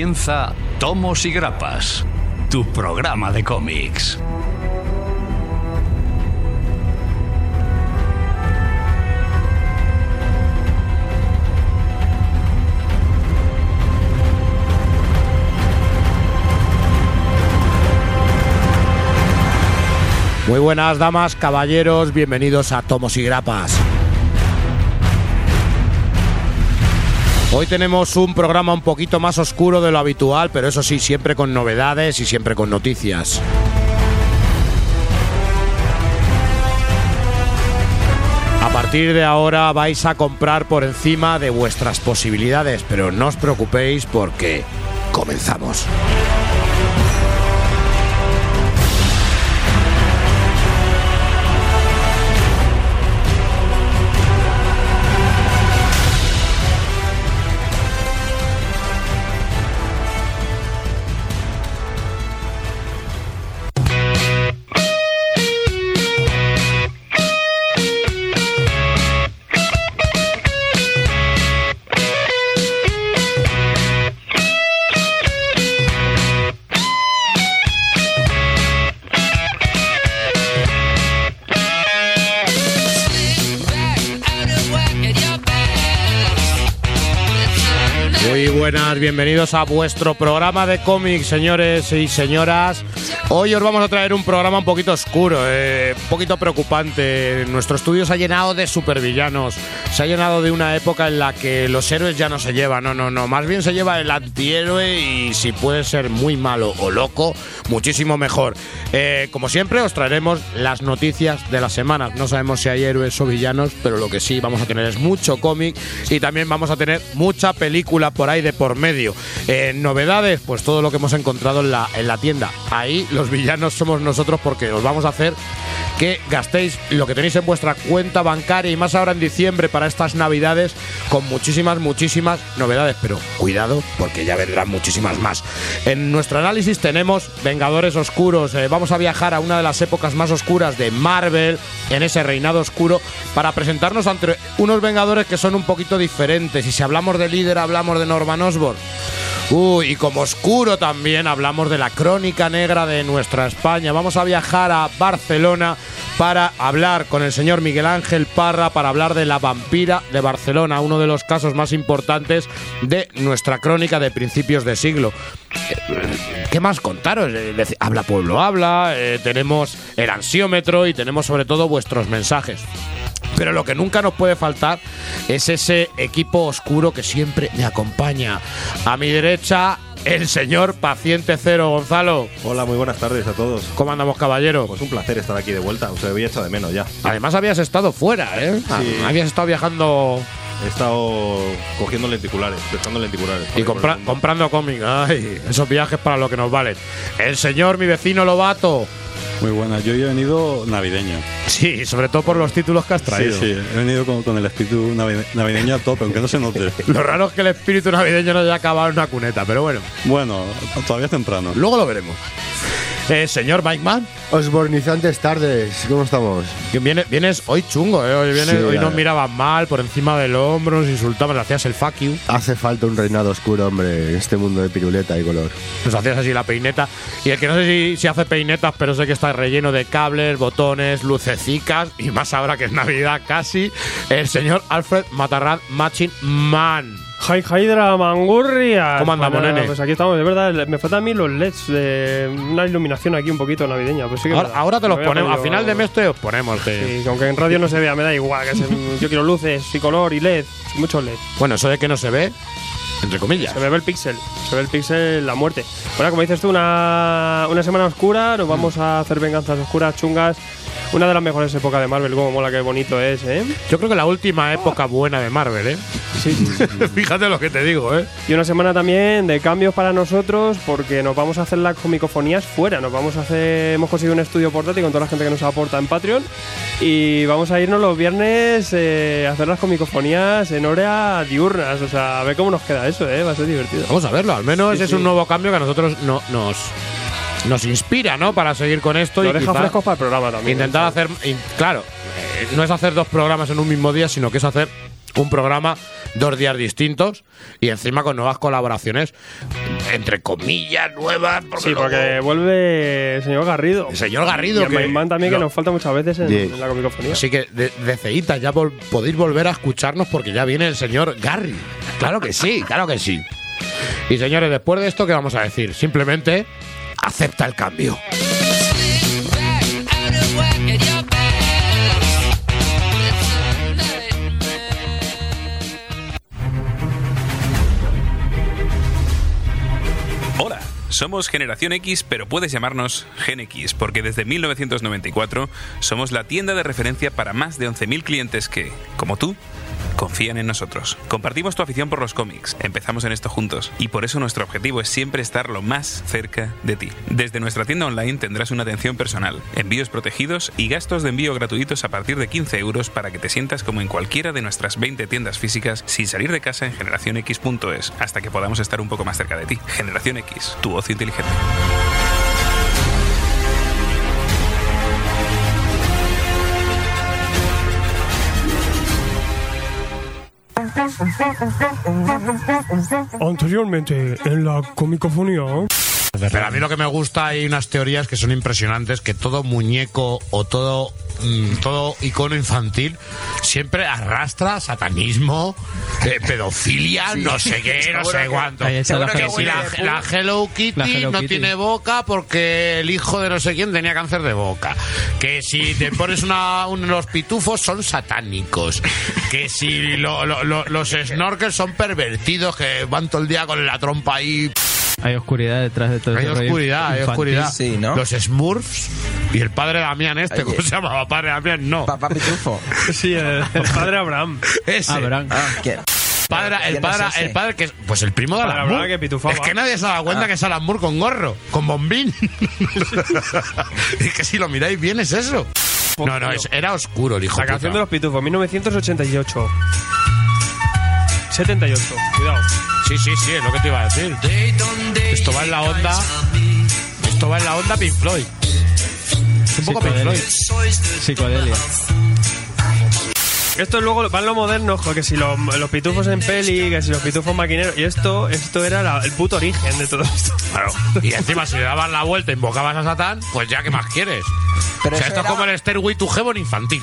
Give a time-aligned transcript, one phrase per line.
[0.00, 2.06] Comienza Tomos y Grapas,
[2.48, 4.18] tu programa de cómics.
[20.48, 23.78] Muy buenas damas, caballeros, bienvenidos a Tomos y Grapas.
[27.52, 31.34] Hoy tenemos un programa un poquito más oscuro de lo habitual, pero eso sí, siempre
[31.34, 33.42] con novedades y siempre con noticias.
[38.62, 43.36] A partir de ahora vais a comprar por encima de vuestras posibilidades, pero no os
[43.36, 44.62] preocupéis porque
[45.10, 45.86] comenzamos.
[89.00, 92.84] Bienvenidos a vuestro programa de cómics, señores y señoras.
[93.32, 97.44] Hoy os vamos a traer un programa un poquito oscuro, eh, un poquito preocupante.
[97.48, 99.54] Nuestro estudio se ha llenado de supervillanos,
[99.92, 102.82] se ha llenado de una época en la que los héroes ya no se llevan,
[102.82, 106.74] no, no, no, más bien se lleva el antihéroe y si puede ser muy malo
[106.78, 107.34] o loco,
[107.68, 108.54] muchísimo mejor.
[108.92, 112.10] Eh, como siempre, os traeremos las noticias de la semana.
[112.16, 114.98] No sabemos si hay héroes o villanos, pero lo que sí vamos a tener es
[114.98, 115.76] mucho cómic
[116.08, 119.14] y también vamos a tener mucha película por ahí de por medio.
[119.46, 122.50] Eh, novedades, pues todo lo que hemos encontrado en la tienda.
[122.70, 125.34] Ahí los villanos somos nosotros porque os vamos a hacer
[125.98, 129.86] que gastéis lo que tenéis en vuestra cuenta bancaria y más ahora en diciembre para
[129.86, 130.74] estas navidades
[131.10, 132.96] con muchísimas, muchísimas novedades.
[133.02, 135.44] Pero cuidado porque ya vendrán muchísimas más.
[135.84, 138.54] En nuestro análisis tenemos Vengadores Oscuros.
[138.54, 141.58] Eh, vamos a viajar a una de las épocas más oscuras de Marvel,
[141.90, 143.00] en ese reinado oscuro,
[143.34, 146.66] para presentarnos ante unos Vengadores que son un poquito diferentes.
[146.66, 148.78] Y si hablamos de líder, hablamos de Norman Osborn.
[149.52, 153.90] Uy, y como oscuro también hablamos de la crónica negra de nuestra España.
[153.92, 155.76] Vamos a viajar a Barcelona
[156.18, 160.80] para hablar con el señor Miguel Ángel Parra, para hablar de la vampira de Barcelona,
[160.80, 162.48] uno de los casos más importantes
[162.82, 165.12] de nuestra crónica de principios de siglo.
[165.68, 167.32] Eh, ¿Qué más contaros?
[167.34, 172.60] Eh, Habla Pueblo Habla, eh, tenemos el ansiómetro y tenemos sobre todo vuestros mensajes.
[173.40, 174.80] Pero lo que nunca nos puede faltar
[175.26, 178.38] es ese equipo oscuro que siempre me acompaña.
[178.84, 179.39] A mi derecha,
[180.04, 182.28] el señor Paciente Cero, Gonzalo.
[182.44, 183.62] Hola, muy buenas tardes a todos.
[183.74, 184.66] ¿Cómo andamos, caballero?
[184.66, 186.86] Pues un placer estar aquí de vuelta, os había echado de menos ya.
[187.04, 188.60] Además habías estado fuera, ¿eh?
[188.60, 188.96] Sí.
[189.04, 190.20] Habías estado viajando
[190.64, 191.38] He estado
[191.78, 193.48] cogiendo lenticulares, pescando lenticulares.
[193.56, 194.82] y compra- comprando cómics.
[194.84, 196.76] Ay, esos viajes para lo que nos valen.
[197.18, 198.86] El señor, mi vecino Lobato.
[199.40, 201.16] Muy buena, yo he venido navideño.
[201.46, 203.32] Sí, sobre todo por los títulos que has traído.
[203.32, 206.38] Sí, sí, he venido con, con el espíritu navi- navideño a tope, aunque no se
[206.38, 206.70] note.
[206.88, 209.80] Lo raro es que el espíritu navideño no haya acabado en una cuneta, pero bueno,
[210.04, 210.44] Bueno,
[210.86, 211.52] todavía es temprano.
[211.54, 212.14] luego lo veremos.
[213.08, 214.06] Eh, señor Mike Man.
[214.30, 216.44] Osbornizantes tardes, ¿cómo estamos?
[216.70, 218.14] Que viene- vienes hoy chungo, ¿eh?
[218.14, 218.94] Hoy, vienes- Sí, hoy nos ver.
[218.98, 222.86] miraban mal, por encima del hombro, nos insultaban, nos hacías el fuck you, Hace falta
[222.86, 225.50] un reinado oscuro, hombre, en este mundo de piruleta y color.
[225.84, 226.88] nos hacías así la peineta.
[227.24, 229.84] Y el que no sé si, si hace peinetas, pero sé que está relleno de
[229.84, 233.70] cables, botones, lucecicas, y más ahora que es Navidad casi,
[234.08, 236.96] el señor Alfred Matarrad Matching Man.
[237.20, 238.96] Jai Hydra Mangurria.
[238.98, 239.64] ¿Cómo andamos, nene?
[239.64, 240.66] Pues aquí estamos, de verdad.
[240.66, 244.06] Me faltan a mí los LEDs de una iluminación aquí un poquito navideña.
[244.08, 246.58] Pues sí que Ahora, te los ponemos, a final de mes te los ponemos.
[246.64, 248.48] te- Sí, que aunque en radio no se vea, me da igual.
[248.48, 250.46] Que se- yo quiero luces y color y LED.
[250.76, 251.16] Muchos LED.
[251.38, 252.32] Bueno, eso de que no se ve,
[253.02, 253.52] entre comillas.
[253.52, 254.16] Se me ve el píxel.
[254.48, 255.64] Se ve el píxel la muerte.
[255.96, 258.36] Bueno, como dices tú, una, una semana oscura.
[258.36, 260.36] Nos vamos a hacer venganzas oscuras, chungas.
[260.92, 262.12] Una de las mejores épocas de Marvel.
[262.14, 263.44] Como mola, qué bonito es, ¿eh?
[263.70, 265.78] Yo creo que la última época buena de Marvel, ¿eh?
[266.20, 266.30] Sí.
[266.94, 268.04] Fíjate lo que te digo, ¿eh?
[268.28, 272.44] Y una semana también de cambios para nosotros porque nos vamos a hacer las comicofonías
[272.44, 272.80] fuera.
[272.80, 275.42] Nos vamos a hacer, hemos conseguido un estudio portátil con toda la gente que nos
[275.42, 276.22] aporta en Patreon
[276.80, 281.80] y vamos a irnos los viernes eh, a hacer las comicofonías en hora diurnas.
[281.80, 283.22] O sea, a ver cómo nos queda eso, ¿eh?
[283.22, 283.84] Va a ser divertido.
[283.88, 284.96] Vamos a verlo, al menos Sí, es sí.
[284.96, 286.56] un nuevo cambio que a nosotros no, nos,
[287.46, 288.32] nos inspira, ¿no?
[288.32, 290.58] Para seguir con esto Lo y deja frescos para el programa también.
[290.58, 291.10] intentar ¿sabes?
[291.10, 291.34] hacer.
[291.56, 291.80] claro,
[292.40, 294.68] eh, no es hacer dos programas en un mismo día, sino que es hacer
[295.16, 295.76] un programa
[296.14, 297.24] dos días distintos
[297.60, 299.12] y encima con nuevas colaboraciones,
[299.92, 301.44] entre comillas, nuevas.
[301.44, 303.88] Porque Sí, luego- porque vuelve el señor Garrido.
[303.90, 305.46] el señor Garrido, y el que, Maimán también, que no.
[305.46, 307.12] nos falta muchas veces en, la comicofonía.
[307.14, 310.76] Así que de, de ceitas ya vol- podéis volver a escucharnos porque ya viene el
[310.76, 311.56] señor Garry.
[311.98, 313.20] Claro que sí, claro que sí.
[314.10, 315.74] Y señores, después de esto, ¿qué vamos a decir?
[315.74, 316.46] Simplemente
[317.02, 317.98] acepta el cambio.
[330.38, 335.48] Hola, somos Generación X, pero puedes llamarnos Gen X, porque desde 1994
[335.80, 339.36] somos la tienda de referencia para más de 11.000 clientes que, como tú,
[339.96, 340.98] confían en nosotros.
[341.08, 344.80] Compartimos tu afición por los cómics, empezamos en esto juntos, y por eso nuestro objetivo
[344.80, 346.90] es siempre estar lo más cerca de ti.
[347.08, 351.84] Desde nuestra tienda online tendrás una atención personal, envíos protegidos y gastos de envío gratuitos
[351.84, 355.06] a partir de 15 euros para que te sientas como en cualquiera de nuestras 20
[355.06, 359.16] tiendas físicas sin salir de casa en generacionx.es hasta que podamos estar un poco más
[359.16, 359.58] cerca de ti.
[359.66, 361.30] Generación X, tu ocio inteligente.
[373.20, 375.42] Anteriormente, en la comicofonía.
[376.12, 379.44] Pero a mí lo que me gusta, hay unas teorías que son impresionantes, que todo
[379.44, 380.92] muñeco o todo,
[381.22, 382.96] mm, todo icono infantil
[383.42, 385.54] siempre arrastra satanismo,
[386.04, 388.64] eh, pedofilia, no sé qué, no sé cuánto.
[389.12, 391.28] Que Hello si la, Hello Kitty La Hello no Kitty.
[391.28, 394.76] tiene boca porque el hijo de no sé quién tenía cáncer de boca.
[395.20, 398.82] Que si te pones una, un- los pitufos son satánicos.
[399.30, 403.64] Que si lo- lo- lo- los snorkels son pervertidos que van todo el día con
[403.64, 404.50] la trompa ahí.
[405.02, 407.10] Hay oscuridad detrás de todo Hay oscuridad, hay infantil.
[407.10, 407.52] oscuridad.
[407.52, 407.96] sí, ¿no?
[407.96, 408.90] Los Smurfs
[409.32, 410.44] y el padre Damián este, Oye.
[410.44, 411.06] ¿cómo se llamaba?
[411.08, 411.86] Padre Damián, no.
[411.86, 412.60] Papá Pitufo.
[412.92, 414.38] Sí, el, el padre Abraham.
[414.66, 414.92] Ese.
[414.92, 415.26] Abraham.
[415.30, 415.80] Ah, ¿quién?
[416.28, 418.86] Padre, el ¿Quién es padre, el padre que pues el primo de Alan Moore.
[418.88, 419.34] que pitufaba.
[419.34, 422.14] Es que nadie se dado cuenta que es Alan Moore con gorro, con bombín.
[423.98, 425.46] es que si lo miráis bien es eso.
[425.98, 427.36] No, no, es- era oscuro el hijo.
[427.38, 427.52] La puta.
[427.54, 429.48] canción de los pitufos, 1988.
[431.46, 432.42] 78, cuidado.
[432.86, 434.14] Sí, sí, sí, es lo que te iba a decir.
[435.12, 435.98] Esto va en la onda.
[437.08, 438.24] Esto va en la onda Pink Floyd.
[439.44, 440.22] Es un poco Pink Psicodelia.
[440.46, 440.72] Floyd.
[441.00, 441.54] Psicodelia.
[443.56, 446.90] Esto luego van lo moderno, jo, que si lo- los pitufos en peli, que si
[446.90, 447.76] los pitufos maquineros.
[447.76, 450.34] Y esto, esto era la- el puto origen de todo esto.
[450.52, 450.72] Claro.
[451.02, 453.86] Y encima, si le dabas la vuelta e invocabas a Satán, pues ya, ¿qué más
[453.86, 454.24] quieres?
[454.82, 456.82] Pero o sea, esto es era- como el Stairway to Heaven infantil.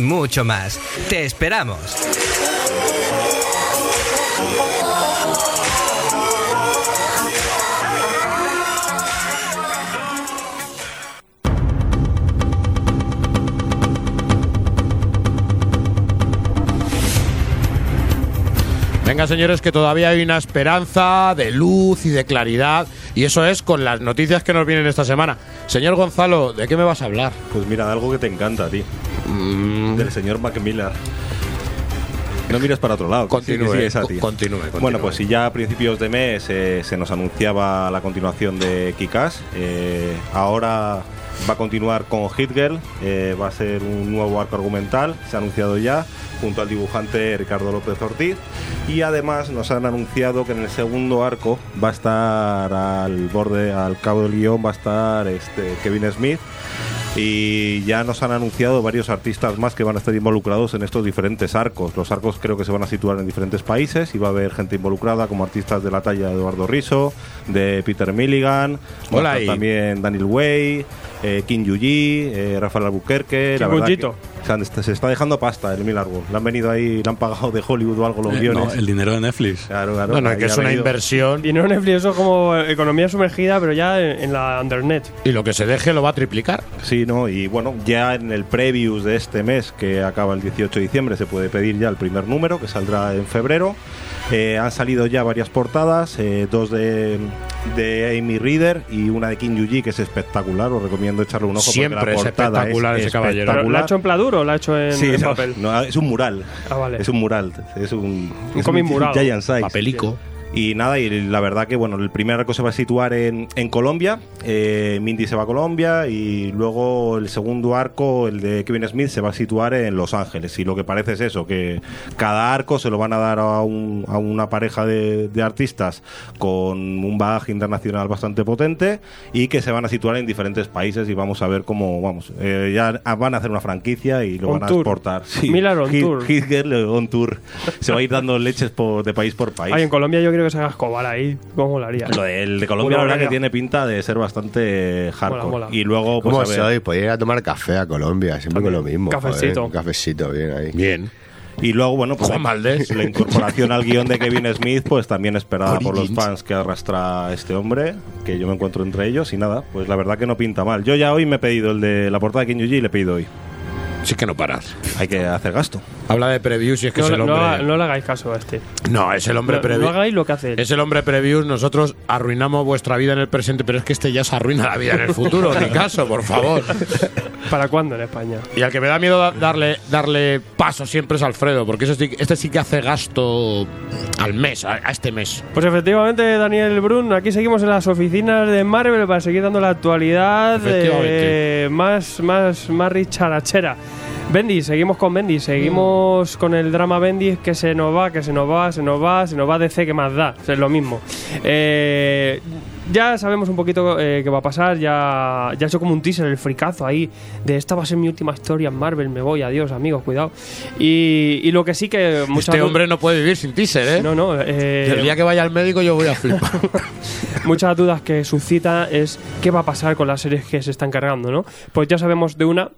[0.01, 0.79] mucho más.
[1.09, 1.79] Te esperamos.
[19.11, 22.87] Venga, señores, que todavía hay una esperanza de luz y de claridad.
[23.13, 25.37] Y eso es con las noticias que nos vienen esta semana.
[25.71, 27.31] Señor Gonzalo, ¿de qué me vas a hablar?
[27.53, 28.83] Pues mira, de algo que te encanta a ti.
[29.25, 29.95] Mm.
[29.95, 30.91] Del señor Macmillan.
[32.49, 33.29] No mires para otro lado.
[33.29, 34.81] Continúe, sí, continúe, continúe.
[34.81, 38.93] Bueno, pues si ya a principios de mes eh, se nos anunciaba la continuación de
[38.97, 41.03] Kikas, eh, ahora
[41.49, 45.37] va a continuar con Hit Girl, eh, va a ser un nuevo arco argumental, se
[45.37, 46.05] ha anunciado ya,
[46.41, 48.35] junto al dibujante Ricardo López Ortiz.
[48.87, 53.71] Y además nos han anunciado que en el segundo arco va a estar al borde,
[53.71, 56.39] al cabo del guion, va a estar este, Kevin Smith.
[57.15, 61.03] Y ya nos han anunciado varios artistas más que van a estar involucrados en estos
[61.03, 61.95] diferentes arcos.
[61.97, 64.53] Los arcos creo que se van a situar en diferentes países y va a haber
[64.53, 67.11] gente involucrada como artistas de la talla de Eduardo Riso,
[67.47, 68.79] de Peter Milligan,
[69.11, 70.85] Hola, también Daniel Way,
[71.23, 73.57] eh, Kim Yuji, eh, Rafael Albuquerque.
[73.59, 74.11] La Chikunchito.
[74.11, 76.23] que se, han- se está dejando pasta el Mil Árbol.
[76.29, 78.65] Le han venido ahí, le han pagado de Hollywood o algo los Eh, guiones.
[78.65, 79.65] no, el dinero de Netflix.
[79.67, 80.81] Claro, claro, Bueno, que es una venido.
[80.81, 85.03] inversión Dinero Netflix, eso es como economía sumergida, pero ya en, en la Undernet.
[85.23, 86.63] y lo que se deje lo va a triplicar.
[86.83, 87.27] Sí, ¿no?
[87.29, 91.17] Y bueno, ya en el previews de este mes, que acaba el 18 de diciembre,
[91.17, 93.75] se puede pedir ya el primer número, que saldrá en febrero.
[94.31, 97.17] Eh, han salido ya varias portadas, eh, dos de
[97.75, 100.71] de Amy Reader y una de Kim Yuji, que es espectacular.
[100.71, 103.33] Os recomiendo echarle un ojo Siempre porque la es portada espectacular ese caballero.
[103.33, 103.71] ¿Pero espectacular.
[103.73, 105.53] ¿La ha hecho en pladur o la ha hecho en, Sí, en papel?
[105.57, 106.43] no, es un mural.
[106.69, 106.97] Ah, vale.
[107.01, 107.53] Es un mural.
[107.75, 109.13] Es un, Un es cómic murado.
[109.13, 109.61] Giant size.
[109.61, 110.17] Papelico.
[110.53, 113.47] Y nada, y la verdad que bueno, el primer arco se va a situar en,
[113.55, 118.65] en Colombia, eh, Mindy se va a Colombia y luego el segundo arco, el de
[118.65, 120.59] Kevin Smith, se va a situar en Los Ángeles.
[120.59, 121.81] Y lo que parece es eso, que
[122.17, 126.03] cada arco se lo van a dar a, un- a una pareja de, de artistas
[126.37, 128.99] con un bagaje internacional bastante potente
[129.31, 132.33] y que se van a situar en diferentes países y vamos a ver cómo, vamos,
[132.41, 134.79] eh, ya van a hacer una franquicia y lo On van a tour.
[134.81, 135.21] exportar.
[135.25, 136.25] Sí, Miller on Hit- tour.
[136.25, 137.37] Hit Girl on tour.
[137.79, 139.73] Se va a ir dando leches por- de país por país.
[139.73, 141.37] Ay, en Colombia yo creo que se haga Escobar ahí.
[141.55, 142.07] ¿Cómo lo haría?
[142.15, 145.43] Lo de- el de Colombia, la verdad que tiene pinta de ser bastante hardcore.
[145.43, 145.67] Mola, mola.
[145.71, 146.79] Y luego, pues ¿Cómo a ver, soy?
[146.79, 149.11] Podría ir a tomar café a Colombia, siempre con lo mismo.
[149.11, 149.21] joder.
[149.33, 149.65] Cafecito.
[149.65, 150.71] Un cafecito, bien ahí.
[150.73, 151.09] Bien.
[151.61, 152.89] Y luego, bueno, pues Juan la, Valdés.
[152.95, 157.31] la incorporación al guion de Kevin Smith, pues también esperada por los fans que arrastra
[157.33, 157.93] este hombre,
[158.25, 159.31] que yo me encuentro entre ellos.
[159.33, 160.83] Y nada, pues la verdad que no pinta mal.
[160.83, 162.87] Yo ya hoy me he pedido el de la portada de King Yuji y le
[162.87, 163.27] he pedido hoy.
[164.03, 164.75] Sí que no paras.
[164.97, 165.79] Hay que hacer gasto.
[166.07, 167.63] Habla de previews y es que No, es el no, hombre.
[167.63, 168.59] no le hagáis caso a este.
[168.89, 169.83] No, es el hombre No, preview.
[169.83, 170.59] no hagáis lo que hace él.
[170.59, 174.11] Es el hombre previews, nosotros arruinamos vuestra vida en el presente, pero es que este
[174.11, 176.63] ya se arruina la vida en el futuro, ni caso, por favor.
[177.49, 178.37] ¿Para cuándo en España?
[178.55, 182.11] Y al que me da miedo da- darle, darle paso siempre es Alfredo, porque sí-
[182.17, 183.67] este sí que hace gasto
[184.19, 185.43] al mes, a, a este mes.
[185.53, 189.69] Pues efectivamente, Daniel Brun, aquí seguimos en las oficinas de Marvel para seguir dando la
[189.69, 191.65] actualidad Efectivamente.
[191.65, 193.75] eh, más, más, más richarachera.
[194.31, 198.31] Bendy, seguimos con Bendy, seguimos con el drama Bendy que se nos va, que se
[198.31, 200.35] nos va, se nos va, se nos va DC, que más da?
[200.47, 201.01] Es lo mismo.
[201.43, 202.39] Eh,
[202.93, 206.01] ya sabemos un poquito eh, qué va a pasar, ya, ya he hecho como un
[206.01, 207.09] teaser, el fricazo ahí,
[207.43, 210.31] de esta va a ser mi última historia en Marvel, me voy, adiós amigos, cuidado.
[210.79, 212.23] Y, y lo que sí que...
[212.29, 214.01] muchas Este hombre no puede vivir sin teaser, ¿eh?
[214.01, 216.51] No, no, eh, el día que vaya al médico yo voy a flipar.
[217.43, 220.89] muchas dudas que suscita es qué va a pasar con las series que se están
[220.89, 221.45] cargando, ¿no?
[221.73, 222.71] Pues ya sabemos de una.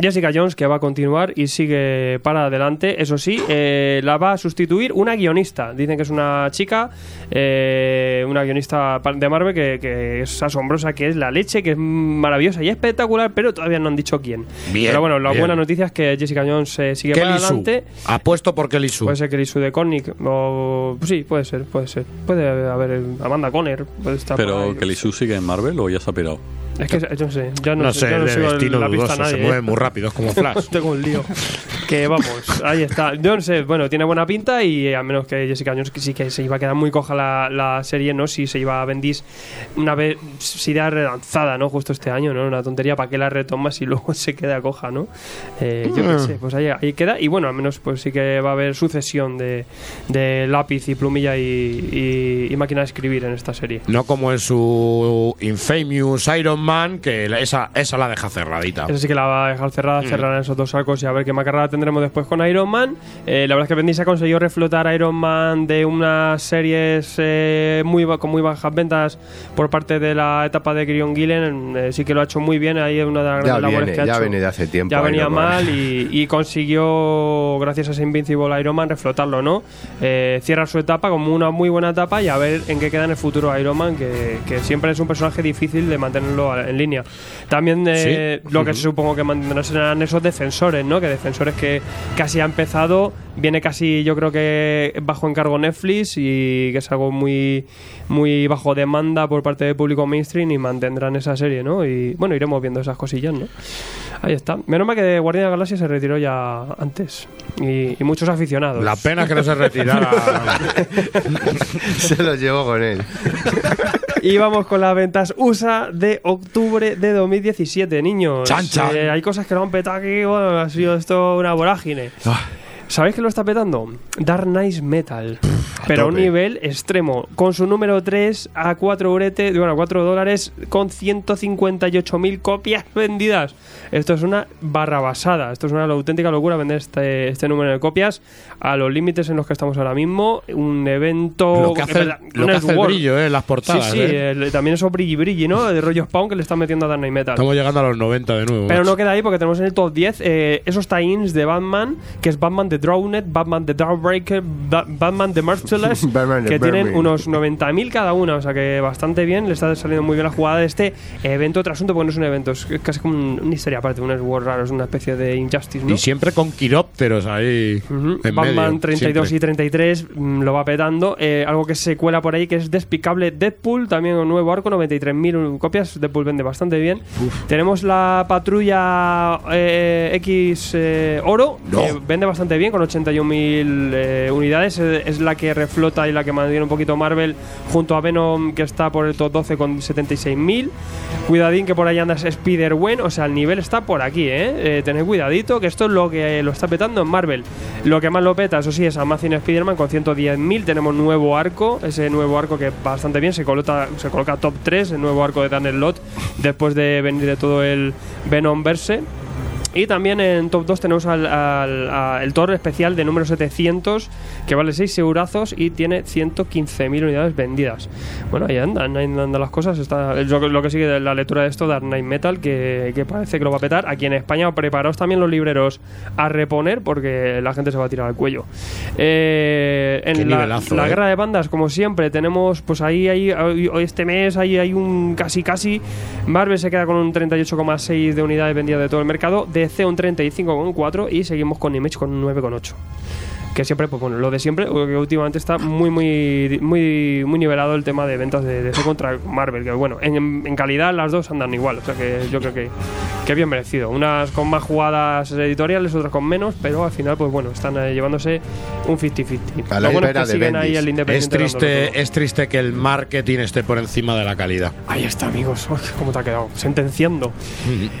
[0.00, 3.02] Jessica Jones que va a continuar y sigue para adelante.
[3.02, 5.72] Eso sí, eh, la va a sustituir una guionista.
[5.74, 6.90] Dicen que es una chica,
[7.30, 11.76] eh, una guionista de Marvel que, que es asombrosa, que es la leche, que es
[11.76, 14.46] maravillosa y espectacular, pero todavía no han dicho quién.
[14.72, 15.40] Bien, pero bueno, la bien.
[15.42, 17.46] buena noticia es que Jessica Jones eh, sigue para Kelly Sue.
[17.46, 17.84] adelante.
[18.06, 19.06] Apuesto por Kelly Sue.
[19.06, 22.04] Puede ser Kelly Sue de Connick o pues sí, puede ser, puede ser.
[22.26, 24.74] Puede haber Amanda Conner, puede estar por Pero ahí.
[24.74, 26.38] que Lisu sigue en Marvel o ya se ha pirado.
[26.78, 29.04] Es que yo no sé, ya no, no sé, yo no de destino la pista
[29.14, 29.34] dudoso, nadie.
[29.34, 29.44] se ¿eh?
[29.46, 30.68] mueve muy rápido, es como Flash.
[30.70, 31.22] Tengo un lío.
[31.88, 33.14] que vamos, ahí está.
[33.14, 36.00] Yo no sé, bueno, tiene buena pinta y eh, a menos que Jessica Jones que
[36.00, 38.26] sí que se iba a quedar muy coja la, la serie, ¿no?
[38.26, 39.22] Si se iba a Bendis
[39.76, 41.68] una vez, si ya relanzada, ¿no?
[41.68, 42.46] Justo este año, ¿no?
[42.46, 45.08] Una tontería, ¿para qué la retomas y luego se queda coja, ¿no?
[45.60, 47.20] Eh, yo qué sé, pues ahí, ahí queda.
[47.20, 49.66] Y bueno, al menos pues sí que va a haber sucesión de,
[50.08, 51.42] de lápiz y plumilla y,
[51.92, 53.82] y- y máquina de escribir en esta serie.
[53.88, 58.86] No como en su Infamous Iron Man, que la- esa, esa la deja cerradita.
[58.88, 61.24] Esa sí que la va a dejar cerrada, cerrar esos dos arcos y a ver
[61.24, 62.96] qué macarrada tendremos después con Iron Man.
[63.26, 67.14] Eh, la verdad es que Bendis ha conseguido reflotar a Iron Man de unas series
[67.18, 69.18] eh, muy con muy bajas ventas
[69.56, 71.74] por parte de la etapa de Kieron Gillen.
[71.76, 73.62] Eh, sí que lo ha hecho muy bien, ahí es una de las Ya grandes
[73.62, 74.20] labores viene, que ha ya hecho.
[74.20, 74.90] viene de hace tiempo.
[74.90, 75.48] Ya venía Iron Man.
[75.64, 79.62] mal y, y consiguió, gracias a ese Invincible Iron Man, reflotarlo, ¿no?
[80.00, 83.04] Eh, cierra su etapa como una muy buena etapa y a ver en qué queda
[83.04, 86.76] en el futuro Iron Man, que, que siempre es un personaje difícil de mantenerlo en
[86.78, 87.04] línea.
[87.48, 88.48] También eh, Sí.
[88.52, 91.00] lo que supongo que mantendrán serán esos defensores, ¿no?
[91.00, 91.80] Que defensores que
[92.16, 97.10] casi ha empezado, viene casi yo creo que bajo encargo Netflix y que es algo
[97.10, 97.66] muy,
[98.08, 101.84] muy bajo demanda por parte del público mainstream y mantendrán esa serie, ¿no?
[101.84, 103.46] Y bueno, iremos viendo esas cosillas, ¿no?
[104.22, 104.56] Ahí está.
[104.66, 107.26] Menos mal que Guardián de la Galaxia se retiró ya antes.
[107.60, 108.82] Y, y muchos aficionados.
[108.84, 110.10] La pena es que no se retirara.
[111.98, 113.02] Se los llevó con él.
[114.32, 118.48] Y vamos con las ventas USA de octubre de 2017, niños.
[118.48, 118.96] Chan, chan.
[118.96, 122.12] Eh, hay cosas que lo han petado aquí, bueno, ha sido esto una vorágine.
[122.24, 122.40] Ah.
[122.92, 123.90] ¿Sabéis que lo está petando?
[124.18, 125.38] Dark Knight Metal.
[125.86, 127.26] pero a un nivel extremo.
[127.36, 133.54] Con su número 3 a 4 urete, bueno, a 4 dólares, con 158.000 copias vendidas.
[133.92, 135.52] Esto es una barrabasada.
[135.52, 138.20] Esto es una auténtica locura vender este, este número de copias
[138.60, 140.42] a los límites en los que estamos ahora mismo.
[140.48, 141.62] Un evento.
[141.62, 142.94] lo que hace, el- lo un que hace el Elseworld.
[142.94, 143.30] brillo, ¿eh?
[143.30, 143.86] Las portadas.
[143.86, 144.30] Sí, sí, ¿eh?
[144.32, 145.64] el- también esos brilli brilli, ¿no?
[145.64, 147.32] De rollo Spawn que le están metiendo a Dark Knight Metal.
[147.36, 148.66] Estamos llegando a los 90 de nuevo.
[148.68, 148.90] Pero macho.
[148.90, 152.28] no queda ahí porque tenemos en el top 10 eh, esos tie-ins de Batman, que
[152.28, 155.40] es Batman The Drowned, Batman The Dawnbreaker, Ba- Batman The
[156.12, 156.60] Batman, que Batman.
[156.60, 160.24] tienen unos 90.000 cada una, o sea que bastante bien, le está saliendo muy bien
[160.26, 161.60] la jugada de este evento.
[161.60, 164.10] Otro asunto, porque no es un evento, es casi como un- una historia aparte, un
[164.18, 165.94] Sword raro, es una especie de Injustice, ¿no?
[165.94, 167.82] Y siempre con quirópteros ahí.
[167.88, 168.18] Ujú.
[168.24, 169.36] en Batman medio, 32 siempre.
[169.52, 171.16] y 33 mm, lo va petando.
[171.18, 174.70] Eh, algo que se cuela por ahí que es despicable Deadpool, también un nuevo arco,
[174.70, 176.00] 93.000 copias.
[176.00, 177.00] Deadpool vende bastante bien.
[177.46, 181.84] Tenemos la patrulla eh, X eh, Oro, No.
[181.84, 184.78] que vende bastante bien, con 81.000 eh, unidades.
[184.80, 187.36] Es la que reflota y la que mantiene un poquito Marvel,
[187.70, 190.70] junto a Venom, que está por el top 12 con 76.000.
[191.28, 194.78] Cuidadín que por ahí anda Spider-Wen, o sea, el nivel está por aquí, ¿eh?
[194.78, 197.44] Eh, Tened cuidadito, que esto es lo que lo está petando en Marvel.
[197.84, 200.64] Lo que más lo peta, eso sí, es Amazing Spider-Man con 110.000.
[200.64, 204.92] Tenemos nuevo arco, ese nuevo arco que bastante bien, se coloca, se coloca top 3,
[204.92, 206.00] el nuevo arco de Daniel Lot,
[206.38, 207.94] después de venir de todo el
[208.28, 209.00] Venom verse.
[209.74, 214.10] Y también en top 2 tenemos al, al- el Thor especial de número 700,
[214.46, 217.88] que vale 6 eurazos y tiene 115.000 unidades vendidas.
[218.30, 219.78] Bueno, ahí andan, ahí andan las cosas.
[219.78, 222.38] Está, es lo, que- lo que sigue de la lectura de esto, Dark Knight Metal,
[222.40, 223.86] que, que parece que lo va a petar.
[223.88, 225.80] Aquí en España, preparaos también los libreros
[226.18, 228.44] a reponer, porque la gente se va a tirar al cuello.
[228.98, 230.88] Eh, en la, nivelazo, la eh.
[230.90, 233.30] guerra de bandas, como siempre, tenemos, pues ahí, ahí,
[233.80, 235.80] este mes, ahí hay un casi casi.
[236.26, 239.46] Marvel se queda con un 38,6 de unidades vendidas de todo el mercado.
[239.62, 242.74] DC un 35,4 y seguimos con Image con un 9,8.
[243.54, 247.74] Que siempre, pues bueno, lo de siempre, que últimamente está muy, muy, muy, muy nivelado
[247.74, 249.64] el tema de ventas de DC contra Marvel.
[249.64, 251.78] Que bueno, en, en calidad las dos andan igual.
[251.78, 252.70] O sea que yo creo que,
[253.26, 253.90] que bien merecido.
[253.90, 257.92] Unas con más jugadas editoriales, otras con menos, pero al final, pues bueno, están eh,
[257.94, 258.40] llevándose
[258.88, 259.38] un 50-50.
[259.70, 263.78] A la Lo bueno es que Es triste, es triste que el marketing esté por
[263.78, 264.72] encima de la calidad.
[264.88, 265.68] Ahí está, amigos.
[265.70, 266.48] Uy, ¿Cómo te ha quedado?
[266.54, 267.32] Sentenciando.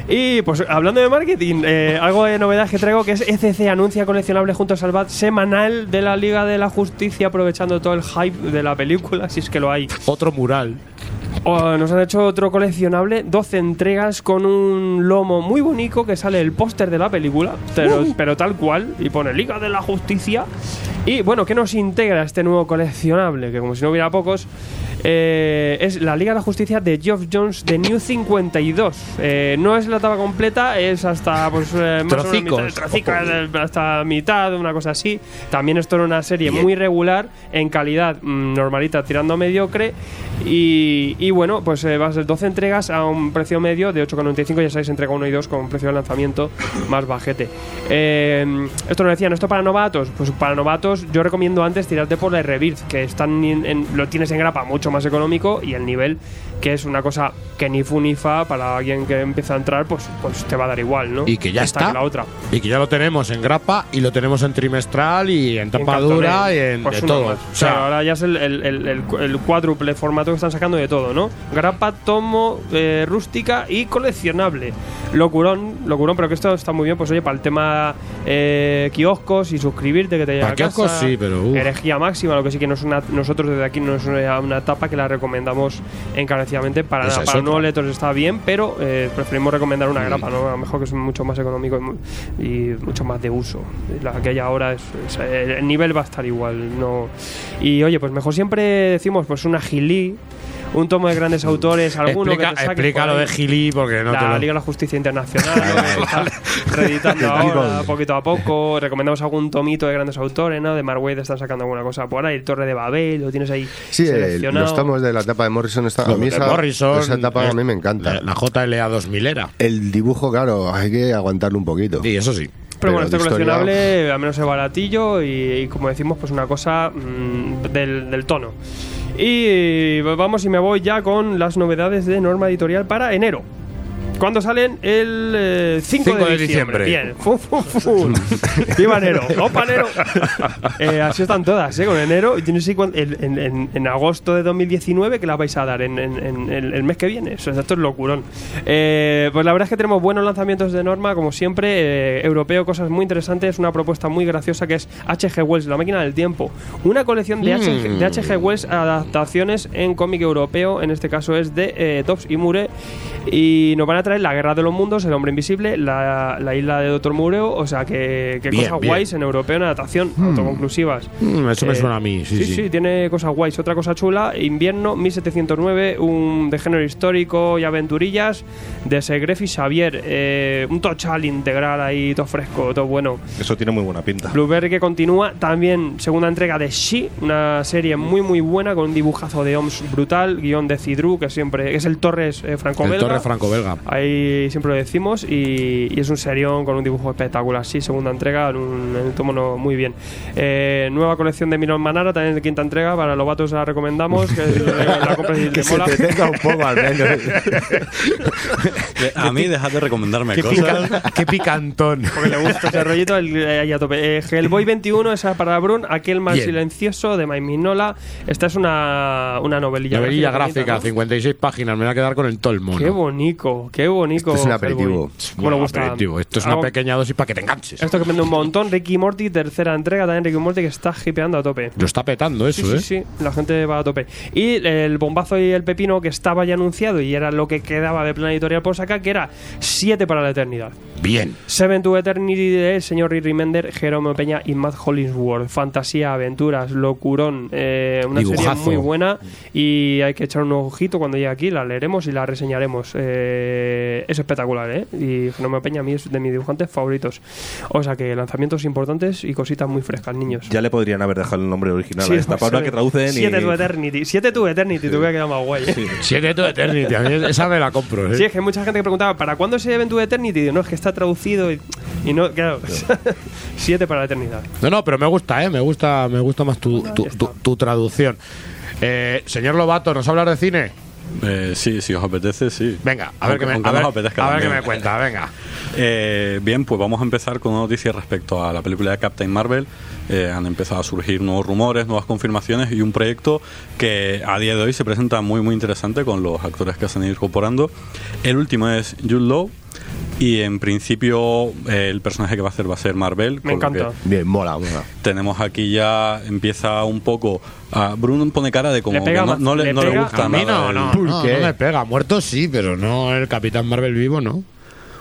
[0.08, 4.06] Y pues hablando de marketing, eh, algo de novedad que traigo que es ECC anuncia
[4.06, 5.08] coleccionable junto a Salvat
[5.42, 9.40] semanal de la Liga de la Justicia, aprovechando todo el hype de la película, si
[9.40, 9.88] es que lo hay.
[10.06, 10.76] Otro mural.
[11.42, 16.40] Oh, nos han hecho otro coleccionable, 12 entregas con un lomo muy bonito que sale
[16.40, 20.44] el póster de la película, pero, pero tal cual, y pone Liga de la Justicia.
[21.04, 23.50] Y bueno, ¿qué nos integra este nuevo coleccionable?
[23.50, 24.46] Que como si no hubiera pocos,
[25.02, 28.96] eh, es la Liga de la Justicia de Geoff Jones de New 52.
[29.18, 32.62] Eh, no es la etapa completa, es hasta pues, eh, más o menos Trocicos.
[32.62, 35.18] mitad- trocicos, eh, hasta mitad, una cosa así.
[35.50, 39.94] También esto era una serie muy regular, en calidad mm, normalita, tirando a mediocre.
[40.46, 44.62] Y, y bueno, pues va a ser 12 entregas a un precio medio de 8,95.
[44.62, 46.50] Ya sabéis, entrega 1 y 2 con precio de lanzamiento
[46.88, 47.48] más bajete.
[48.88, 50.08] Esto nos decían, ¿esto para novatos?
[50.16, 54.30] Pues para novatos, yo recomiendo antes tirarte por la Rebirth, que están en- lo tienes
[54.30, 56.18] en grapa mucho más económico y el nivel,
[56.62, 59.84] que es una cosa que ni fu ni fa para alguien que empieza a entrar,
[59.84, 61.24] pues, pues te va a dar igual, ¿no?
[61.26, 61.88] Y que ya está.
[61.88, 62.24] que la otra.
[62.52, 65.98] Y que ya lo tenemos en grapa y lo tenemos en trimestral y en tapa
[66.00, 67.26] dura y en Pues de todo.
[67.30, 67.38] más.
[67.52, 68.86] O sea, Claro, ahora ya es el, el- el-
[69.20, 71.30] el- cuádruple formato que están sacando de todo, ¿no?
[71.52, 74.72] Grapa, tomo, eh, rústica y coleccionable.
[75.12, 77.94] Locurón, locurón, pero que esto está muy bien, pues oye, para el tema
[78.24, 80.56] eh, kioscos y suscribirte que te llega a casa.
[80.56, 81.56] kioscos sí, pero, uf.
[81.56, 84.38] Herejía máxima, lo que sí que no es una, nosotros desde aquí no es una,
[84.38, 85.80] una etapa que la recomendamos
[86.14, 86.51] encarecidamente
[86.84, 90.48] para Esa Para nuevos lectores está bien, pero eh, preferimos recomendar una grapa, ¿no?
[90.48, 91.78] A lo mejor que es mucho más económico
[92.38, 93.60] y, y mucho más de uso.
[94.02, 97.08] La que hay ahora es, es- el nivel va a estar igual, no.
[97.60, 100.16] Y oye, pues mejor siempre decimos pues una gilí,
[100.74, 104.12] un tomo de grandes autores, alguno explica, que te explica lo de Gili porque no
[104.12, 104.38] la te lo.
[104.38, 105.60] Liga de la Justicia Internacional,
[106.00, 106.24] está
[106.74, 108.80] reeditando ahora poquito a poco.
[108.80, 110.74] Recomendamos algún tomito de grandes autores, ¿no?
[110.74, 112.36] De Mark Waid están sacando alguna cosa por ahí.
[112.36, 114.64] El Torre de Babel, lo tienes ahí Sí, el- seleccionado.
[114.66, 117.48] los tomos de la etapa de Morrison están Lo a mí esa, Morrison, esa etapa
[117.48, 118.14] a mí me encanta.
[118.14, 119.50] La, la JLA 2000 era.
[119.58, 122.00] El dibujo, claro, hay que aguantarlo un poquito.
[122.02, 122.48] Sí, eso sí.
[122.80, 125.28] Pero bueno, Pero este de historia- coleccionable, al menos es baratillo y,
[125.64, 128.52] y como decimos, pues una cosa mm, del, del tono.
[129.16, 133.42] Y vamos y me voy ya con las novedades de norma editorial para enero.
[134.22, 134.78] ¿Cuándo salen?
[134.82, 136.84] El eh, 5, 5 de, diciembre.
[136.84, 137.12] Bien.
[137.18, 138.08] Fu, fu, fu.
[138.78, 139.22] ¡Viva enero!
[139.40, 139.88] ¡Opa enero!
[140.78, 141.86] Eh, así están todas, ¿eh?
[141.86, 142.38] Con enero.
[142.38, 145.98] Y tienes en, en, en- en agosto de 2019 que las vais a dar en,
[145.98, 147.32] en- el, mes que viene.
[147.32, 148.22] Eso, esto es locurón.
[148.64, 152.18] Eh, pues la verdad es que tenemos buenos lanzamientos de norma, como siempre.
[152.18, 153.58] eh, europeo, cosas muy interesantes.
[153.58, 155.42] Una propuesta muy graciosa que es H.G.
[155.42, 156.52] Wells, La máquina del tiempo.
[156.84, 157.98] Una colección de H.G.
[157.98, 158.36] de H.G.
[158.36, 160.80] Wells adaptaciones en cómic europeo.
[160.80, 162.70] En este caso es de eh, Tops y Mure.
[163.26, 166.38] Y nos van a traer trae La Guerra de los Mundos, El Hombre Invisible, La,
[166.40, 168.90] la Isla de Doctor Mureo, o sea que, que Bien, cosas bien.
[168.90, 171.08] guays en europeo en adaptación, autoconclusivas.
[171.20, 172.70] Mm, eso me Eh, suena a mí, sí, sí.
[172.70, 173.58] tiene cosas guays.
[173.58, 178.44] Otra cosa chula, Invierno 1709, un de género histórico y aventurillas
[178.84, 180.00] de Segref y Xavier.
[180.04, 183.18] eh, un tochal integral ahí, todo fresco, todo bueno.
[183.40, 184.28] Eso tiene muy buena pinta.
[184.32, 188.94] Blueberry que continúa, también segunda entrega de She, una serie muy muy buena con un
[188.94, 192.98] dibujazo de OMS brutal, guion de Cidru, que siempre es el Torres eh, franco El
[192.98, 193.76] Torre Franco-Belga.
[194.02, 197.64] Ahí siempre lo decimos y, y es un serión con un dibujo espectacular.
[197.64, 199.94] Sí, segunda entrega en un, en un tomo muy bien.
[200.36, 202.96] Eh, nueva colección de Miron Manara, también de quinta entrega.
[202.96, 204.30] Para los vatos la recomendamos.
[204.32, 204.42] Que
[205.06, 205.84] la compres y te Que se mola.
[205.86, 207.08] entretenga un poco al menos.
[209.14, 210.88] A mí dejad de recomendarme Qué, cosas.
[210.88, 212.02] pica- qué picantón.
[212.14, 214.18] Porque le gusta ese rollito el- eh, ahí a tope.
[214.18, 215.82] Eh, Hellboy 21, esa para Brun.
[215.88, 216.46] Aquel más Bien.
[216.46, 217.94] silencioso de Mike Mignola.
[218.26, 219.98] Esta es una, una novelilla.
[219.98, 220.80] Novelilla bonita, gráfica, ¿no?
[220.80, 221.76] 56 páginas.
[221.76, 222.78] Me voy a quedar con el todo el mono.
[222.78, 224.30] Qué bonito, qué bonito.
[224.30, 225.10] Esto es un aperitivo.
[225.36, 225.80] ¿Cómo le gusta?
[225.82, 226.20] aperitivo.
[226.20, 227.82] Esto es una pequeña dosis para que te enganches.
[227.82, 228.70] Esto que vende un montón.
[228.70, 230.06] Ricky Morty, tercera entrega.
[230.06, 231.70] También Ricky Morty que está hipeando a tope.
[231.76, 232.78] Lo está petando eso, Sí, ¿eh?
[232.80, 234.06] sí, sí, la gente va a tope.
[234.34, 238.04] Y el bombazo y el pepino que estaba ya anunciado y era lo que quedaba
[238.04, 240.72] de plan editorial por sacar, que era 7 para la eternidad.
[241.02, 241.34] Bien.
[241.46, 245.48] Seven to Eternity del señor Rick Mender, Jerome Peña y Matt Hollingsworth.
[245.48, 247.48] Fantasía, aventuras, locurón.
[247.50, 249.18] eh, una serie muy buena
[249.52, 251.50] y hay que echar un ojito cuando llegue aquí.
[251.50, 252.92] La leeremos y la reseñaremos.
[252.94, 253.71] Eh,
[254.08, 254.86] es espectacular, ¿eh?
[254.92, 257.20] Y Jerome Peña a mí es de mis dibujantes favoritos.
[257.70, 260.48] O sea que lanzamientos importantes y cositas muy frescas, niños.
[260.50, 263.08] Ya le podrían haber dejado el nombre original Sí, a esta, para una que traducen
[263.08, 263.12] y...
[263.12, 264.04] 7 to Eternity.
[264.04, 265.64] 7 to Eternity, te hubiera quedado más guay.
[265.66, 265.86] ¿eh?
[266.00, 266.94] Siete to Eternity.
[266.94, 268.16] A mí esa me la compro, ¿eh?
[268.16, 270.38] Sí, es que hay mucha gente que preguntaba, ¿para cuándo se Event to Eternity?
[270.38, 271.60] Y digo, no, es que está traducido y,
[272.04, 272.60] y no, claro.
[273.56, 274.42] 7 para la eternidad.
[274.60, 275.50] No, no, pero me gusta, ¿eh?
[275.50, 278.16] Me gusta, me gusta más tu, tu, tu- tu traducción.
[278.80, 280.70] Eh, señor Lobato, ¿nos hablas de cine?
[281.22, 282.78] Eh, sí, si os apetece, sí.
[282.82, 284.62] Venga, a ver qué me, a ver, os apetezca a ver qué también.
[284.62, 285.28] me cuenta, venga.
[285.76, 289.30] Eh, bien, pues vamos a empezar con una noticia respecto a la película de Captain
[289.30, 289.66] Marvel.
[290.08, 293.40] Eh, han empezado a surgir nuevos rumores, nuevas confirmaciones y un proyecto
[293.78, 296.98] que a día de hoy se presenta muy muy interesante con los actores que se
[296.98, 297.70] han ido incorporando.
[298.24, 299.50] El último es Jude Law
[300.18, 303.40] y en principio eh, el personaje que va a hacer va a ser Marvel.
[303.42, 303.90] Me encanta.
[304.04, 304.84] Bien, mola, mola.
[305.02, 307.40] Tenemos aquí ya empieza un poco
[307.72, 309.90] a Bruno pone cara de como Le pega que no, no le, le no le
[309.90, 311.32] pega- gusta A mí nada no, el- no, no, qué?
[311.34, 311.84] no me pega.
[311.84, 314.44] Muerto sí, pero no el Capitán Marvel vivo, ¿no?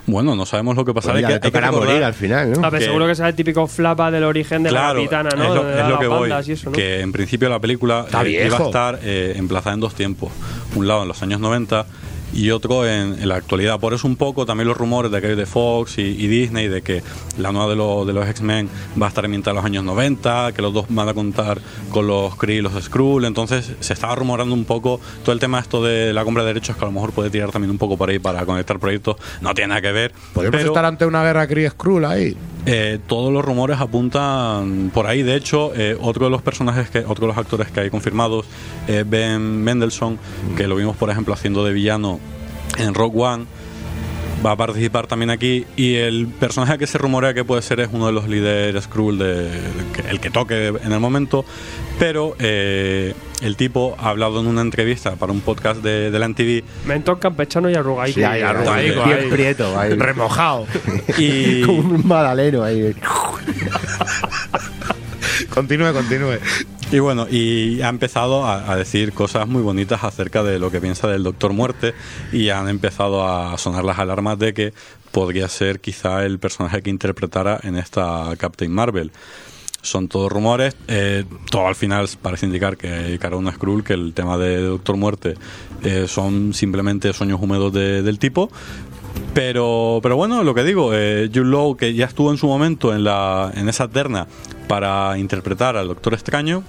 [0.08, 1.17] Bueno, no sabemos lo que Pues pasará.
[1.17, 2.65] mira, hay le que- hay que morir al final, ¿no?
[2.65, 5.30] A ver, Que- seguro que será el típico flapa del origen de la Claro, capitana,
[5.38, 5.43] ¿no?
[5.43, 6.32] es lo, es lo que voy.
[6.32, 6.71] eso, ¿no?
[6.71, 10.32] Que en principio la película eh, iba a estar eh, emplazada en dos tiempos.
[10.75, 11.86] Un lado en los años 90
[12.33, 13.79] y otro en, en la actualidad.
[13.79, 16.67] Por eso un poco también los rumores de que hay de Fox y, y Disney
[16.67, 17.03] de que
[17.37, 18.69] la nueva de, los de los X-Men
[19.01, 22.07] va a estar ambientada en los años 90, que los dos van a contar con
[22.07, 23.25] los Kree y los Skrull.
[23.25, 26.75] Entonces se estaba rumorando un poco todo el tema esto de la compra de derechos
[26.77, 29.17] que a lo mejor puede tirar también un poco por ahí para conectar proyectos.
[29.41, 30.13] No tiene nada que ver.
[30.33, 32.35] Podemos pero- estar ante una guerra Kree Skrull ahí.
[32.65, 35.24] Eh, todos los rumores apuntan por ahí.
[35.24, 38.45] De hecho, eh, otro de los personajes, que, otro de los actores que hay confirmados,
[38.88, 40.19] eh, Ben Mendelssohn,
[40.56, 42.19] que lo vimos, por ejemplo, haciendo de villano
[42.78, 43.45] en Rock One,
[44.45, 45.65] va a participar también aquí.
[45.75, 49.17] Y el personaje que se rumorea que puede ser es uno de los líderes Skrull,
[49.17, 49.49] de,
[50.10, 51.45] el que toque en el momento.
[51.99, 56.25] Pero eh, el tipo ha hablado en una entrevista para un podcast de, de la
[56.27, 58.15] NTV Mentón campechano y arrugaico.
[58.15, 59.30] Sí, ahí, arrugadico, bien ahí.
[59.30, 59.93] prieto, ahí.
[59.93, 60.65] Remojado.
[61.17, 62.95] y, Como un madaleno ahí.
[65.49, 66.38] continúe, continúe.
[66.91, 71.08] Y bueno, y ha empezado a, decir cosas muy bonitas acerca de lo que piensa
[71.08, 71.93] del Doctor Muerte
[72.34, 74.73] y han empezado a sonar las alarmas de que
[75.12, 79.12] podría ser quizá el personaje que interpretara en esta Captain Marvel.
[79.82, 84.13] Son todos rumores, eh, todo al final parece indicar que cara una Skrull, que el
[84.13, 85.36] tema de Doctor Muerte
[85.84, 88.51] eh, son simplemente sueños húmedos de- del tipo.
[89.34, 92.93] Pero, pero bueno, lo que digo, eh, Jude Law, que ya estuvo en su momento
[92.93, 94.27] en, la, en esa terna
[94.67, 96.63] para interpretar al Doctor Extraño,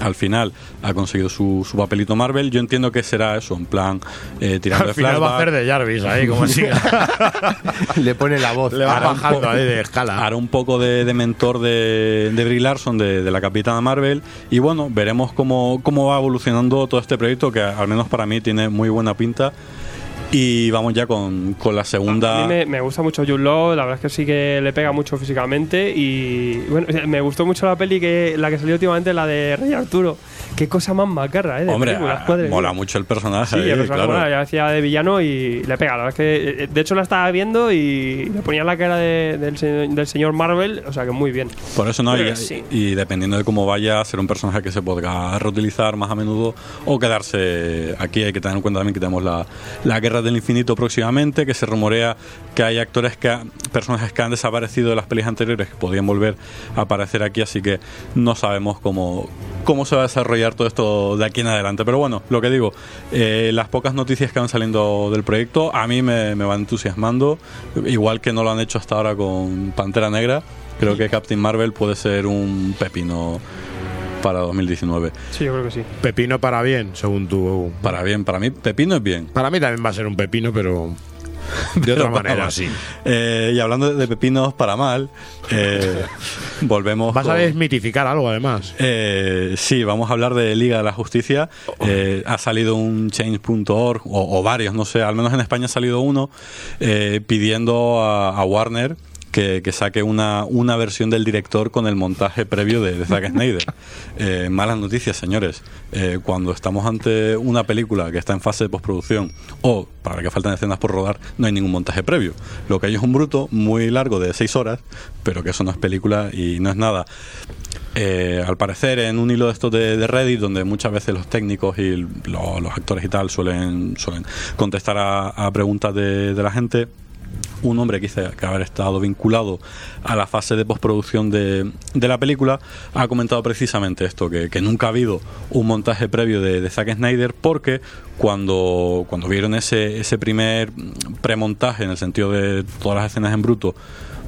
[0.00, 0.52] al final
[0.82, 2.50] ha conseguido su, su papelito Marvel.
[2.50, 4.00] Yo entiendo que será eso, en plan,
[4.40, 5.48] eh, tirando Al de final va a flashback.
[5.48, 6.80] hacer de Jarvis ahí, como siga.
[7.96, 8.72] Le pone la voz.
[8.72, 10.24] Le va Hará bajando ahí de escala.
[10.24, 14.22] Hará un poco de, de mentor de, de Brie Larson, de, de la Capitana Marvel.
[14.50, 18.40] Y bueno, veremos cómo, cómo va evolucionando todo este proyecto, que al menos para mí
[18.40, 19.52] tiene muy buena pinta.
[20.32, 22.44] Y vamos ya con, con la segunda.
[22.44, 24.90] A mí me, gusta mucho Jude Law, la verdad es que sí que le pega
[24.90, 29.26] mucho físicamente y bueno, me gustó mucho la peli que la que salió últimamente, la
[29.26, 30.16] de Rey Arturo,
[30.56, 31.64] qué cosa más macarra, ¿eh?
[31.64, 33.56] De Hombre, ah, mola mucho el personaje.
[33.56, 34.12] Sí, ahí, el personaje claro.
[34.20, 35.92] mola, ya decía de villano y le pega.
[35.96, 38.96] La verdad es que, eh, de hecho, la estaba viendo y le ponía la cara
[38.96, 41.48] de- del, del señor Marvel, o sea que muy bien.
[41.76, 42.62] Por eso no, y, sí.
[42.70, 46.54] y dependiendo de cómo vaya, ser un personaje que se podrá reutilizar más a menudo
[46.84, 48.22] o quedarse aquí.
[48.24, 49.46] Hay que tener en cuenta también que tenemos la,
[49.84, 52.16] la Guerra del Infinito próximamente, que se rumorea
[52.54, 56.06] que hay actores que ha- personajes que han desaparecido de las pelis anteriores que podrían
[56.06, 56.36] volver
[56.76, 57.80] a aparecer aquí, así que
[58.14, 59.28] no sabemos cómo,
[59.64, 61.84] cómo se va a desarrollar todo esto de aquí en adelante.
[61.84, 62.72] Pero bueno, lo que digo,
[63.12, 67.38] eh, las pocas noticias que van saliendo del proyecto a mí me, me van entusiasmando,
[67.86, 70.42] igual que no lo han hecho hasta ahora con Pantera Negra.
[70.80, 73.40] Creo que Captain Marvel puede ser un pepino
[74.22, 75.12] para 2019.
[75.30, 75.82] Sí, yo creo que sí.
[76.00, 77.72] Pepino para bien, según tú.
[77.82, 79.26] Para bien, para mí pepino es bien.
[79.26, 80.94] Para mí también va a ser un pepino, pero
[81.74, 82.68] de otra manera, sí.
[83.04, 85.10] Eh, y hablando de pepinos para mal,
[85.50, 86.02] eh,
[86.62, 87.14] volvemos.
[87.14, 88.74] Vas a desmitificar algo, además.
[88.78, 91.50] Eh, sí, vamos a hablar de Liga de la Justicia.
[91.86, 95.68] Eh, ha salido un change.org, o, o varios, no sé, al menos en España ha
[95.68, 96.30] salido uno,
[96.80, 98.96] eh, pidiendo a, a Warner
[99.32, 103.30] que, que saque una, una versión del director con el montaje previo de, de Zack
[103.30, 103.64] Snyder.
[104.18, 105.62] Eh, malas noticias, señores.
[105.90, 110.22] Eh, cuando estamos ante una película que está en fase de postproducción o para la
[110.22, 112.34] que faltan escenas por rodar, no hay ningún montaje previo.
[112.68, 114.80] Lo que hay es un bruto muy largo de seis horas,
[115.22, 117.06] pero que eso no es película y no es nada.
[117.94, 121.26] Eh, al parecer, en un hilo de estos de, de Reddit, donde muchas veces los
[121.26, 124.24] técnicos y lo- los actores y tal suelen, suelen
[124.56, 126.88] contestar a, a preguntas de, de la gente,
[127.62, 129.58] un hombre que dice que haber estado vinculado
[130.04, 132.60] a la fase de postproducción de, de la película
[132.94, 135.20] ha comentado precisamente esto, que, que nunca ha habido
[135.50, 137.80] un montaje previo de, Zack Snyder porque
[138.16, 140.72] cuando, cuando vieron ese, ese primer
[141.20, 143.74] premontaje en el sentido de todas las escenas en bruto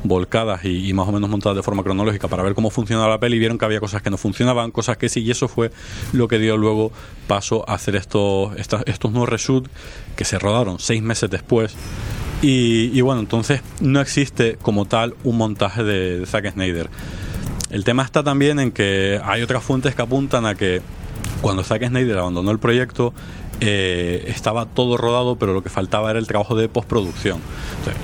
[0.04, 3.38] volcadas y, más o menos montadas de forma cronológica para ver cómo funcionaba la peli,
[3.38, 5.72] vieron que había cosas que no funcionaban, cosas que sí, y eso fue
[6.12, 6.92] lo que dio luego
[7.26, 9.70] paso a hacer estos, estos nuevos reshoots
[10.14, 11.74] que se rodaron seis meses después.
[12.42, 16.90] Y, bueno, entonces no existe como tal un montaje de, Zack Snyder.
[17.70, 20.82] El tema está también en que hay otras fuentes que apuntan a que
[21.40, 23.14] cuando Zack Snyder abandonó el proyecto
[23.60, 27.40] eh, estaba todo rodado, pero lo que faltaba era el trabajo de postproducción.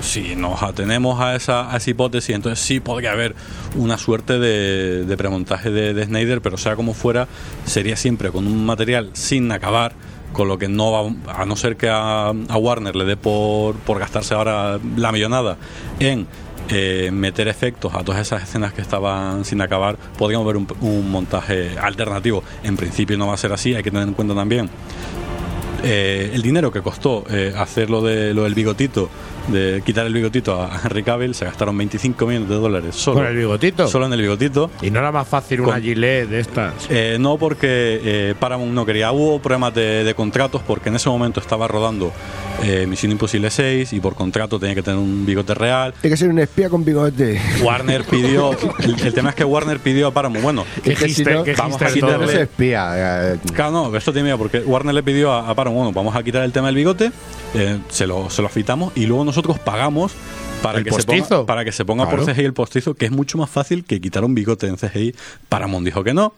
[0.01, 3.35] Si nos atenemos a esa, hipótesis, entonces sí podría haber
[3.75, 7.27] una suerte de, de premontaje de Snyder, pero sea como fuera,
[7.65, 9.93] sería siempre con un material sin acabar
[10.33, 13.75] con lo que no va, a no ser que a, a Warner le dé por,
[13.75, 15.57] por gastarse ahora la millonada
[15.99, 16.27] en
[16.69, 21.11] eh, meter efectos a todas esas escenas que estaban sin acabar, podríamos ver un, un
[21.11, 22.43] montaje alternativo.
[22.63, 24.69] En principio no va a ser así, hay que tener en cuenta también
[25.83, 29.09] eh, el dinero que costó eh, hacer lo, de, lo del bigotito,
[29.47, 33.27] de quitar el bigotito a Henry Cavill, se gastaron 25 millones de dólares solo, ¿Con
[33.27, 33.87] el bigotito?
[33.87, 34.69] solo en el bigotito.
[34.81, 36.73] Y no era más fácil una Con- gilet de estas.
[36.89, 37.67] Eh, no porque
[38.03, 42.11] eh, Paramount no quería, hubo problemas de, de contratos porque en ese momento estaba rodando
[42.63, 45.93] eh, Misión Imposible 6 y por contrato tenía que tener un bigote real.
[46.01, 47.39] Tiene que ser un espía con bigote.
[47.63, 50.91] Warner pidió, el, el tema es que Warner pidió a Paramount, bueno, Qué
[51.33, 52.25] no, qué vamos a quitarle-.
[52.25, 53.33] No espía.
[53.33, 56.15] eh, Claro, no, esto tiene miedo porque Warner le pidió a, a Paramount, bueno, vamos
[56.15, 57.11] a quitar el tema del bigote,
[57.53, 60.11] eh, se, lo, se lo afitamos y luego nosotros pagamos
[60.61, 62.25] para ¿El que, se ponga, para que se ponga Claro.
[62.25, 65.15] por CGI el postizo, que es mucho más fácil que quitar un bigote en CGI.
[65.49, 66.33] Paramount dijo que no.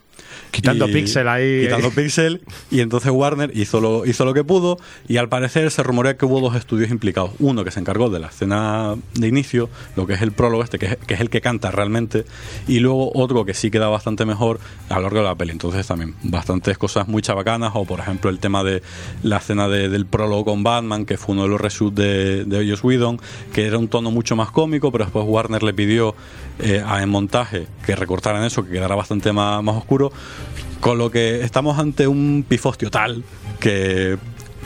[0.52, 1.62] Quitando píxel ahí.
[1.64, 2.42] Quitando píxel.
[2.70, 4.78] Y entonces Warner hizo lo, hizo lo que pudo.
[5.08, 7.32] Y al parecer se rumorea que hubo dos estudios implicados.
[7.40, 10.78] Uno que se encargó de la escena de inicio, lo que es el prólogo este,
[10.78, 12.26] que es, que es el que canta realmente.
[12.68, 15.52] Y luego otro que sí queda bastante mejor a lo largo de la peli.
[15.52, 17.72] Entonces también bastantes cosas muy chabacanas.
[17.74, 18.84] O por ejemplo el tema de
[19.24, 22.70] la escena de- del prólogo con Batman, que fue uno de los reshoots de, de
[22.70, 23.20] Joss Whedon,
[23.54, 26.16] que era un tono mucho más cómico, pero después Warner le pidió
[26.60, 30.03] eh, a- en montaje que recortaran eso, que quedara bastante más, más oscuro.
[30.80, 33.24] Con lo que estamos ante un pifostio tal
[33.60, 34.18] que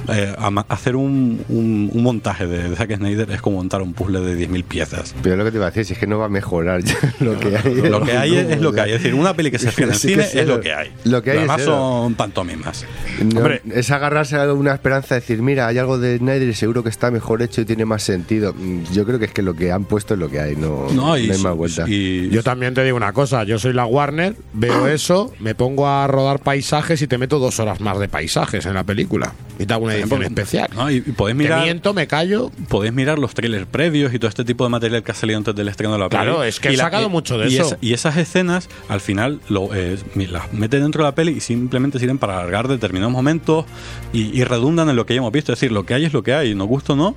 [0.09, 0.35] eh,
[0.69, 4.63] hacer un, un- un montaje de, Zack Snyder es como montar un puzzle de 10.000
[4.63, 5.15] piezas.
[5.21, 6.95] Pero lo que te iba a decir, si es que no va a mejorar ya
[7.19, 7.75] lo que hay.
[7.89, 8.91] Lo que hay es, es lo que hay.
[8.93, 10.91] Es decir, una peli que se estrena en cine es lo que hay.
[11.05, 11.71] lo que hay es demás eso.
[11.71, 12.85] son pantomimas.
[13.23, 13.61] No, Hombre.
[13.73, 16.89] es agarrarse a una esperanza de decir, mira, hay algo de Snyder y seguro que
[16.89, 18.53] está mejor hecho y tiene más sentido.
[18.53, 20.87] Mm, Yo creo que es que lo que han puesto es lo que hay, no,
[20.91, 21.85] No, no y, hay más vuelta.
[21.87, 25.87] y- Yo también te digo una cosa, yo soy la Warner, veo eso, me pongo
[25.87, 29.33] a rodar paisajes y te meto dos horas más de paisajes en la película.
[29.59, 30.69] Y te hago una edición especial.
[30.75, 32.51] no, y- y podéis Te mirar, miento, me callo.
[32.69, 35.55] podéis mirar los trailers previos y todo este tipo de material que ha salido antes
[35.55, 36.23] del estreno de la peli.
[36.23, 37.63] Claro, es que Y he sacado mucho de y eso.
[37.67, 39.97] esa- y esas escenas, al final, lo, eh,
[40.29, 43.65] las mete dentro de la peli y simplemente sirven para alargar determinados momentos
[44.13, 45.51] y, y redundan en lo que ya hemos visto.
[45.53, 47.15] Es decir, lo que hay es lo que hay, nos gusta o no,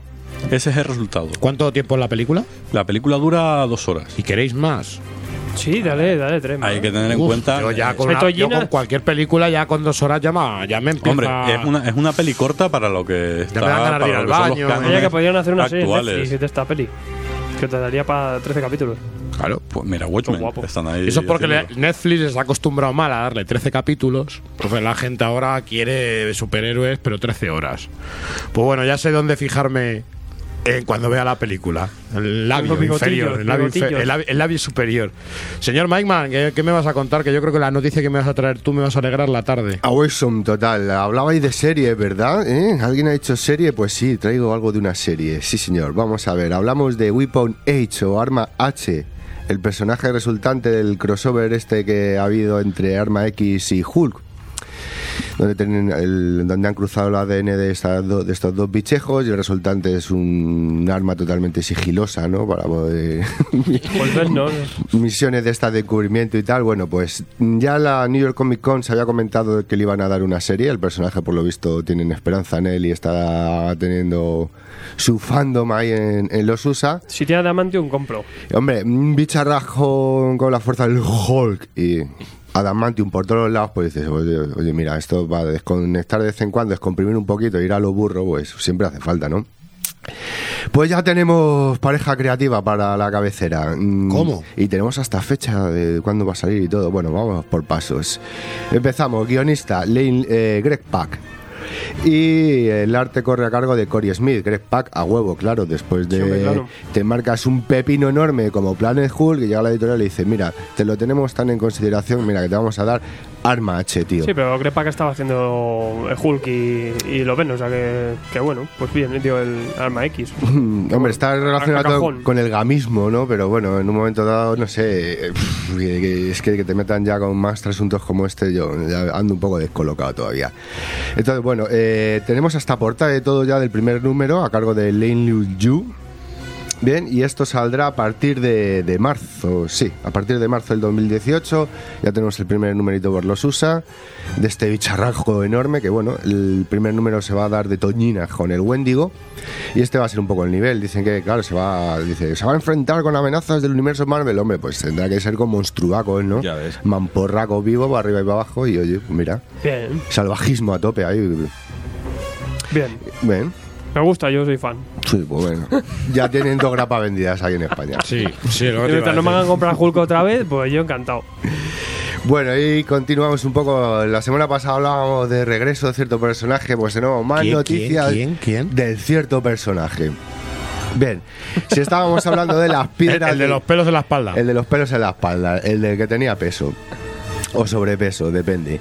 [0.51, 1.29] ese es el resultado.
[1.41, 2.45] ¿Cuánto tiempo es la película?
[2.73, 4.07] La película dura dos horas.
[4.17, 5.01] ¿Y queréis más?
[5.55, 6.59] Sí, dale, dale, tres.
[6.63, 7.61] Hay que tener en Uf, cuenta.
[7.61, 10.81] yo ya con, una- yo con cualquier película, ya con dos horas ya me, ya
[10.81, 11.11] me empieza...
[11.11, 13.61] Hombre, es una, es una peli corta para lo que está.
[13.61, 14.69] me dan ganas de para ir lo al baño.
[14.89, 16.17] Oye, que podrían hacer una serie en actuales.
[16.19, 16.89] Netflix de esta peli.
[17.59, 18.97] Que te daría para 13 capítulos.
[19.37, 19.61] Claro.
[19.69, 20.43] Pues mira, Watchmen.
[20.63, 21.09] Están ahí.
[21.09, 21.81] Eso es porque haciéndolo.
[21.81, 24.43] Netflix les ha acostumbrado mal a darle 13 capítulos.
[24.53, 27.89] Entonces la gente ahora quiere superhéroes, pero 13 horas.
[28.53, 30.05] Pues bueno, ya sé dónde fijarme
[30.65, 31.89] en cuando vea la película.
[32.15, 34.01] El labio inferior, el labio, infe- bigotillos.
[34.03, 35.11] el labio- el labio superior.
[35.61, 37.25] Señor Mikeman, ¿qué, qué me vas a contar?
[37.25, 38.99] Que yo creo que la noticia que me vas a traer tú me vas a
[38.99, 39.79] alegrar la tarde.
[39.83, 40.91] Awesome, total.
[40.91, 42.47] Hablabais de serie, ¿verdad?
[42.47, 42.79] ¿Eh?
[42.81, 43.73] ¿Alguien ha dicho serie?
[43.73, 45.41] Pues sí, traigo algo de una serie.
[45.43, 45.95] Sí, señor.
[45.95, 46.53] Vamos a ver.
[46.53, 49.05] Hablamos de Weapon H o Arma H,
[49.49, 54.21] el personaje resultante del crossover este que ha habido entre Arma X y Hulk.
[55.39, 59.27] Donde, tienen el- donde han cruzado el ADN de, estas do- de estos dos bichejos
[59.27, 62.47] y el resultante es un arma totalmente sigilosa, ¿no?
[62.47, 64.47] Para poder Pues no.
[64.93, 66.63] misiones de estas de encubrimiento y tal.
[66.63, 70.09] Bueno, pues ya la New York Comic Con se había comentado que le iban a
[70.09, 70.69] dar una serie.
[70.69, 74.51] El personaje, por lo visto, tienen esperanza en él y está teniendo
[74.97, 77.01] su fandom ahí en, en los USA.
[77.07, 78.25] Si tiene Adamantium, compro.
[78.55, 82.01] Hombre, un bicharrajo con la fuerza del Hulk y
[82.61, 86.41] Adamantium por todos lados, pues dices, oye, oye, mira, esto va a desconectar de vez
[86.41, 89.47] en cuando, descomprimir un poquito, ir a lo burro, pues siempre hace falta, ¿no?
[90.73, 93.75] Pues ya tenemos pareja creativa para la cabecera.
[93.77, 94.43] Mm, ¿Cómo?
[94.57, 96.91] Y tenemos hasta fecha de cuándo va a salir y todo.
[96.91, 98.21] Bueno, vamos por pasos.
[98.71, 99.27] Empezamos.
[99.27, 101.19] Guionista, Lane, eh, Greg Pak.
[102.05, 104.45] Y el arte corre a cargo de Cory Smith.
[104.45, 105.67] Greg Pak a huevo, claro.
[105.67, 106.17] Después de.
[106.17, 106.69] Sí, hombre, claro.
[106.93, 110.53] Te marcas un pepino enorme como Planet Hulk y llega la editorial y dice: Mira,
[110.77, 112.27] te lo tenemos tan en consideración.
[112.27, 113.01] Mira, que te vamos a dar
[113.43, 114.25] Arma H, tío.
[114.25, 118.15] Sí, pero Grepa que estaba haciendo el Hulk y, y lo ven, o sea que,
[118.33, 120.33] que bueno, pues bien, tío, el Arma X.
[120.43, 123.27] Hombre, está relacionado con el gamismo, ¿no?
[123.27, 127.05] Pero bueno, en un momento dado, no sé, eh, pff, es que, que te metan
[127.05, 130.53] ya con más trasuntos como este, yo ya ando un poco descolocado todavía.
[131.17, 134.93] Entonces, bueno, eh, tenemos hasta portada de todo ya del primer número a cargo de
[134.93, 135.87] Lane Liu Yu.
[136.83, 140.81] Bien, y esto saldrá a partir de, de marzo, sí, a partir de marzo del
[140.81, 141.69] 2018.
[142.03, 143.85] Ya tenemos el primer numerito por los USA,
[144.39, 148.27] de este bicharrajo enorme, que bueno, el primer número se va a dar de Toñina
[148.29, 149.13] con el Wendigo,
[149.75, 150.81] y este va a ser un poco el nivel.
[150.81, 154.39] Dicen que, claro, se va, dice, se va a enfrentar con amenazas del universo Marvel.
[154.39, 156.41] Hombre, pues tendrá que ser con monstruacos, ¿no?
[156.41, 156.79] Ya ves.
[156.85, 161.05] Mamporraco vivo, para arriba y para abajo, y oye, pues mira, Bien, salvajismo a tope
[161.05, 161.21] ahí.
[162.71, 162.99] bien.
[163.23, 163.53] Bien,
[163.95, 164.77] Me gusta, yo soy fan.
[165.11, 165.69] Sí, pues bueno.
[166.13, 167.99] Ya tienen dos grapas vendidas ahí en España.
[168.05, 170.83] Sí, sí, lo que mientras a no me hagan comprar Hulk otra vez, pues yo
[170.83, 171.23] encantado.
[172.25, 174.05] Bueno, y continuamos un poco.
[174.07, 178.37] La semana pasada hablábamos de regreso de cierto personaje, pues tenemos más ¿Quién, noticias quién,
[178.43, 178.75] quién, quién?
[178.75, 180.11] del cierto personaje.
[180.97, 181.23] Bien,
[181.73, 183.33] si estábamos hablando de las El, piedras.
[183.33, 184.35] el de los pelos en la espalda.
[184.37, 186.75] el de los pelos en la espalda, el del que tenía peso.
[187.55, 188.81] O sobrepeso, depende.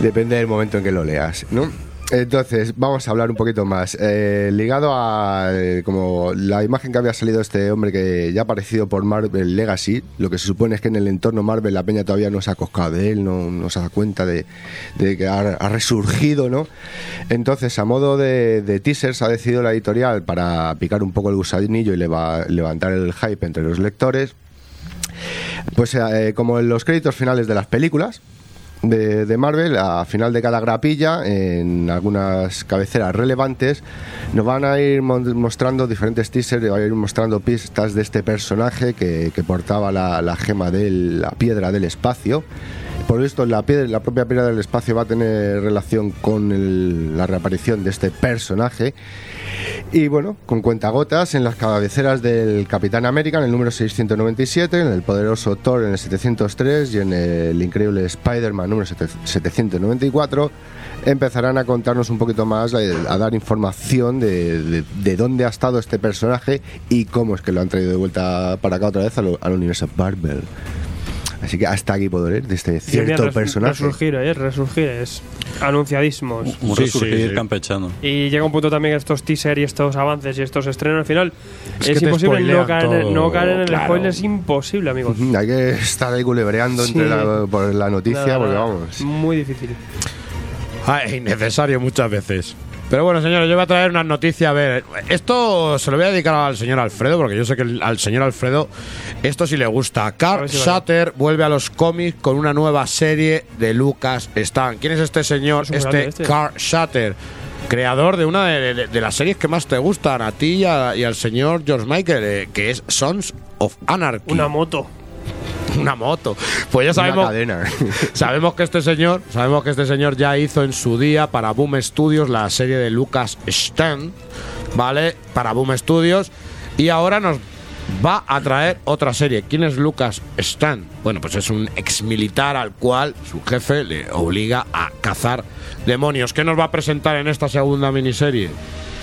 [0.00, 1.70] Depende del momento en que lo leas, ¿no?
[2.12, 3.96] Entonces, vamos a hablar un poquito más.
[4.00, 8.44] Eh, ligado a eh, como la imagen que había salido este hombre que ya ha
[8.44, 11.84] aparecido por Marvel Legacy, lo que se supone es que en el entorno Marvel la
[11.84, 14.44] peña todavía no se ha coscado de él, no, no se da cuenta de,
[14.98, 16.66] que ha, resurgido, ¿no?
[17.28, 21.36] Entonces, a modo de, de teasers, ha decidido la editorial para picar un poco el
[21.36, 24.34] gusanillo y leva- levantar el hype entre los lectores,
[25.76, 28.20] pues eh, como en los créditos finales de las películas
[28.82, 33.82] de, Marvel, a final de cada grapilla, en algunas cabeceras relevantes,
[34.32, 38.94] nos van a ir mostrando diferentes teasers, van a ir mostrando pistas de este personaje
[38.94, 42.42] que, que portaba la, la gema de la piedra del espacio.
[43.10, 47.16] Por esto, la, piedra, la propia piedra del espacio va a tener relación con el-
[47.18, 48.94] la reaparición de este personaje.
[49.90, 54.86] Y bueno, con cuentagotas en las cabeceras del Capitán América en el número 697, en
[54.86, 60.52] el poderoso Thor en el 703 y en el increíble Spider-Man número 7- 794,
[61.04, 64.84] empezarán a contarnos un poquito más, a dar información de
[65.18, 68.76] dónde ha estado este personaje y cómo es que lo han traído de vuelta para
[68.76, 70.42] acá otra vez al, al universo Marvel.
[71.42, 73.72] Así que hasta aquí puedo leer de este cierto res- personaje.
[73.84, 74.34] Resurgir, ¿eh?
[74.34, 75.22] Resurgir es
[75.62, 76.46] anunciadísimos.
[76.60, 77.34] Un Sí, resurgir sí, sí.
[77.34, 77.90] campechano.
[78.02, 81.06] Y llega un punto también que estos teasers y estos avances y estos estrenos al
[81.06, 81.32] final
[81.80, 83.84] Es es, que imposible no caer, en, el- no caer en el claro.
[83.84, 85.16] spoiler, es imposible, amigos.
[85.36, 86.92] Hay que estar ahí culebreando Sí.
[86.92, 89.00] entre la, por la noticia, Nada, porque nada, vamos.
[89.00, 89.70] Muy difícil.
[90.86, 92.54] Ah, es innecesario muchas veces.
[92.90, 94.50] Pero bueno, señores, yo voy a traer unas noticias.
[94.50, 97.62] A ver, esto se lo voy a dedicar al señor Alfredo, porque yo sé que
[97.62, 98.68] el- al señor Alfredo
[99.22, 100.10] esto sí le gusta.
[100.16, 104.76] Carl si Shutter vuelve a los cómics con una nueva serie de Lucas Stan.
[104.78, 105.64] ¿Quién es este señor?
[105.64, 106.24] Es Este, este.
[106.24, 107.14] Carl Shutter.
[107.68, 110.64] Creador de una de, de- de las series que más te gustan, a ti y,
[110.64, 114.32] a- y al señor George Michael, eh, que es Sons of Anarchy.
[114.32, 114.88] Una moto.
[115.78, 116.36] Una moto.
[116.70, 117.32] Pues ya sabemos,
[118.12, 121.80] sabemos que este señor, sabemos que este señor ya hizo en su día para Boom
[121.80, 124.12] Studios la serie de Lucas Stern,
[124.74, 125.16] ¿vale?
[125.34, 126.30] Para Boom Studios
[126.76, 127.38] y ahora nos
[128.04, 129.42] va a traer otra serie.
[129.48, 130.86] ¿Quién es Lucas Stern?
[131.02, 135.44] Bueno, pues es un ex militar al cual su jefe le obliga a cazar
[135.86, 136.32] demonios.
[136.32, 138.50] ¿Qué nos va a presentar en esta segunda miniserie?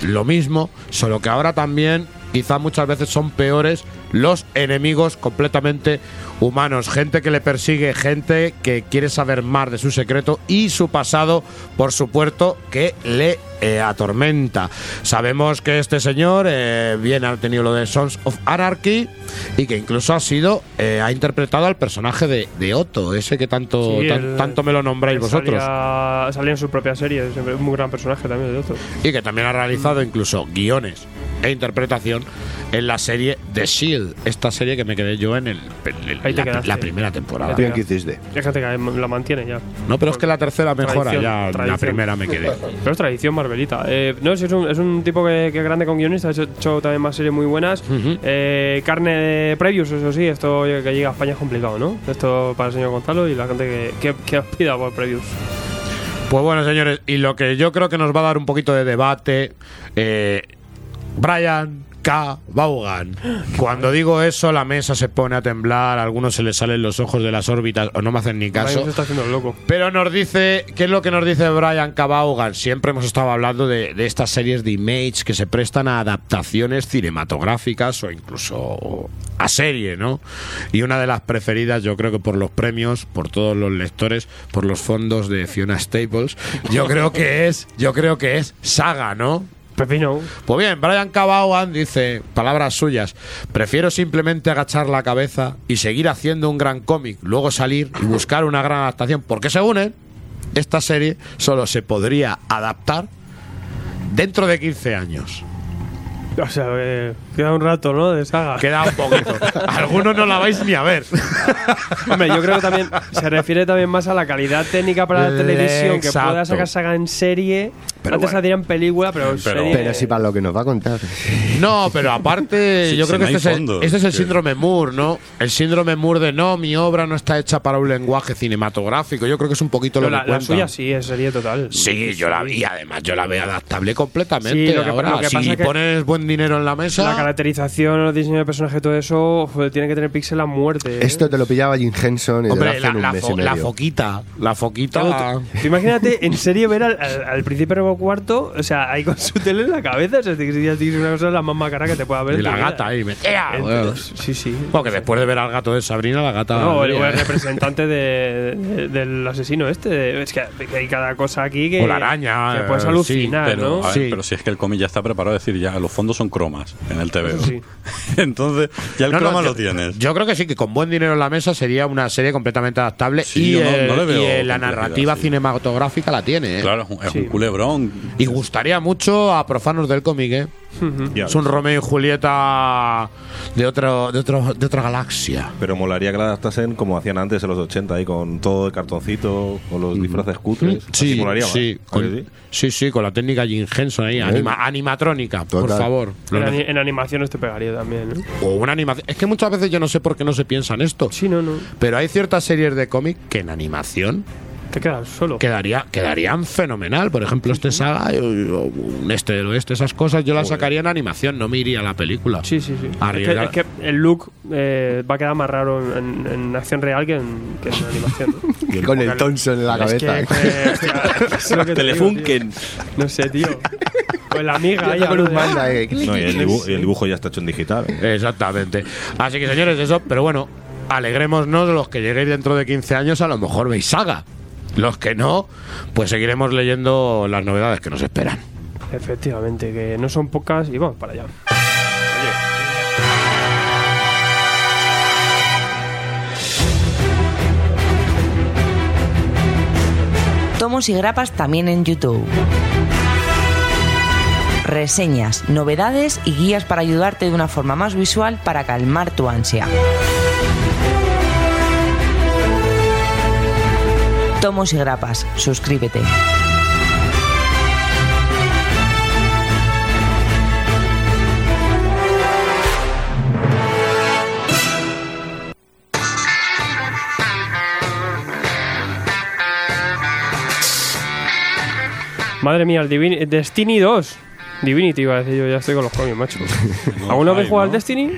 [0.04, 6.00] Lo mismo, solo que ahora también quizá muchas veces son peores los enemigos completamente
[6.40, 10.88] humanos, gente que le persigue, gente que quiere saber más de su secreto y su
[10.90, 11.44] pasado,
[11.78, 14.70] por supuesto, que le eh, atormenta.
[15.02, 19.10] Sabemos que este señor eh, bien ha tenido lo de Sons of Anarchy
[19.58, 23.48] y que incluso ha sido eh, ha interpretado al personaje de, de Otto, ese que
[23.48, 25.62] tanto Sí, tan- el- tanto me lo nombráis vosotros.
[25.62, 28.76] Salía, salía en su propia serie, es un muy gran personaje también de otro.
[29.04, 31.08] y que también ha realizado incluso guiones
[31.42, 32.24] e interpretación
[32.72, 36.62] en la serie The Shield, esta serie que me quedé yo en el, en la,
[36.66, 37.54] la primera temporada.
[37.54, 38.20] Bien que hiciste.
[38.34, 39.60] Fíjate que la mantiene ya.
[39.88, 42.52] No, pero es que la tercera mejora, Tradición, ya la primera me quedé.
[42.80, 43.86] Pero es tradición Marvelita.
[43.88, 46.82] Eh, no, es un, es un tipo que, que es grande con guionistas, ha hecho
[46.82, 47.84] también más series muy buenas.
[48.24, 51.98] Eh, carne de previews, eso sí, esto que llega a España es complicado, ¿no?
[52.08, 55.24] Esto para el señor Gonzalo y la gente que, que, que os pida por previews.
[56.30, 58.74] Pues bueno, señores, y lo que yo creo que nos va a dar un poquito
[58.74, 59.54] de debate,
[59.96, 60.42] eh,
[61.18, 62.40] Brian K.
[62.48, 63.18] Vaughan.
[63.58, 67.02] Cuando digo eso, la mesa se pone a temblar, a algunos se les salen los
[67.02, 68.84] ojos de las órbitas o no me hacen ni caso.
[68.84, 69.56] se está haciendo el loco.
[69.68, 72.08] Pero nos dice, ¿qué es lo que nos dice Brian K.
[72.08, 72.56] Vaughan?
[72.56, 76.88] Siempre hemos estado hablando de, de estas series de Image que se prestan a adaptaciones
[76.88, 80.22] cinematográficas o incluso a serie, ¿no?
[80.72, 84.30] Y una de las preferidas, yo creo que por los premios, por todos los lectores,
[84.52, 86.38] por los fondos de Fiona Staples,
[86.72, 89.44] yo creo que es, yo creo que es Saga, ¿no?
[89.78, 90.22] Pepino.
[90.46, 91.12] Pues bien, Brian.
[91.14, 93.16] Vaughan dice, palabras suyas,
[93.52, 98.44] prefiero simplemente agachar la cabeza y seguir haciendo un gran cómic, luego salir y buscar
[98.44, 99.94] una gran adaptación, porque según él,
[100.56, 103.08] esta serie solo se podría adaptar
[104.16, 105.44] dentro de 15 años.
[106.42, 108.12] O sea, eh, queda un rato, ¿no?
[108.12, 108.58] De saga.
[108.58, 109.36] Queda un poquito.
[109.68, 111.04] Algunos no la vais ni a ver.
[112.10, 115.38] Hombre, yo creo que también se refiere también más a la calidad técnica para la
[115.38, 116.30] televisión, que Exacto.
[116.30, 117.72] pueda sacar saga en serie.
[118.04, 118.40] Pero Antes bueno.
[118.40, 119.76] hacían película, pero, en Pero- serie.
[119.76, 121.00] Pero sí, para lo que nos va a contar.
[121.60, 123.82] No, pero aparte, Sí, yo creo que este, hay es el, fondo.
[123.82, 125.20] este es el Que- síndrome Moore, ¿no?
[125.40, 129.26] El síndrome Moore de no, mi obra no está hecha para un lenguaje cinematográfico.
[129.28, 130.54] Yo creo que es un poquito lo Pero la, que la cuenta.
[130.54, 131.68] suya sí, es serie total.
[131.72, 134.68] Sí, yo la vi, además yo la veo adaptable completamente.
[134.70, 137.04] Sí, lo que- Ahora, lo que si pasa que pones buen dinero en la mesa,
[137.04, 140.98] La caracterización, el diseño de personaje, todo eso, joder, tiene que tener pixel a muerte.
[140.98, 141.00] ¿eh?
[141.02, 143.52] Esto te lo pillaba Jim Henson y hombre, la, la un mes fo- y la
[143.52, 143.64] medio.
[143.66, 145.02] foquita, la foquita,
[145.62, 149.18] tú Imagínate en serie ver al, al, al príncipe Rebo Cuarto, o sea, ahí con
[149.18, 152.06] su tele en la cabeza, o sea, tienes una cosa la más macara que te
[152.06, 152.40] pueda ver.
[152.40, 152.66] y la vida.
[152.72, 153.52] gata ahí, me- ¡Ea!
[153.56, 154.56] Entonces, sí, sí.
[154.72, 156.60] Porque después de ver al gato de Sabrina, la gata.
[156.60, 160.22] No, el, eh, el representante de- de- del asesino este.
[160.22, 161.82] Es que, que hay cada cosa aquí que.
[161.84, 163.84] O la araña, Que puedes eh, alucinar, Pero, ¿no?
[163.84, 164.08] a ver, Sí.
[164.10, 166.30] pero si es que el cómic ya está preparado, es decir, ya los fondos son
[166.30, 167.44] cromas en el TVO.
[167.44, 167.62] Sí.
[168.18, 169.98] Entonces, ya el No, no, croma yo- lo tienes.
[169.98, 172.80] Yo creo que sí, que con buen dinero en la mesa sería una serie completamente
[172.82, 175.22] adaptable Sí, y, yo no- el- no le veo y el- la narrativa sí.
[175.24, 176.60] cinematográfica la tiene.
[176.60, 176.62] ¿eh?
[176.62, 177.92] Claro, es un culebrón.
[178.18, 180.48] Y gustaría mucho a profanos del cómic, ¿eh?
[181.16, 183.10] Es un Romeo y Julieta
[183.56, 185.50] de, otro, de, otro, de otra galaxia.
[185.60, 188.72] Pero molaría que la adaptasen como hacían antes en los 80, ahí con todo de
[188.72, 190.86] cartoncito, con los disfraces cutres.
[190.92, 192.72] Así Sí, molaría sí, ¿A con, sí?
[192.72, 196.14] sí, con la técnica Jim Henson ahí, anima- animatrónica, por favor.
[196.32, 198.48] En, ani- en animaciones te pegaría también, ¿no?
[198.48, 199.06] o una animación.
[199.10, 201.10] Es que muchas veces yo no sé por qué no se piensa en esto.
[201.12, 201.54] Sí, no, no.
[201.80, 204.26] Pero hay ciertas series de cómic que en animación
[204.72, 205.40] Te quedas solo.
[205.40, 207.10] quedaría, quedarían fenomenal.
[207.12, 210.88] Por ejemplo, este saga, o un este del oeste, esas cosas yo las sacaría en
[210.88, 212.44] animación, no me iría a la película.
[212.44, 212.88] Sí, sí, sí.
[212.88, 216.34] Es que, Arriesgar- es que el look eh, va a quedar más raro en, en-
[216.34, 218.36] en acción real que en, que en animación.
[218.44, 218.82] ¿no?
[218.86, 220.16] Con el Thompson en la cabeza.
[221.76, 222.52] Telefunken.
[222.98, 223.48] No sé, tío.
[224.30, 225.00] Con la amiga ahí.
[225.00, 225.88] Con un manda, eh.
[225.92, 226.38] No, y el,
[226.80, 227.86] dibujo ya está hecho en digital.
[228.02, 228.84] Exactamente.
[229.18, 230.48] Así que, señores, eso, pero bueno,
[230.90, 234.24] alegrémonos los que lleguéis dentro de 15 años, a lo mejor veis saga.
[234.78, 235.48] Los que no,
[235.94, 238.40] pues seguiremos leyendo las novedades que nos esperan.
[238.94, 241.26] Efectivamente, que no son pocas y vamos para allá.
[250.60, 252.24] Tomos y grapas también en YouTube.
[254.64, 259.68] Reseñas, novedades y guías para ayudarte de una forma más visual para calmar tu ansia.
[264.48, 265.28] Tomos y Grapas.
[265.36, 266.00] Suscríbete.
[282.42, 284.16] Madre mía, el Destiny 2.
[284.62, 286.40] Divinity iba a decir yo, ya estoy con los comios, macho.
[287.10, 288.14] ¿Alguno habéis jugado al Destiny?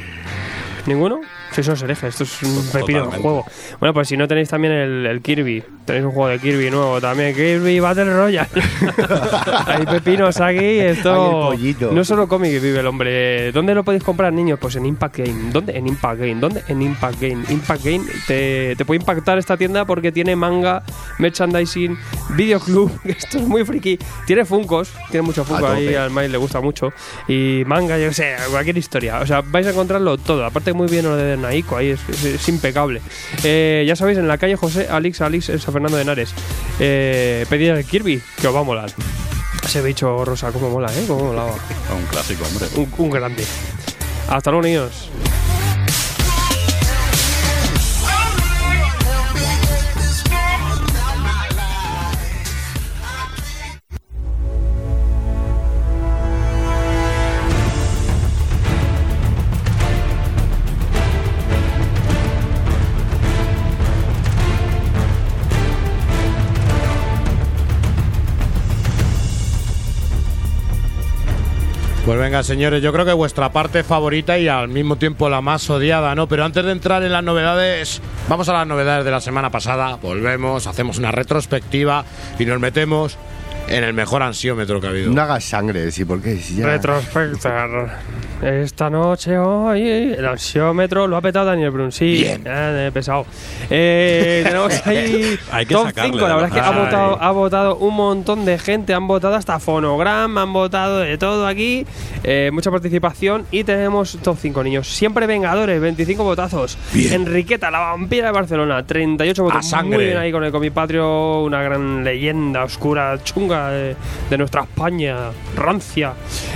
[0.86, 1.22] ¿Ninguno?
[1.52, 3.46] Sois unos herejes, esto es un pues pepino del juego.
[3.80, 7.34] Bueno, pues si no tenéis también el Kirby, tenéis un juego de Kirby nuevo también,
[7.34, 8.48] Kirby Battle Royale.
[9.66, 11.14] Hay pepinos aquí, esto.
[11.14, 11.92] Ay, el pollito.
[11.92, 13.52] No solo cómic vive el hombre.
[13.52, 14.60] ¿Dónde lo podéis comprar, niños?
[14.62, 15.50] Pues en Impact Game.
[15.52, 15.76] ¿Dónde?
[15.76, 16.36] En Impact Game.
[16.36, 16.64] ¿Dónde?
[16.68, 17.44] En Impact Game.
[17.50, 20.84] Impact Game te, te puede impactar esta tienda porque tiene manga,
[21.18, 21.98] merchandising,
[22.36, 22.92] videoclub.
[23.06, 23.98] Esto es muy friki.
[24.28, 26.94] Tiene Funcos, tiene muchos Funcos A ahí, al Mike le gusta mucho.
[27.28, 29.20] Y manga, yo qué sé, cualquier historia.
[29.22, 30.46] O sea, vais a encontrarlo todo.
[30.46, 33.02] Aparte, muy bien lo de Naiko, ahí es, es- es impecable.
[33.44, 36.34] Eh, ya sabéis, en la calle José Alix Alix en San Fernando de Henares.
[36.82, 38.92] Eh, pedid el Kirby, que os va a molar.
[39.64, 41.06] Ese bicho rosa, cómo mola, ¿eh?
[41.08, 41.54] Cómo molaba.
[41.54, 42.68] Un clásico, hombre.
[42.76, 43.46] Un, un grande.
[44.28, 45.10] Hasta luego, niños.
[72.10, 75.70] Pues venga, señores, yo creo que vuestra parte favorita y al mismo tiempo la más
[75.70, 76.28] odiada, ¿no?
[76.28, 79.95] Pero antes de entrar en las novedades, vamos a las novedades de la semana pasada,
[80.01, 82.03] volvemos, hacemos una retrospectiva
[82.39, 83.20] y nos metemos
[83.68, 85.12] en el mejor ansiómetro que ha habido.
[85.12, 86.66] No hagas sangre, sí, porque si ya...
[86.66, 87.99] Retrospectar.
[88.41, 89.82] Esta noche, hoy,
[90.18, 91.91] el ansiómetro lo ha petado Daniel Brun.
[91.91, 92.41] Sí, Bien.
[92.45, 93.26] eh, pesado.
[93.70, 96.28] Eh, tenemos ahí Hay que top sacarle 5.
[96.28, 98.93] La verdad es que ha votado, ha votado un montón de gente.
[98.93, 101.86] Han votado hasta Fonograma, han votado de todo aquí.
[102.24, 103.45] Eh, mucha participación.
[103.51, 104.88] Y tenemos top 5 niños.
[104.88, 106.78] Siempre Vengadores, 25 votazos.
[106.95, 109.68] Enriqueta, la vampira de Barcelona, 38 votos.
[109.68, 109.97] sangre.
[109.97, 113.95] Muy bien ahí con el Comipatrio, una gran leyenda oscura, chunga de,
[114.30, 115.18] de nuestra España,
[115.55, 116.14] rancia.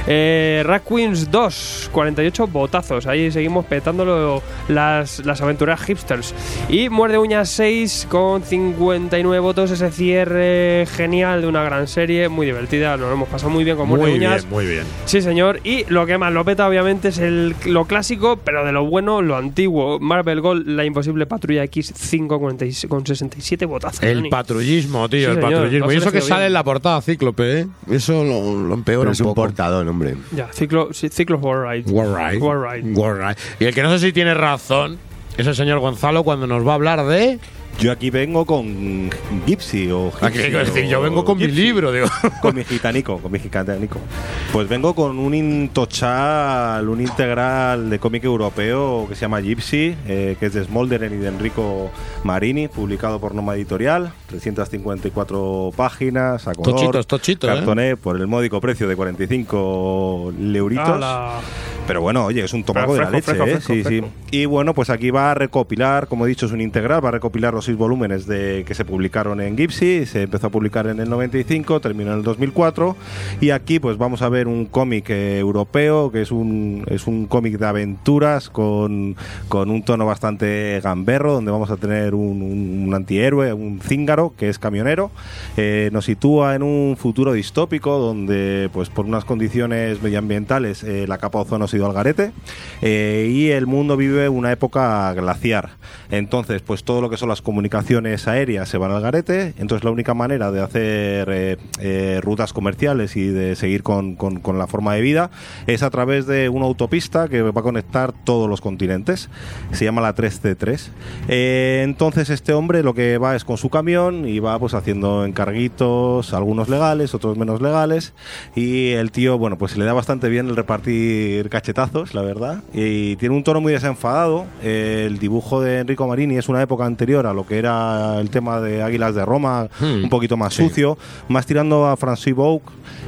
[0.08, 3.06] Eh, Rat Queens 2, 48 botazos.
[3.08, 6.34] Ahí seguimos petándolo las, las aventuras hipsters.
[6.70, 9.72] Y Muerde Uñas 6 con 59 votos.
[9.72, 12.98] Ese cierre genial de una gran serie, muy divertida.
[12.98, 14.44] Nos lo hemos pasado muy bien con Muerde muy Uñas.
[14.44, 14.84] bien, muy bien.
[15.06, 15.60] Sí, señor.
[15.64, 19.22] Y lo que más lo peta, obviamente, es el, lo clásico, pero de lo bueno,
[19.22, 20.00] lo antiguo.
[20.00, 24.04] Marvel Gold, la imposible patrulla X5 con, 46 con 67 botazos.
[24.04, 24.30] El Dani.
[24.30, 25.92] patrullismo, tío, Sí, el señor, patrullismo.
[25.92, 27.68] Y eso que sale en la portada Cíclope, ¿eh?
[27.90, 29.36] Eso lo, lo empeora Pero un es un poco.
[29.42, 30.16] portadón, hombre.
[30.36, 31.90] Ya, ciclo, sí, ciclos Warride.
[31.92, 32.38] Warride.
[32.40, 32.94] Warride.
[32.94, 33.36] Warride.
[33.60, 34.98] Y el que no sé si tiene razón
[35.38, 37.40] es el señor Gonzalo cuando nos va a hablar de.
[37.80, 39.10] Yo aquí vengo con
[39.46, 42.08] Gypsy o Aquí, Gypsy es decir, o yo vengo con mi libro, digo.
[42.42, 44.00] Con mi gitanico, con mi gitanico.
[44.52, 50.38] Pues vengo con un intochal, un integral de cómic europeo que se llama Gypsy, eh,
[50.40, 51.92] que es de Smolderen y de Enrico
[52.24, 57.54] Marini, publicado por Noma Editorial, 354 páginas, a color, Tochitos, tochitos, ¿eh?
[57.54, 60.88] cartoné por el módico precio de 45 leuritos.
[60.88, 61.40] ¡Hala!
[61.86, 63.52] Pero bueno, oye, es un tomaco de la leche, fresco, ¿eh?
[63.52, 64.08] fresco, sí, fresco.
[64.08, 64.38] sí.
[64.38, 67.12] Y bueno, pues aquí va a recopilar, como he dicho, es un integral, va a
[67.12, 71.00] recopilar los seis volúmenes de que se publicaron en Gypsy, se empezó a publicar en
[71.02, 72.96] el 95, terminó en el 2004,
[73.42, 77.26] y aquí pues vamos a ver un cómic eh, europeo, que es un, es un
[77.28, 79.16] cómic de aventuras con,
[79.50, 84.34] con un tono bastante gamberro, donde vamos a tener un, un- un antihéroe, un cíngaro,
[84.38, 85.12] que es camionero,
[85.58, 91.18] Eh, nos sitúa en un futuro distópico, donde pues por unas condiciones medioambientales eh, la
[91.20, 92.32] capa de ozono ha ido al garete,
[92.82, 95.72] eh, y el mundo vive una época glaciar.
[96.12, 99.54] Entonces, pues todo lo que son las comunicaciones aéreas se van al garete.
[99.58, 104.40] Entonces, la única manera de hacer eh, eh, rutas comerciales y de seguir con, con-
[104.40, 105.32] con la forma de vida
[105.68, 109.30] es a través de una autopista que va a conectar todos los continentes.
[109.72, 110.90] Se llama la 3C3.
[111.30, 115.26] Eh, entonces, este hombre lo que va es con su camión y va pues haciendo
[115.26, 118.14] encarguitos, algunos legales, otros menos legales.
[118.56, 122.62] Y el tío, bueno, pues se le da bastante bien el repartir cachetazos, la verdad.
[122.74, 124.46] Y tiene un tono muy desenfadado.
[124.62, 128.60] El dibujo de Enrico Marini es una época anterior a lo que era el tema
[128.60, 130.04] de Águilas de Roma, Hmm.
[130.04, 130.98] un poquito más sucio,
[131.30, 132.64] más tirando a Francis Bouc.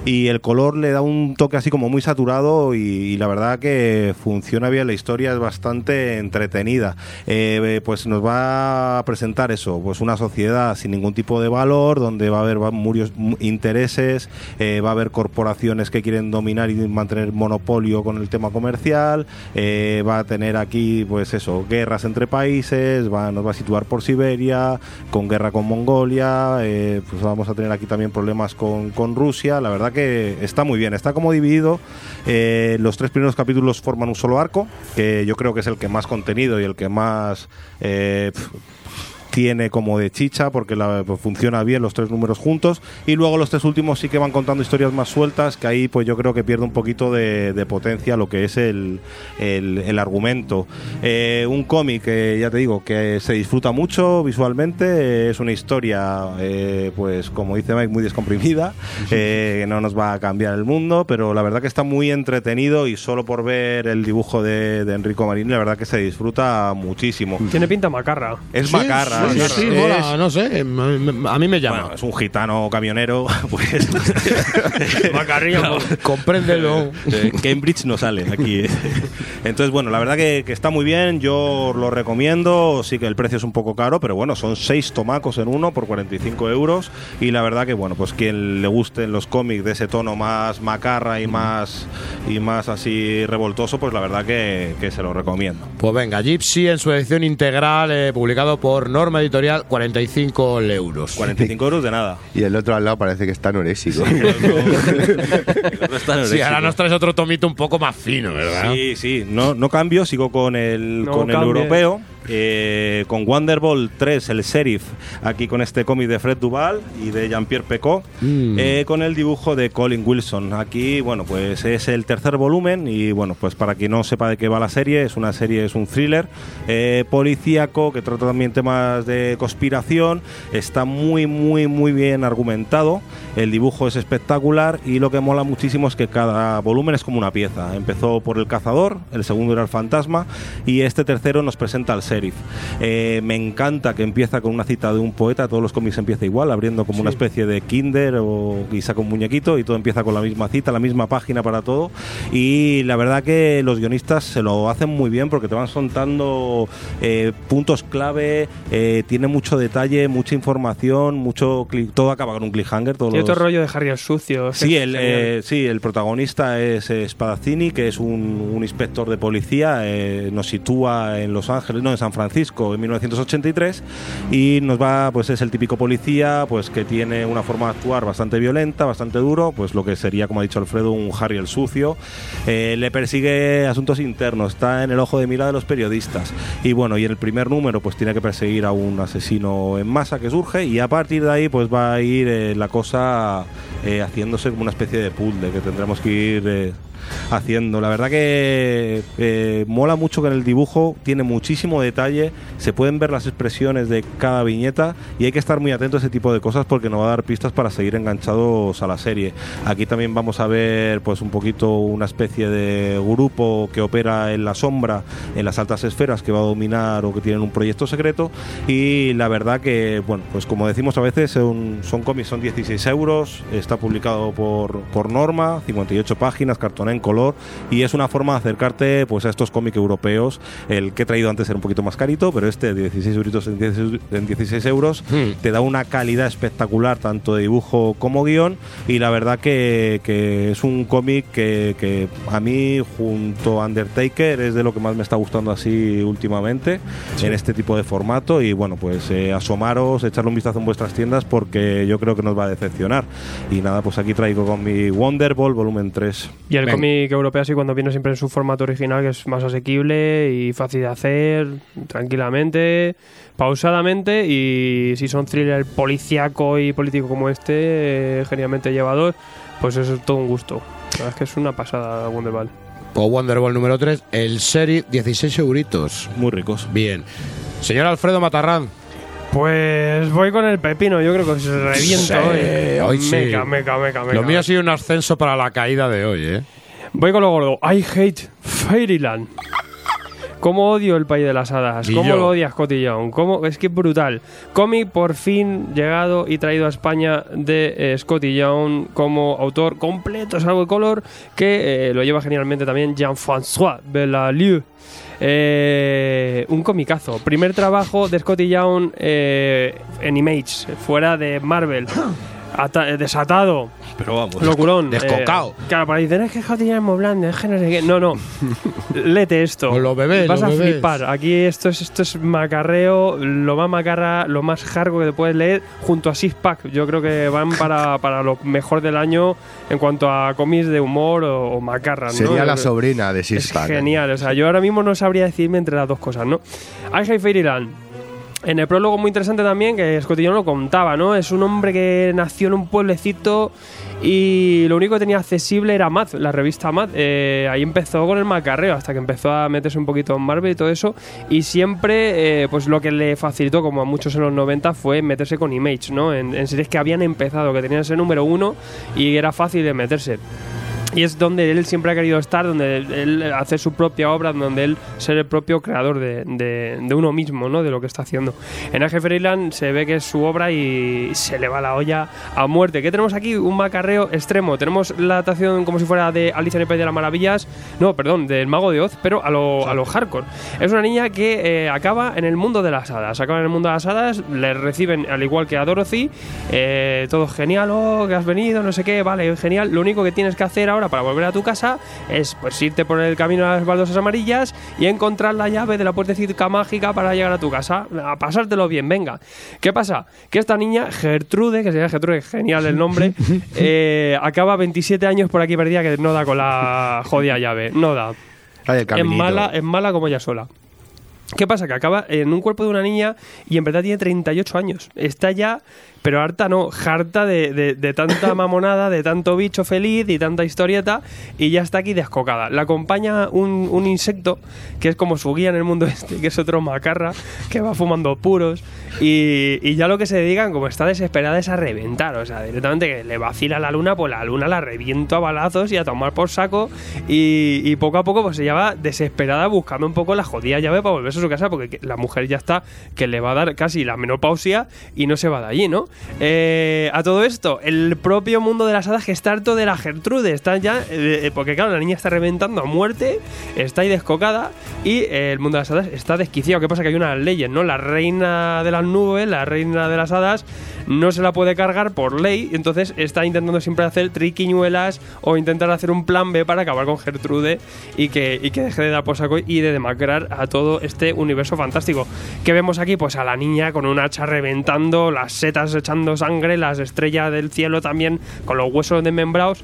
[0.06, 3.60] Y el color le da un toque así como muy saturado y, y la verdad
[3.60, 6.96] que funciona bien, la historia es bastante entretenida.
[7.28, 12.00] Eh, pues nos va a presentar eso, pues una sociedad sin ningún tipo de valor,
[12.00, 14.30] donde va a haber murios- mu- intereses,
[14.60, 19.26] eh, va a haber corporaciones que quieren dominar y mantener monopolio con el tema comercial,
[19.54, 23.86] eh, va a tener aquí, pues eso, guerras entre países, va, nos va a situar
[23.86, 24.80] por Siberia,
[25.12, 29.62] con guerra con Mongolia, eh, pues vamos a tener aquí también problemas con, con Rusia,
[29.62, 31.80] la verdad que está muy bien, está como dividido,
[32.26, 35.78] eh, los tres primeros capítulos forman un solo arco, que yo creo que es el
[35.78, 37.50] que más contenido y el que más...
[39.36, 43.38] tiene como de chicha porque la, pues, funciona bien los tres números juntos y luego
[43.38, 46.34] los tres últimos sí que van contando historias más sueltas que ahí pues yo creo
[46.34, 49.02] que pierde un poquito de, de potencia lo que es el,
[49.38, 50.68] el- el argumento.
[51.04, 55.52] Eh, un cómic que ya te digo que se disfruta mucho visualmente, eh, es una
[55.52, 58.74] historia eh, pues como dice Mike muy descomprimida,
[59.12, 62.10] eh, que no nos va a cambiar el mundo, pero la verdad que está muy
[62.10, 65.98] entretenido y solo por ver el dibujo de, de Enrico Marini la verdad que se
[65.98, 67.38] disfruta muchísimo.
[67.52, 68.38] Tiene pinta macarra.
[68.54, 68.76] Es Sí,
[69.28, 71.80] macarra, sí, sí, mola, Es- no sé, a mí me llama.
[71.82, 73.88] bueno, es un gitano camionero, pues
[75.14, 75.78] Macarrillo.
[76.02, 76.92] Compréndelo.
[77.06, 78.64] de Cambridge no sale aquí.
[79.44, 83.16] Entonces, bueno, la verdad que, que está muy bien, yo lo recomiendo, sí que el
[83.16, 86.92] precio es un poco caro, pero bueno, son seis tomacos en uno por 45 euros
[87.22, 90.62] y la verdad que, bueno, pues quien le gusten los cómics de ese tono más
[90.62, 91.88] macarra y más,
[92.28, 95.68] y más así revoltoso, pues la verdad que, que se lo recomiendo.
[95.78, 101.14] Pues venga, Gypsy en su edición integral, eh, publicado por Norma Editorial, 45 euros.
[101.16, 102.18] 45 euros de nada.
[102.34, 104.04] Y el otro al lado parece que está anorésico.
[106.30, 108.74] Sí, ahora nos traes otro tomito un poco más fino, ¿verdad?
[108.74, 112.02] Sí, sí, no, no cambio, sigo con el, No con el europeo.
[112.28, 114.82] eh, con Wonderbolt 3, el Sheriff,
[115.24, 118.56] aquí con este cómic de Fred Duval y de Jean-Pierre Pecot, Mm.
[118.58, 120.54] eh, con el dibujo de Colin Wilson.
[120.54, 124.38] Aquí, bueno, pues es el tercer volumen y, bueno, pues para quien no sepa de
[124.38, 126.28] qué va la serie, es una serie, es un thriller
[126.68, 130.22] eh, policíaco que trata también temas de conspiración.
[130.52, 133.02] Está muy, muy, muy bien argumentado.
[133.36, 137.18] El dibujo es espectacular y lo que mola muchísimo es que cada volumen es como
[137.18, 137.76] una pieza.
[137.76, 140.26] Empezó por el cazador, el segundo era el fantasma
[140.66, 142.36] y este tercero nos presenta al sheriff.
[142.80, 146.26] Eh, me encanta que empieza con una cita de un poeta, todos los cómics empieza
[146.26, 150.04] igual, abriendo como una especie de kinder o y saca un muñequito y todo empieza
[150.04, 151.92] con la misma cita, la misma página para todo
[152.32, 156.68] y la verdad que los guionistas se lo hacen muy bien porque te van soltando
[157.02, 162.98] eh, puntos clave, eh, tiene mucho detalle, mucha información, mucho todo acaba con un cliffhanger.
[162.98, 164.54] todos Tiene los- otro rollo de Harry el sucio.
[164.54, 169.18] Sí el, eh, sí, el protagonista es eh, Spadazzini, que es un, un inspector de
[169.18, 173.84] policía, eh, nos sitúa en Los Ángeles, no, en San Francisco, en 1983,
[174.32, 178.06] y nos va, pues es el típico policía, pues que tiene una forma de actuar
[178.06, 181.48] bastante violenta, bastante duro, pues lo que sería, como ha dicho Alfredo, un Harry el
[181.48, 181.98] sucio,
[182.48, 186.34] Eh, le persigue asuntos internos, está en el ojo de mira de los periodistas,
[186.64, 189.88] y bueno, y en el primer número, pues tiene que perseguir a un asesino en
[189.88, 193.46] masa que surge, y a partir de ahí, pues va a ir eh, la cosa
[193.84, 196.74] eh, haciéndose como una especie de puzzle que tendremos que ir eh,
[197.32, 197.82] haciendo.
[197.82, 203.12] La verdad que eh, mola mucho que el dibujo tiene muchísimo detalle, se pueden ver
[203.12, 206.40] las expresiones de cada viñeta y hay que estar muy atento a ese tipo de
[206.40, 209.34] cosas porque nos va a dar pistas para seguir enganchados a la serie.
[209.66, 214.46] Aquí también vamos a ver pues un poquito una especie de grupo que opera en
[214.46, 215.04] la sombra,
[215.36, 218.32] en las altas esferas que va a dominar o que tienen un proyecto secreto
[218.68, 222.86] y la verdad que bueno pues como decimos a veces son, son cómics son 16
[222.88, 227.36] euros está publicado por, por norma 58 páginas cartón en color
[227.72, 230.40] y es una forma de acercarte pues a estos cómics europeos.
[230.70, 233.48] El que he traído antes era un poquito más carito pero este de 16 euritos
[233.48, 235.04] en 16, en 16 euros
[235.42, 238.58] te da una calidad espectacular tanto de dibujo como guion.
[238.88, 244.40] Y la verdad que, que es un cómic que, que a mí junto a Undertaker
[244.42, 246.80] es de lo que más me está gustando así últimamente
[247.22, 248.42] en este tipo de formato.
[248.42, 252.24] Y bueno pues eh, asomaros echarle un vistazo en vuestras tiendas porque yo creo que
[252.24, 253.06] nos va a decepcionar.
[253.52, 256.78] Y nada pues aquí traigo con mi Wonderball volumen 3 Y el Venga.
[256.86, 260.54] Cómic europeo así cuando viene siempre en su formato original que es más asequible y
[260.54, 261.48] fácil de hacer,
[261.88, 262.96] tranquilamente,
[263.36, 267.54] pausadamente y si son thriller policíaco y político como este,
[268.22, 269.16] eh, genialmente llevados,
[269.62, 270.62] pues eso es todo un gusto.
[270.94, 272.50] La verdad es que es una pasada Wonderball.
[272.94, 276.10] O Wonderball número 3, el Sheriff, 16 euritos.
[276.18, 277.04] muy ricos Bien.
[277.62, 278.70] Señor Alfredo Matarrán.
[279.34, 282.80] Pues voy con el pepino, yo creo que se reviento Sí, hoy.
[282.80, 283.16] hoy sí.
[283.16, 284.14] Meca, meca, meca, meca.
[284.14, 286.44] Lo mío ha sido un ascenso para la caída de hoy, ¿eh?
[286.98, 287.60] Voy con lo gordo.
[287.62, 289.28] I hate Fairyland.
[290.40, 291.90] ¿Cómo odio el País de las Hadas?
[291.90, 293.12] ¿Cómo lo odias, Cotillón?
[293.12, 293.46] ¿Cómo?
[293.46, 294.22] Es que brutal.
[294.54, 300.40] Cómic por fin llegado y traído a España de eh, Scotty Young como autor completo,
[300.40, 301.04] salvo el color,
[301.36, 304.64] que eh, lo lleva genialmente también Jean-François Bellalieu.
[305.20, 307.20] Eh, un comicazo.
[307.20, 311.88] Primer trabajo de Scotty Young eh, en Image, fuera de Marvel.
[312.58, 313.70] Ata- eh, desatado.
[313.98, 314.90] pero vamos Locurón.
[314.90, 315.50] Descocao.
[315.52, 317.82] Eh, claro, para decir, es que Young es muy blando, es que no sé qué.
[317.82, 318.14] No, no.
[318.94, 319.70] Lete esto.
[319.70, 320.72] Pues lo bebés, Vas lo a bebés.
[320.74, 321.04] flipar.
[321.06, 325.36] Aquí esto es, esto es macarreo, lo más macarra, lo más hardcore que te puedes
[325.36, 326.68] leer, junto a Six Pack.
[326.70, 329.36] Yo creo que van para, para lo mejor del año
[329.70, 332.08] en cuanto a cómics de humor o, o macarra.
[332.08, 332.14] ¿no?
[332.14, 333.68] Sería la Es- sobrina de es Six Pack.
[333.68, 334.12] genial.
[334.12, 336.40] O sea, yo ahora mismo no sabría decidirme entre las dos cosas, ¿no?
[336.94, 337.85] I Hate Fairyland.
[338.46, 341.16] En el prólogo muy interesante también, que Young lo contaba, ¿no?
[341.16, 343.52] Es un hombre que nació en un pueblecito
[344.04, 346.90] y lo único que tenía accesible era Mad, la revista Mad.
[346.94, 350.52] Eh, ahí empezó con el macarreo, hasta que empezó a meterse un poquito en Marvel
[350.52, 350.94] y todo eso.
[351.28, 355.02] Y siempre, eh, pues lo que le facilitó, como a muchos en los 90, fue
[355.02, 356.14] meterse con Image, ¿no?
[356.14, 358.54] En, en series que habían empezado, que tenían ese número uno
[358.96, 360.20] y era fácil de meterse.
[360.96, 364.64] Y es donde él siempre ha querido estar, donde él hace su propia obra, donde
[364.64, 367.62] él ser el propio creador de, de- de uno mismo, ¿no?
[367.64, 368.34] De lo que está haciendo.
[368.72, 372.08] En Age Fairyland se ve que es su obra y se le va la olla
[372.36, 372.82] a muerte.
[372.82, 373.36] ¿Qué tenemos aquí?
[373.36, 374.58] Un macarreo extremo.
[374.58, 377.48] Tenemos la adaptación como si fuera de Alicia en el País de las Maravillas,
[377.80, 380.26] no, perdón, del Mago de Oz, pero a lo, a lo hardcore.
[380.60, 383.20] Es una niña que eh, acaba en el mundo de las hadas.
[383.20, 386.10] Acaba en el mundo de las hadas, le reciben al igual que a Dorothy,
[386.52, 389.72] eh, todo genial, oh, que has venido, no sé qué, vale, genial.
[389.72, 391.80] Lo único que tienes que hacer ahora para volver a tu casa
[392.10, 395.84] es pues irte por el camino a las baldosas amarillas y encontrar la llave de
[395.84, 397.88] la puertecita mágica para llegar a tu casa.
[398.04, 399.20] A pasártelo bien, venga.
[399.60, 400.06] ¿Qué pasa?
[400.30, 403.14] Que esta niña, Gertrude, que se llama Gertrude, genial el nombre,
[403.56, 407.72] eh, acaba 27 años por aquí perdida que no da con la jodida llave.
[407.72, 408.14] No da.
[408.68, 410.48] Es mala, es mala como ella sola.
[411.38, 411.68] ¿Qué pasa?
[411.68, 413.16] Que acaba en un cuerpo de una niña
[413.50, 414.90] y en verdad tiene 38 años.
[414.96, 415.62] Está ya,
[416.06, 420.46] pero harta no, harta de, de- de tanta mamonada, de tanto bicho feliz y tanta
[420.46, 421.02] historieta
[421.40, 422.52] y ya está aquí descocada.
[422.52, 424.38] La acompaña un, un insecto
[424.80, 427.12] que es como su guía en el mundo este, que es otro macarra,
[427.50, 428.64] que va fumando puros
[429.02, 432.16] y, y ya lo que se dedican, como está desesperada, es a reventar.
[432.18, 435.72] O sea, directamente que le vacila la luna, pues la luna la reviento a balazos
[435.72, 436.70] y a tomar por saco
[437.08, 440.84] y, y poco a poco pues ella va desesperada buscando un poco la jodida llave
[440.84, 442.62] para volverse a su casa porque que- la mujer ya está
[442.96, 445.86] que le va a dar casi la menopausia y no se va de allí, ¿no?
[446.20, 449.76] Eh, a todo esto, el propio mundo de las hadas que está harto de la
[449.76, 453.20] Gertrude, está ya, eh, porque claro, la niña está reventando a muerte,
[453.58, 454.52] está ahí descocada
[454.86, 456.62] y eh, el mundo de las hadas está desquiciado.
[456.62, 456.84] ¿Qué pasa?
[456.84, 457.64] Que hay unas leyes, ¿no?
[457.64, 460.46] La reina de las nubes, la reina de las hadas,
[460.88, 465.70] no se la puede cargar por ley, entonces está intentando siempre hacer triquiñuelas o intentar
[465.72, 467.60] hacer un plan B para acabar con Gertrude
[467.98, 471.14] y que, y que deje de dar por saco y de demacrar a todo este
[471.14, 472.08] universo fantástico.
[472.44, 472.98] ¿Qué vemos aquí?
[472.98, 477.52] Pues a la niña con un hacha reventando, las setas echando sangre, las estrellas del
[477.52, 479.64] cielo también con los huesos desmembrados.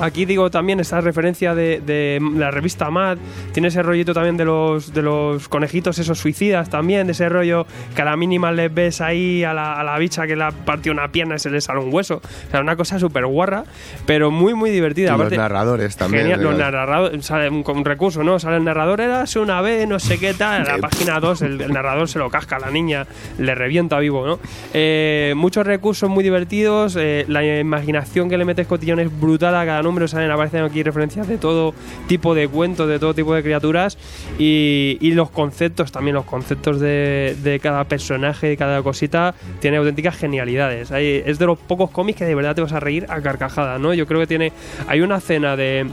[0.00, 3.18] Aquí digo también esta referencia de, de la revista Mad,
[3.52, 7.66] tiene ese rollito también de los, de los conejitos esos suicidas también, de ese rollo
[7.94, 10.50] que a la mínima les ves ahí a la, a la bicha que le ha
[10.50, 12.16] partido una pierna y se le sale un hueso.
[12.16, 13.64] O sea, una cosa súper guarra,
[14.06, 15.14] pero muy muy divertida.
[15.14, 16.24] Y los narradores también.
[16.24, 18.38] Genial, los narradores, sale un, recurso, ¿no?
[18.38, 20.62] Sale el narrador, eras una vez, no sé qué tal.
[20.62, 23.06] En la página 2, el, el narrador se lo casca a la niña,
[23.38, 24.38] le revienta vivo, ¿no?
[24.72, 29.64] Eh, muchos recursos muy divertidos, eh, la imaginación que le metes cotillón es brutal a
[29.64, 30.08] cada número.
[30.08, 31.74] Salen, aparecen aquí referencias de todo
[32.08, 33.96] tipo de cuentos, de todo tipo de criaturas
[34.38, 40.90] y, los conceptos también, los conceptos de, cada personaje, de cada cosita, tiene auténticas genialidades.
[40.90, 43.94] Es de los pocos cómics que de verdad te vas a reír a carcajadas, ¿no?
[43.94, 44.52] Yo creo que tiene.
[44.88, 45.86] Hay una cena de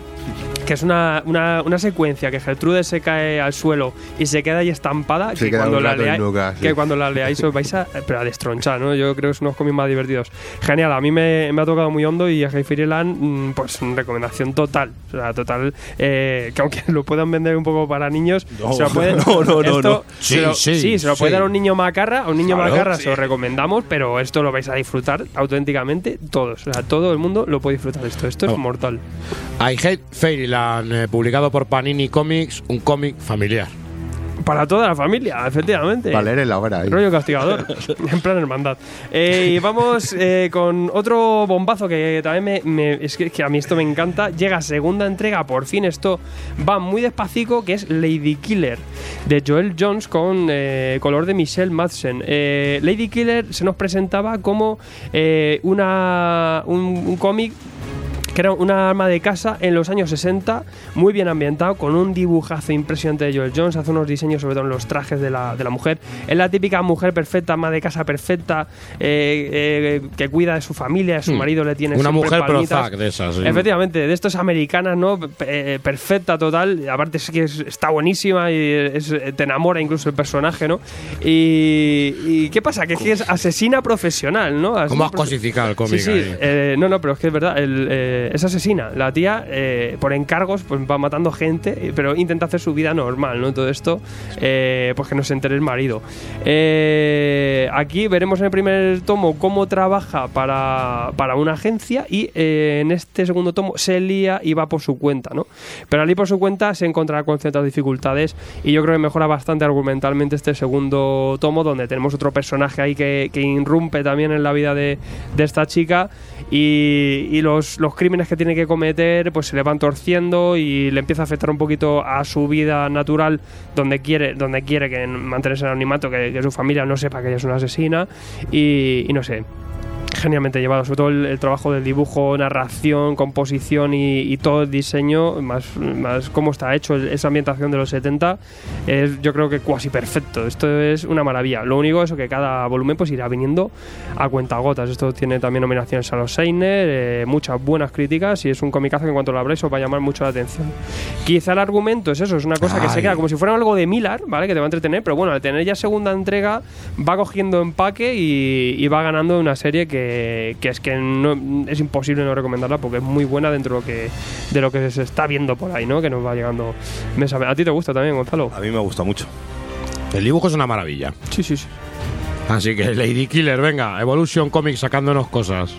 [0.66, 4.60] que es una, una, una secuencia que Gertrude se cae al suelo y se queda
[4.60, 6.62] ahí estampada Se que, queda cuando la leáis, nuca, sí.
[6.62, 8.94] que cuando la leáis os vais a, pero a destronchar, ¿no?
[8.96, 10.32] Yo creo que es unos cómics más divertidos.
[10.62, 14.54] Genial, a mí me, me ha tocado muy hondo y a Fairyland, mm, pues recomendación
[14.54, 14.92] total.
[15.08, 18.84] O sea, total, eh, que aunque lo puedan vender un poco para niños, No, se
[18.84, 20.04] lo pueden, no, no, no, esto no.
[20.20, 21.34] se Sí, lo- sí, se lo puede sí.
[21.34, 23.04] dar a un niño macarra, a un niño Claro, macarra sí.
[23.04, 26.68] se lo recomendamos, pero esto lo vais a disfrutar auténticamente todos.
[26.68, 28.28] O sea, todo el mundo lo puede disfrutar esto.
[28.28, 29.00] Esto es mortal.
[29.60, 33.68] I Hate Fairyland, eh, publicado por Panini Comics, un cómic familiar.
[34.46, 36.10] Para toda la familia, efectivamente.
[36.12, 36.80] Para leer en la hora.
[36.80, 36.90] ahí.
[36.90, 37.64] Rollo castigador,
[38.12, 38.76] en plan hermandad.
[39.12, 43.50] Eh, y vamos eh, con otro bombazo que también me, me- es que, que a
[43.50, 44.32] mí esto me encanta.
[44.32, 46.20] Llega segunda entrega, por fin esto
[46.68, 48.80] va muy despacito, que es Lady Killer,
[49.28, 52.24] de Joel Jones con eh, color de Michelle Madsen.
[52.26, 54.80] Eh, Lady Killer se nos presentaba como
[55.14, 57.54] eh, una, un, un cómic
[58.34, 60.64] que era una arma de casa en los años 60,
[60.96, 64.64] muy bien ambientado, con un dibujazo impresionante de Joel Jones, hace unos diseños sobre todo
[64.64, 65.98] en los trajes de la, de la mujer.
[66.28, 68.68] Es la típica mujer perfecta, ama de casa perfecta,
[69.00, 71.38] eh, eh, que cuida de su familia, de su Hmm.
[71.38, 72.42] marido le tiene Una mujer.
[72.46, 73.36] Prozac de esas.
[73.36, 73.42] sí.
[73.46, 75.20] Efectivamente, de estos americanas, ¿no?
[75.42, 76.88] Eh, perfecta total.
[76.90, 80.80] Aparte es que es- está buenísima y es- te enamora incluso el personaje, ¿no?
[81.24, 82.86] Y, y ¿qué pasa?
[82.88, 84.70] Que es que es asesina profesional, ¿no?
[84.72, 86.00] ¿Cómo Asesina has profe- cosificado el Sí, cómic?
[86.00, 86.12] sí.
[86.42, 87.58] eh, no, no, pero es que es verdad.
[87.58, 87.88] El,
[88.22, 88.92] eh, es asesina.
[88.96, 93.42] La tía, eh, por encargos, pues va matando gente, pero intenta hacer su vida normal,
[93.42, 93.54] ¿no?
[93.54, 94.00] Todo esto,
[94.38, 96.02] eh, pues que no se entere el marido.
[97.74, 103.26] Aquí veremos en el primer tomo cómo trabaja para, para una agencia y en este
[103.26, 105.48] segundo tomo se lía y va por su cuenta, ¿no?
[105.90, 109.28] Pero al por su cuenta se encontrará con ciertas dificultades y yo creo que mejora
[109.28, 114.44] bastante argumentalmente este segundo tomo donde tenemos otro personaje ahí que, que irrumpe también en
[114.44, 114.98] la vida de,
[115.36, 116.10] de esta chica
[116.52, 121.00] y, los, los crímenes que tiene que cometer pues se le van torciendo y le
[121.00, 123.40] empieza a afectar un poquito a su vida natural
[123.76, 127.38] donde quiere donde quiere que mantenerse en anonimato que, su familia no sepa que ella
[127.38, 128.08] es una asesina
[128.52, 129.44] y no sé
[130.16, 134.72] genialmente llevado, sobre todo el, el trabajo del dibujo, narración, composición y, y todo el
[134.72, 138.38] diseño, más, más cómo está hecho esa ambientación de los 70,
[138.88, 140.46] es yo creo que cuasi perfecto.
[140.46, 141.64] Esto es una maravilla.
[141.64, 143.72] Lo único es que cada volumen pues irá viniendo
[144.16, 144.90] a cuentagotas.
[144.90, 149.04] Esto tiene también nominaciones a los Seiner, eh, muchas buenas críticas y es un comicazo
[149.06, 150.68] que en cuanto lo abráis os va a llamar mucho la atención.
[151.26, 153.76] Quizá el argumento es eso, es una cosa que se queda como si fuera algo
[153.76, 154.48] de Miller, ¿vale?
[154.48, 156.62] Que te va a entretener, pero bueno, al tener ya segunda entrega
[156.98, 160.01] va cogiendo empaque y, y va ganando una serie que,
[160.60, 163.86] que es que no, es imposible no recomendarla porque es muy buena dentro de lo
[163.86, 164.10] que,
[164.52, 166.02] de lo que se está viendo por ahí, ¿no?
[166.02, 166.74] Que nos va llegando
[167.18, 167.50] mes a mes.
[167.50, 168.52] ¿A ti te gusta también, Gonzalo?
[168.56, 169.26] A mí me gusta mucho.
[170.14, 171.14] El dibujo es una maravilla.
[171.30, 171.68] Sí, sí, sí.
[172.50, 175.74] Así que Lady Killer, venga, Evolution Comics sacándonos cosas.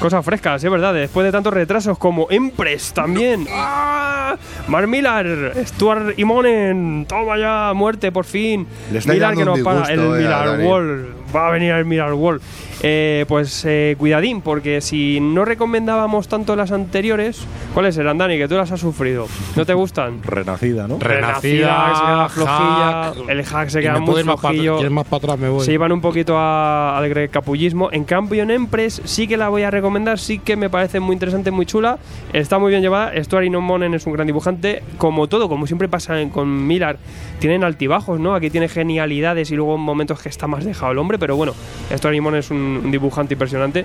[0.00, 0.92] Cosas frescas, es verdad.
[0.92, 3.46] Después de tantos retrasos como Empress también.
[3.52, 4.36] ¡Ah!
[4.68, 7.06] Mark Millar, Stuart Imonen.
[7.08, 8.66] Toma ya, muerte por fin.
[8.90, 9.92] Dando que nos para.
[9.92, 10.64] El eh, Dani.
[10.64, 11.14] Wall.
[11.34, 12.40] Va a venir el Millar Wall.
[12.86, 18.36] Eh, pues eh, cuidadín, porque si no recomendábamos tanto las anteriores, ¿cuáles eran, Dani?
[18.36, 19.26] Que tú las has sufrido.
[19.56, 20.22] ¿No te gustan?
[20.22, 20.98] Renacida, ¿no?
[20.98, 23.02] Renacida, se queda flojilla.
[23.04, 23.28] Hack.
[23.28, 24.74] El hack se Y queda muy ir más para flojillo.
[24.76, 25.38] ¿Quieres más para atrás?
[25.38, 25.64] Me voy.
[25.64, 27.88] Se iban un poquito a- al capullismo.
[27.90, 31.50] En cambio, en Empress sí que la voy recomendar, sí que me parece muy interesante,
[31.50, 31.98] muy chula.
[32.32, 33.12] Está muy bien llevada.
[33.22, 34.82] Stuart Monen es un gran dibujante.
[34.98, 36.98] Como todo, como siempre pasa con Millar,
[37.38, 38.34] tienen altibajos, ¿no?
[38.34, 41.54] Aquí tiene genialidades y luego momentos que está más dejado el hombre, pero bueno,
[41.92, 43.84] Stuart Monen es un, un dibujante impresionante.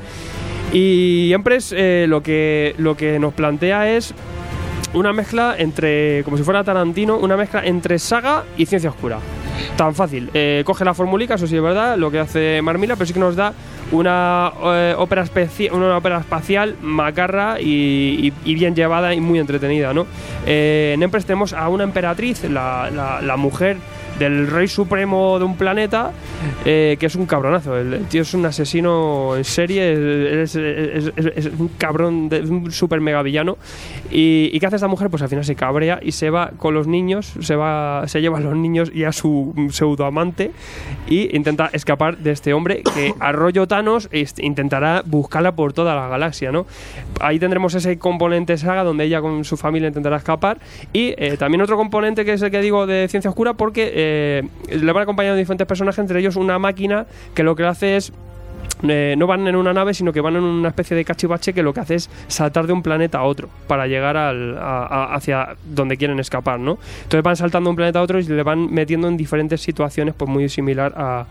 [0.71, 4.13] Y Empress eh, lo, que, lo que nos plantea es
[4.93, 9.19] una mezcla entre, como si fuera Tarantino, una mezcla entre saga y ciencia oscura.
[9.75, 10.29] Tan fácil.
[10.33, 13.19] Eh, coge la formulica, eso sí es verdad, lo que hace Marmila, pero sí que
[13.19, 13.53] nos da
[13.91, 15.23] una, eh, ópera,
[15.71, 19.93] una ópera espacial macarra y, y- bien llevada y muy entretenida.
[19.93, 20.05] ¿no?
[20.45, 23.77] Eh, en tenemos a una emperatriz, la, la- la mujer
[24.20, 26.11] del rey supremo de un planeta,
[26.65, 27.78] eh, que es un cabronazo.
[27.78, 32.30] El, el tío es un asesino en serie, es, es- es- es- es un cabrón,
[32.30, 33.57] de, un super mega villano.
[34.11, 35.09] Y, ¿Y qué hace esta mujer?
[35.09, 38.38] Pues al final se cabrea y se va con los niños, se va se lleva
[38.38, 40.51] a los niños y a su pseudo amante
[41.07, 46.07] y intenta escapar de este hombre que a rollo Thanos intentará buscarla por toda la
[46.07, 46.65] galaxia, ¿no?
[47.22, 50.57] Ahí tendremos ese componente saga donde ella con su familia intentará escapar
[50.93, 54.09] y eh, también otro componente que es el que digo de ciencia oscura porque eh,
[54.70, 58.14] le van acompañando diferentes personajes, entre ellos una máquina que lo que hace es
[58.88, 61.63] eh, no van en una nave, sino que van en una especie de cachivache que
[61.63, 65.15] lo que hace es saltar de un planeta a otro para llegar al- a- a-
[65.15, 66.77] hacia donde quieren escapar, ¿no?
[67.03, 70.13] Entonces van saltando de un planeta a otro y le van metiendo en diferentes situaciones,
[70.15, 71.25] pues muy similar a,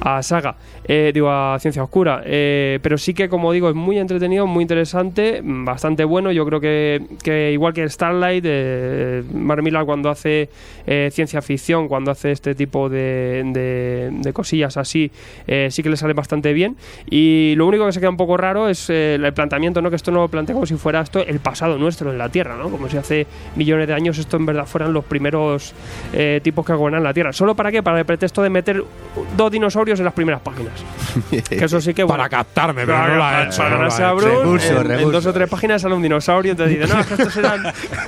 [0.00, 2.22] a Saga, eh, digo, a Ciencia Oscura.
[2.24, 6.32] Eh, pero sí que, como digo, es muy entretenido, muy interesante, bastante bueno.
[6.32, 10.48] Yo creo que, que igual que Starlight, eh, Mark Millar cuando hace
[10.86, 15.10] eh, ciencia ficción, cuando hace este tipo de, de- de cosillas así,
[15.46, 16.76] eh, sí que le sale bastante bien.
[17.08, 19.90] Y lo único que se queda un poco raro es eh, el planteamiento, ¿no?
[19.90, 22.56] Que esto no lo plantea como si fuera esto el pasado nuestro en la Tierra,
[22.56, 22.68] ¿no?
[22.70, 23.26] Como si hace
[23.56, 25.72] millones de años esto en verdad fueran los primeros
[26.12, 27.32] eh, tipos que gobernan la Tierra.
[27.32, 27.82] ¿Solo para qué?
[27.82, 28.82] Para el pretexto de meter
[29.36, 30.72] dos dinosaurios en las primeras páginas.
[31.48, 33.62] que eso sí que bueno, Para captarme, pero Para no lo ha para hecho.
[33.62, 34.20] no lo ganarse ha a hecho.
[34.42, 37.06] Bruce, Recurso, en, dos o tres páginas sale un dinosaurio y te dice, no, es
[37.06, 37.66] que estos eran.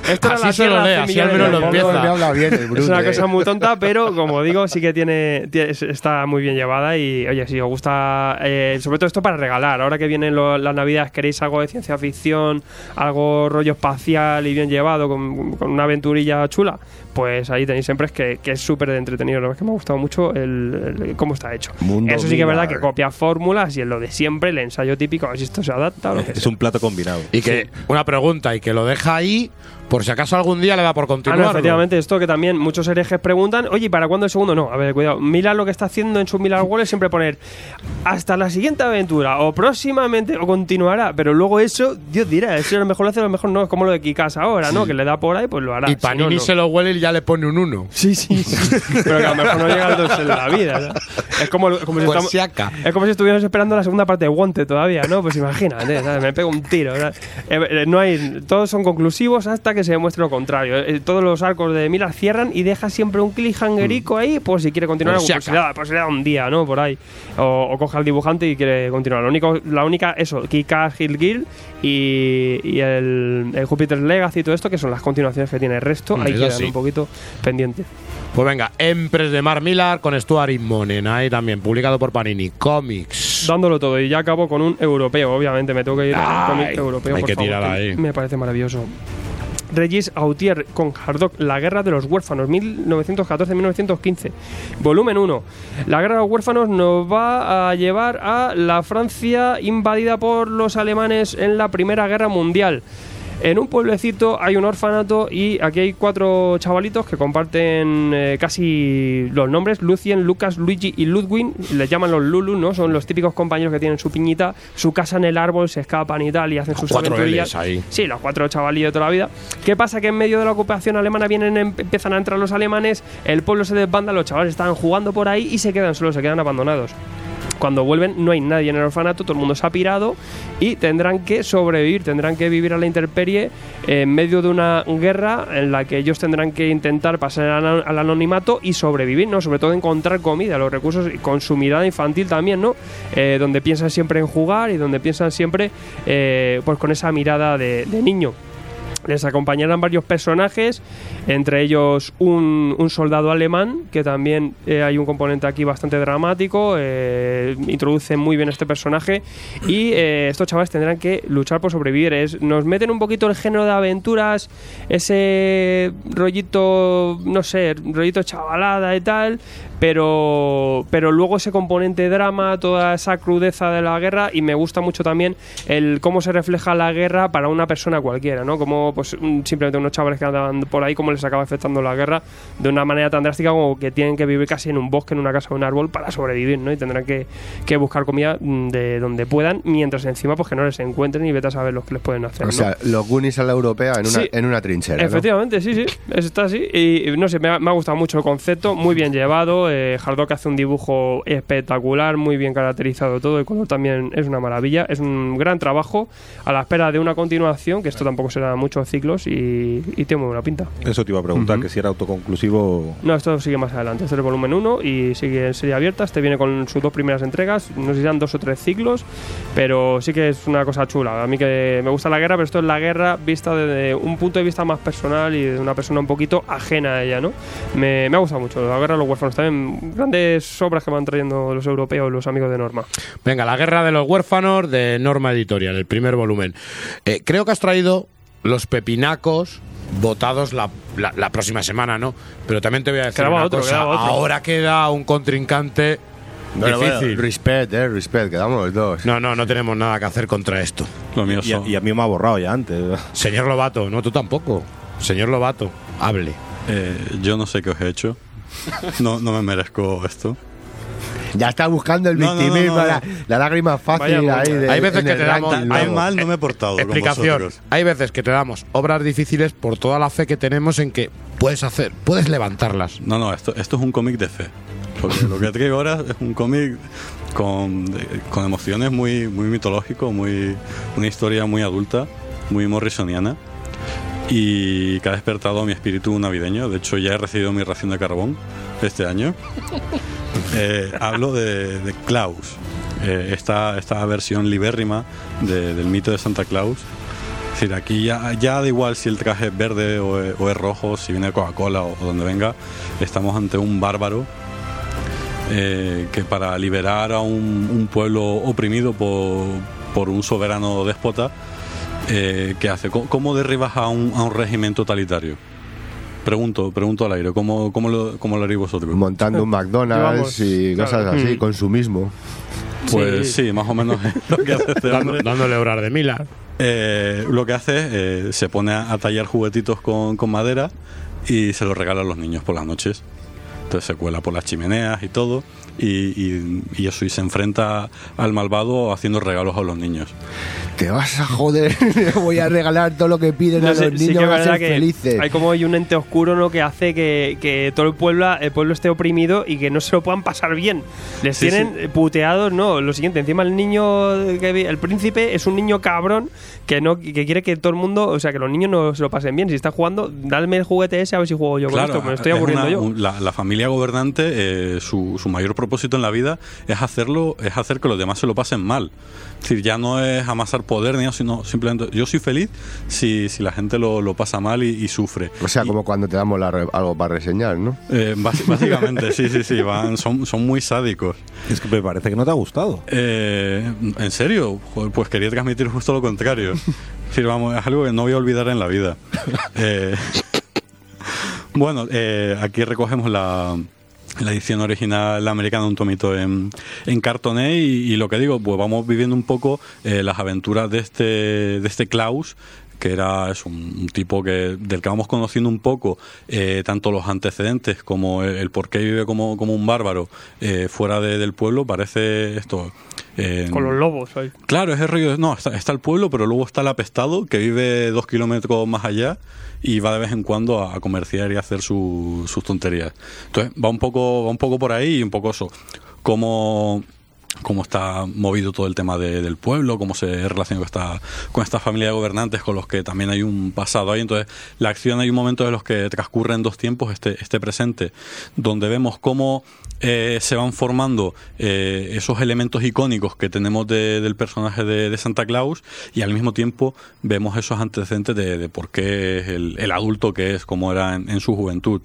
[0.09, 1.63] Esto era Así la se lo lee, así al menos lo años".
[1.65, 2.01] empieza.
[2.01, 3.05] me habla bien el Es una eh.
[3.05, 6.97] cosa muy tonta, pero como digo, sí que tiene, tie- es- está muy bien llevada
[6.97, 9.81] y oye, si os gusta, eh, sobre todo esto para regalar.
[9.81, 12.63] Ahora que vienen las navidades, queréis algo de ciencia ficción,
[12.95, 16.79] algo rollo espacial y bien llevado, con una aventurilla chula,
[17.13, 19.39] pues ahí tenéis siempre es que, que es súper entretenido.
[19.39, 21.71] La verdad es que me ha gustado mucho el, el- cómo está hecho.
[21.81, 24.57] Mundo Eso sí que es verdad que copia fórmulas y en lo de siempre, el
[24.57, 26.49] ensayo típico, a ver si esto se adapta o lo que Es sea.
[26.49, 27.21] un plato combinado.
[27.31, 29.51] Y que, una pregunta, y que lo deja ahí
[29.89, 31.39] por si acaso algún día le da por Ah, continuar.
[31.39, 34.55] no, efectivamente, esto que también muchos herejes preguntan, oye, ¿y para cuándo el segundo?
[34.55, 35.19] No, a ver, cuidado.
[35.19, 37.37] Millar lo que está haciendo en su Millar Wall es siempre poner
[38.03, 42.79] hasta la siguiente aventura, o próximamente, o continuará, pero luego eso, Dios dirá, eso a
[42.79, 44.85] lo mejor lo hace, a lo mejor no, es como lo de Kikas ahora, ¿no?
[44.85, 45.87] Que le da por ahí, pues lo hará.
[45.87, 46.41] Y Si no, Panini no.
[46.41, 47.87] se lo huele y ya le pone un 1.
[47.91, 48.75] Sí, sí, sí.
[49.03, 50.79] Pero que a lo mejor no llega al 2 en la vida.
[50.79, 50.93] ¿no?
[51.43, 54.29] Es como, como si Pues estamos- es como si estuviéramos esperando la segunda parte de
[54.29, 55.21] Wanted todavía, ¿no?
[55.21, 56.21] Pues imagínate, ¿sabes?
[56.23, 56.95] me pego un tiro.
[56.95, 57.17] ¿sabes?
[57.49, 60.77] Eh, eh, no hay, todos son conclusivos hasta que se demuestre lo contrario.
[60.77, 64.71] Eh, todos los arcos de Miller cierran y deja siempre un cliffhangerico ahí, por si
[64.71, 65.51] quiere continuar, pues, se acá.
[65.51, 66.65] le da, pues se le da un día, ¿no?
[66.65, 66.97] Por ahí.
[67.37, 69.21] O, o coge al dibujante y quiere continuar.
[69.23, 71.45] Lo único, la única, eso, Kikas, Hill Guild
[71.81, 75.75] y, y el, el Jupiter's Legacy y todo esto, que son las continuaciones que tiene
[75.75, 76.63] el resto, Mm, ahí quedan sí.
[76.65, 76.92] un poquito
[77.43, 77.85] pendientes.
[78.35, 83.45] Pues venga, Empress de Mar Millar con Stuart Immonen, ahí también, publicado por Panini Comics.
[83.47, 86.65] dándolo todo y ya acabo con un europeo obviamente me tengo que ir con un
[86.65, 87.95] europeo hay por que favor, tirar ahí.
[87.95, 88.85] me parece maravilloso
[89.73, 94.31] Regis Autier con Hardock, La Guerra de los Huérfanos, 1914-1915.
[94.79, 95.43] Volumen 1.
[95.87, 100.77] La Guerra de los Huérfanos nos va a llevar a la Francia invadida por los
[100.77, 102.83] alemanes en la Primera Guerra Mundial.
[103.41, 109.27] En un pueblecito hay un orfanato y aquí hay cuatro chavalitos que comparten eh, casi
[109.33, 112.73] los nombres, Lucien, Lucas, Luigi y Ludwig, les llaman los Lulu, ¿no?
[112.73, 116.21] Son los típicos compañeros que tienen su piñita, su casa en el árbol, se escapan
[116.21, 117.53] y tal y hacen sus Cuatro aventurillas.
[117.55, 117.83] Ahí.
[117.89, 119.29] Sí, los cuatro chavalillos de toda la vida.
[119.65, 119.99] ¿Qué pasa?
[119.99, 123.43] Que en medio de la ocupación alemana vienen, em- empiezan a entrar los alemanes, el
[123.43, 126.39] pueblo se desbanda, los chavales están jugando por ahí y se quedan solos, se quedan
[126.39, 126.91] abandonados.
[127.63, 130.17] Cuando vuelven no hay nadie en el orfanato, todo el mundo se ha pirado
[130.59, 133.51] y tendrán que sobrevivir, tendrán que vivir a la intemperie
[133.87, 138.59] en medio de una guerra en la que ellos tendrán que intentar pasar al anonimato
[138.61, 139.39] y sobrevivir, ¿no?
[139.39, 142.75] Sobre todo encontrar comida, los recursos y con su mirada infantil también, ¿no?
[143.15, 145.71] Eh, donde piensan siempre en jugar y donde piensan siempre
[146.05, 148.33] eh, pues con esa mirada de niño.
[149.07, 150.81] Les acompañarán varios personajes,
[151.27, 157.55] entre ellos un, soldado alemán, que también eh, hay un componente aquí bastante dramático, eh,
[157.67, 159.21] introducen muy bien este personaje
[159.67, 162.13] y eh, estos chavales tendrán que luchar por sobrevivir.
[162.13, 164.49] Es- nos meten un poquito el género de aventuras,
[164.89, 169.39] ese rollito, no sé, rollito chavalada y tal,
[169.79, 174.79] pero, pero luego ese componente drama, toda esa crudeza de la guerra y me gusta
[174.81, 175.35] mucho también
[175.67, 178.57] el cómo se refleja la guerra para una persona cualquiera, ¿no?
[178.57, 181.95] Como pues un- simplemente unos chavales que andaban por ahí, cómo les acaba afectando la
[181.95, 182.21] guerra
[182.59, 185.19] de una manera tan drástica como que tienen que vivir casi en un bosque, en
[185.19, 186.71] una casa o un árbol para sobrevivir, ¿no?
[186.71, 187.25] Y tendrán que,
[187.65, 191.31] que buscar comida mm, de donde puedan, mientras encima pues que no les encuentren y
[191.31, 192.51] vete a saber lo que les pueden hacer, O ¿no?
[192.51, 194.29] sea, los Goonies a la europea en una, Sí.
[194.31, 195.01] en una trinchera.
[195.01, 195.07] ¿no?
[195.07, 196.67] Efectivamente, sí, sí, está así.
[196.73, 199.69] Y y no sé, me ha, me ha gustado mucho el concepto, muy bien llevado.
[199.69, 203.39] Eh, Hardock hace un dibujo espectacular, muy bien caracterizado todo.
[203.39, 204.85] El color también es una maravilla.
[204.89, 206.07] Es un gran trabajo
[206.45, 208.55] a la espera de una continuación, que esto tampoco será
[208.89, 210.67] ciclos y, y tiene muy buena pinta.
[210.85, 212.95] Eso te iba a preguntar, que si era autoconclusivo.
[213.03, 214.03] No, esto sigue más adelante.
[214.03, 216.03] Este es el volumen 1 y sigue en serie abierta.
[216.03, 217.71] Este viene con sus dos primeras entregas.
[217.75, 219.05] No sé si eran dos o tres ciclos,
[219.55, 221.23] pero sí que es una cosa chula.
[221.23, 224.17] A mí que me gusta la guerra, pero esto es la guerra vista desde un
[224.17, 227.33] punto de vista más personal y de una persona un poquito ajena a ella, ¿no?
[227.75, 228.67] Me, me ha gustado mucho.
[228.67, 229.93] La guerra de los huérfanos también.
[229.95, 232.83] Grandes obras que van trayendo los europeos, los amigos de Norma.
[233.23, 236.53] Venga, La Guerra de los Huérfanos de Norma Editorial, el primer volumen.
[237.05, 238.07] Eh, creo que has traído
[238.43, 239.59] los pepinacos
[240.01, 242.13] votados la, la- la próxima semana, ¿no?
[242.47, 243.71] Pero también te voy a decir Quedaba una otro, cosa.
[243.71, 244.13] quedaba otro.
[244.13, 245.99] Ahora queda un contrincante
[246.55, 247.17] Bueno, bueno, difícil.
[247.17, 249.05] respect, eh, respect, quedamos los dos.
[249.05, 250.85] No, no, no tenemos nada que hacer contra esto.
[251.15, 252.99] Lo mío Y, y a mí me ha borrado ya antes.
[253.13, 254.63] Señor Lobato, no, tú tampoco.
[254.99, 256.33] Señor Lobato, hable.
[256.67, 258.17] eh, yo no sé qué os he hecho.
[258.99, 260.37] No, no me merezco esto.
[261.35, 262.87] Ya está buscando el No, no, no, victimismo, no, no.
[262.87, 264.51] La, la lágrima fácil Vaya ahí.
[264.51, 266.79] de- Hay veces que te damos- hay mal no me he portado.
[266.79, 267.49] Explicación.
[267.69, 271.09] Hay veces que te damos obras difíciles por toda la fe que tenemos en que
[271.39, 273.01] puedes hacer, puedes levantarlas.
[273.01, 274.47] No, no, esto, esto es un cómic de fe.
[275.01, 276.77] Porque lo que traigo ahora es un cómic
[277.33, 277.85] con,
[278.29, 280.55] con emociones muy, muy mitológico, muy,
[280.95, 282.07] una historia muy adulta,
[282.51, 283.35] muy morrisoniana.
[284.29, 286.69] Y que ha despertado mi espíritu navideño.
[286.69, 288.37] De hecho, ya he recibido mi ración de carbón
[288.81, 289.33] este año.
[290.55, 292.55] Eh, hablo de, de Klaus,
[293.03, 295.03] eh, esta, esta versión libérrima
[295.41, 296.77] de- del mito de Santa Claus.
[297.53, 300.97] Es decir, aquí ya, ya da igual si el traje es verde o, es- rojo,
[300.97, 302.55] si viene Coca-Cola o, donde venga,
[302.99, 304.25] estamos ante un bárbaro
[305.51, 309.45] eh, que para liberar a un, pueblo oprimido por,
[309.93, 311.31] por un soberano déspota,
[312.09, 312.89] eh, ¿qué hace?
[312.89, 315.37] ¿Cómo, cómo derribas a un, a un régimen totalitario?
[316.25, 318.95] Pregunto, pregunto al aire, ¿cómo, cómo, lo, cómo lo haréis vosotros?
[318.95, 320.89] Montando un McDonald's Llevamos- y claro.
[320.91, 321.37] cosas así, Mm.
[321.37, 322.11] consumismo.
[322.91, 323.45] Pues Sí.
[323.47, 324.89] sí, más o menos es lo que hace este
[325.23, 326.25] dándole obras de Miller.
[326.59, 330.69] Eh, lo que hace es eh, se pone a, a tallar juguetitos con, con madera
[331.27, 333.03] y se los regala a los niños por las noches.
[333.73, 335.43] Entonces se cuela por las chimeneas y todo
[335.79, 340.09] y, y- y eso, y se enfrenta al malvado haciendo regalos a los niños.
[340.77, 341.75] Te vas a joder,
[342.15, 344.29] voy a regalar todo lo que piden No a los sí niños, que es van
[344.29, 345.19] a verdad ser que felices.
[345.19, 346.51] hay como hay un ente oscuro ¿no?
[346.51, 349.95] que hace que, que todo el pueblo, el pueblo esté oprimido y que no se
[349.95, 350.83] lo puedan pasar bien.
[351.23, 353.83] Les Sí, tienen puteados, no, lo siguiente, encima el niño,
[354.39, 356.29] que el príncipe es un niño cabrón
[356.67, 359.01] que no que quiere que todo el mundo, o sea, que los niños no se
[359.01, 359.49] lo pasen bien.
[359.49, 362.13] Si está jugando, dame el juguete ese a ver si juego yo con esto, me
[362.13, 362.81] estoy es aburriendo una- yo.
[362.81, 364.23] un- la, la familia gobernante,
[364.75, 368.19] eh, su, su mayor propósito en la vida es hacerlo, es hacer que los demás
[368.19, 368.91] se lo pasen mal.
[369.41, 372.49] Es decir, ya no es amasar poder ni sino simplemente yo soy feliz
[372.87, 375.31] si, si la gente lo, lo pasa mal y, y sufre.
[375.41, 377.77] O sea, Y- como cuando te damos la re- algo para reseñar, ¿no?
[377.89, 381.17] eh, básicamente, sí, sí, sí, van, son, son muy sádicos.
[381.49, 382.83] Es que me parece que no te ha gustado.
[382.87, 384.59] Eh, ¿En serio?
[384.73, 386.53] Joder, pues quería transmitir justo lo contrario.
[386.53, 388.95] Es decir, vamos, es algo que no voy a olvidar en la vida.
[389.55, 389.95] Eh,
[391.55, 393.57] bueno, eh, aquí recogemos la,
[394.19, 396.49] la edición original americana, un tomito en,
[396.85, 400.79] en cartoné y, lo que digo, pues vamos viviendo un poco eh, las aventuras de
[400.79, 402.35] este, de este Klaus
[402.83, 406.91] que era es un, un tipo que del que vamos conociendo un poco eh, tanto
[406.91, 410.09] los antecedentes como el, el por qué vive como, como un bárbaro
[410.41, 412.73] eh, fuera de- del pueblo parece esto
[413.15, 414.31] eh, Con los lobos ahí.
[414.47, 417.25] Claro, es el rollo de, no, está, está el pueblo, pero luego está el apestado
[417.25, 419.17] que vive dos kilómetros más allá
[419.61, 422.91] y va de vez en cuando a, a comerciar y a hacer su- sus tonterías.
[423.27, 425.47] Entonces va un poco, va un poco por ahí y un poco eso.
[426.01, 426.83] Cómo,
[427.41, 431.43] cómo está movido todo el tema de- del pueblo, cómo se relaciona con esta, con
[431.43, 434.01] esta familia de gobernantes con los que también hay un pasado ahí.
[434.01, 434.27] Entonces,
[434.59, 437.91] la acción hay un momento en los que transcurren dos tiempos, este, este presente,
[438.35, 439.43] donde vemos cómo
[439.85, 444.97] eh, se van formando eh, esos elementos icónicos que tenemos de- del personaje de, de
[444.97, 445.63] Santa Claus
[445.93, 450.13] y al mismo tiempo vemos esos antecedentes de, de por qué es el, el adulto
[450.13, 451.81] que es, como era en, en su juventud.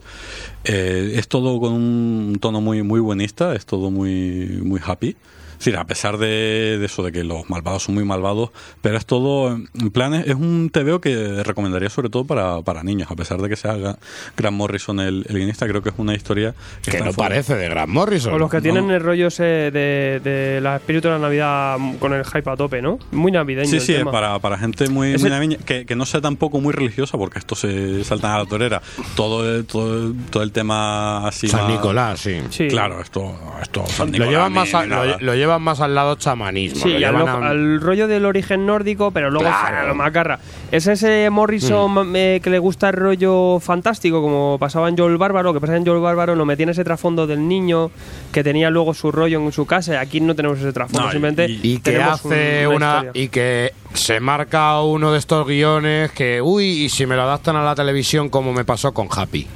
[0.64, 5.16] Eh, es todo con un tono muy, muy buenista, es todo muy, muy happy.
[5.58, 8.50] Es decir, a pesar de, de eso, de que los malvados son muy malvados,
[8.80, 12.82] pero es todo, en plan, es, es un TVO que recomendaría sobre todo para, para
[12.84, 13.98] niños, a pesar de que sea Gra-
[14.36, 17.90] Grant Morrison el, el guionista, creo que es una historia Que no parece de Grant
[17.90, 18.34] Morrison.
[18.34, 18.62] O los que no.
[18.62, 22.56] tienen el rollo ese de, de la espíritu de la Navidad con el hype a
[22.56, 22.98] tope, ¿no?
[23.10, 23.68] Muy navideño.
[23.68, 26.60] Sí, el sí, es para, para gente muy, muy navideña, que, que no sea tampoco
[26.60, 28.80] muy religiosa, porque esto se saltan a la torera.
[29.16, 31.48] Todo el, todo, todo el tema así.
[31.48, 32.38] San más- Nicolás, sí.
[32.50, 32.68] Sí.
[32.68, 35.04] Claro, esto, esto San Lo Nicolás llevan, ni- más a- ni nada.
[35.06, 36.82] lo, lo llevan más al lado chamanismo.
[36.82, 39.78] Sí, al, llevan lo- a- al rollo del origen nórdico, pero luego Claro.
[39.78, 40.38] a lo macarra.
[40.70, 45.54] Es ese Morrison eh, que le gusta el rollo fantástico, como pasaba en Joel Bárbaro,
[45.54, 47.90] que pasa en Joel Bárbaro, no metía ese trasfondo del niño
[48.32, 49.94] que tenía luego su rollo en su casa.
[49.94, 51.48] y Aquí no tenemos ese trasfondo, No, simplemente.
[51.48, 56.10] y- y que un- hace una una, y que se marca uno de estos guiones
[56.12, 59.46] que uy y si me lo adaptan a la televisión como me pasó con Happy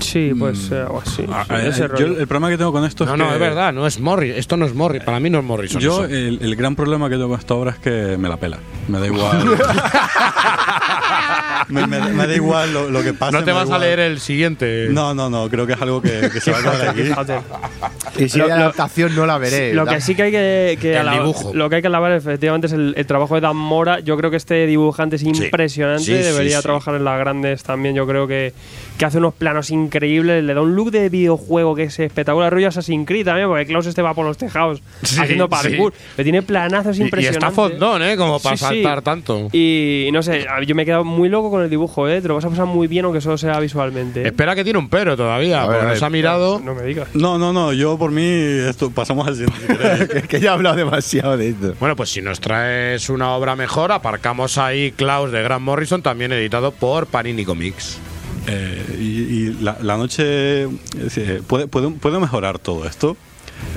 [0.00, 1.24] Sí, pues eh, algo así.
[1.30, 2.06] Ah, sí, eh, ese yo rollo.
[2.20, 4.34] el problema que tengo con esto no es no que es verdad no es Morris
[4.36, 7.16] esto no es Morris para mí no es Morrison Yo, el, el gran problema que
[7.16, 8.58] tengo con esta obra es que me la pela.
[8.88, 9.58] Me da igual.
[11.68, 13.32] me, me- me da igual lo, lo que pasa.
[13.38, 15.48] no te vas a leer el siguiente No, no, no.
[15.48, 18.22] Creo que es algo que, que se va a quedar aquí.
[18.24, 19.74] Y si hay adaptación no la veré.
[19.74, 21.52] Lo que sí que hay que, que El alabar- dibujo.
[21.54, 24.00] lo que hay que alabar efectivamente es el, el trabajo de Dan Mora.
[24.00, 26.04] Yo creo que este dibujante es impresionante.
[26.04, 26.62] Sí, sí, Debería sí.
[26.62, 27.94] trabajar en las grandes también.
[27.94, 28.52] Yo creo que,
[28.98, 30.42] que hace unos planos increíbles.
[30.44, 32.52] Le da un look de videojuego que es espectacular.
[32.52, 35.92] Rollo Assassin's Creed también, porque Klaus este va por los tejados Sí, haciendo parkour.
[35.96, 36.02] sí.
[36.16, 37.48] Pero tiene planazos y, y impresionantes.
[37.48, 38.74] está fondón eh como para Sí, sí.
[38.82, 42.20] saltar tanto Y no sé, yo me he quedado muy loco con el dibujo, ¿eh?
[42.20, 44.22] Te lo vas a pasar muy bien, aunque solo sea visualmente.
[44.22, 44.26] ¿eh?
[44.26, 47.08] espera que tiene un pero todavía ver, porque nos ha mirado No me digas.
[47.14, 47.72] No, no, no.
[47.72, 50.08] Yo por mí esto pasamos al siguiente.
[50.22, 51.74] que, que ya he hablado demasiado de esto.
[51.78, 56.32] Bueno, pues si nos traes una obra mejor, aparcamos ahí Klaus de Grant Morrison, también
[56.32, 58.00] editado por Panini Comics.
[58.48, 59.04] Eh, y
[59.48, 63.16] y la, la noche decir, ¿puede, puede, puede mejorar todo esto.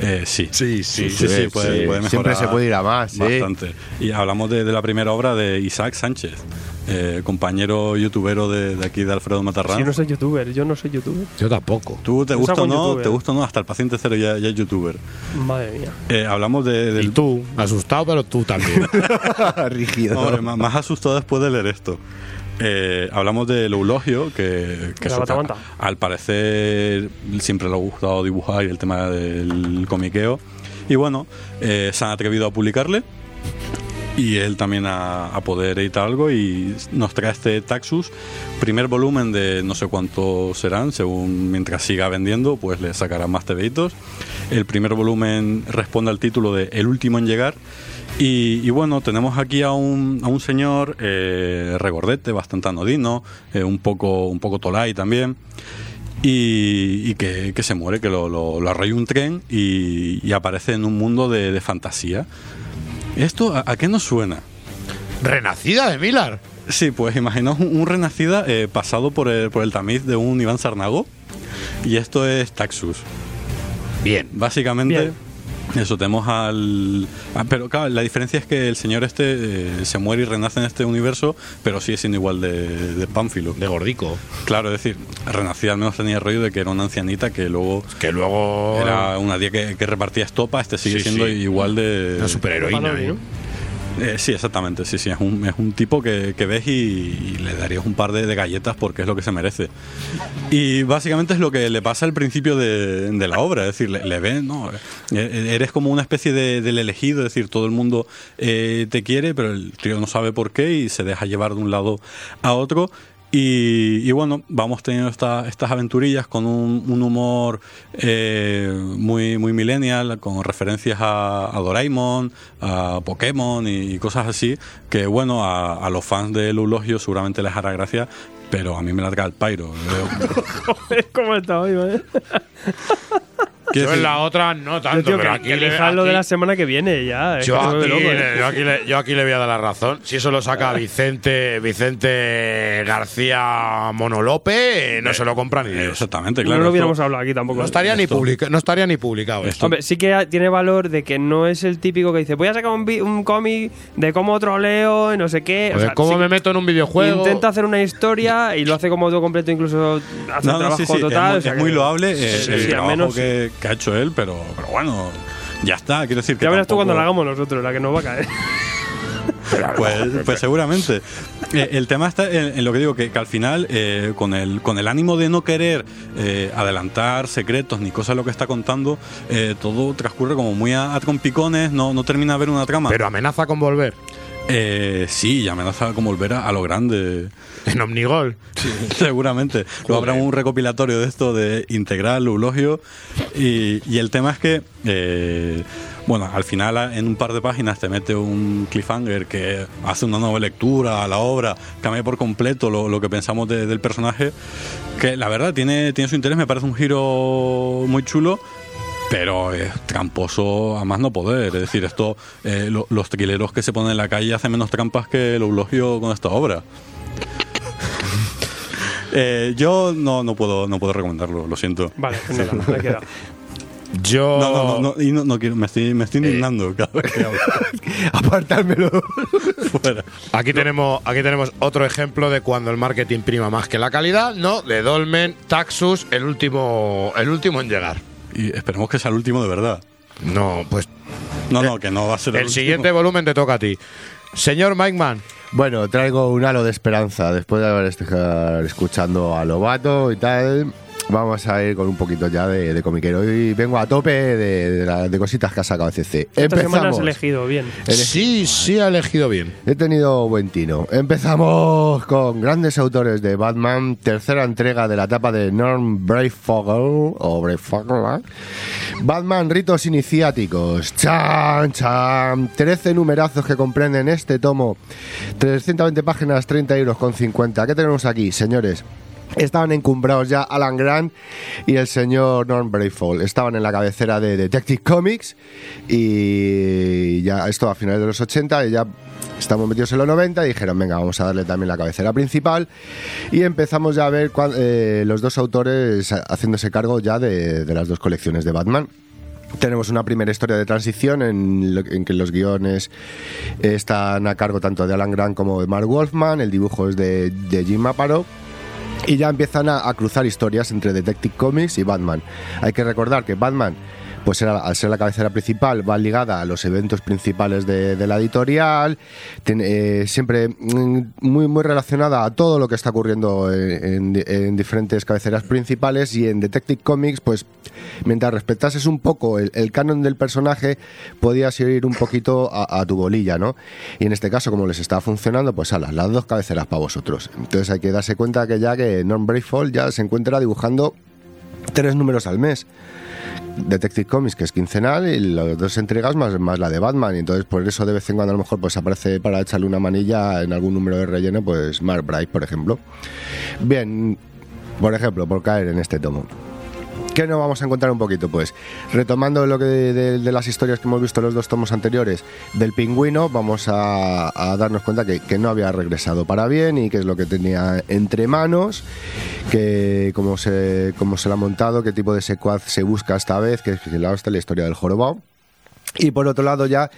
[0.02, 0.48] Eh, sí.
[0.52, 1.88] Sí, sí, sí, sí, puede, sí.
[1.88, 3.20] puede Siempre se puede ir a más, sí.
[3.20, 3.74] Bastante.
[4.00, 6.34] Y hablamos de, de la primera obra de Isaac Sánchez,
[6.88, 9.80] eh, compañero youtubero de, de aquí de Alfredo Matarrán.
[9.80, 11.26] Yo no soy youtuber, yo no soy youtuber.
[11.40, 12.00] Yo tampoco.
[12.02, 13.12] Tú te gusta o no, YouTube, te eh.
[13.12, 14.96] gusta o no, hasta el paciente cero ya, ya es youtuber.
[15.36, 15.92] Madre mía.
[16.10, 18.88] Eh, hablamos de, Y del tú, asustado, pero tú también.
[19.70, 20.20] Rígido.
[20.20, 22.00] Hombre, más, más asustado después de leer esto.
[22.64, 24.94] Eh, hablamos del eulogio, que,
[25.80, 27.10] al parecer
[27.40, 30.40] siempre le ha gustado dibujar y el tema del comiqueo.
[30.88, 31.26] Y bueno,
[31.60, 33.04] eh, se han atrevido a publicarle
[34.18, 38.12] y él también a, a poder editar algo y nos trae este Taxus,
[38.60, 43.46] primer volumen de no sé cuántos serán, según mientras siga vendiendo, pues le sacarán más
[43.46, 43.94] TVitos.
[44.50, 47.56] El primer volumen responde al título de El último en llegar.
[48.20, 53.80] Y, bueno, tenemos aquí a un, a un señor eh, regordete, bastante anodino, eh, un
[53.80, 55.38] poco un poco tolai también.
[56.22, 60.86] y, que, que se muere, que lo, lo, lo arrolla un tren y, aparece en
[60.86, 62.28] un mundo de fantasía.
[63.16, 64.40] ¿Esto a, a qué nos suena?
[65.22, 66.40] Renacida de Miller.
[66.70, 70.40] Sí, pues imaginaos un, un renacida eh, pasado por el, por el tamiz de un
[70.42, 71.06] Iván Sarnago
[71.84, 72.98] y esto es Taxus.
[74.04, 74.28] Bien.
[74.32, 75.14] Básicamente, Bien.
[75.76, 77.08] Eso tenemos al.
[77.36, 79.24] ah, pero claro, la diferencia es que el señor este
[79.82, 83.54] eh, se muere y renace en este universo, pero sigue siendo igual de, de pánfilo.
[83.54, 84.18] De gordico.
[84.46, 87.50] Claro, es decir, renacida al menos tenía el rollo de que era una ancianita que
[87.50, 88.80] luego Que luego.
[88.82, 91.34] era una tía que, que repartía estopa, este sigue Sí, siendo sí.
[91.34, 92.16] igual de.
[92.20, 92.90] Una superheroína.
[93.00, 93.08] ¿eh?
[93.10, 93.18] ¿no?
[94.00, 97.54] Eh, sí, exactamente, sí, sí, es un, es un tipo que, que ves y, le
[97.54, 99.70] darías un par de, galletas porque es lo que se merece.
[100.50, 104.06] Y básicamente es lo que le pasa al principio de, la obra, es decir, le,
[104.06, 104.72] le ves, ¿no?
[105.12, 108.08] Eh, Eres como una especie de, del elegido, es decir, todo el mundo
[108.38, 111.62] eh, te quiere, pero el tío no sabe por qué y se deja llevar de
[111.62, 112.00] un lado
[112.42, 112.90] a otro.
[113.34, 117.62] Y, bueno, vamos teniendo esta- estas aventurillas con un, un humor
[117.94, 124.58] eh, muy, muy millennial, con referencias a, a Doraemon, a Pokémon y, cosas así,
[124.90, 128.10] que bueno, a, los fans del Eulogio seguramente les hará gracia,
[128.50, 129.72] pero a mí me larga el pairo.
[130.66, 132.02] Joder, ¿Cómo está hoy?
[133.74, 136.24] Yo en la otra no tanto, Tío, pero que, aquí que le- lo de la
[136.24, 137.40] semana que viene ya.
[137.40, 138.36] es Yo que me vuelve aquí, loco, ¿eh?
[138.38, 140.00] yo, aquí le, yo aquí le voy a dar la razón.
[140.04, 145.92] Si eso lo saca Vicente Vicente García Monolope, no se lo compra ni Dios.
[145.94, 146.60] exactamente, no claro.
[146.60, 147.60] lo esto- hubiéramos hablado aquí tampoco.
[147.60, 149.66] No estaría, ni publica- no estaría ni publicado esto.
[149.66, 152.54] Hombre, sí que tiene valor de que no es el típico que dice voy a
[152.54, 155.74] sacar un, vi- un cómic de cómo troleo y no sé qué.
[155.76, 157.18] O sea, cómo sí- me meto en un videojuego.
[157.20, 160.02] Intenta hacer una historia y lo hace como todo completo, incluso
[160.34, 161.30] hace No, un no, trabajo sí, sí, es total.
[161.32, 163.52] muy- o sea es, que- muy loable eh, Sí, el sí, al trabajo menos que,
[163.62, 165.10] que ha hecho él, pero, pero bueno,
[165.64, 166.06] ya está.
[166.08, 168.04] Quiero decir que Ya verás tú cuando la hagamos nosotros, la que nos va a
[168.04, 168.28] caer.
[169.76, 171.02] Pues, pues seguramente.
[171.54, 174.34] Eh, el tema está en, en lo que digo, que, que al final, eh, con,
[174.34, 175.84] el, con el ánimo de no querer
[176.18, 178.98] eh, adelantar secretos ni cosas de lo que está contando,
[179.30, 182.90] eh, todo transcurre como muy a, a trompicones, no, no termina de ver una trama.
[182.90, 183.94] Pero amenaza con volver.
[184.50, 187.30] Eh, sí, y amenaza con volver a, a lo grande.
[187.66, 188.36] En Omnigol.
[188.98, 189.66] Seguramente.
[189.88, 192.82] Luego habrá un recopilatorio de esto de integral, eulogio.
[193.36, 195.64] Y, y el tema es que, eh,
[196.08, 200.18] bueno, al final en un par de páginas te mete un cliffhanger que hace una
[200.20, 204.34] nueva lectura a la obra, cambia por completo lo, lo que pensamos de- del personaje.
[205.00, 208.40] Que la verdad tiene, tiene su interés, me parece un giro muy chulo.
[209.12, 211.48] Pero es tramposo a más no poder.
[211.48, 212.16] Es decir, esto,
[212.46, 215.42] eh, lo- los trileros que se ponen en la calle hacen menos trampas que el
[215.44, 216.64] eulogio con esta obra.
[219.14, 221.92] Eh, yo no, no puedo no puedo recomendarlo, lo siento.
[221.98, 223.02] Vale, nada, me he quedado.
[224.02, 224.38] Yo.
[224.40, 227.12] No, no, no, no, y no, no quiero, me estoy, me estoy indignando cada vez
[227.12, 227.38] que hablo.
[228.14, 228.90] Apartármelo.
[229.82, 230.06] Fuera.
[230.32, 234.34] Aquí tenemos, aquí tenemos otro ejemplo de cuando el marketing prima más que la calidad,
[234.36, 234.62] ¿no?
[234.62, 237.98] De Dolmen, Taxus, el último, el último en llegar.
[238.34, 239.84] Y esperemos que sea el último de verdad.
[240.24, 240.88] No, pues
[241.50, 242.62] No, no, que no va a ser el, el último.
[242.62, 243.78] siguiente volumen te toca a ti.
[244.34, 245.22] Señor Mike Man,
[245.52, 250.74] Bueno, traigo un halo de esperanza después de haber estado escuchando a Lobato y tal.
[251.10, 253.22] Vamos a ir con un poquito ya de, de comiquero.
[253.30, 256.30] Y vengo a tope de, de la- de cositas que ha sacado CC.
[256.36, 257.00] Esta semana has Empezamos.
[257.00, 257.66] elegido bien.
[257.88, 259.54] sí, sí ha elegido bien.
[259.66, 260.88] He tenido buen tino.
[260.92, 267.42] Empezamos con grandes autores de Batman, tercera entrega de la etapa de Norm Brayfogle, o
[267.42, 268.22] Brayfogle, ¿eh?
[269.02, 270.96] Batman Ritos Iniciáticos.
[270.96, 272.52] Chan, chan.
[272.56, 274.78] 13 numerazos que comprenden este tomo.
[275.40, 277.68] 320 páginas, 30 euros con 50.
[277.68, 278.84] ¿Qué tenemos aquí, señores?
[279.36, 281.14] Estaban encumbrados ya Alan Grant
[281.66, 283.24] y el señor Norm Brayfogle.
[283.24, 285.36] Estaban en la cabecera de Detective Comics
[285.88, 288.86] y ya esto a finales de los 80 y ya
[289.40, 292.68] estamos metidos en los 90 y dijeron, venga, vamos a darle también la cabecera principal
[293.32, 298.00] y empezamos ya a ver eh, los dos autores haciéndose cargo ya de, las dos
[298.00, 298.88] colecciones de Batman.
[299.60, 302.90] Tenemos una primera historia de transición en que los guiones
[303.62, 307.32] están a cargo tanto de Alan Grant como de Mark Wolfman, el dibujo es de,
[307.32, 308.26] de Jim Aparo.
[309.08, 312.22] Y ya empiezan a, cruzar historias entre Detective Comics y Batman.
[312.62, 313.76] Hay que recordar que Batman,
[314.26, 318.18] pues era, al ser la cabecera principal, va ligada a los eventos principales de, la
[318.18, 318.98] editorial,
[319.44, 324.24] ten- eh, siempre mm, muy, muy relacionada a todo lo que está ocurriendo en, en-
[324.28, 327.46] en diferentes cabeceras principales y en Detective Comics, pues
[328.06, 330.78] mientras respetases un poco el, canon del personaje,
[331.20, 333.56] podías ir un poquito a, a tu bolilla, ¿no?
[334.00, 337.30] Y en este caso, como les está funcionando, pues ala, las dos cabeceras para vosotros.
[337.38, 340.94] Entonces hay que darse cuenta que ya que Norm Brayfold ya se encuentra dibujando
[341.74, 342.66] tres números al mes.
[343.58, 347.16] Detective Comics, que es quincenal, y las dos entregas más, más la de Batman.
[347.16, 349.66] Y entonces, por eso de vez en cuando a lo mejor pues aparece para echarle
[349.66, 352.80] una manilla en algún número de relleno, pues Mark Bright, por ejemplo.
[353.62, 354.18] Bien,
[354.80, 356.26] Por ejemplo, por caer en este tomo.
[357.14, 358.30] ¿Qué nos vamos a encontrar un poquito?
[358.30, 358.54] Pues
[358.94, 362.24] retomando lo que de, de las historias que hemos visto en los dos tomos anteriores
[362.54, 366.90] del pingüino, vamos a, a darnos cuenta que, que no había regresado para bien y
[366.90, 368.86] que es lo que tenía entre manos,
[369.52, 373.40] que cómo se, cómo se la ha montado, qué tipo de secuaz se busca esta
[373.40, 375.18] vez, que es la, la historia del jorobado.
[375.98, 376.90] Y por otro lado ya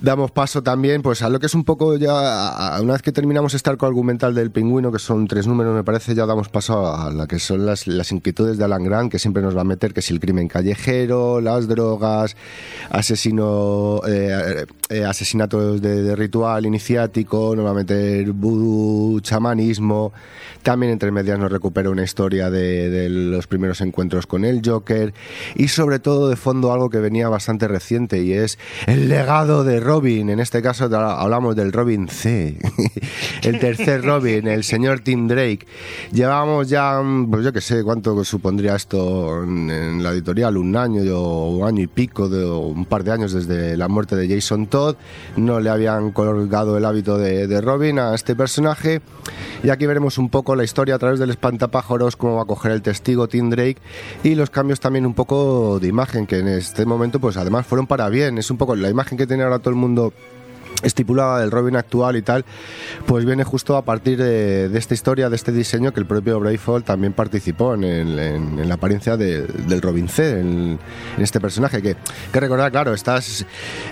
[0.00, 3.54] damos paso también pues a lo que es un poco ya, una vez que terminamos
[3.54, 7.12] este arco argumental del pingüino, que son tres números me parece, ya damos paso a
[7.12, 9.94] la que son las, las inquietudes de Alan Grant, que siempre nos va a meter,
[9.94, 12.36] que si el crimen callejero, las drogas,
[12.90, 20.12] asesino, eh, eh, asesinatos de, ritual iniciático, nos va chamanismo,
[20.62, 25.14] también entre medias nos recupera una historia de, de los primeros encuentros con el Joker
[25.54, 29.80] y sobre todo de fondo algo que venía bastante reciente y es el legado de
[29.80, 30.30] Robin.
[30.30, 32.58] En este caso hablamos del Robin C,
[33.42, 35.66] el tercer Robin, el señor Tim Drake.
[36.12, 41.02] Llevamos ya, mm, pues yo que sé cuánto supondría esto en, la editorial, un año
[41.18, 42.44] o un año y pico, de,
[42.76, 44.96] un par de años desde la muerte de Jason Todd.
[45.36, 49.00] No le habían colgado el hábito de, Robin a este personaje.
[49.62, 52.72] Y aquí veremos un poco la historia a través del espantapájaros, cómo va a coger
[52.72, 53.78] el testigo Tim Drake
[54.22, 57.86] y los cambios también un poco de imagen, que en este momento pues además fueron
[57.86, 58.38] para bien.
[58.38, 60.12] Es un poco la imagen que tiene ahora todo el mundo
[60.82, 62.44] estipulada del Robin actual y tal,
[63.06, 66.84] pues viene justo a partir de, esta historia, de este diseño que el propio Brayfold
[66.84, 70.78] también participó en, el- en- la apariencia de- del Robin C, en,
[71.18, 71.80] este personaje.
[71.82, 71.96] Que,
[72.32, 73.46] que recordar, claro, estás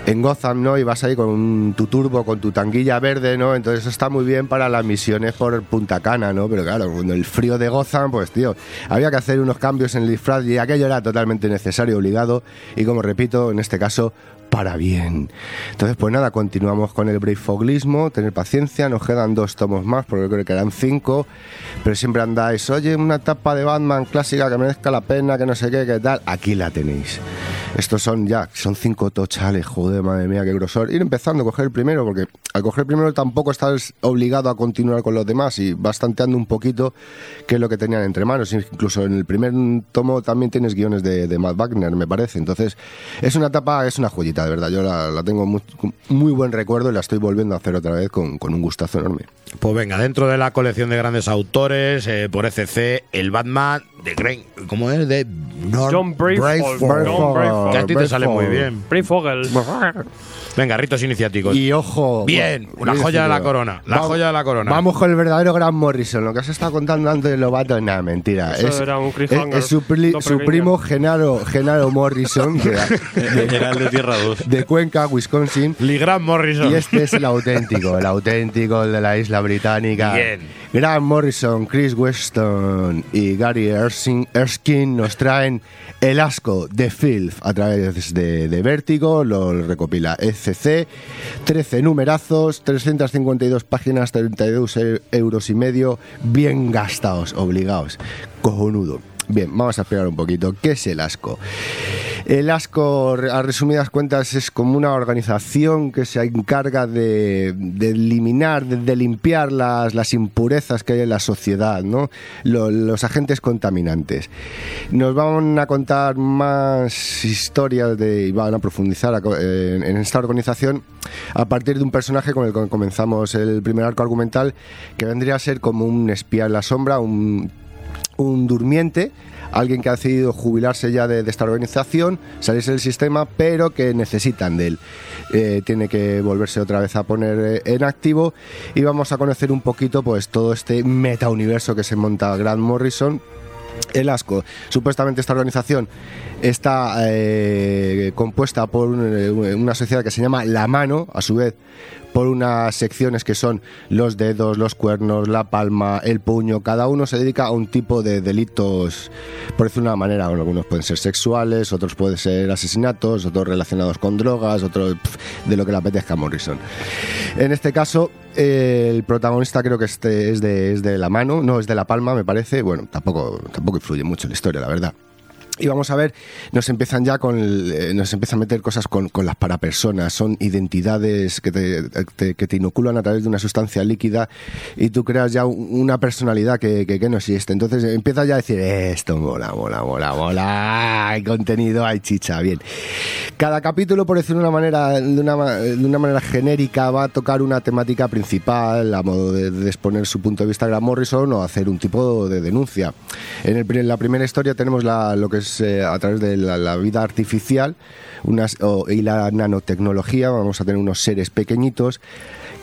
[0.05, 0.77] en Gotham, ¿no?
[0.77, 3.55] Y vas ahí con tu turbo, con tu tanguilla verde, ¿no?
[3.55, 6.47] Entonces está muy bien para las misiones por Punta Cana, ¿no?
[6.49, 8.55] Pero claro, cuando el frío de Gotham, pues tío,
[8.89, 12.43] había que hacer unos cambios en el disfraz y aquello era totalmente necesario, obligado,
[12.75, 14.13] y como repito, en este caso,
[14.49, 15.29] para bien.
[15.71, 20.27] Entonces, pues nada, continuamos con el Foglismo, tener paciencia, nos quedan dos tomos más, porque
[20.27, 21.25] creo que quedan cinco,
[21.83, 25.55] pero siempre andáis, oye, una etapa de Batman clásica que merezca la pena, que no
[25.55, 27.19] sé qué, qué tal, aquí la tenéis.
[27.77, 30.93] Estos son ya, son cinco tochales, joder, madre mía, qué grosor.
[30.93, 34.55] Ir empezando a coger el primero, porque al coger el primero tampoco estás obligado a
[34.55, 36.93] continuar con los demás y vas tanteando un poquito
[37.45, 38.53] qué es lo que tenían entre manos.
[38.53, 39.51] Incluso en el primer
[39.91, 42.39] tomo también tienes guiones de, de Matt Wagner, me parece.
[42.39, 42.77] Entonces,
[43.21, 44.69] es una etapa, es una joyita, de verdad.
[44.69, 45.61] Yo la, la tengo muy,
[46.09, 48.99] muy buen recuerdo y la estoy volviendo a hacer otra vez con, con un gustazo
[48.99, 49.25] enorme.
[49.59, 54.15] Pues venga, dentro de la colección de grandes autores, eh, por ECC, el Batman de
[54.15, 55.07] Green, ¿cómo es?
[55.07, 57.71] De Norm John Brayfold.
[57.71, 58.83] Que a ti te sale muy bien.
[58.89, 59.47] Brayfogle.
[60.57, 61.55] Venga, ritos iniciáticos.
[61.55, 62.23] Y ojo.
[62.25, 63.81] Bien, una bien joya de la corona.
[63.85, 64.71] La Vamos- joya de la corona.
[64.71, 66.23] Vamos con el verdadero Grant Morrison.
[66.23, 68.55] Lo que has estado contando antes de Lobato, nada, mentira.
[68.55, 70.45] Eso es, era un es- es su, pri- su doppelganger.
[70.45, 74.47] primo Genaro, Genaro Morrison, que- Era de Tierra 2.
[74.49, 75.75] de Cuenca, Wisconsin.
[75.79, 76.71] Lee Grant Morrison.
[76.71, 80.13] Y este es el auténtico, el auténtico, el de la isla británica.
[80.13, 80.39] Bien.
[80.71, 85.61] Grant Morrison, Chris Weston y Gary Erskine, Erskine nos traen
[86.05, 90.87] El asco de Filth a través de, de Vértigo, lo recopila ECC,
[91.45, 97.97] 13 numerazos, 352 páginas, 32 e- euros y medio, bien gastados, obligados,
[98.43, 99.14] cojonudo.
[99.27, 101.39] Bien, vamos a explicar un poquito qué es el asco.
[102.25, 108.95] El ASCO, a resumidas cuentas, es como una organización que se encarga de, eliminar, de,
[108.95, 112.09] limpiar las, las impurezas que hay en la sociedad, ¿no?
[112.43, 114.31] Lo- los agentes contaminantes.
[114.89, 120.17] Nos van a contar más historias de, y van a profundizar co- en, en esta
[120.17, 120.81] organización
[121.35, 124.55] a partir de un personaje con el que comenzamos el primer arco argumental,
[124.97, 127.51] que vendría a ser como un espía en la sombra, un
[128.17, 129.11] un durmiente,
[129.51, 134.57] alguien que ha decidido jubilarse ya de, esta organización, salirse del sistema, pero que necesitan
[134.57, 134.79] de él.
[135.33, 138.33] Eh, tiene que volverse otra vez a poner eh, en activo
[138.73, 143.21] y vamos a conocer un poquito pues todo este metauniverso que se monta Grant Morrison
[143.93, 144.43] el asco.
[144.69, 145.87] Supuestamente esta organización
[146.41, 149.03] está eh, compuesta por un-
[149.55, 151.55] una sociedad que se llama La Mano, a su vez
[152.15, 156.61] por unas secciones que son los dedos, los cuernos, la palma, el puño.
[156.61, 159.11] Cada uno se dedica a un tipo de delitos,
[159.57, 160.25] por decirlo de una manera.
[160.27, 164.95] Algunos pueden ser sexuales, otros pueden ser asesinatos, otros relacionados con drogas, otros
[165.45, 166.57] de lo que le apetezca a Morrison.
[167.35, 171.59] En este caso, el protagonista creo que este es de, es de la mano, no
[171.59, 172.61] es de la palma, me parece.
[172.61, 174.93] Bueno, tampoco, tampoco influye mucho en la historia, la verdad.
[175.57, 176.13] Y vamos a ver,
[176.51, 180.35] nos empiezan ya con, eh, nos empiezan a meter cosas con, con las parapersonas, son
[180.41, 184.27] identidades que te, que te inoculan a través de una sustancia líquida
[184.75, 187.53] y tú creas ya un- una personalidad que, que, no existe.
[187.53, 192.59] Entonces empieza ya a decir, esto mola, mola, mola, mola, hay contenido, hay chicha, bien.
[193.37, 197.07] Cada capítulo, por decirlo de una manera, de una, de una manera genérica, va a
[197.07, 201.43] tocar una temática principal, a modo de, exponer su punto de vista Grant Morrison o
[201.43, 202.93] hacer un tipo de denuncia.
[203.45, 206.75] En, el en la primera historia tenemos la- lo que eh, a través de la,
[206.77, 207.75] vida artificial
[208.23, 208.57] unas,
[208.89, 211.99] y la nanotecnología, vamos a tener unos seres pequeñitos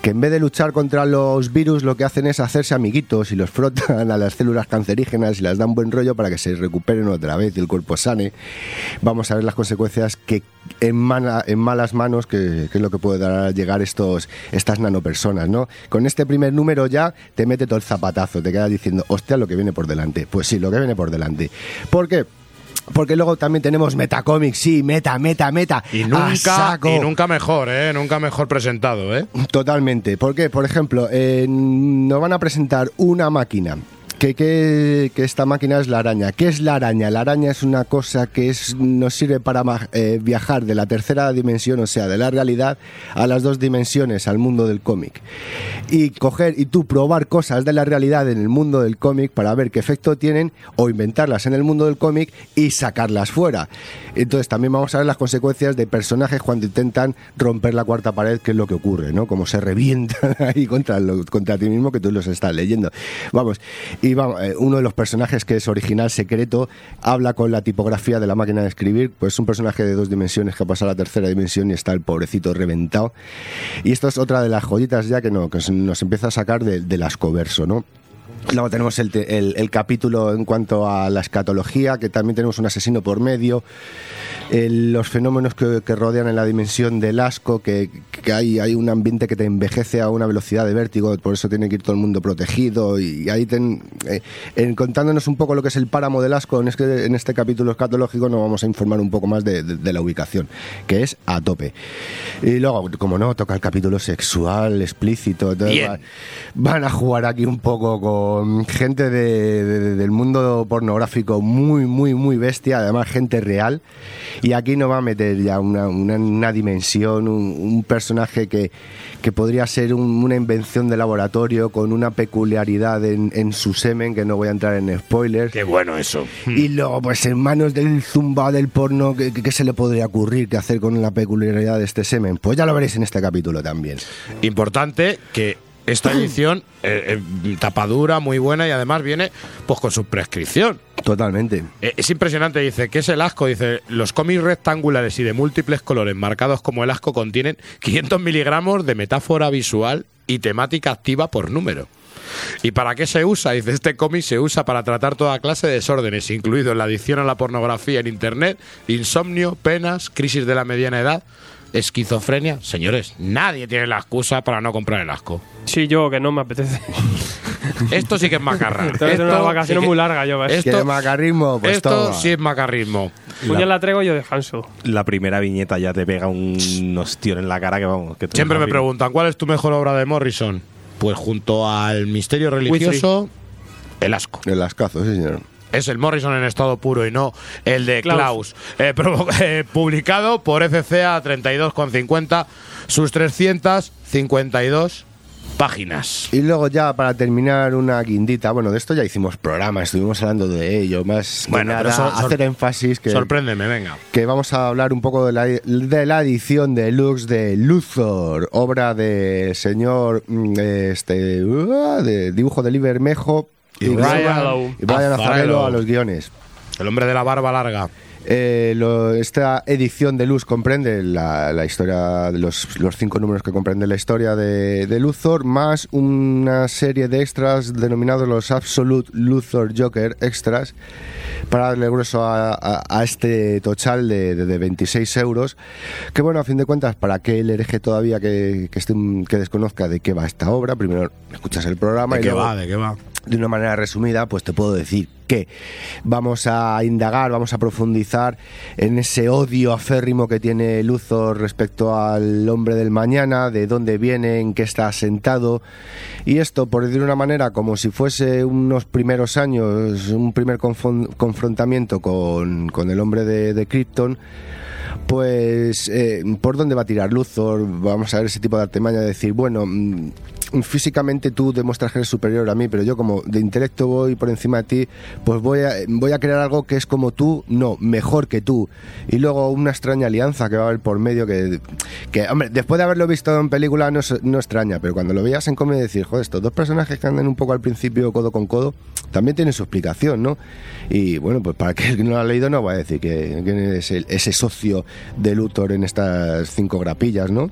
[0.02, 3.36] que en vez de luchar contra los virus lo que hacen es hacerse amiguitos y
[3.36, 7.06] los frotan a las células cancerígenas y las dan buen rollo para que se recuperen
[7.06, 8.32] otra vez y el cuerpo sane.
[9.00, 10.42] Vamos a ver las consecuencias que
[10.80, 15.68] en, malas manos que, es lo que puede dar llegar estos, estas nanopersonas, ¿no?
[15.88, 19.46] Con este primer número ya te mete todo el zapatazo, te quedas diciendo, hostia, lo
[19.46, 20.26] que viene por delante.
[20.28, 21.48] Pues sí, lo que viene por delante.
[21.90, 22.24] ¿Por qué?
[22.92, 25.82] Porque luego también tenemos Metacomics, sí, meta, meta, meta.
[25.92, 27.92] Y nunca, y nunca mejor, ¿eh?
[27.92, 29.26] Nunca mejor presentado, ¿eh?
[29.50, 30.16] Totalmente.
[30.16, 30.50] ¿Por qué?
[30.50, 33.76] Por ejemplo, eh, nos van a presentar una máquina.
[34.22, 36.30] Que, que- que esta máquina es la araña.
[36.30, 37.10] ¿Qué es la araña?
[37.10, 41.32] La araña es una cosa que es, nos sirve para eh, viajar de la tercera
[41.32, 42.78] dimensión, o sea, de la realidad,
[43.16, 45.20] a las dos dimensiones, al mundo del cómic.
[45.90, 49.52] Y coger y tú probar cosas de la realidad en el mundo del cómic para
[49.56, 53.68] ver qué efecto tienen o inventarlas en el mundo del cómic y sacarlas fuera.
[54.14, 58.38] Entonces también vamos a ver las consecuencias de personajes cuando intentan romper la cuarta pared,
[58.38, 59.26] que es lo que ocurre, ¿no?
[59.26, 62.92] Como se revientan ahí contra, contra ti mismo que tú los estás leyendo.
[63.32, 63.60] Vamos,
[64.00, 66.68] y eh, uno de los personajes que es original secreto
[67.00, 70.08] habla con la tipografía de la máquina de escribir, pues es un personaje de dos
[70.10, 73.12] dimensiones que pasa a la tercera dimensión y está el pobrecito reventado.
[73.84, 77.02] Y esto es otra de las joyitas ya que, nos empieza a sacar de- del
[77.02, 77.84] ascoverso, ¿no?
[78.52, 82.66] Luego tenemos el, el- el capítulo en cuanto a la escatología, que también tenemos un
[82.66, 83.62] asesino por medio,
[84.50, 88.74] el- los fenómenos que, que rodean en la dimensión del asco, que, que hay, hay
[88.74, 91.82] un ambiente que te envejece a una velocidad de vértigo, por eso tiene que ir
[91.82, 92.98] todo el mundo protegido.
[93.00, 94.20] Y ahí ten- eh,
[94.56, 97.32] en- contándonos un poco lo que es el páramo del asco, en este, en este
[97.32, 100.46] capítulo escatológico nos vamos a informar un poco más de, de- de la ubicación,
[100.86, 101.72] que es a tope.
[102.42, 105.92] Y luego, como no, toca el capítulo sexual, explícito, entonces Bien.
[105.92, 105.98] va-
[106.54, 108.31] van a jugar aquí un poco con
[108.68, 113.80] gente de- de- del mundo pornográfico muy, muy, muy bestia, además gente real.
[114.42, 118.70] Y aquí nos va a meter ya una, una- una dimensión, un, un personaje que,
[119.20, 124.14] que podría ser un- una invención de laboratorio con una peculiaridad en, en su semen,
[124.14, 125.52] que no voy a entrar en spoilers.
[125.52, 126.26] Qué bueno eso.
[126.46, 130.06] Y luego, pues en manos del zumba del porno, ¿qué, qué- qué se le podría
[130.06, 132.36] ocurrir que hacer con la peculiaridad de este semen?
[132.38, 133.98] Pues ya lo veréis en este capítulo también.
[134.42, 135.56] Importante que
[135.86, 139.32] esta edición, eh, eh, tapadura, muy buena y además viene
[139.66, 140.80] pues con su prescripción.
[141.04, 141.64] Totalmente.
[141.80, 143.46] Eh, Es impresionante, dice, ¿qué es el asco?
[143.46, 148.86] Dice, los cómics rectangulares y de múltiples colores marcados como el asco contienen 500 miligramos
[148.86, 151.88] de metáfora visual y temática activa por número.
[152.62, 153.52] ¿Y para qué se usa?
[153.52, 157.24] Dice, este cómic se usa para tratar toda clase de desórdenes, incluido la adicción a
[157.24, 161.22] la pornografía en Internet, insomnio, penas, crisis de la mediana edad,
[161.72, 162.58] esquizofrenia.
[162.62, 165.40] Señores, nadie tiene la excusa para no comprar el asco.
[165.64, 166.80] Sí, yo, que no me apetece.
[167.90, 168.90] Esto sí que es macarra.
[168.92, 170.52] Que tener una Esto vacación sí que- muy larga, yo, ¿ves?
[170.52, 171.58] Esto- ¿Quiere macarrismo?
[171.60, 172.14] Pues Esto toma.
[172.14, 173.12] sí es macarrismo.
[173.46, 174.66] Pues la traigo yo de Hanso.
[174.84, 178.16] La primera viñeta ya te pega un ostión en la cara que vamos.
[178.16, 180.62] Que Siempre me preguntan, ¿cuál es tu mejor obra de Morrison?
[180.98, 183.28] Pues junto al misterio religioso,
[184.00, 184.40] el asco.
[184.46, 185.40] El ascazo, sí, señor.
[185.72, 187.32] Es el Morrison en estado puro y no
[187.64, 188.18] el de Klaus.
[188.18, 188.54] Klaus.
[188.78, 188.94] Eh,
[189.40, 192.46] eh, publicado por FCA 32,50,
[192.86, 195.04] sus 352
[195.56, 196.28] páginas.
[196.32, 200.48] Y luego ya para terminar una guindita, bueno, de esto ya hicimos programa, estuvimos hablando
[200.48, 203.98] de ello, más que Bueno, nada sor- sor- hacer énfasis que, Sorpréndeme, venga.
[204.12, 208.94] que vamos a hablar un poco de la, de la edición deluxe de Luthor, obra
[208.94, 212.78] del señor mm, este uh, de dibujo de Lee
[213.80, 215.12] Y Brian y Brian.
[215.12, 216.30] Azzarello a los guiones.
[216.78, 217.88] El hombre de la barba larga.
[218.24, 223.42] Eh, lo- esta edición de Luz comprende la, la historia, de los, los cinco números
[223.42, 229.10] que comprende la historia de, de Luthor, más una serie de extras denominados los Absolute
[229.12, 230.76] Luthor Joker Extras,
[231.50, 235.56] para darle grueso a, a- a este total de, de- de 26 euros.
[236.12, 239.36] Que bueno, a fin de cuentas, para que el hereje todavía que, que, esté- que
[239.36, 242.54] desconozca de qué va esta obra, primero escuchas el programa ¿De y qué luego, va?
[242.54, 242.94] ¿De qué va?
[243.26, 245.08] De una manera resumida, pues te puedo decir
[246.04, 248.38] vamos a indagar, vamos a profundizar
[248.76, 254.40] en ese odio aférrimo que tiene Luthor respecto al hombre del mañana, de dónde viene,
[254.40, 255.62] en qué está asentado.
[256.24, 260.58] Y esto, por decir de una manera, como si fuese unos primeros años, un primer
[260.58, 264.18] confron- confrontamiento con, con el hombre de, de Krypton,
[265.06, 267.66] pues, eh, ¿por dónde va a tirar Luthor?
[267.80, 270.10] Vamos a ver ese tipo de artemaña de decir, bueno, mm,
[270.62, 274.28] físicamente tú demuestras que eres superior a mí, pero yo como de intelecto voy por
[274.28, 274.88] encima de ti,
[275.24, 278.68] pues voy a, voy a crear algo que es como tú, no, mejor que tú.
[279.08, 281.60] Y luego una extraña alianza que va a haber por medio que,
[282.10, 285.46] que hombre, después de haberlo visto en película no, no extraña, pero cuando lo veías
[285.48, 288.46] en cómic decir, joder, estos dos personajes que andan un poco al principio codo con
[288.46, 288.74] codo,
[289.10, 290.38] también tienen su explicación, ¿no?
[290.90, 293.90] Y bueno, pues para que no lo ha leído no va a decir que, es
[293.90, 294.84] el- ese socio
[295.16, 297.50] de Luthor en estas cinco grapillas, ¿no?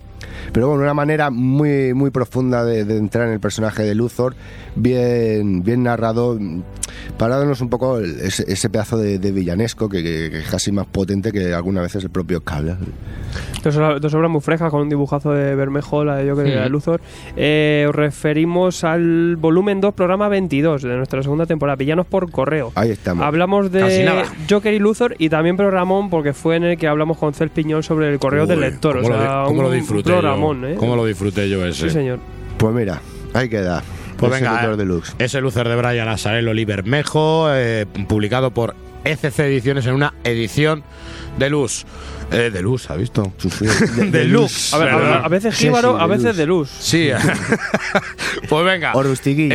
[0.53, 4.35] Pero bueno, una manera muy, muy profunda de, entrar en el personaje de Luthor,
[4.77, 6.39] bien, bien narrado,
[7.19, 10.73] para un poco el- ese, ese pedazo de, de villanesco que, que- que es casi
[10.73, 12.77] más potente que algunas veces el propio Cable.
[13.63, 16.55] Dos, obras- dos obras muy frescas con un dibujazo de Bermejo, la de Joker y
[16.55, 16.69] la de.
[16.71, 17.01] Luthor.
[17.37, 21.77] Eh, os referimos al volumen 2, programa 22 de nuestra segunda temporada.
[21.77, 22.73] Villanos por correo.
[22.75, 23.25] Ahí estamos.
[23.25, 23.83] Hablamos de.
[24.49, 27.83] Joker y Luthor y también programón porque fue en el que hablamos con Cel Piñón
[27.83, 28.97] sobre el correo del lector.
[29.03, 30.69] ¿cómo lo sea, di- cómo lo un disfruté programón, yo?
[30.69, 30.75] ¿eh?
[30.77, 31.89] ¿Cómo lo disfruté yo ese?
[31.89, 32.19] Sí, señor.
[32.59, 33.01] Pues mira,
[33.35, 33.83] ahí queda.
[34.21, 35.15] Pues El venga, eh, deluxe.
[35.19, 38.75] ese Lucer de Brian Azarel Oliver Mejo, eh, publicado por
[39.05, 40.83] ECC Ediciones en una edición
[41.39, 41.85] de luz.
[42.33, 43.33] Eh, de luz, ¿ha visto?
[43.97, 44.73] de luz.
[44.73, 46.37] A, ver, a, veces Sí, jíbaro, sí, a de veces luz.
[46.37, 46.71] de luz.
[46.79, 47.11] Sí.
[48.49, 48.93] pues venga.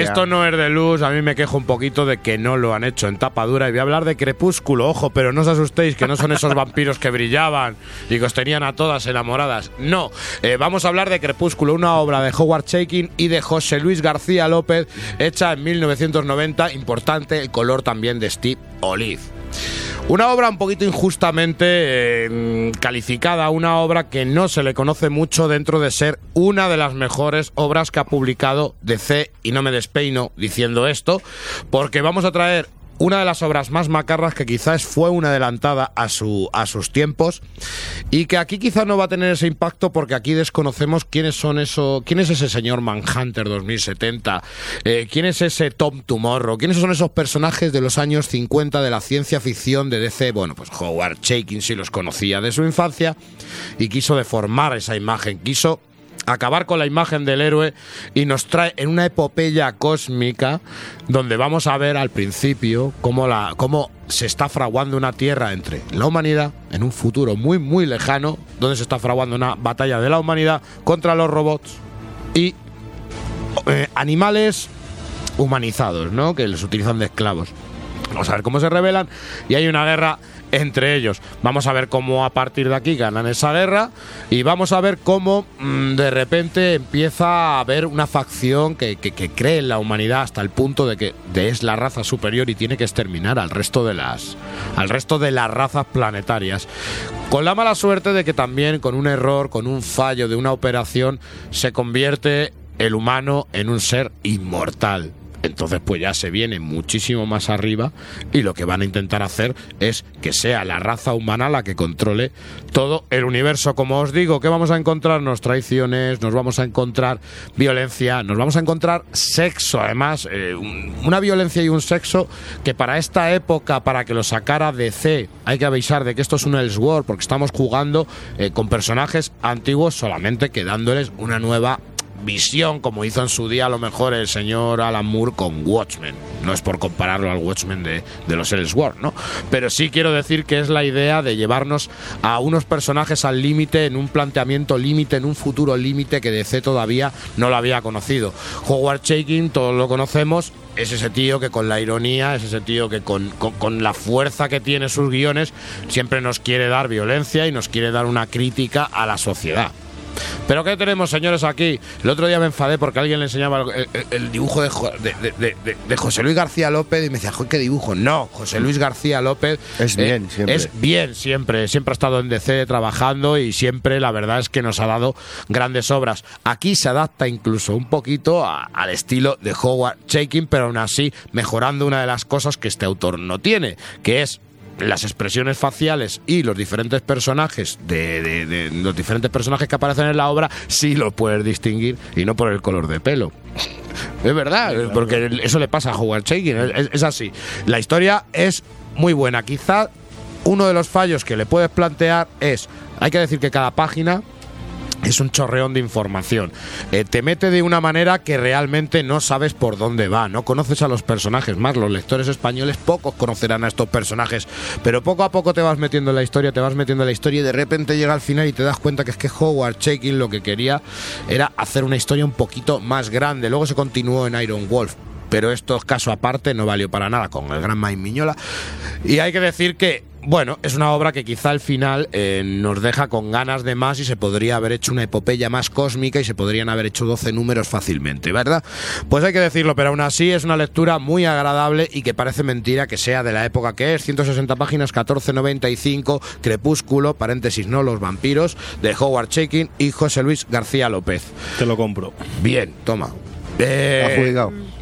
[0.02, 2.74] Esto no es de luz, a mí me quejo un poquito de que no lo
[2.74, 5.48] han hecho en tapa dura y voy a hablar de Crepúsculo, ojo, pero no os
[5.48, 7.78] asustéis que no son esos vampiros que brillaban
[8.10, 9.72] y que os tenían a todas enamoradas.
[9.80, 10.12] No,
[10.42, 14.02] Eh, vamos a hablar de Crepúsculo, una obra de Howard Chaykin y de José Luis
[14.02, 14.88] García López,
[15.20, 19.22] hecha en 1990, importante el color también de Steve Olive.
[20.08, 25.48] Una obra un poquito injustamente eh, calificada, una obra que no se le conoce mucho
[25.48, 29.72] dentro de ser una de las mejores obras que ha publicado DC y no me
[29.72, 31.24] despeino diciendo esto,
[31.72, 35.92] porque vamos a traer una de las obras más macarras que quizás fue una adelantada
[35.96, 37.42] a, su, a sus tiempos
[38.10, 41.60] y que aquí quizás no va a tener ese impacto porque aquí desconocemos quiénes son
[41.60, 44.44] eso, quién es ese señor Manhunter 2070,
[44.84, 48.90] eh, quién es ese Tom Tomorrow, quiénes son esos personajes de los años 50 de
[48.90, 50.32] la ciencia ficción de DC.
[50.32, 53.18] Bueno, pues Howard Chaykin sí los conocía de su infancia
[53.78, 55.80] y quiso deformar esa imagen, quiso
[56.26, 57.74] acabar con la imagen del héroe
[58.14, 60.62] y nos trae en una epopeya cósmica
[61.08, 65.82] donde vamos a ver al principio cómo, la, cómo se está fraguando una tierra entre
[65.92, 70.10] la humanidad en un futuro muy muy lejano donde se está fraguando una batalla de
[70.10, 71.78] la humanidad contra los robots
[72.34, 72.56] y
[73.68, 74.70] eh, animales
[75.38, 76.36] humanizados, ¿no?
[76.36, 77.50] Que les utilizan de esclavos.
[78.10, 79.08] Vamos a ver cómo se revelan
[79.50, 80.20] y hay una guerra
[80.62, 81.22] entre ellos.
[81.44, 83.92] Vamos a ver cómo a partir de aquí ganan esa guerra
[84.30, 89.12] y vamos a ver cómo mm, de repente empieza a haber una facción que, que-
[89.12, 92.56] que cree en la humanidad hasta el punto de que es la raza superior y
[92.56, 94.38] tiene que exterminar al resto de las
[94.76, 96.68] al resto de las razas planetarias.
[97.30, 100.52] Con la mala suerte de que también con un error, con un fallo de una
[100.52, 101.20] operación
[101.52, 105.12] se convierte el humano en un ser inmortal.
[105.46, 107.92] Entonces pues ya se viene muchísimo más arriba
[108.34, 111.76] y lo que van a intentar hacer es que sea la raza humana la que
[111.76, 112.32] controle
[112.72, 113.76] todo el universo.
[113.76, 117.20] Como os digo, que vamos a encontrarnos traiciones, nos vamos a encontrar
[117.56, 122.28] violencia, nos vamos a encontrar sexo, además, eh, un- una violencia y un sexo
[122.64, 126.36] que para esta época, para que lo sacara DC, hay que avisar de que esto
[126.36, 128.08] es un Elseworld porque estamos jugando
[128.38, 131.80] eh, con personajes antiguos solamente que dándoles una nueva
[132.24, 136.16] visión, como hizo en su día a lo mejor el señor Alan Moore con Watchmen.
[136.44, 139.14] No es por compararlo al Watchmen de, de los Elseworld, ¿no?
[139.52, 141.90] Pero sí quiero decir que es la idea de llevarnos
[142.22, 146.62] a unos personajes al límite, en un planteamiento límite, en un futuro límite que DC
[146.62, 148.34] todavía no lo había conocido.
[148.68, 152.90] Howard Chaykin, todos lo conocemos, es ese tío que con la ironía, es ese tío
[152.90, 153.30] que con-
[153.60, 155.54] con la fuerza que tiene sus guiones
[155.88, 159.72] siempre nos quiere dar violencia y nos quiere dar una crítica a la sociedad.
[160.48, 161.80] Pero ¿qué tenemos, señores, aquí?
[162.04, 164.92] El otro día me enfadé porque alguien le enseñaba el, el- el dibujo de, Jo-
[165.00, 167.96] de- de- de- de- de José Luis García López y me decía, "Joder, ¿qué dibujo?
[167.96, 170.56] No, José Luis García López Es bien, siempre.
[170.56, 171.68] Es bien siempre.
[171.68, 175.16] Siempre ha estado en DC trabajando y siempre la verdad es que nos ha dado
[175.50, 176.24] grandes obras.
[176.44, 181.14] Aquí se adapta incluso un poquito a- al estilo de Howard Chaykin, pero aún así
[181.32, 184.42] mejorando una de las cosas que este autor no tiene, que es
[184.80, 190.08] las expresiones faciales y los diferentes personajes de, de- de- los diferentes personajes que aparecen
[190.08, 193.32] en la obra sí los puedes distinguir y no por el color de pelo.
[194.24, 197.32] Es verdad, porque eso le pasa a Howard Chaykin, es, es así.
[197.66, 198.64] La historia es
[198.96, 199.44] muy buena.
[199.44, 199.90] Quizá
[200.44, 202.68] uno de los fallos que le puedes plantear es,
[203.00, 204.22] hay que decir que cada página
[205.06, 206.52] es un chorreón de información.
[206.92, 210.82] Eh, te mete de una manera que realmente no sabes por dónde va, no conoces
[210.82, 211.76] a los personajes más.
[211.76, 214.48] Los lectores españoles pocos conocerán a estos personajes,
[214.84, 217.14] pero poco a poco te vas metiendo en la historia, te vas metiendo en la
[217.14, 219.78] historia y de repente llega al final y te das cuenta que es que Howard
[219.78, 220.82] Chaykin lo que quería
[221.30, 223.50] era hacer una historia un poquito más grande.
[223.50, 224.96] Luego se continuó en Iron Wolf.
[225.30, 228.36] Pero esto, caso aparte, no valió para nada con el gran Mike Miñola.
[229.04, 232.82] Y hay que decir que bueno, es una obra que quizá al final eh, nos
[232.82, 236.24] deja con ganas de más y se podría haber hecho una epopeya más cósmica y
[236.24, 238.64] se podrían haber hecho 12 números fácilmente, ¿verdad?
[239.08, 242.44] Pues hay que decirlo, pero aún así es una lectura muy agradable y que parece
[242.44, 244.04] mentira que sea de la época que es.
[244.04, 250.90] 160 páginas, 14.95, Crepúsculo, paréntesis, no los vampiros, de Howard Chaykin y José Luis García
[250.90, 251.24] López.
[251.60, 252.14] Te lo compro.
[252.42, 253.10] Bien, toma.
[253.60, 254.75] Eh, Adjudicado.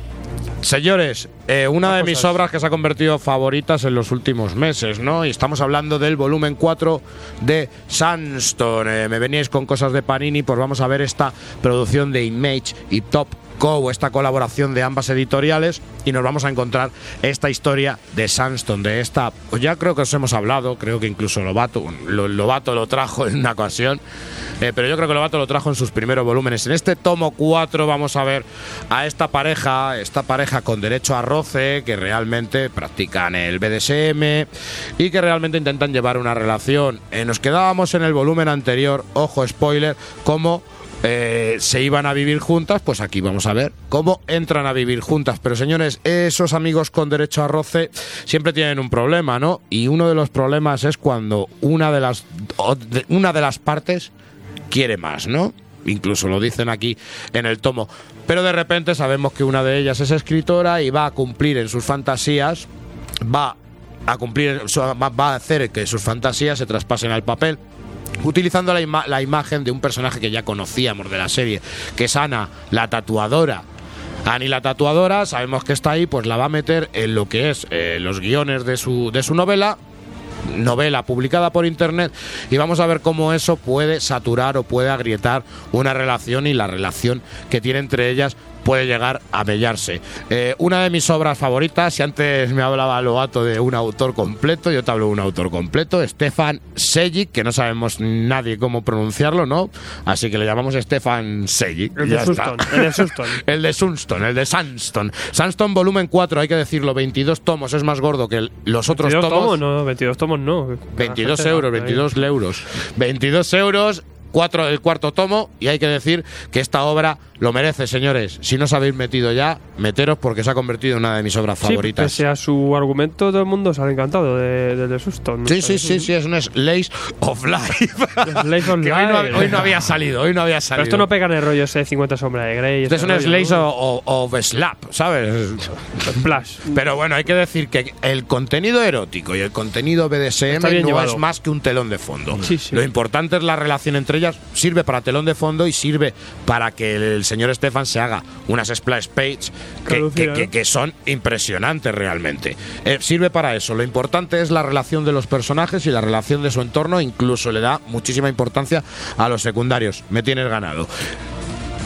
[0.61, 4.99] Señores, eh, una de mis obras que se ha convertido favoritas en los últimos meses,
[4.99, 5.25] ¿no?
[5.25, 7.01] Y estamos hablando del volumen 4
[7.41, 9.03] de Sandstone.
[9.03, 12.75] Eh, me veníais con cosas de Panini, pues vamos a ver esta producción de Image
[12.89, 17.99] y Top Co, esta colaboración de ambas editoriales, y nos vamos a encontrar esta historia
[18.15, 21.85] de Sandstone, de esta, pues ya creo que os hemos hablado, creo que incluso Lobato,
[22.07, 23.99] lo, Lobato lo trajo en una ocasión,
[24.61, 26.65] eh, pero yo creo que Lobato lo trajo en sus primeros volúmenes.
[26.67, 28.45] En este tomo 4 vamos a ver
[28.89, 34.47] a esta pareja, esta pareja con derecho a roce, que realmente practican el BDSM
[34.97, 36.99] y que realmente intentan llevar una relación.
[37.11, 40.63] Eh, nos quedábamos en el volumen anterior, ojo spoiler, como
[41.05, 45.01] eh, se iban a vivir juntas, pues aquí vamos a ver cómo entran a vivir
[45.01, 45.37] juntas.
[45.39, 47.91] Pero señores, esos amigos con derecho a roce
[48.23, 49.59] siempre tienen un problema, ¿no?
[49.69, 52.23] Y uno de los problemas es cuando una de las,
[53.09, 54.13] una de las partes
[54.69, 55.53] quiere más, ¿no?
[55.85, 56.97] Incluso lo dicen aquí
[57.33, 57.89] en el tomo.
[58.25, 61.67] Pero de repente sabemos que una de ellas es escritora y va a cumplir en
[61.67, 62.69] sus fantasías,
[63.23, 63.57] va
[64.05, 67.57] a cumplir, va a hacer que sus fantasías se traspasen al papel
[68.23, 71.61] utilizando la, la imagen de un personaje que ya conocíamos de la serie,
[71.95, 73.63] que es Ana, la tatuadora.
[74.25, 77.49] Annie la tatuadora, sabemos que está ahí, pues la va a meter en lo que
[77.49, 79.77] es eh, los guiones de su, de su novela,
[80.55, 82.11] novela publicada por internet
[82.49, 85.43] y vamos a ver cómo eso puede saturar o puede agrietar
[85.73, 90.01] una relación y la relación que tiene entre ellas puede llegar a mellarse.
[90.29, 94.71] Eh, una de mis obras favoritas, si antes me hablaba Loato de un autor completo,
[94.71, 99.45] yo te hablo de un autor completo, Stefan Sejic, que no sabemos nadie cómo pronunciarlo,
[99.45, 99.69] ¿no?
[100.05, 101.97] Así que le llamamos Stefan Sejic.
[101.97, 102.23] El de.
[102.25, 103.25] Sunston, el de Sunston.
[103.45, 105.11] El de Sunston, el de Sandstone.
[105.31, 109.11] Sandstone volumen 4, hay que decirlo, 22 tomos, es más gordo que el- los otros
[109.11, 109.45] 22 tomos.
[109.45, 110.67] tomos, no, 22 tomos no.
[110.95, 111.81] 22 La gente euros, va ahí.
[111.81, 112.63] 22 euros.
[112.97, 114.03] 22 euros,
[114.33, 118.37] cuatro, el cuarto tomo, y hay que decir que esta obra lo merece, señores.
[118.41, 121.35] Si no os habéis metido ya, meteros porque se ha convertido en una de mis
[121.37, 122.05] obras Sí, favoritas.
[122.05, 125.37] pese a su argumento, todo el mundo sale encantado de, de, de Susto.
[125.37, 125.47] ¿no?
[125.47, 127.89] Sí, sí, sí, sí, es un Slice of Life.
[128.15, 128.43] Of
[128.83, 129.35] que hoy no, Life.
[129.35, 130.83] hoy no había salido, hoy no había Pero salido.
[130.83, 132.83] esto no pega en el rollo ese 50 sombras de Grey.
[132.83, 133.69] Este es un ¿no?
[133.69, 135.51] of, of Slap, ¿sabes?
[136.01, 136.57] Splash.
[136.73, 141.11] Pero bueno, hay que decir que el contenido erótico y el contenido BDSM no llevado.
[141.11, 142.37] es más que un telón de fondo.
[142.41, 142.75] Sí, sí.
[142.75, 144.19] Lo importante es la relación entre
[144.53, 146.13] sirve para telón de fondo y sirve
[146.45, 149.39] para que el señor Stefan se haga unas splash page
[149.87, 150.51] que, Reducida, que- que- ¿no?
[150.51, 152.55] que son impresionantes realmente.
[152.85, 153.73] Eh, sirve para eso.
[153.75, 157.51] Lo importante es la relación de los personajes y la relación de su entorno, incluso
[157.51, 158.83] le da muchísima importancia
[159.17, 160.03] a los secundarios.
[160.09, 160.87] Me tienes ganado.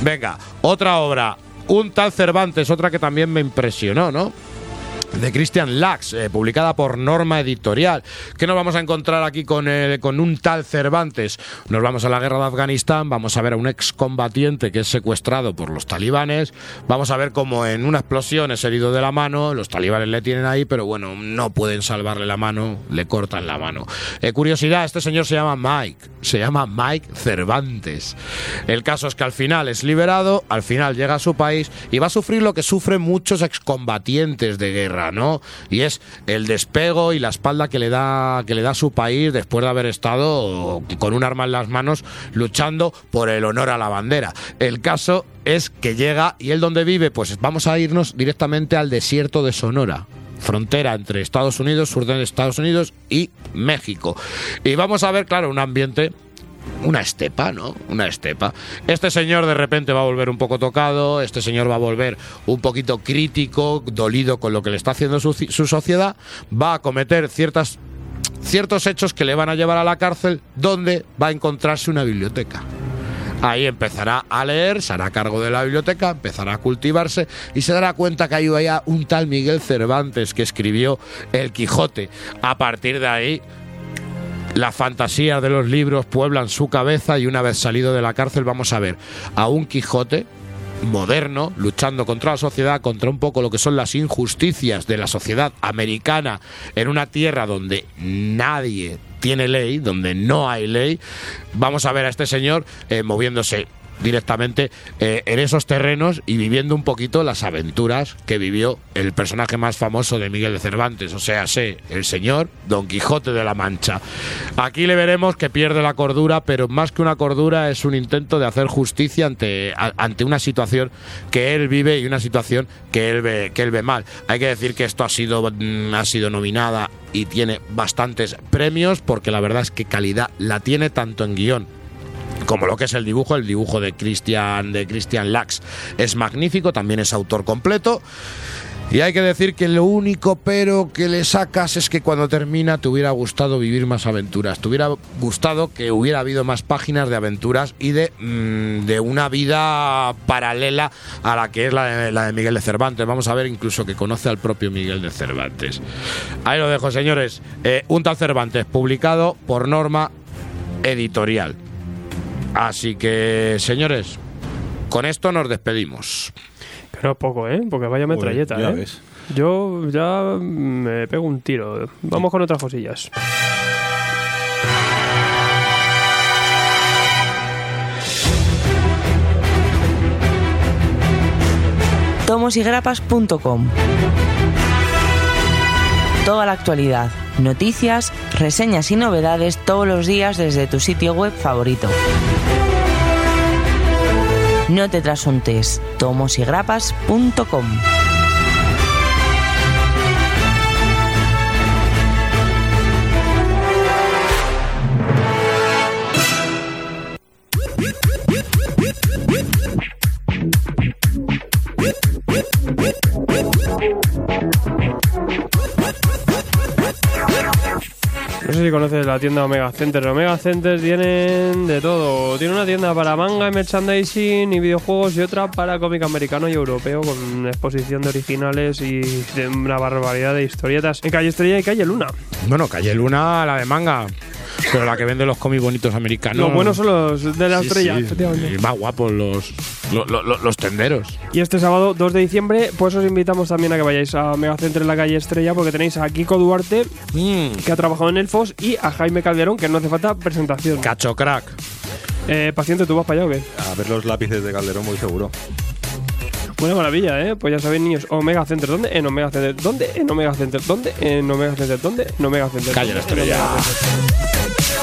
[0.03, 1.37] Venga, otra obra.
[1.69, 4.31] Un tal Cervantes, otra que también me impresionó, ¿no?
[5.13, 8.03] De Christian Lax, eh, publicada por Norma Editorial.
[8.37, 11.39] ¿Qué nos vamos a encontrar aquí con, eh, con un tal Cervantes?
[11.69, 14.87] Nos vamos a la guerra de Afganistán, vamos a ver a un excombatiente que es
[14.87, 16.53] secuestrado por los talibanes,
[16.87, 20.21] vamos a ver cómo en una explosión es herido de la mano, los talibanes le
[20.21, 23.85] tienen ahí, pero bueno, no pueden salvarle la mano, le cortan la mano.
[24.21, 28.15] Eh, curiosidad, este señor se llama Mike, se llama Mike Cervantes.
[28.67, 31.99] El caso es que al final es liberado, al final llega a su país y
[31.99, 35.41] va a sufrir lo que sufren muchos excombatientes de guerra, ¿no?
[35.69, 39.33] Y es el despego y la espalda que le da que le da su país
[39.33, 42.03] después de haber estado con un arma en las manos
[42.33, 44.33] luchando por el honor a la bandera.
[44.59, 48.89] El caso es que llega y él donde vive, pues vamos a irnos directamente al
[48.89, 50.07] desierto de Sonora
[50.39, 54.15] frontera entre Estados Unidos, sur de Estados Unidos y México.
[54.63, 56.13] Y vamos a ver, claro, un ambiente
[56.83, 57.75] una estepa, ¿no?
[57.89, 58.53] Una estepa.
[58.87, 62.17] Este señor de repente va a volver un poco tocado, este señor va a volver
[62.45, 66.15] un poquito crítico, dolido con lo que le está haciendo su, sociedad,
[66.51, 67.79] va a cometer ciertas
[68.41, 72.03] ciertos hechos que le van a llevar a la cárcel donde va a encontrarse una
[72.03, 72.63] biblioteca.
[73.41, 77.71] Ahí empezará a leer, se hará cargo de la biblioteca, empezará a cultivarse y se
[77.71, 80.97] dará cuenta que hay allá un tal Miguel Cervantes que escribió
[81.33, 82.09] El Quijote.
[82.41, 83.41] A partir de ahí
[84.55, 88.43] las fantasías de los libros pueblan su cabeza y una vez salido de la cárcel
[88.43, 88.97] vamos a ver
[89.35, 90.25] a un Quijote
[90.83, 95.07] moderno, luchando contra la sociedad, contra un poco lo que son las injusticias de la
[95.07, 96.39] sociedad americana
[96.75, 100.99] en una tierra donde nadie tiene ley, donde no hay ley.
[101.53, 103.67] Vamos a ver a este señor eh, moviéndose
[104.01, 109.57] directamente eh, en esos terrenos y viviendo un poquito las aventuras que vivió el personaje
[109.57, 113.53] más famoso de Miguel de Cervantes, o sea, sé, el señor Don Quijote de la
[113.53, 114.01] Mancha.
[114.55, 118.39] Aquí le veremos que pierde la cordura, pero más que una cordura es un intento
[118.39, 120.91] de hacer justicia ante, a- ante una situación
[121.31, 124.05] que él vive y una situación que él ve, que él ve mal.
[124.27, 129.01] Hay que decir que esto ha sido, mm, ha sido nominada y tiene bastantes premios
[129.01, 131.67] porque la verdad es que calidad la tiene tanto en guion
[132.45, 135.61] como lo que es el dibujo, el dibujo de Christian de Christian Lax
[135.97, 138.01] es magnífico, también es autor completo.
[138.89, 142.77] Y hay que decir que lo único pero que le sacas es que cuando termina
[142.77, 144.89] te hubiera gustado vivir más aventuras, te hubiera
[145.19, 150.89] gustado que hubiera habido más páginas de aventuras y de, mm, de una vida paralela
[151.21, 153.05] a la que es la de, la de Miguel de Cervantes.
[153.05, 155.81] Vamos a ver incluso que conoce al propio Miguel de Cervantes.
[156.45, 157.41] Ahí lo dejo, señores.
[157.65, 160.11] Eh, un tal Cervantes, publicado por norma
[160.83, 161.55] editorial.
[162.57, 164.17] Así que, señores,
[164.89, 166.33] con esto nos despedimos.
[167.01, 167.61] Es poco, ¿eh?
[167.69, 168.73] Porque vaya metralleta, ya ¿eh?
[168.73, 168.99] ves.
[169.35, 171.87] Yo ya me pego un tiro.
[172.01, 173.11] Vamos con otras cosillas.
[182.25, 183.69] tomosigrapas.com
[186.25, 187.09] Toda la actualidad,
[187.39, 191.89] noticias, reseñas y novedades todos los días desde tu sitio web favorito.
[194.69, 197.65] No te trasuntes, tomosigrapas.com
[218.47, 220.07] No sé si conoces la tienda Omega Center.
[220.07, 222.37] Omega Center tienen de todo.
[222.37, 226.53] Tiene una tienda para manga y merchandising y videojuegos y otra para cómic americano y
[226.53, 229.01] europeo con exposición de originales y
[229.35, 232.07] de una barbaridad de historietas en Calle Estrella y Calle Luna.
[232.47, 234.07] Bueno, Calle Luna, la de manga.
[234.71, 236.37] Pero la que vende los cómics bonitos americanos.
[236.37, 238.03] Los buenos son los de la Sí, estrella, sí.
[238.03, 238.53] efectivamente.
[238.53, 239.53] Y más guapos los,
[239.93, 241.17] los, los- los tenderos.
[241.31, 244.57] Y este sábado 2 de diciembre, pues os invitamos también a que vayáis a Omega
[244.57, 248.55] Center en la calle Estrella porque tenéis a Kiko Duarte, que ha trabajado en Elfos,
[248.59, 250.79] y a Jaime Calderón, que no hace falta presentación.
[250.81, 251.45] Cacho crack.
[252.27, 253.41] Eh, paciente, ¿tú vas para allá o qué?
[253.71, 255.31] A ver los lápices de Calderón, muy seguro.
[256.59, 257.35] Buena maravilla, ¿eh?
[257.35, 258.67] Pues ya sabéis, niños, Omega Center.
[258.67, 258.89] ¿Dónde?
[258.91, 259.55] En Omega Center.
[259.55, 259.91] ¿Dónde?
[259.95, 260.59] En Omega Center.
[260.65, 260.91] ¿Dónde?
[260.99, 261.79] En Omega Center.
[261.79, 262.07] ¿Dónde?
[262.17, 262.73] En Omega Center.
[262.73, 263.37] Calle la Estrella.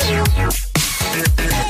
[0.07, 1.64] Omega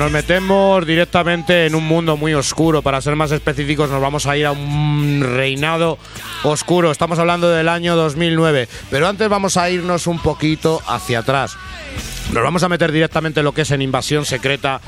[0.00, 2.80] nos metemos directamente en un mundo muy oscuro.
[2.80, 5.98] Para ser más específicos, nos vamos a ir a un reinado
[6.42, 6.90] oscuro.
[6.90, 8.66] Estamos hablando del año 2009.
[8.90, 11.58] Pero antes vamos a irnos un poquito hacia atrás.
[12.32, 14.80] Nos vamos a meter directamente en lo que es en invasión secreta,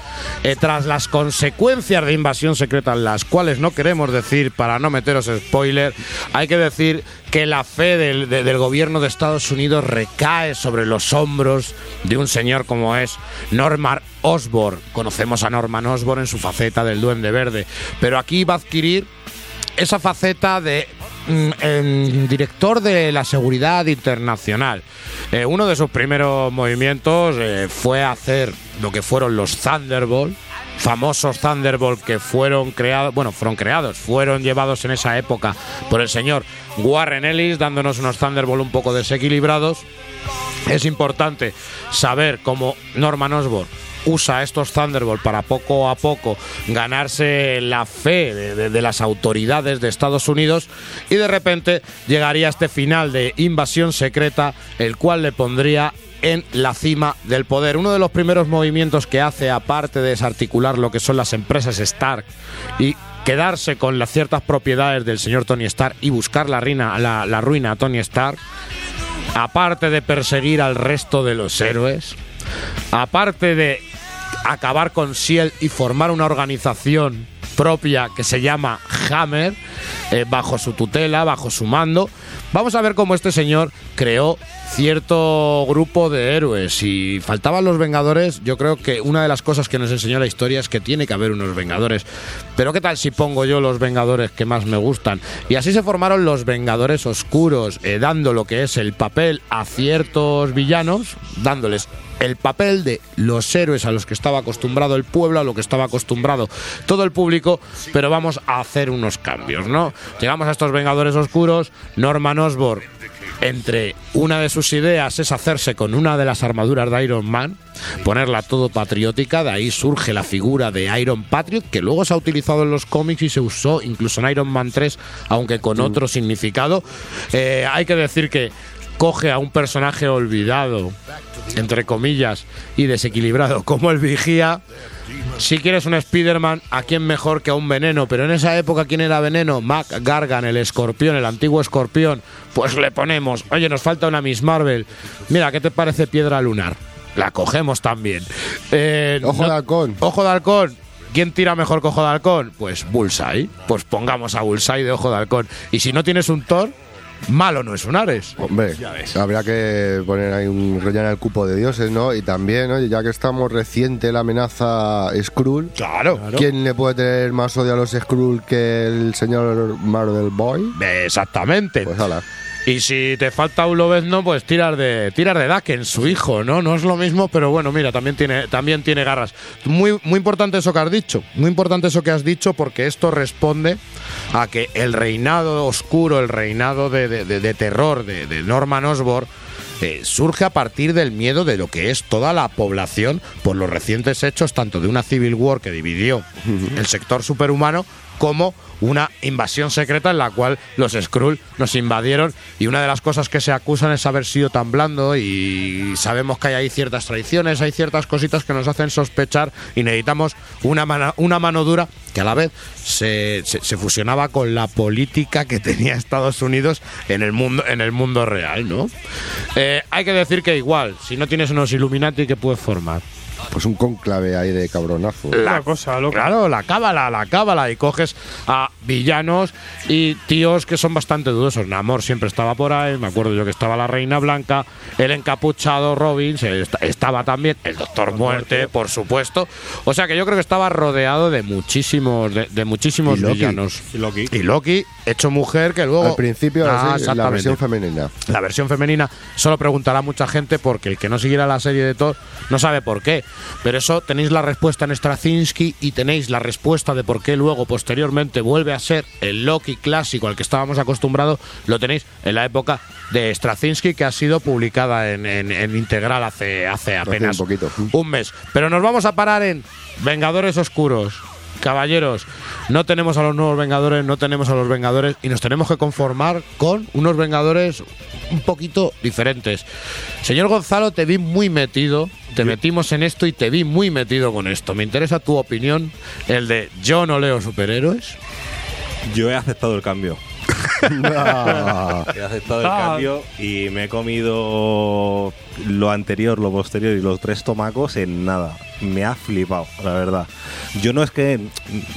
[0.44, 5.26] eh, tras las consecuencias de invasión secreta, las cuales no queremos decir para no meteros
[5.26, 5.92] spoiler,
[6.32, 7.02] hay que decir
[7.32, 11.74] que la fe del, de- del gobierno de Estados Unidos recae sobre los hombros
[12.04, 13.16] de un señor como es
[13.50, 14.78] Norman Osborn.
[14.92, 17.66] Conocemos a Norman Osborn en su faceta del Duende Verde,
[18.00, 19.04] pero aquí va a adquirir
[19.76, 20.86] esa faceta de
[21.26, 24.82] mm, director de la seguridad internacional.
[25.30, 30.36] Eh, uno de sus primeros movimientos eh, fue hacer lo que fueron los Thunderbolt,
[30.78, 35.54] famosos Thunderbolt que fueron creados, bueno, fueron creados, fueron llevados en esa época
[35.90, 36.44] por el señor
[36.78, 39.78] Warren Ellis, dándonos unos Thunderbolt un poco desequilibrados.
[40.70, 41.54] Es importante
[41.90, 43.68] saber cómo Norman Osborn
[44.06, 46.36] usa estos Thunderbolt para poco a poco
[46.68, 50.68] ganarse la fe de, las autoridades de Estados Unidos
[51.10, 55.92] y de repente llegaría este final de invasión secreta, el cual le pondría
[56.22, 57.76] en la cima del poder.
[57.76, 61.78] Uno de los primeros movimientos que hace, aparte de desarticular lo que son las empresas
[61.78, 62.24] Stark
[62.78, 67.26] y quedarse con las ciertas propiedades del señor Tony Stark y buscar la, reina, la,
[67.26, 68.38] la ruina a Tony Stark,
[69.34, 72.16] aparte de perseguir al resto de los héroes,
[72.90, 73.80] aparte de
[74.44, 79.54] acabar con Shield y formar una organización propia que se llama Hammer,
[80.10, 82.08] eh, bajo su tutela, bajo su mando,
[82.52, 84.38] vamos a ver cómo este señor creó
[84.72, 89.68] cierto grupo de héroes y faltaban los Vengadores, yo creo que una de las cosas
[89.68, 92.06] que nos enseñó la historia es que tiene que haber unos Vengadores.
[92.56, 95.20] Pero qué tal si pongo yo los Vengadores que más me gustan?
[95.50, 99.66] Y así se formaron los Vengadores Oscuros, eh, dando lo que es el papel a
[99.66, 101.86] ciertos villanos, dándoles
[102.20, 105.60] el papel de los héroes a los que estaba acostumbrado el pueblo, a lo que
[105.60, 106.48] estaba acostumbrado
[106.86, 107.60] todo el público,
[107.92, 109.92] pero vamos a hacer unos cambios, ¿no?
[110.20, 112.82] Llegamos a estos Vengadores Oscuros, Norman Osborn
[113.40, 117.56] entre una de sus ideas es hacerse con una de las armaduras de Iron Man,
[118.04, 122.16] ponerla todo patriótica, de ahí surge la figura de Iron Patriot, que luego se ha
[122.16, 126.06] utilizado en los cómics y se usó incluso en Iron Man 3, aunque con otro
[126.08, 126.82] significado.
[127.32, 128.52] Eh, hay que decir que
[128.98, 130.92] coge a un personaje olvidado,
[131.56, 132.44] entre comillas,
[132.76, 134.60] y desequilibrado como el vigía.
[135.38, 138.06] Si quieres un Spider-Man, ¿a quién mejor que a un veneno?
[138.06, 139.60] Pero en esa época, ¿quién era veneno?
[139.60, 142.22] Mac Gargan, el escorpión, el antiguo escorpión.
[142.54, 144.86] Pues le ponemos, oye, nos falta una Miss Marvel.
[145.30, 146.76] Mira, ¿qué te parece Piedra Lunar?
[147.16, 148.22] La cogemos también.
[148.70, 149.96] Eh, Ojo no- de halcón.
[150.00, 150.76] Ojo de halcón.
[151.12, 152.52] ¿Quién tira mejor que Ojo de Halcón?
[152.56, 153.50] Pues Bullseye.
[153.68, 155.46] Pues pongamos a Bullseye de Ojo de Halcón.
[155.70, 156.70] Y si no tienes un Thor,
[157.28, 158.34] malo no es un Ares.
[158.38, 158.74] Hombre,
[159.14, 162.14] habría que poner ahí un rellenar el cupo de dioses, ¿no?
[162.14, 166.20] Y también, oye, ya que estamos reciente la amenaza Skrull, Claro.
[166.36, 170.72] ¿quién le puede tener más odio a los Skrull que el señor Marvel Boy?
[171.04, 171.84] Exactamente.
[171.84, 172.22] Pues ala.
[172.64, 176.62] Y si te falta un Lobezno, pues tirar de tirar de Daken, su hijo, ¿no?
[176.62, 179.34] No es lo mismo, pero bueno, mira, también tiene también tiene garras.
[179.64, 181.24] Muy muy importante eso que has dicho.
[181.34, 183.78] Muy importante eso que has dicho porque esto responde
[184.32, 188.84] a que el reinado oscuro, el reinado de, de- de- de terror de, de Norman
[188.84, 189.26] Osborn
[189.80, 193.68] eh, surge a partir del miedo de lo que es toda la población por los
[193.68, 196.22] recientes hechos tanto de una civil war que dividió
[196.76, 197.84] el sector superhumano
[198.18, 203.00] como una invasión secreta en la cual los Skrull nos invadieron y una de las
[203.00, 207.06] cosas que se acusan es haber sido tan blando y sabemos que hay ahí ciertas
[207.06, 211.88] traiciones, hay ciertas cositas que nos hacen sospechar y necesitamos una mano, una mano dura
[212.12, 212.50] que a la vez
[212.84, 213.42] se,
[213.78, 218.68] fusionaba con la política que tenía Estados Unidos en el mundo, en el mundo real,
[218.68, 218.90] ¿no?
[219.54, 223.00] Eh, hay que decir que igual, si no tienes unos Illuminati, ¿qué puedes formar?
[223.52, 225.28] Pues un cónclave ahí de cabronazo.
[225.28, 226.14] Una cosa loca.
[226.14, 227.70] Claro, la cábala, la cábala.
[227.70, 228.16] Y coges
[228.46, 229.52] a villanos
[229.88, 231.66] y tíos que son bastante dudosos.
[231.66, 232.96] Namor siempre estaba por ahí.
[232.96, 234.64] Me acuerdo yo que estaba la Reina Blanca,
[234.96, 236.36] el encapuchado Robin,
[236.80, 239.46] estaba también el Doctor Muerte, por supuesto.
[239.84, 243.34] O sea que yo creo que estaba rodeado de muchísimos, de, de muchísimos Y Loki.
[243.34, 243.82] villanos.
[243.92, 244.24] Y Loki.
[244.32, 246.06] Y Loki, hecho mujer, que luego.
[246.06, 248.08] Al principio, Ah, así, la versión femenina.
[248.28, 251.94] La versión femenina solo preguntará mucha gente porque el que no siguiera la serie de
[251.94, 252.16] Thor
[252.48, 253.22] no sabe por qué.
[253.62, 257.66] Pero eso tenéis la respuesta en Straczynski y tenéis la respuesta de por qué luego
[257.66, 261.38] posteriormente vuelve a ser el Loki clásico al que estábamos acostumbrados.
[261.66, 266.22] Lo tenéis en la época de Straczynski que ha sido publicada en, en- en integral
[266.24, 267.70] hace, hace apenas un poquito.
[267.92, 268.32] un mes.
[268.52, 269.62] Pero nos vamos a parar en
[270.00, 271.14] Vengadores Oscuros.
[271.60, 272.26] Caballeros,
[272.70, 275.76] no tenemos a los nuevos Vengadores, no tenemos a los Vengadores y nos tenemos que
[275.76, 277.84] conformar con unos Vengadores
[278.32, 279.64] un poquito diferentes.
[280.22, 284.32] Señor Gonzalo, te vi muy metido, te metimos en esto y te vi muy metido
[284.32, 284.74] con esto.
[284.74, 285.92] Me interesa tu opinión,
[286.28, 288.16] el de yo no leo superhéroes.
[289.14, 290.16] Yo he aceptado el cambio.
[290.82, 292.88] He aceptado el Ah.
[292.90, 295.32] cambio y me he comido
[295.66, 298.56] lo anterior, lo posterior y los tres tomacos en nada.
[298.80, 300.26] Me ha flipado, la verdad.
[300.80, 301.38] Yo no es que.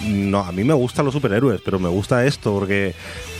[0.05, 2.93] No, a mí me gustan los superhéroes, pero me gusta esto porque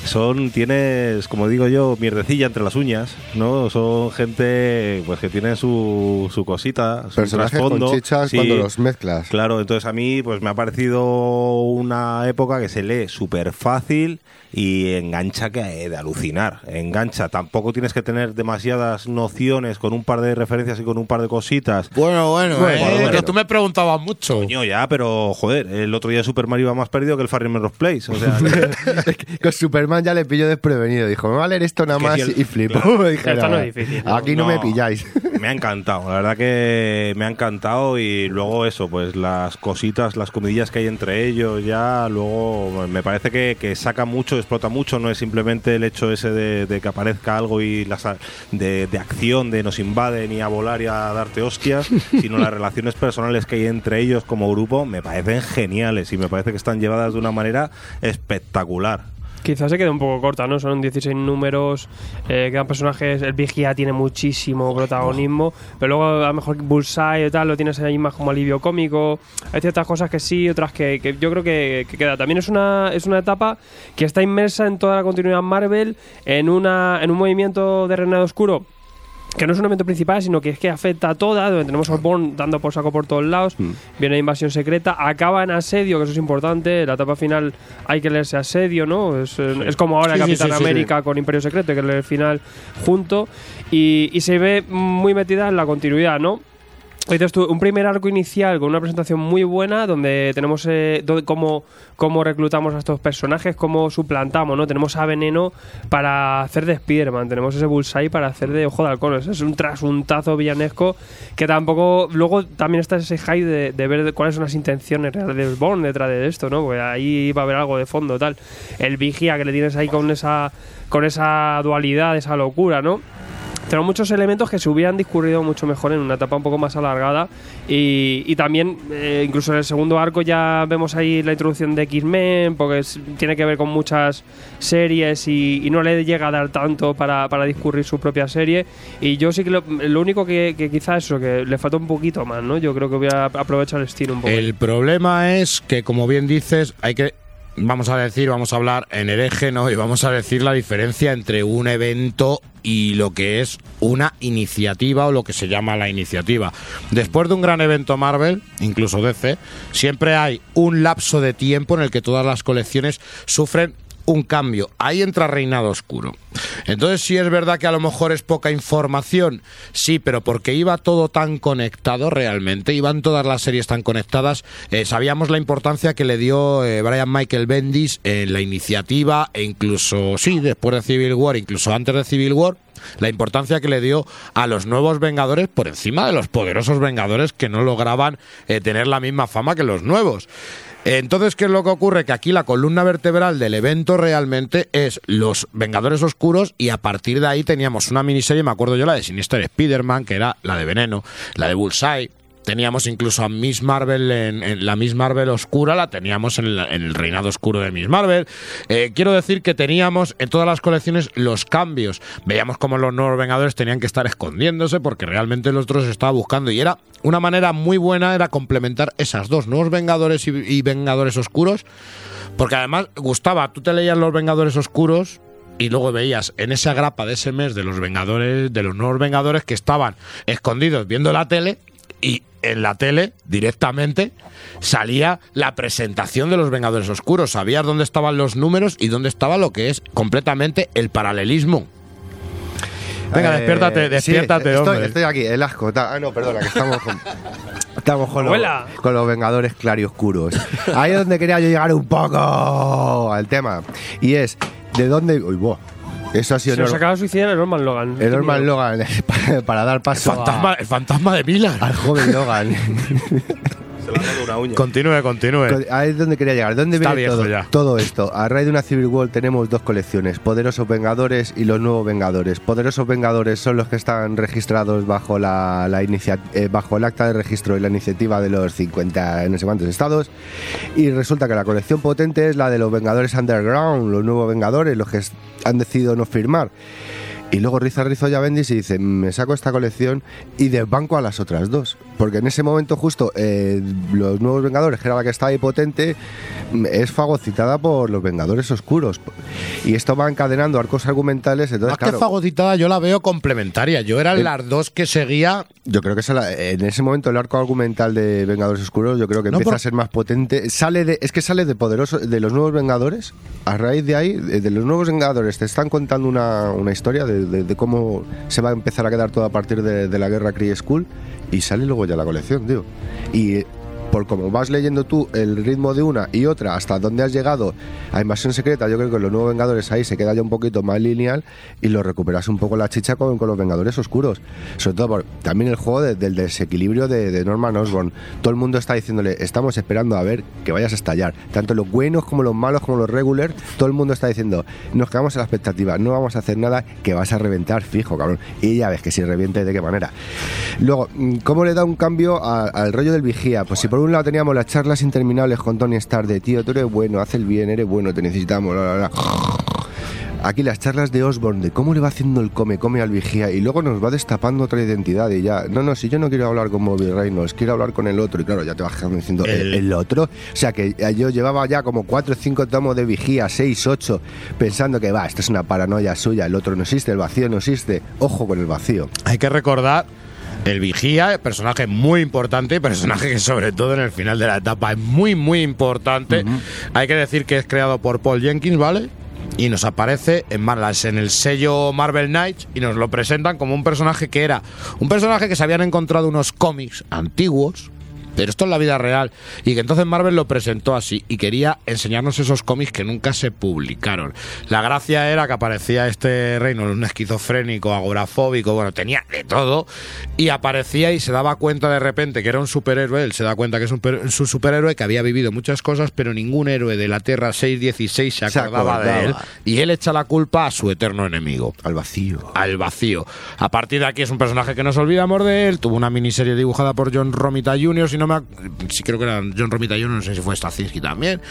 [0.05, 0.49] son.
[0.51, 3.69] Tienes, como digo yo, mierdecilla entre las uñas, ¿no?
[3.69, 7.95] Son gente pues que tiene su, su cosita, su personajes con trasfondo.
[7.95, 8.37] chichas Sí.
[8.37, 9.27] cuando los mezclas.
[9.29, 14.19] Claro, entonces a mí pues me ha parecido una época que se lee súper fácil
[14.53, 16.59] y engancha que eh, de alucinar.
[16.67, 17.27] Engancha.
[17.29, 21.21] Tampoco tienes que tener demasiadas nociones con un par de referencias y con un par
[21.21, 21.89] de cositas.
[21.95, 23.11] Bueno, bueno, Bueno, eh, bueno.
[23.11, 24.35] que tú me preguntabas mucho.
[24.39, 27.69] Coño, ya, pero joder, el otro día Super Mario iba más perdido que el Emblem
[27.77, 28.11] Place.
[28.11, 28.37] O sea,
[29.05, 31.07] que- Con Superman Ya le pilló desprevenido.
[31.07, 32.79] Dijo, me va a leer esto nada más si el- y flipó.
[33.09, 34.15] Dije, Esto no "Nada, es difícil, ¿no?
[34.15, 35.05] Aquí no, me pilláis.
[35.39, 40.15] Me ha encantado, la verdad que me ha encantado y luego eso, pues las cositas,
[40.15, 44.69] las comidillas que hay entre ellos ya, luego me parece que, que saca mucho, explota
[44.69, 48.07] mucho, no es simplemente el hecho ese de, de que aparezca algo y las
[48.51, 51.89] de acción, de nos invaden y a volar y a darte hostias,
[52.21, 56.29] sino las relaciones personales que hay entre ellos como grupo me parecen geniales y me
[56.29, 57.69] parece que están llevadas de una manera
[58.01, 59.01] espectacular.
[59.45, 60.59] Quizás se quede un poco corta, ¿no?
[60.59, 61.87] Son 16 números,
[62.27, 63.21] eh, quedan personajes.
[63.21, 67.79] El Vigia tiene muchísimo protagonismo, pero luego a lo mejor Bullseye y tal lo tienes
[67.79, 69.19] ahí más como alivio cómico.
[69.53, 72.17] Hay ciertas cosas que sí, otras que, yo creo que, que queda.
[72.17, 73.59] También es una, es una etapa
[73.95, 75.95] que está inmersa en toda la continuidad Marvel,
[76.25, 78.65] en, una, en un movimiento de reinado oscuro
[79.37, 81.89] que no es un evento principal, sino que es que afecta a toda, donde tenemos
[81.89, 83.55] a Osborn dando por saco por todos lados,
[83.99, 87.53] viene invasión secreta, acaba en asedio, que eso es importante, la etapa final
[87.85, 89.21] hay que leerse asedio, ¿no?
[89.21, 91.97] Es, eh, es como ahora Sí, Capitán sí, América con Imperio Secreto, hay que leer
[91.97, 92.39] el final
[92.85, 93.27] junto,
[93.71, 96.39] y, y se ve muy metida en la continuidad, ¿no?
[97.07, 101.63] Un primer arco inicial con una presentación muy buena donde tenemos eh, do- cómo,
[101.95, 104.65] cómo reclutamos a estos personajes, cómo suplantamos, ¿no?
[104.65, 105.53] Tenemos a Veneno
[105.89, 109.13] para hacer de Spider-Man, tenemos ese Bullseye para hacer de Ojo de Halcón.
[109.13, 110.95] Es un trasuntazo villanesco
[111.35, 112.09] que tampoco...
[112.11, 116.09] Luego también está ese hype de, ver cuáles son las intenciones reales de Bond detrás
[116.09, 116.63] de esto, ¿no?
[116.63, 118.35] Porque ahí va a haber algo de fondo, tal.
[118.79, 120.51] El Vigia que le tienes ahí con esa,
[120.89, 122.99] con esa dualidad, esa locura, ¿no?
[123.69, 126.75] Tenemos muchos elementos que se hubieran discurrido mucho mejor en una etapa un poco más
[126.75, 127.27] alargada
[127.67, 132.55] y, también eh, incluso en el segundo arco ya vemos ahí la introducción de X-Men
[132.55, 132.81] porque
[133.17, 134.23] tiene que ver con muchas
[134.59, 138.65] series y, no le llega a dar tanto para, para discurrir su propia serie
[139.01, 141.87] y yo sí que lo, lo único que, que quizás eso que le falta un
[141.87, 145.35] poquito más no yo creo que voy a aprovechar el estilo un poco El problema
[145.37, 147.13] es que, como bien dices, hay que.
[147.57, 149.69] Vamos a decir, vamos a hablar en hereje, ¿no?
[149.69, 155.07] Y vamos a decir la diferencia entre un evento y lo que es una iniciativa
[155.07, 156.51] o lo que se llama la iniciativa.
[156.91, 159.37] Después de un gran evento Marvel, incluso DC,
[159.71, 163.73] siempre hay un lapso de tiempo en el que todas las colecciones sufren
[164.05, 164.69] un cambio.
[164.77, 166.13] Ahí entra Reinado Oscuro.
[166.65, 169.41] Entonces, sí es verdad que a lo mejor es poca información,
[169.71, 174.85] sí, pero porque iba todo tan conectado realmente, iban todas las series tan conectadas, eh,
[174.85, 180.17] sabíamos la importancia que le dio eh, Brian Michael Bendis en la iniciativa e incluso,
[180.17, 182.57] sí, después de Civil War, incluso antes de Civil War,
[182.99, 187.33] la importancia que le dio a los nuevos Vengadores por encima de los poderosos Vengadores
[187.33, 188.17] que no lograban
[188.47, 190.27] eh, tener la misma fama que los nuevos.
[190.85, 192.05] Entonces, ¿qué es lo que ocurre?
[192.05, 197.19] Que aquí la columna vertebral del evento realmente es los Vengadores Oscuros y a partir
[197.19, 200.55] de ahí teníamos una miniserie, me acuerdo yo, la de Sinister Spider-Man, que era la
[200.55, 201.03] de Veneno,
[201.33, 202.11] la de Bullseye.
[202.45, 207.29] Teníamos incluso a Miss Marvel en, la Miss Marvel oscura, la teníamos en, el reinado
[207.29, 208.27] oscuro de Miss Marvel.
[208.69, 212.01] Eh, quiero decir que teníamos en todas las colecciones los cambios.
[212.25, 216.51] Veíamos cómo los nuevos Vengadores tenían que estar escondiéndose porque realmente los otros estaba buscando
[216.51, 221.17] y era una manera muy buena era complementar esas dos, nuevos Vengadores y, y Vengadores
[221.17, 221.65] oscuros.
[222.37, 225.19] Porque además gustaba, tú te leías los Vengadores oscuros
[225.57, 228.99] y luego veías en esa grapa de ese mes de los Vengadores, de los nuevos
[228.99, 229.95] Vengadores que estaban
[230.25, 231.57] escondidos viendo la tele
[232.05, 234.11] y en la tele directamente
[234.59, 237.31] salía la presentación de los Vengadores Oscuros.
[237.31, 241.65] Sabías dónde estaban los números y dónde estaba lo que es completamente el paralelismo.
[243.13, 244.85] Venga, Eh, despiértate, sí, despiértate, estoy, hombre.
[244.85, 245.71] Estoy aquí, el asco.
[245.75, 246.99] Ah, no, perdona, que estamos con,
[247.77, 248.39] estamos con, los,
[248.81, 250.35] con los Vengadores Clarioscuros.
[250.75, 253.63] Ahí es donde quería yo llegar un poco al tema.
[254.01, 254.37] Y es,
[254.77, 255.21] ¿de dónde...?
[255.21, 255.57] Uy, buah.
[256.15, 259.41] Eso ha sido se nos acaba de suicidar el Norman Logan el Norman Logan para,
[259.41, 261.51] para dar paso a- Fantasma, el fantasma de Miller.
[261.59, 262.55] al joven Logan.
[263.85, 264.55] Se le ha una uña.
[264.55, 265.47] Continúe, continúe.
[265.49, 266.55] Con- Ahí es donde quería llegar.
[266.55, 267.47] ¿Dónde Está viene todo, ya.
[267.49, 268.11] todo esto?
[268.13, 272.39] A raíz de una Civil War tenemos dos colecciones, Poderosos Vengadores y los Nuevos Vengadores.
[272.39, 277.07] Poderosos Vengadores son los que están registrados bajo la, la inicia- eh, bajo el acta
[277.07, 280.09] de registro y la iniciativa de los 50 no sé cuántos estados.
[280.75, 284.75] Y resulta que la colección potente es la de los Vengadores Underground, los Nuevos Vengadores,
[284.77, 285.01] los que
[285.43, 286.49] han decidido no firmar.
[287.35, 290.03] Y luego riza rizo ya Bendis y dice, me saco esta colección
[290.37, 291.75] y desbanco a las otras dos.
[291.97, 295.37] Porque en ese momento justo eh, los nuevos Vengadores, que era la que estaba ahí
[295.37, 295.97] potente,
[296.71, 299.01] es fagocitada por los Vengadores Oscuros.
[299.65, 301.51] Y esto va encadenando arcos argumentales.
[301.51, 303.81] Entonces, Más que fagocitada, yo la veo complementaria.
[303.81, 305.45] Yo eran Eh, las dos que seguía.
[305.65, 306.01] yo creo que
[306.53, 309.55] en ese momento el arco argumental de Vengadores Oscuros yo creo que No, empieza por-
[309.55, 310.49] a ser más potente.
[310.49, 313.13] Sale de, es que sale de poderoso de los nuevos Vengadores.
[313.43, 317.03] A raíz de ahí, de, de los nuevos Vengadores, te están contando una, una historia
[317.05, 320.09] de, de- cómo se va a empezar a quedar todo a partir de, de la
[320.09, 320.85] guerra Kree School
[321.31, 322.63] y sale luego ya la colección, tío.
[323.13, 323.47] Y eh,
[323.95, 327.53] por como vas leyendo tú el ritmo de una y otra, hasta dónde has llegado
[327.93, 330.61] a Invasión Secreta, yo creo que los nuevos Vengadores ahí se queda ya un poquito
[330.63, 331.23] más lineal
[331.61, 334.19] y lo recuperas un poco la chicha con, con los Vengadores Oscuros.
[334.57, 337.93] Sobre todo por también el juego de- del desequilibrio de, Norman Osborn.
[338.21, 341.13] Todo el mundo está diciéndole, estamos esperando a ver que vayas a estallar.
[341.31, 344.43] Tanto los buenos como los malos como los regular, todo el mundo está diciendo,
[344.73, 347.97] nos quedamos en la expectativa, no vamos a hacer nada, que vas a reventar fijo,
[347.97, 348.19] cabrón.
[348.41, 349.91] Y ya ves que si reviente, ¿de qué manera?
[350.59, 353.45] Luego, mm, ¿cómo le da un cambio al rollo del vigía?
[353.45, 356.51] Pues si por un lado teníamos las charlas interminables con Tony Stark de tío, tú
[356.51, 358.91] eres bueno, haz el bien, eres bueno, te necesitamos, bla, bla, bla.
[360.23, 363.29] Aquí las charlas de Osborne de cómo le va haciendo el come, come al vigía
[363.29, 366.25] y luego nos va destapando otra identidad y ya, no, no, si yo no quiero
[366.25, 368.95] hablar con Bobby Reynolds, quiero hablar con el otro y claro, ya te vas quedando
[368.97, 370.05] diciendo el, el otro.
[370.05, 374.01] O sea que yo llevaba ya como cuatro o cinco tomos de vigía, seis, ocho,
[374.39, 377.37] pensando que va, esto es una paranoia suya, el otro no existe, el vacío no
[377.37, 377.83] existe.
[377.99, 378.89] Ojo con el vacío.
[379.03, 379.85] Hay que recordar
[380.45, 384.71] el vigía, personaje muy importante, personaje que sobre todo en el final de la etapa
[384.71, 386.23] es muy muy importante.
[386.73, 388.89] Hay que decir que es creado por Paul Jenkins, ¿vale?
[389.37, 393.55] Y nos aparece en, Marlas, en el sello Marvel Knights y nos lo presentan como
[393.55, 394.43] un personaje que era
[394.79, 397.71] un personaje que se habían encontrado unos cómics antiguos,
[398.15, 399.11] pero esto es la vida real.
[399.43, 403.31] Y que entonces Marvel lo presentó así y quería enseñarnos esos cómics que nunca se
[403.31, 404.13] publicaron.
[404.49, 409.67] La gracia era que aparecía este reino, un esquizofrénico, agorafóbico, bueno, tenía de todo.
[410.17, 413.03] Y aparecía y se daba cuenta de repente que era un superhéroe.
[413.03, 415.61] Él se da cuenta que es un, per- es un superhéroe que había vivido muchas
[415.61, 419.15] cosas, pero ningún héroe de la Tierra 616 se Se acordaba, de él.
[419.43, 421.53] Y él echa la culpa a su eterno enemigo.
[421.63, 422.31] Al vacío.
[422.35, 423.05] Al vacío.
[423.37, 425.59] A partir de aquí es un personaje que nos olvidamos de él.
[425.59, 428.19] Tuvo una miniserie dibujada por John Romita Jr., si no me...
[428.69, 431.21] Sí, creo que era John Romita Jr., no sé si fue Stacinski también.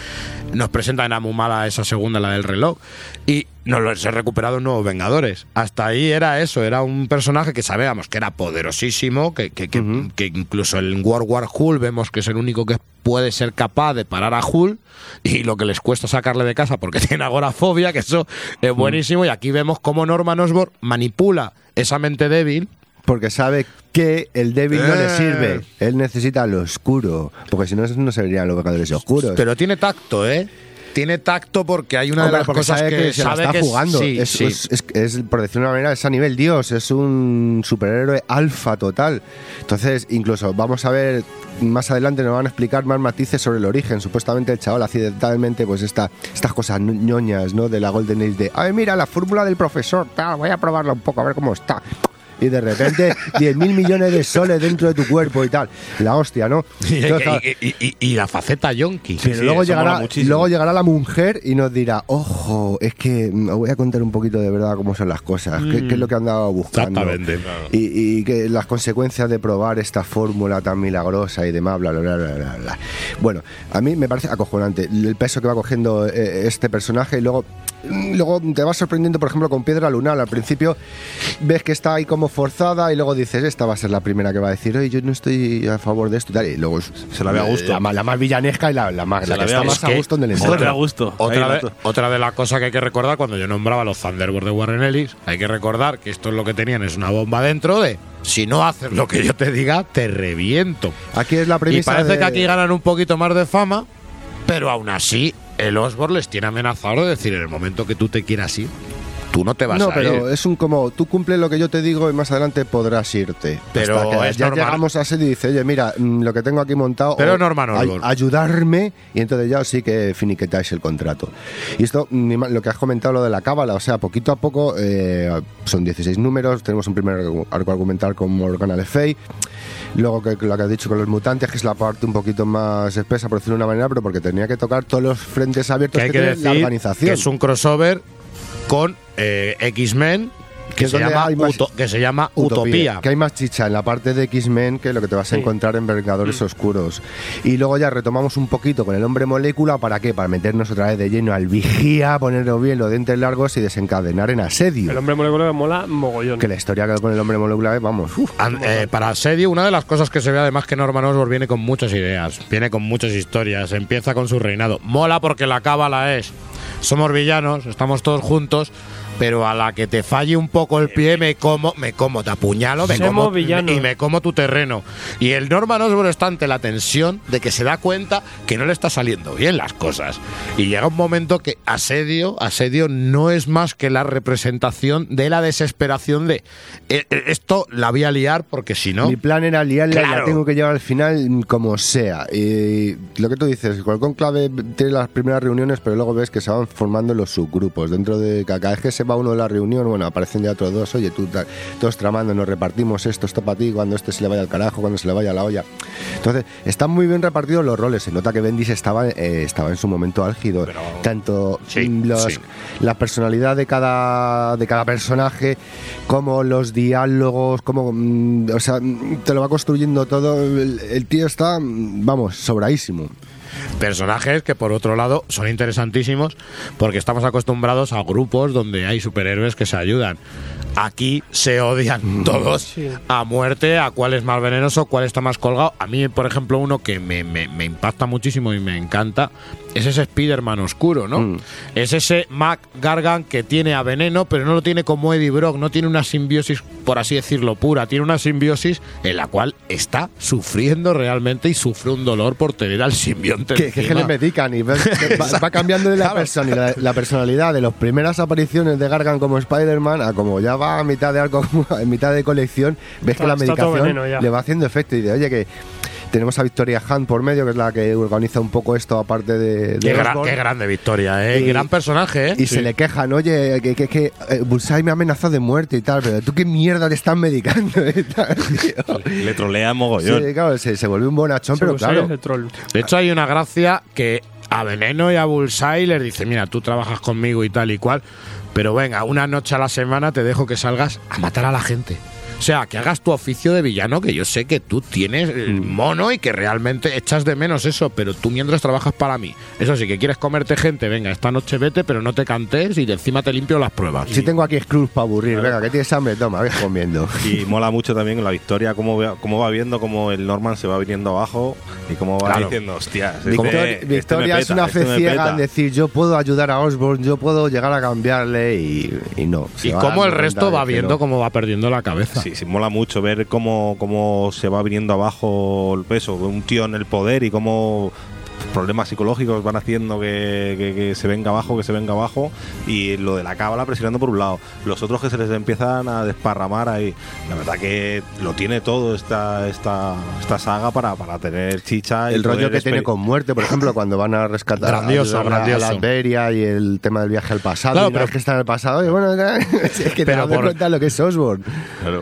[0.52, 2.78] Nos presenta en Amumala esa segunda, la del reloj.
[3.26, 5.46] Y nos lo se en Nuevos Vengadores.
[5.54, 10.10] Hasta ahí era eso, era un personaje que sabíamos que era poderosísimo, que, que, que-
[10.14, 13.94] que incluso en World War Hulk vemos que es el único que puede ser capaz
[13.94, 14.78] de parar a Hulk
[15.22, 18.26] y lo que les cuesta sacarle de casa porque tiene agorafobia, que eso
[18.60, 19.24] es buenísimo.
[19.24, 22.68] Y aquí vemos cómo Norman Osborn manipula esa mente débil
[23.04, 25.10] Porque sabe que el débil no le Eh.
[25.16, 25.60] sirve.
[25.78, 27.32] Él necesita lo oscuro.
[27.50, 29.32] Porque si no, no se verían los Vengadores oscuros.
[29.36, 30.48] Pero tiene tacto, ¿eh?
[30.94, 33.52] Tiene tacto porque hay una Hombre, de las cosas sabe que, se la sabe está
[33.52, 33.98] que jugando.
[33.98, 34.44] sí, es, sí.
[34.44, 38.22] es- es- es, por decirlo de una manera, es a nivel Dios, es un superhéroe
[38.28, 39.20] alfa total.
[39.60, 41.24] Entonces, incluso vamos a ver
[41.60, 44.00] más adelante, nos van a explicar más matices sobre el origen.
[44.00, 47.68] Supuestamente el chaval accidentalmente, pues esta, estas cosas ñoñas, ¿no?
[47.68, 50.92] De la Golden Age de, ay, mira, la fórmula del profesor, tal, voy a probarla
[50.92, 51.82] un poco, a ver cómo está.
[52.40, 55.68] Y de repente, 10 mil millones de soles dentro de tu cuerpo y tal.
[56.00, 56.64] La hostia, ¿no?
[56.90, 59.18] Y, Entonces, claro, y- y- y- y la faceta yonki.
[59.22, 63.70] pero luego, llegará, luego llegará la mujer y nos dirá, ojo, es que me voy
[63.70, 66.14] a contar un poquito de verdad cómo son las cosas, qué, qué es lo que
[66.14, 67.00] han dado buscando.
[67.00, 67.38] Exactamente.
[67.72, 72.00] Y, y que las consecuencias de probar esta fórmula tan milagrosa y demás, bla, bla,
[72.00, 72.78] bla, bla, bla, bla.
[73.20, 73.42] Bueno,
[73.72, 77.44] a mí me parece acojonante el peso que va cogiendo eh, este personaje y luego,
[77.90, 80.18] luego te vas sorprendiendo, por ejemplo, con Piedra Lunar.
[80.18, 80.76] Al principio
[81.40, 84.32] ves que está ahí como forzada y luego dices, esta va a ser la primera
[84.32, 86.46] que va a decir, oye, yo no estoy a favor de esto y tal.
[86.46, 87.78] Y luego se la ve a gusto.
[87.78, 89.90] La, la más villanesca y la, la más Se la la que está más a
[89.94, 90.64] gusto en el Se la entorno.
[90.64, 91.14] ve a gusto.
[91.18, 93.98] Otra, Ahí de, otra de las cosas que hay que recordar cuando yo nombraba los
[93.98, 97.10] Thunderbolts de Warren Ellis, hay que recordar que esto es lo que tenían, es una
[97.10, 100.92] bomba dentro de si no haces lo que yo te diga, te reviento.
[101.14, 103.84] Aquí es la Y premisa parece de- que aquí ganan un poquito más de fama,
[104.46, 108.08] pero aún así el Osborn les tiene amenazado de decir en el momento que tú
[108.08, 108.68] te quieras ir,
[109.34, 110.32] tú no te vas no, a pero ir.
[110.32, 113.58] es un como, tú cumples lo que yo te digo y más adelante podrás irte.
[113.72, 114.64] Pero Hasta que es ya normal.
[114.66, 117.16] llegamos a ser y dice, oye, mira, mm, lo que tengo aquí montado.
[117.16, 118.04] Pero Norman Osborn.
[118.04, 121.28] ayudarme y entonces ya sí que finiquetáis el contrato.
[121.78, 124.36] Y esto, mm, lo que has comentado, lo de la cábala, o sea, poquito a
[124.36, 125.30] poco, eh,
[125.64, 127.18] son 16 números, tenemos un primer
[127.50, 129.16] arco argumental con Morgana Le Fay.
[129.96, 132.44] Luego que, lo que has dicho con los mutantes, que es la parte un poquito
[132.44, 135.70] más espesa, por decirlo de una manera, pero porque tenía que tocar todos los frentes
[135.70, 137.08] abiertos que que, que tiene la organización.
[137.08, 138.02] que es un crossover
[138.68, 140.30] con eh, X-Men
[140.76, 142.98] que, es se llama Uto- que se llama Utopía.
[143.00, 145.36] Que hay más chicha en la parte de X-Men que lo que te vas a
[145.36, 146.44] encontrar en Vengadores Mm.
[146.46, 147.00] Oscuros.
[147.44, 149.78] Y luego ya retomamos un poquito con el hombre molécula.
[149.78, 150.14] ¿Para qué?
[150.14, 154.30] Para meternos otra vez de lleno al vigía, ponerlo bien los dientes largos y desencadenar
[154.30, 154.90] en asedio.
[154.90, 156.40] El hombre molécula mola mogollón.
[156.40, 159.50] Que la historia que con el hombre molécula es, vamos, uf, An- eh, para Asedio,
[159.50, 162.40] una de las cosas que se ve además que Norman Osborn viene con muchas ideas,
[162.50, 164.80] viene con muchas historias, empieza con su reinado.
[164.82, 166.32] Mola porque la cábala es,
[166.84, 168.72] somos villanos, estamos todos juntos,
[169.18, 172.30] pero a la que te falle un poco el pie me como, me como, te
[172.30, 173.76] apuñalo, me Somos como villanos.
[173.76, 174.82] y me como tu terreno.
[175.20, 178.66] Y el Norman Osborn está ante la tensión de que se da cuenta que no
[178.66, 180.20] le está saliendo bien las cosas.
[180.56, 185.40] Y llega un momento que asedio, asedio no es más que la representación de la
[185.42, 186.42] desesperación de
[186.88, 190.02] "Eh, eh, esto la voy a liar porque si no Mi plan era liarla y
[190.02, 190.24] la Claro.
[190.26, 192.26] tengo que llevar al final como sea.
[192.32, 196.40] Y lo que tú dices, el conclave tiene las primeras reuniones, pero luego ves que
[196.40, 197.90] se van formando los subgrupos.
[197.90, 200.72] Dentro de cada vez que se va uno de la reunión, bueno, aparecen ya otros
[200.72, 201.28] dos, oye, tú,
[201.80, 204.80] todos tramando, nos repartimos esto, esto para ti, cuando este se le vaya al carajo,
[204.80, 205.64] cuando se le vaya a la olla.
[206.16, 208.02] Entonces, están muy bien repartidos los roles.
[208.02, 210.66] Se nota que Bendis estaba, eh, estaba en su momento álgido.
[211.02, 212.38] Tanto Sí, los- sí.
[212.80, 215.56] la personalidad de cada, de cada personaje,
[216.06, 220.42] como los diálogos, como, mm, o sea, mm, te lo va construyendo todo.
[220.42, 223.08] El, el tío está, mm, vamos, sobradísimo.
[223.78, 226.36] Personajes que por otro lado son interesantísimos
[226.78, 230.18] porque estamos acostumbrados a grupos donde hay superhéroes que se ayudan.
[230.76, 232.88] Aquí se odian todos Sí.
[233.06, 235.72] a muerte, a cuál es más venenoso, cuál está más colgado.
[235.78, 239.30] A mí, por ejemplo, uno que me, me- me impacta muchísimo y me encanta
[239.74, 241.18] es ese Spider-Man oscuro, ¿no?
[241.20, 241.36] Mm.
[241.74, 245.56] Es ese Mac Gargan que tiene a veneno, pero no lo tiene como Eddie Brock,
[245.56, 247.86] no tiene una simbiosis, por así decirlo, pura.
[247.88, 252.82] Tiene una simbiosis en la cual está sufriendo realmente y sufre un dolor por tener
[252.82, 253.43] al simbionte.
[253.46, 254.74] Que, que, es que le medican y va,
[255.42, 260.00] va- cambiando de la, personalidad, la personalidad de las primeras apariciones de Gargan como Spider-Man
[260.02, 261.44] a como ya va a mitad de arco,
[261.78, 265.12] en mitad de colección, ves Está- que la medicación le va haciendo efecto y de
[265.12, 265.46] oye que
[266.14, 269.32] tenemos a Victoria Hunt por medio, que es la que organiza un poco esto aparte
[269.36, 270.30] de, de Qué, gra- Osborn.
[270.30, 271.40] qué grande Victoria, ¿eh?
[271.40, 272.34] Y- Gran personaje, ¿eh?
[272.38, 272.54] Y Sí.
[272.54, 275.82] se le quejan, oye, que, que, que eh, Bullseye me ha amenazado de muerte y
[275.82, 279.00] tal, pero tú qué mierda te estás medicando y tal, tío.
[279.04, 280.22] Le trolea mogollón.
[280.24, 282.18] Sí, claro, se, se vuelve un bonachón, pero Bullseye claro.
[282.18, 282.46] troll.
[282.72, 286.60] De hecho, hay una gracia que a Veneno y a Bullseye les dice, mira, tú
[286.60, 288.02] trabajas conmigo y tal y cual,
[288.52, 291.60] pero venga, una noche a la semana te dejo que salgas a matar a la
[291.60, 291.96] gente.
[292.38, 295.60] O sea, que hagas tu oficio de villano, que yo sé que tú tienes el
[295.62, 295.66] Mm.
[295.72, 299.34] mono y que realmente echas de menos eso, pero tú mientras trabajas para mí.
[299.58, 302.84] Eso sí, que quieres comerte gente, venga, esta noche vete, pero no te cantes y
[302.84, 304.10] de encima te limpio las pruebas.
[304.10, 307.08] Si tengo aquí Scrooge para aburrir, venga, que tienes hambre, toma, ves comiendo.
[307.24, 310.76] Y mola mucho también la victoria, cómo, cómo va viendo cómo el Norman se va
[310.78, 311.56] viniendo abajo
[311.88, 312.46] y cómo va Claro.
[312.46, 313.16] diciendo, hostias.
[313.18, 315.30] este- Victoria, este Victoria es una este fe me ciega peta".
[315.30, 319.48] en decir yo puedo ayudar a Osborn, yo puedo llegar a cambiarle y, y no.
[319.62, 320.98] Y cómo el resto va viendo no.
[320.98, 322.22] cómo va perdiendo la cabeza.
[322.24, 326.64] Sí, sí, mola mucho ver cómo, cómo se va viniendo abajo el peso, un tío
[326.64, 327.92] en el poder y cómo
[328.54, 332.30] problemas psicológicos van haciendo que, que- que se venga abajo, que se venga abajo
[332.66, 335.88] y lo de la cábala presionando por un lado, los otros que se les empiezan
[335.88, 336.94] a desparramar ahí.
[337.28, 342.10] La verdad que lo tiene todo esta, esta, esta saga para, para tener chicha.
[342.12, 345.20] y El rollo que tiene con muerte, por ejemplo, cuando van a rescatar Grandioso, a,
[345.22, 345.66] ayudar a- grandioso.
[345.66, 347.74] a la Beria y el tema del viaje al pasado.
[347.74, 349.12] Claro, y pero- vez que está en el pasado, oye, bueno,
[349.62, 351.42] es que te Pero por- cuenta lo que es Osborn.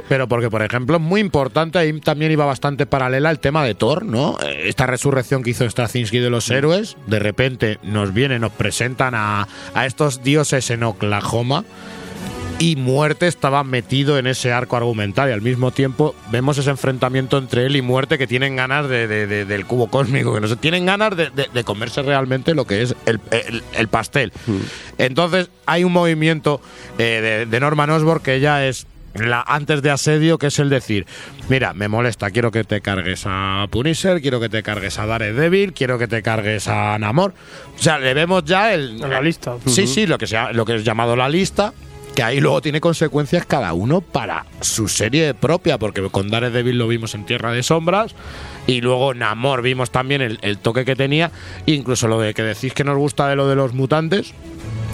[0.09, 3.75] Pero porque, por ejemplo, es muy importante, ahí también iba bastante paralela el tema de
[3.75, 4.37] Thor, ¿no?
[4.43, 9.15] Eh, Esta resurrección que hizo Straczynski de los héroes, de repente nos viene, nos presentan
[9.15, 11.65] a, a estos dioses en Oklahoma
[12.59, 15.29] y Muerte estaba metido en ese arco argumental.
[15.29, 19.09] Y al mismo tiempo vemos ese enfrentamiento entre él y Muerte que tienen ganas de,
[19.09, 22.83] de- de- del cubo cósmico, que no sé, tienen ganas de, comerse realmente lo que
[22.83, 24.33] es el, el- el pastel.
[24.99, 26.61] Entonces hay un movimiento
[26.99, 30.71] eh, de, de Norman Osborn que ya es la antes de asedio, que es el
[30.71, 31.07] decir,
[31.49, 35.73] mira, me molesta, quiero que te cargues a Punisher, quiero que te cargues a Daredevil,
[35.73, 37.35] quiero que te cargues a Namor.
[37.77, 39.57] O sea, le vemos ya el, la lista.
[39.67, 41.73] Sí, sí, lo que, sea, lo que es llamado la lista,
[42.15, 46.89] que ahí luego tiene consecuencias cada uno para su serie propia, porque con Daredevil lo
[46.89, 48.15] vimos en Tierra de Sombras,
[48.67, 51.31] y luego Namor vimos también el, el toque que tenía,
[51.67, 54.35] incluso lo de que decís que nos gusta de lo de los mutantes.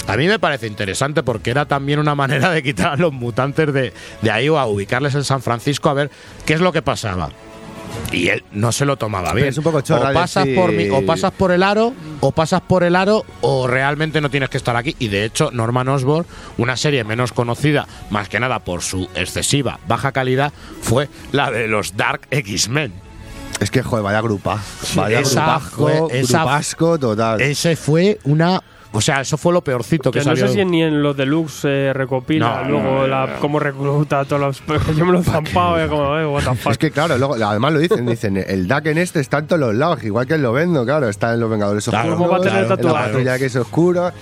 [0.07, 3.73] A mí me parece interesante porque era también una manera de quitar a los mutantes
[3.73, 3.93] de,
[4.23, 6.11] de ahí o a ubicarles en San Francisco a ver
[6.47, 7.31] qué es lo que pasaba.
[8.13, 9.49] Y él no se lo tomaba bien.
[9.49, 12.61] es un poco chorra o pasas por mi- o pasas por el aro, o pasas
[12.63, 14.95] por el aro, o realmente no tienes que estar aquí.
[14.99, 16.27] Y de hecho, Norman Osborn,
[16.59, 21.67] una serie menos conocida, más que nada por su excesiva baja calidad, fue la de
[21.69, 22.93] los Dark X-Men.
[23.61, 24.59] Es que, joder, vaya grupa.
[24.95, 25.77] Vaya esa grupasco,
[26.09, 27.41] fue- esa- grupasco total.
[27.43, 28.63] Ese fue una.
[28.93, 30.49] O sea, eso fue lo peorcito que, Que no salió.
[30.49, 33.33] sé si ni en los deluxe eh, recopila No, luego no, la, no.
[33.41, 34.63] cómo recluta a todos los.
[34.97, 36.73] Yo me lo he zampado, eh, como, eh, what the fuck.
[36.73, 39.61] Es que claro, luego, además lo dicen, dicen, el DAC en este está en todos
[39.61, 42.37] los lados, igual que el Lovendo, claro, está en los Vengadores Claro, Oscuros, ¿cómo va
[42.39, 43.07] a tener en la tatuajes?
[43.09, 44.13] patrulla que es oscuro.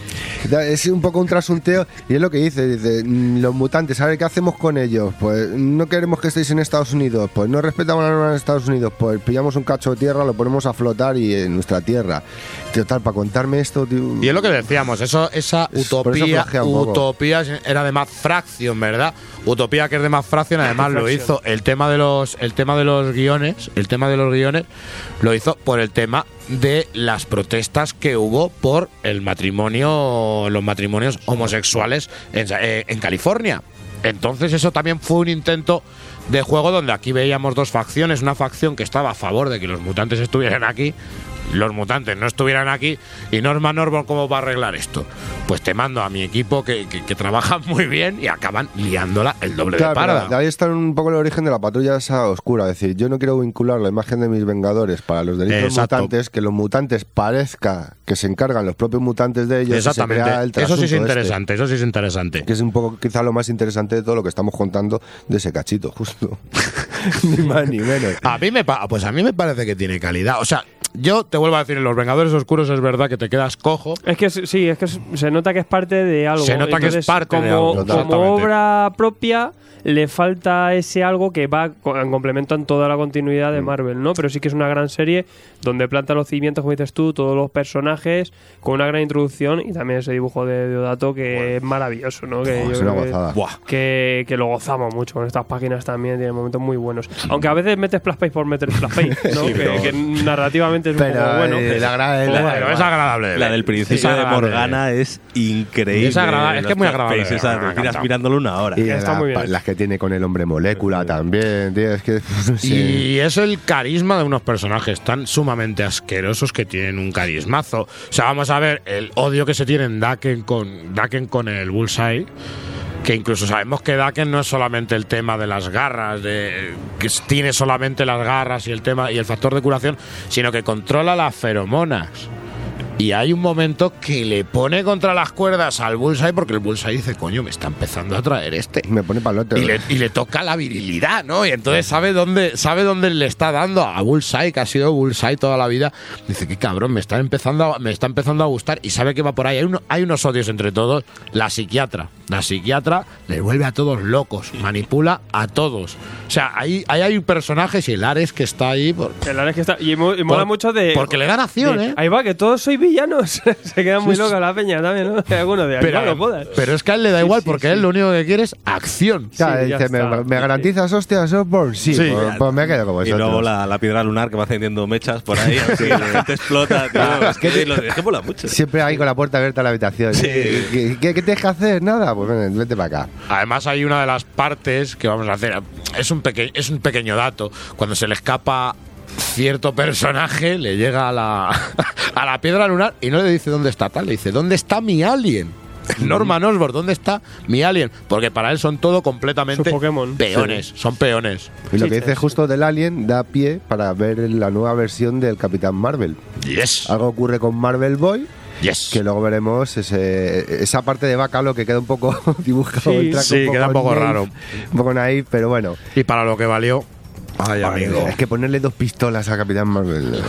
[0.51, 4.07] Es un poco un trasunteo, y es lo que dice, dice, mm, los mutantes, a
[4.07, 5.15] ver, ¿qué hacemos con ellos?
[5.21, 8.67] Pues no queremos que estéis en Estados Unidos, pues no respetamos las normas de Estados
[8.69, 12.23] Unidos, pues pillamos un cacho de tierra, lo ponemos a flotar y en nuestra tierra.
[12.75, 16.25] Total, para contarme esto, tío, Y es lo que decíamos, eso, esa Es- por eso
[16.25, 16.47] utopía,
[16.91, 19.15] utopía era de Matt Fraction, ¿verdad?
[19.45, 22.77] Utopía que es de Matt Fraction, además lo hizo el tema de los, el tema
[22.77, 24.65] de los guiones, el tema de los guiones
[25.21, 31.19] lo hizo por el tema de las protestas que hubo por el matrimonio, los matrimonios
[31.27, 33.63] homosexuales en, eh, en California.
[34.03, 35.83] Entonces eso también fue un intento
[36.29, 39.67] de juego donde aquí veíamos dos facciones, una facción que estaba a favor de que
[39.69, 40.93] los mutantes estuvieran aquí,
[41.53, 42.99] los mutantes no estuvieran aquí,
[43.31, 45.05] y Norman Osborn, ¿cómo va a arreglar esto?
[45.47, 49.37] Pues te mando a mi equipo que, que, que trabaja muy bien y acaban liándola
[49.41, 50.29] el doble Claro, de pero parda.
[50.29, 52.65] de ahí está un poco el origen de la patrulla esa oscura.
[52.69, 55.97] Es decir, yo no quiero vincular la imagen de mis vengadores para los delitos Exacto.
[55.97, 59.79] mutantes, que los mutantes parezca que se encargan los propios mutantes de ellos.
[59.79, 60.63] y se crea el Exactamente.
[60.63, 60.97] Eso sí es este.
[61.03, 62.45] interesante, eso sí es interesante.
[62.45, 65.37] Que es un poco quizá lo más interesante de todo lo que estamos contando de
[65.37, 66.39] ese cachito, justo.
[67.23, 68.15] ni más ni menos.
[68.23, 70.41] A mí me pa- pues a mí me parece que tiene calidad.
[70.41, 70.65] O sea,
[70.99, 73.95] yo te vuelvo a decir, en los Vengadores Oscuros es verdad que te quedas cojo.
[74.05, 76.45] Es que sí, es que se nota que es parte de algo.
[76.45, 78.43] Se nota que es parte de como, algo, Como exactamente.
[78.45, 79.53] obra propia,
[79.85, 83.55] le falta ese algo que va en complemento en toda la continuidad Mm.
[83.55, 84.15] de Marvel, ¿no?
[84.15, 85.27] Pero sí que es una gran serie
[85.63, 89.73] donde planta los cimientos, como dices tú, todos los personajes, con una gran introducción y
[89.73, 92.43] también ese dibujo de Deodato que es maravilloso, ¿no?
[92.43, 93.61] Que, Buah, yo es una creo que- gozada.
[93.67, 97.09] que, que lo gozamos mucho con estas páginas también, tiene momentos muy buenos.
[97.29, 99.41] Aunque a veces metes Splash Page por meter Splash Page, ¿no?
[99.47, 101.59] Sí, que, pero- que narrativamente es un Pero, poco bueno.
[101.59, 103.39] eh, la gra- Pero la- bueno, Pero es agradable.
[103.39, 104.41] La del Es principio de agradable.
[104.49, 106.09] Morgana es increíble.
[106.09, 107.23] Es agradable, es que es muy Los agradable.
[107.23, 107.45] ha te tiras
[107.77, 108.03] encantado.
[108.03, 108.79] mirándolo una hora.
[108.79, 109.53] Y Está la- muy bien pa- hecho.
[109.53, 112.13] las que tiene con el hombre molécula también, tío, es que
[112.51, 112.67] no sé.
[112.67, 117.83] Y es el carisma de unos personajes tan sumamente asquerosos que tienen un carismazo.
[117.83, 121.49] O sea, vamos a ver el odio que se tiene en Daken con, Daken con
[121.49, 122.27] el Bullseye.
[123.07, 127.09] Que incluso sabemos que Daken no es solamente el tema de las garras, de, que
[127.29, 129.97] tiene solamente las garras y el tema y el factor de curación,
[130.29, 132.29] sino que controla las feromonas.
[132.99, 136.93] Y hay un momento que le pone contra las cuerdas al Bullseye porque el Bullseye
[136.97, 139.59] dice, coño, me está empezando a traer este Me pone palote.
[139.61, 141.45] y le, y le toca la virilidad, ¿no?
[141.45, 145.37] Y entonces sabe dónde, sabe dónde le está dando a Bullseye, que ha sido Bullseye
[145.37, 145.93] toda la vida.
[146.27, 149.21] Dice, qué cabrón, me está empezando a, me está empezando a gustar y sabe que
[149.21, 149.59] va por ahí.
[149.59, 151.05] Hay, uno- hay unos odios entre todos.
[151.33, 152.09] La psiquiatra.
[152.29, 155.97] La psiquiatra le vuelve a todos locos, manipula a todos.
[156.27, 158.95] O sea, ahí, ahí hay personajes y el Ares que está ahí.
[158.95, 159.77] por- El Ares que está.
[159.79, 160.93] Y, mo- y mola Por- mucho de.
[160.95, 161.95] porque le dan acción, de- ¿eh?
[161.99, 163.43] Ahí va, que todos sois villanos.
[163.63, 164.41] Se queda muy Sí, loca sí.
[164.41, 165.25] la peña también, ¿no?
[165.37, 166.49] Algunos de pero, no jodas.
[166.57, 167.73] pero es que a él le da Sí, igual sí, porque sí.
[167.75, 169.31] él lo único que quiere es acción.
[169.37, 171.75] Claro, Sí, dice, ¿me, me garantizas hostias, Osborn?
[171.75, 172.11] Sí, Sí.
[172.13, 173.21] pues, pues me quedo como Y vosotros.
[173.29, 175.85] luego la, la piedra lunar que va encendiendo mechas por ahí, así,
[176.27, 177.29] te explota, tío.
[177.31, 178.49] Es que lo es que mola mucho.
[178.49, 180.13] Siempre ahí con la puerta abierta a la habitación.
[180.15, 181.83] ¿Qué, qué, qué tienes que hacer?
[181.83, 183.09] Nada, pues ven, vete para acá.
[183.29, 185.61] Además hay una de las partes que vamos a hacer,
[185.99, 188.75] es un, peque- es un pequeño dato, cuando se le escapa
[189.19, 191.49] cierto personaje, le llega a la,
[192.15, 194.81] a la piedra lunar y no le dice dónde está tal, le dice, ¿dónde está
[194.81, 195.51] mi alien?
[196.01, 197.93] Norman Osborn, ¿dónde está mi alien?
[198.09, 200.17] Porque para él son todo completamente Pokémon.
[200.17, 201.51] peones, son peones.
[201.73, 202.17] Y lo Sí, que dice sí.
[202.21, 206.17] justo del Alien da pie para ver la nueva versión del Capitán Marvel.
[206.45, 208.27] Yes, Algo ocurre con Marvel Boy,
[208.63, 208.91] yes.
[208.93, 212.91] que luego veremos ese, esa parte de Bacalo que queda un poco dibujado.
[212.91, 212.97] Sí.
[212.97, 214.23] el track Sí, queda un poco raro.
[214.25, 215.77] Un poco naif, pero bueno.
[215.95, 216.85] Y para lo que valió,
[217.39, 218.07] ay amigo.
[218.09, 220.23] Es que ponerle dos pistolas a Capitán Marvel.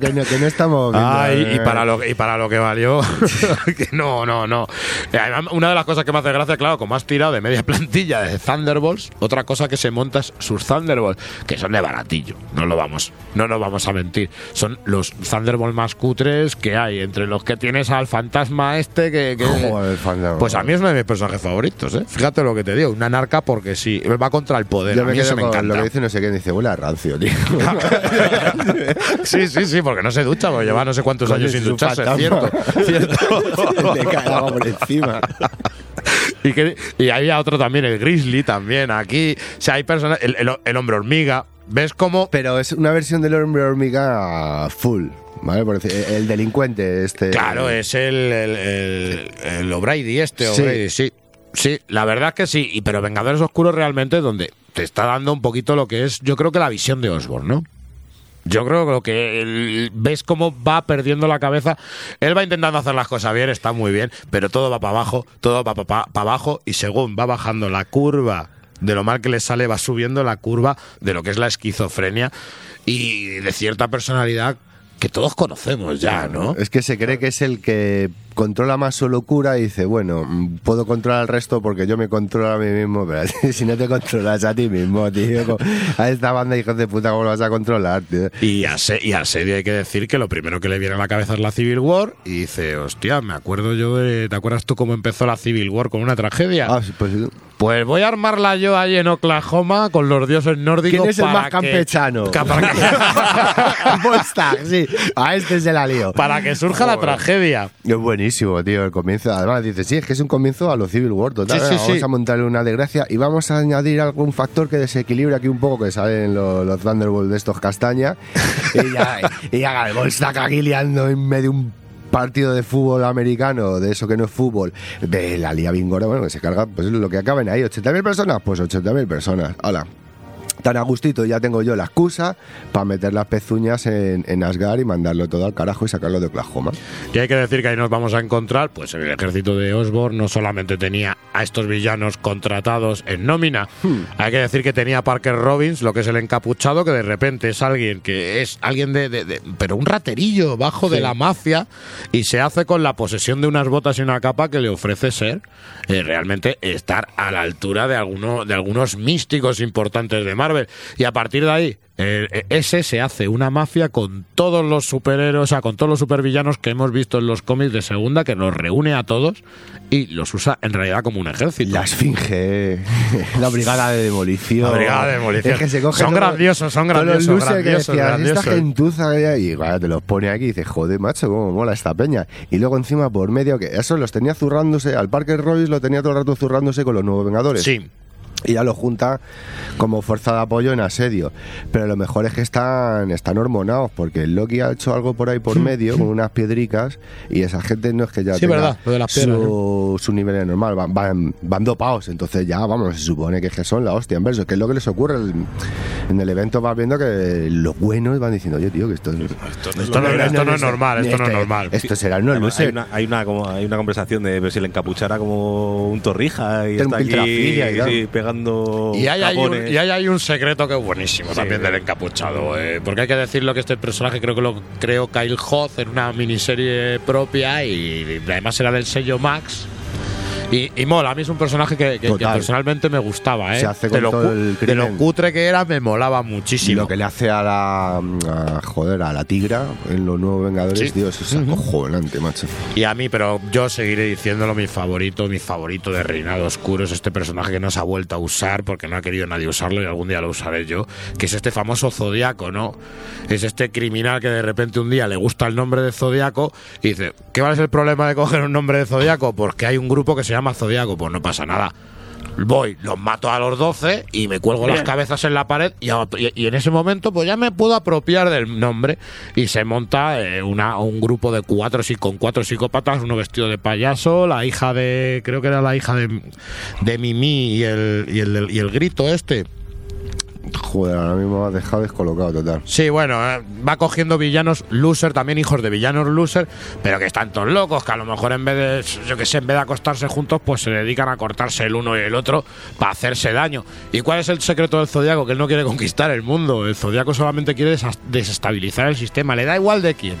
[0.00, 1.60] que, no, que no estamos viendo, Ay, y eh.
[1.64, 3.00] para lo y para lo que valió
[3.76, 4.66] que no, no, no.
[5.12, 7.62] Además, Una de las cosas que me hace gracia, claro, como has tirado de media
[7.66, 12.36] plantilla de Thunderbolts, otra cosa que se monta es sus Thunderbolts, que son de baratillo,
[12.54, 14.30] no lo vamos, no nos vamos a mentir.
[14.52, 19.36] Son los Thunderbolts más cutres que hay, entre los que tienes al fantasma este que,
[19.38, 20.38] que- Joder, Thunderbolt.
[20.40, 22.04] pues a mí es uno de mis personajes favoritos, ¿eh?
[22.06, 24.96] Fíjate lo que te digo, una narca porque sí, va contra el poder.
[24.96, 25.74] Yo a me mí quedo eso me con encanta.
[25.76, 27.30] lo que dice no sé qué, dice, huele a rancio, tío.
[29.24, 31.64] Sí, sí, sí, porque no se ducha, porque lleva no sé cuántos años si sin
[31.66, 32.50] es ducharse, fantasma.
[32.82, 32.84] cierto.
[32.84, 33.94] cierto.
[34.10, 35.20] Cae agua por encima.
[36.44, 39.36] y, que, y había otro también, el Grizzly también, aquí.
[39.58, 41.44] O sea, hay personas, el, el- el hombre hormiga.
[41.70, 42.30] ¿Ves cómo?
[42.30, 45.08] Pero es una versión del hombre hormiga full,
[45.42, 45.64] ¿vale?
[45.66, 47.28] Por decir, el delincuente este.
[47.30, 50.62] Claro, es el, el, el, el este, Sí.
[50.62, 51.12] O'Brady, sí.
[51.54, 52.68] Sí, la verdad que sí.
[52.72, 56.36] Y, pero Vengadores Oscuros realmente donde te está dando un poquito lo que es, yo
[56.36, 57.64] creo que la visión de Osborn, ¿no?
[58.44, 61.76] Yo creo que lo que ves cómo va perdiendo la cabeza.
[62.20, 65.26] Él va intentando hacer las cosas bien, está muy bien, pero todo va para abajo,
[65.40, 68.48] todo va para abajo y según va bajando la curva
[68.80, 71.46] de lo mal que le sale, va subiendo la curva de lo que es la
[71.46, 72.32] esquizofrenia
[72.86, 74.56] y de cierta personalidad
[74.98, 76.54] que todos conocemos ya, ¿no?
[76.56, 80.24] Es que se cree que es el que controla más su locura y dice, bueno,
[80.24, 83.76] mm, puedo controlar al resto porque yo me controlo a mí mismo, pero si no
[83.76, 85.56] te controlas a ti mismo, tío,
[85.96, 88.30] a esta banda hijos de puta, ¿cómo lo vas a controlar, tío?
[88.40, 90.94] Y a, Se- y a Sedio hay que decir que lo primero que le viene
[90.94, 94.28] a la cabeza es la Civil War y dice, hostia, me acuerdo yo de...
[94.28, 96.68] ¿Te acuerdas tú cómo empezó la Civil War con una tragedia?
[96.70, 97.10] Ah, pues,
[97.58, 101.00] Pues voy a armarla yo ahí en Oklahoma con los dioses nórdicos.
[101.00, 102.30] ¿Quién es el para más que- campechano?
[102.30, 104.86] ca- para, que, Volstagg, sí,
[105.16, 106.12] a este se la lío.
[106.12, 107.70] para que surja la tragedia.
[107.84, 109.32] Es buenísimo, tío, el comienzo.
[109.32, 111.58] Además, dice, sí, es que es un comienzo a lo Civil War, total.
[111.60, 112.04] Sí, sí, Venga, vamos sí.
[112.04, 115.84] a montarle una desgracia y vamos a añadir algún factor que desequilibre aquí un poco,
[115.84, 118.16] que salen los, los Thunderbolts de estos castaña.
[118.74, 121.72] y ya, y ya Volstagg aquí liando en medio de un
[122.10, 126.22] partido de fútbol americano, de eso que no es fútbol, de la Liga Bingora, bueno,
[126.22, 129.54] que se carga, pues lo que acaben ahí, 80.000 personas, pues 80.000 personas.
[129.62, 129.86] Hola.
[130.62, 132.36] Tan a gustito ya tengo yo la excusa
[132.72, 136.26] para meter las pezuñas en, en Asgard y mandarlo todo al carajo y sacarlo de
[136.26, 136.72] Oklahoma.
[137.12, 140.16] Y hay que decir que ahí nos vamos a encontrar, pues el ejército de Osborn
[140.16, 143.68] no solamente tenía a estos villanos contratados en nómina,
[144.16, 147.02] hay que decir que tenía a Parker Robbins, lo que es el encapuchado, que de
[147.02, 151.14] repente es alguien que es alguien de, de- de- pero un raterillo bajo de la
[151.14, 151.66] mafia
[152.12, 155.10] y se hace con la posesión de unas botas y una capa que le ofrece
[155.12, 155.42] ser
[155.88, 160.57] eh, realmente estar a la altura de alguno, de algunos místicos importantes de Marvel.
[160.96, 165.42] Y a partir de ahí, eh, ese se hace una mafia con todos los superhéroes,
[165.42, 168.36] o sea, con todos los supervillanos que hemos visto en los cómics de segunda, que
[168.36, 169.42] los reúne a todos
[169.90, 171.72] y los usa en realidad como un ejército.
[171.74, 172.78] La esfinge,
[173.40, 174.70] la brigada de demolición.
[174.70, 175.54] La brigada de demolición.
[175.54, 178.44] Es que se coge Son todo- grandiosos, son todos los grandiosos, que grandiosos, decías, grandiosos.
[178.44, 181.72] Esta gentuza que hay", y te los pone aquí y dices, joder, macho, cómo mola
[181.72, 182.28] esta peña.
[182.50, 186.00] Y luego encima por medio, que eso los tenía zurrándose, al Parker Royce lo tenía
[186.00, 187.62] todo el rato zurrándose con los nuevos Vengadores.
[187.64, 187.88] Sí.
[188.44, 189.20] Y ya lo junta
[189.78, 191.32] como fuerza de apoyo en asedio.
[191.72, 195.28] Pero lo mejor es que están, están hormonados, porque el Loki ha hecho algo por
[195.28, 196.98] ahí por medio, con unas piedricas,
[197.30, 199.96] y esa gente no es que ya Sí, tenga verdad, lo de las piedras, su,
[200.00, 203.52] su nivel es normal, van, van, van dopados, entonces ya, vamos, se supone que, es
[203.54, 205.16] que son la hostia en verso, que es lo que les ocurre.
[205.16, 205.34] El-
[206.08, 209.20] en el evento vas viendo que los buenos van diciendo, oye, tío, que esto, Esto
[209.76, 210.00] no, esto
[210.44, 211.68] no es normal, esto no es normal.
[211.72, 212.72] Esto será no Además, hay, sé.
[212.72, 216.68] una, hay, una, como, hay una conversación de ver si le encapuchara como un torrija
[216.70, 217.90] y está aquí piltrafilia y tal.
[217.90, 219.70] sí, pegando Y hay, hay un, capones.
[219.70, 222.58] y hay, hay un secreto que es buenísimo también del encapuchado.
[222.58, 225.88] eh, porque hay que decirlo que este personaje creo que lo creó Kyle Hoth en
[225.88, 229.66] una miniserie propia y, y además era del sello Max.
[230.50, 233.54] Y, y mola, a mí es un personaje que, que- que personalmente me gustaba.
[233.56, 233.60] ¿eh?
[233.60, 236.82] Se hace de, con lo todo el de lo cutre que era, me molaba muchísimo.
[236.82, 237.96] Lo que le hace a la.
[237.98, 241.00] a- joder, a la tigra en los nuevos Vengadores, Sí.
[241.02, 242.46] eso es acojonante, macho.
[242.74, 246.92] Y a mí, pero yo seguiré diciéndolo, mi favorito, mi favorito de Reinado Oscuro es
[246.92, 249.82] este personaje que no se ha vuelto a usar porque no ha querido nadie usarlo
[249.82, 250.86] y algún día lo usaré yo,
[251.18, 252.72] que es este famoso Zodíaco, ¿no?
[253.28, 256.88] Es este criminal que de repente un día le gusta el nombre de Zodíaco y
[256.88, 259.34] dice, ¿qué va a ser el problema de coger un nombre de Zodíaco?
[259.34, 261.72] Porque hay un grupo que se llama Zodíaco, pues no pasa nada.
[262.40, 265.88] Voy, los mato a los 12 y me cuelgo las cabezas en la pared y,
[266.36, 268.96] y- en ese momento pues ya me puedo apropiar del nombre
[269.34, 273.48] y se monta eh, una, un grupo de cuatro sí, con cuatro psicópatas, uno vestido
[273.48, 276.22] de payaso, la hija de, creo que era la hija de,
[276.82, 279.44] de Mimi y el, y el, y el grito este.
[280.56, 282.62] Joder, ahora mismo has dejado descolocado total.
[282.64, 286.48] Sí, bueno, eh, va cogiendo villanos loser, también hijos de villanos loser,
[286.82, 289.46] pero que están todos locos, que a lo mejor en vez de, que sé, en
[289.46, 292.44] vez de acostarse juntos, pues se dedican a cortarse el uno y el otro
[292.78, 293.64] para hacerse daño.
[293.92, 295.26] ¿Y cuál es el secreto del Zodíaco?
[295.26, 297.76] Que él no quiere conquistar el mundo, el Zodíaco solamente quiere
[298.08, 300.16] desestabilizar el sistema, le da igual de quién.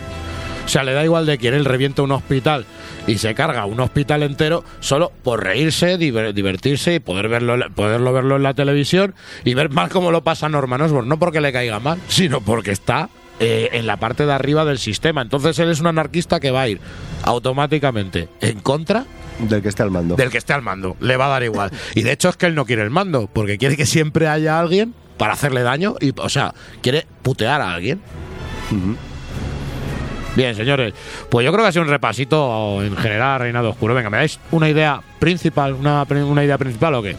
[0.64, 2.66] O sea, le da igual de quién él revienta un hospital
[3.08, 8.12] y se carga un hospital entero solo por reírse, diver- divertirse y poder verlo, poderlo
[8.12, 9.14] verlo en la televisión
[9.44, 11.08] y ver mal cómo lo pasa Norman Osborn.
[11.08, 13.08] No porque le caiga mal, sino porque está
[13.40, 15.22] eh, en la parte de arriba del sistema.
[15.22, 16.80] Entonces él es un anarquista que va a ir
[17.22, 19.04] automáticamente en contra
[19.38, 20.16] Del que esté al mando.
[20.16, 20.96] del que esté al mando.
[21.00, 21.70] Le va a dar igual.
[21.94, 24.58] Y de hecho es que él no quiere el mando, porque quiere que siempre haya
[24.60, 28.00] alguien para hacerle daño y, o sea, quiere putear a alguien.
[30.38, 30.94] Bien, señores,
[31.28, 33.92] pues yo creo que ha sido un repasito en general Reinado Oscuro.
[33.94, 37.16] Venga, ¿me dais una idea principal, una, una idea principal o qué?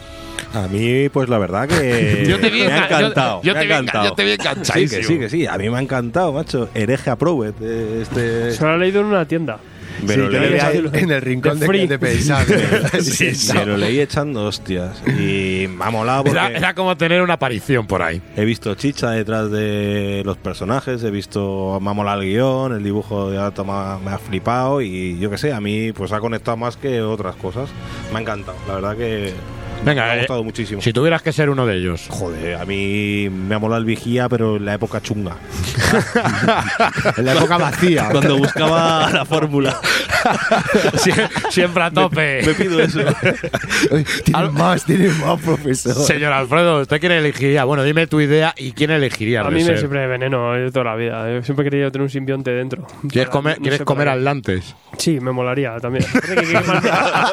[0.54, 3.42] A mí, pues la verdad que Yo te vi me ha yo- encantado.
[3.42, 4.04] yo me te ha vi encantado.
[4.08, 5.02] yo te vi Sí, que enganchadísimo.
[5.04, 5.46] sí, que sí.
[5.46, 6.70] A mí me ha encantado, macho.
[6.74, 7.54] Hereje Approved.
[7.60, 9.58] eh, Este, Se lo he leído en una tienda.
[10.06, 12.46] Pero Sí, leí- en el rincón de de, de pensar.
[13.00, 15.02] Sí, sí, me lo leí echando hostias.
[15.06, 18.20] Y me ha molado porque Era, era como tener una aparición por ahí.
[18.36, 22.82] he visto chicha detrás de los personajes, he visto, me ha molado el guion, el
[22.82, 26.12] dibujo de Ata me ha, me ha flipado y yo que sé, a mí pues
[26.12, 27.68] ha conectado más que otras cosas.
[28.12, 29.32] Me ha encantado, la verdad que
[29.84, 30.82] Venga, me ha eh, gustado muchísimo.
[30.82, 32.06] si tuvieras que ser uno de ellos.
[32.10, 35.36] Joder, a mí me ha molado el vigía, pero en la época chunga.
[37.16, 38.08] en la época vacía.
[38.10, 39.80] Cuando buscaba la fórmula.
[40.94, 42.42] Sie- Siempre a tope.
[42.46, 43.00] Me pido eso.
[44.24, 45.94] Tiene más, tiene más, profesor.
[45.94, 47.64] Señor Alfredo, ¿usted quién elegiría?
[47.64, 49.40] Bueno, dime tu idea y quién elegiría.
[49.40, 51.32] A mí me siempre veneno eh, toda la vida.
[51.32, 52.86] Yo siempre he querido tener un simbionte dentro.
[53.08, 53.64] ¿Quieres Para- comer, no.
[54.98, 56.04] Sí, me molaría también.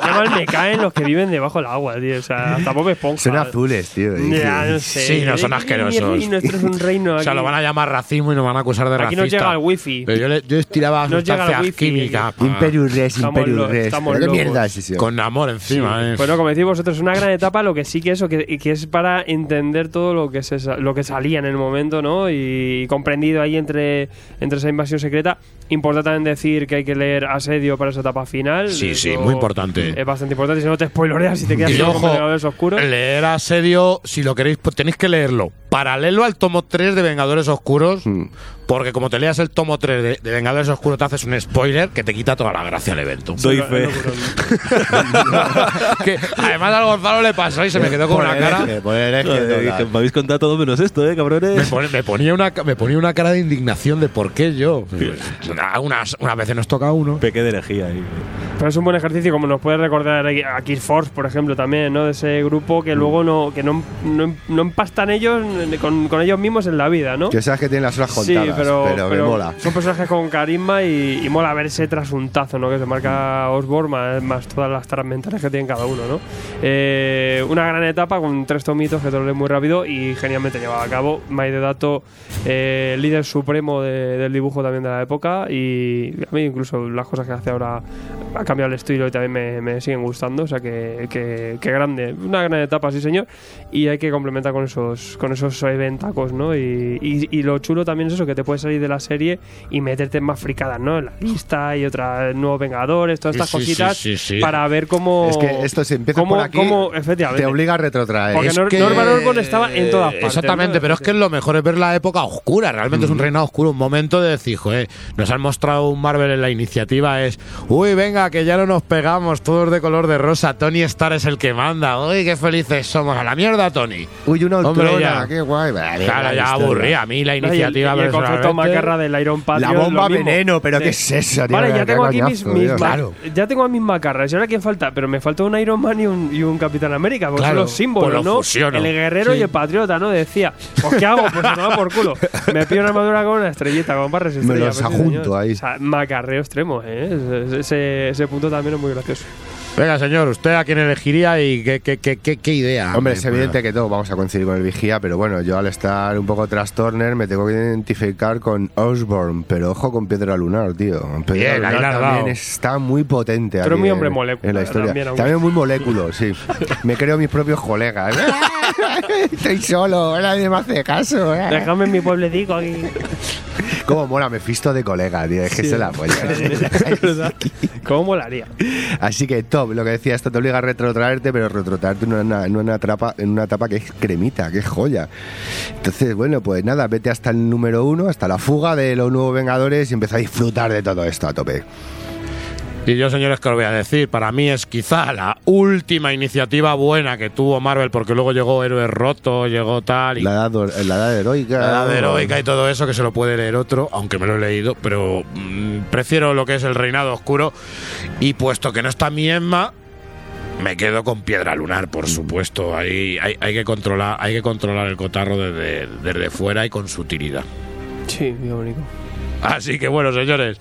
[0.01, 2.17] Mal me caen los que viven debajo del agua, tío.
[2.17, 3.21] O sea, hasta Bob Esponja.
[3.21, 4.17] Son azules, tío.
[4.17, 4.99] Ya, no sé.
[5.01, 6.21] Sí, no son asquerosos.
[6.23, 7.15] Y nuestro es un reino.
[7.17, 7.37] O sea, aquí.
[7.37, 9.21] lo van a llamar racismo y nos van a acusar de Aquí racista.
[9.23, 10.03] nos llega el wifi.
[10.05, 11.71] Pero yo, le- yo estiraba el sustancias wifi.
[11.73, 12.33] químicas.
[12.39, 13.85] Imperius Res, Imperius Res.
[13.87, 14.95] estamos ¿Pero ¿Qué mierda es eso?
[14.97, 16.15] Con amor encima, ¿eh?
[16.17, 18.71] Bueno, como decís vosotros, es una gran etapa, lo que sí que eso, que, que
[18.71, 22.29] es para entender todo lo que se, lo que salía en el momento, ¿no?
[22.29, 24.09] Y, comprendido ahí entre,
[24.39, 25.37] entre esa invasión secreta.
[25.69, 28.69] Importante también decir que hay que leer Asedio para esa etapa final.
[28.69, 29.99] Sí, sí, muy importante.
[29.99, 32.43] Es bastante importante, si no te spoiloreas y te quedas Y solo con ojo, Vengadores
[32.43, 32.81] Oscuros.
[32.81, 35.51] leer Asedio, si lo queréis, pues tenéis que leerlo.
[35.69, 38.03] Paralelo al tomo 3 de Vengadores Oscuros,
[38.67, 41.89] porque como te leas el tomo 3 de, de Vengadores Oscuros, te haces un spoiler
[41.89, 43.35] que te quita toda la gracia al evento.
[43.39, 43.87] Doy fe.
[46.03, 48.65] Que además al Gonzalo le pasó y se me quedó con una cara.
[48.65, 51.69] me habéis contado todo menos esto, ¿eh, Me, cabrones?
[51.69, 54.85] pone- me ponía una, me ponía una cara de indignación de por qué yo.
[55.81, 57.17] Unas, unas veces nos toca a uno.
[57.19, 58.03] Pequé de herejía ahí.
[58.57, 61.93] Pero es un buen ejercicio, como nos puede recordar a Kiss Force, por ejemplo, también,
[61.93, 62.05] ¿no?
[62.05, 65.45] De ese grupo que luego no, que no, no, no empastan ellos
[65.79, 67.29] con, con ellos mismos en la vida, ¿no?
[67.29, 69.53] Que sabes que tienen las horas Sí, contadas, pero, pero, me pero mola.
[69.57, 72.69] son personajes con carisma y, y mola verse tras un tazo, ¿no?
[72.69, 76.19] Que se marca Osborne, más, más todas las taras mentales que tienen cada uno, ¿no?
[76.61, 80.59] Eh, una gran etapa con tres tomitos que te lo lees muy rápido y genialmente
[80.59, 81.21] llevado a cabo.
[81.29, 82.03] Mai de Dato,
[82.45, 87.07] eh, líder supremo de- del dibujo también de la época y a mí incluso las
[87.07, 87.81] cosas que hace ahora
[88.35, 91.71] ha cambiado el estilo y también me, me siguen gustando, o sea que, que, que
[91.71, 93.27] grande, una gran etapa, sí señor,
[93.71, 96.55] y hay que complementar con esos con esos eventacos, ¿no?
[96.55, 99.39] Y, y, y lo chulo también es eso, que te puedes salir de la serie
[99.69, 100.97] y meterte en más fricadas, ¿no?
[100.97, 104.39] En la lista y otras nuevos Vengadores, todas estas Sí, cositas sí, sí, sí.
[104.39, 105.27] para ver cómo...
[105.29, 107.43] Es que esto se empieza cómo- por aquí, cómo- efectivamente.
[107.43, 108.33] Te obliga a retrotraer.
[108.33, 110.23] Porque Es Nor- que- Norman Osborn estaba en todas partes.
[110.29, 110.81] Exactamente, ¿no?
[110.81, 112.71] pero es que lo mejor es ver la época oscura.
[112.71, 113.71] Realmente es un reinado oscuro.
[113.71, 114.87] Un momento de decir, joder,
[115.17, 117.21] nos han mostrado un Marvel en la iniciativa.
[117.23, 117.37] Es,
[117.67, 120.57] uy, venga, que ya no nos pegamos, todos de color de rosa.
[120.57, 121.99] Tony Starr es el que manda.
[122.07, 123.17] Uy, qué felices somos.
[123.17, 124.07] A la mierda, Tony.
[124.25, 125.25] Uy, una Hombre, ya.
[125.27, 125.71] qué guay.
[125.71, 126.65] Vale, Claro, la ya historia.
[126.65, 127.01] aburría.
[127.01, 129.73] A mí la Y el- iniciativa y el, concepto personalmente- macarra del Iron Patriot.
[129.73, 130.83] La bomba veneno, pero Sí.
[130.83, 131.55] ¿qué es eso, tío?
[131.57, 133.13] Vale, ya tengo aquí mis, coñazo, mis Claro.
[133.33, 134.31] ya tengo a mis macarras.
[134.31, 134.91] ¿Y ahora quién falta?
[134.91, 137.61] Pero me falta un Iron Man y un, y un Capitán América, porque Claro, son
[137.63, 138.77] los símbolos, pues lo ¿no?
[138.77, 139.39] El guerrero Sí.
[139.39, 140.09] y el patriota, ¿no?
[140.09, 141.21] Decía, pues ¿qué hago?
[141.21, 142.13] Pues se toma por culo.
[142.53, 144.65] Me pido una armadura con una estrellita, con barras Me estrellas.
[144.67, 145.41] los pues ajunto señor.
[145.41, 145.51] ahí.
[145.51, 147.47] O sea, macarreo extremo, ¿eh?
[147.59, 149.25] Ese, ese punto también es muy gracioso.
[149.77, 152.93] Venga, señor, ¿usted a quién elegiría y qué, qué, qué, qué, qué idea?
[152.97, 155.67] Hombre, es evidente que todos vamos a coincidir con el vigía, pero bueno, yo al
[155.67, 160.35] estar un poco tras Turner me tengo que identificar con Osborne, pero ojo con Piedra
[160.35, 160.99] Lunar, tío.
[161.31, 163.61] Piedra Bien, Lunar también está muy potente.
[163.61, 165.03] Aquí muy en- hombre molécula, En la historia.
[165.13, 166.31] también, muy moléculo, sí.
[166.81, 168.17] me creo mis propios colegas.
[169.31, 171.35] Estoy solo, nadie me hace caso.
[171.35, 171.49] ¿eh?
[171.51, 172.75] Déjame en mi pueblecico aquí.
[173.87, 175.43] Cómo mola, me fisto de colega, tío.
[175.43, 175.69] Es que Sí.
[175.69, 176.13] se la polla.
[177.85, 178.45] ¿Cómo molaría?
[178.99, 182.45] Así que top, lo que decía, esto te obliga a retrotraerte, pero retrotraerte en una,
[182.45, 185.07] en una, etapa, en una etapa que es cremita, que es joya.
[185.77, 189.33] Entonces, bueno, pues nada, vete hasta el número uno, hasta la fuga de los nuevos
[189.33, 191.63] Vengadores y empieza a disfrutar de todo esto a tope.
[192.87, 196.73] Y yo, señores, que os voy a decir, para mí es quizá la última iniciativa
[196.73, 200.51] buena que tuvo Marvel, porque luego llegó Héroes Roto, llegó tal, y La edad,
[200.85, 201.59] la edad heroica.
[201.59, 204.37] la edad heroica y todo eso, que se lo puede leer otro, aunque me lo
[204.37, 207.51] he leído, pero mm, prefiero lo que es el Reinado Oscuro.
[208.21, 209.73] Y puesto que no está mi Emma,
[210.63, 212.73] me quedo con Piedra Lunar, por supuesto.
[212.73, 216.87] Ahí hay, hay que controlar, hay que controlar el cotarro desde, desde fuera y con
[216.87, 217.43] sutilidad.
[218.07, 218.79] Sí, qué bonito.
[219.41, 220.57] Así que bueno, señores,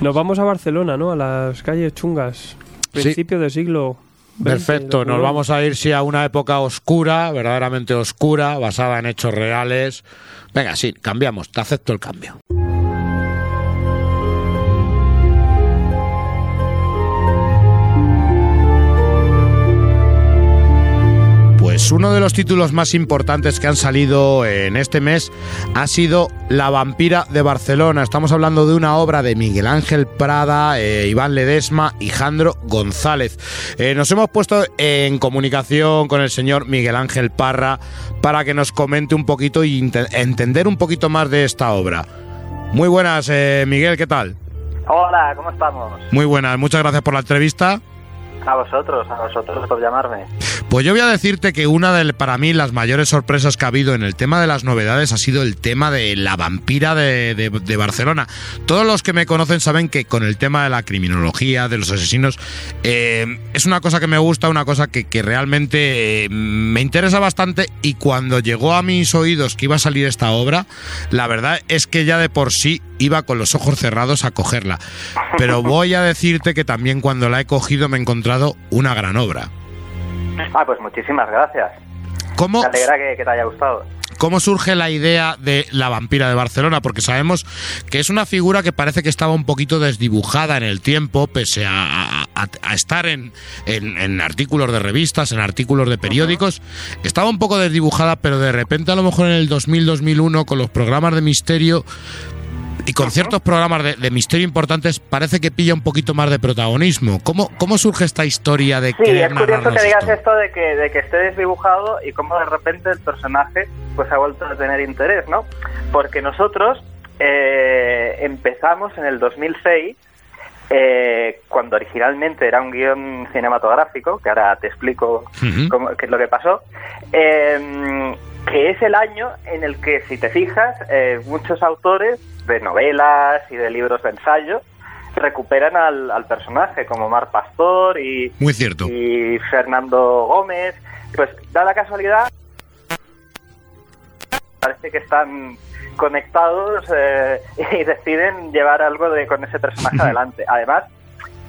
[0.00, 1.12] Nos vamos a Barcelona, ¿no?
[1.12, 2.56] A las calles chungas.
[2.92, 3.96] Principio del siglo.
[4.36, 9.06] XX, Perfecto, nos vamos a ir sí a una época oscura, verdaderamente oscura, basada en
[9.06, 10.04] hechos reales.
[10.52, 12.38] Venga, sí, cambiamos, te acepto el cambio.
[21.86, 25.30] Pues uno de los títulos más importantes que han salido en este mes
[25.76, 28.02] ha sido La vampira de Barcelona.
[28.02, 33.38] Estamos hablando de una obra de Miguel Ángel Prada, eh, Iván Ledesma y Jandro González.
[33.78, 37.78] Eh, nos hemos puesto en comunicación con el señor Miguel Ángel Parra
[38.20, 39.78] para que nos comente un poquito y
[40.10, 42.04] entender un poquito más de esta obra.
[42.72, 44.34] Muy buenas, eh, Miguel, ¿qué tal?
[44.88, 46.00] Hola, ¿cómo estamos?
[46.10, 47.80] Muy buenas, muchas gracias por la entrevista.
[48.44, 50.24] A vosotros, a vosotros por llamarme.
[50.68, 53.68] Pues yo voy a decirte que una de para mí las mayores sorpresas que ha
[53.68, 57.34] habido en el tema de las novedades ha sido el tema de la vampira de,
[57.34, 58.26] de- Barcelona.
[58.66, 61.90] Todos los que me conocen saben que con el tema de la criminología, de los
[61.92, 62.38] asesinos,
[62.82, 67.20] eh, es una cosa que me gusta, una cosa que, que realmente eh, me interesa
[67.20, 70.66] bastante y cuando llegó a mis oídos que iba a salir esta obra,
[71.10, 74.78] la verdad es que ya de por sí iba con los ojos cerrados a cogerla.
[75.38, 79.16] Pero voy a decirte que también cuando la he cogido me he encontrado una gran
[79.16, 79.50] obra.
[80.54, 81.70] Ah, pues muchísimas gracias.
[82.36, 83.84] ¿Cómo, Me alegra que, que te haya gustado.
[84.18, 86.80] ¿Cómo surge la idea de la vampira de Barcelona?
[86.80, 87.44] Porque sabemos
[87.90, 91.66] que es una figura que parece que estaba un poquito desdibujada en el tiempo, pese
[91.66, 93.32] a, a- a estar en,
[93.66, 96.62] en- en artículos de revistas, en artículos de periódicos.
[97.04, 100.70] Estaba un poco desdibujada, pero de repente a lo mejor en el 2000-2001, con los
[100.70, 101.84] programas de misterio
[102.84, 106.38] y con ciertos programas de, de misterio importantes, parece que pilla un poquito más de
[106.38, 107.20] protagonismo.
[107.22, 110.12] ¿Cómo, cómo surge esta historia de Sí, querer es curioso que digas esto?
[110.12, 114.18] esto de que, de que esté desdibujado y cómo de repente el personaje pues ha
[114.18, 115.44] vuelto a tener interés, ¿no?
[115.90, 116.82] Porque nosotros
[117.18, 119.96] eh, empezamos en el 2006
[120.68, 125.68] eh, cuando originalmente era un guion cinematográfico, que ahora te explico Ujú.
[125.70, 126.60] cómo- qué es lo que pasó,
[127.12, 128.14] eh,
[128.46, 133.42] que es el año en el que, si te fijas, eh, muchos autores de novelas
[133.50, 134.60] y de libros de ensayo
[135.16, 138.86] recuperan al, al personaje, como Mar Pastor y, Muy cierto.
[138.88, 140.74] y Fernando Gómez.
[141.14, 142.28] Pues da la casualidad,
[144.60, 145.56] parece que están
[145.96, 147.40] conectados eh,
[147.72, 150.44] y deciden llevar algo de con ese personaje adelante.
[150.46, 150.84] Además,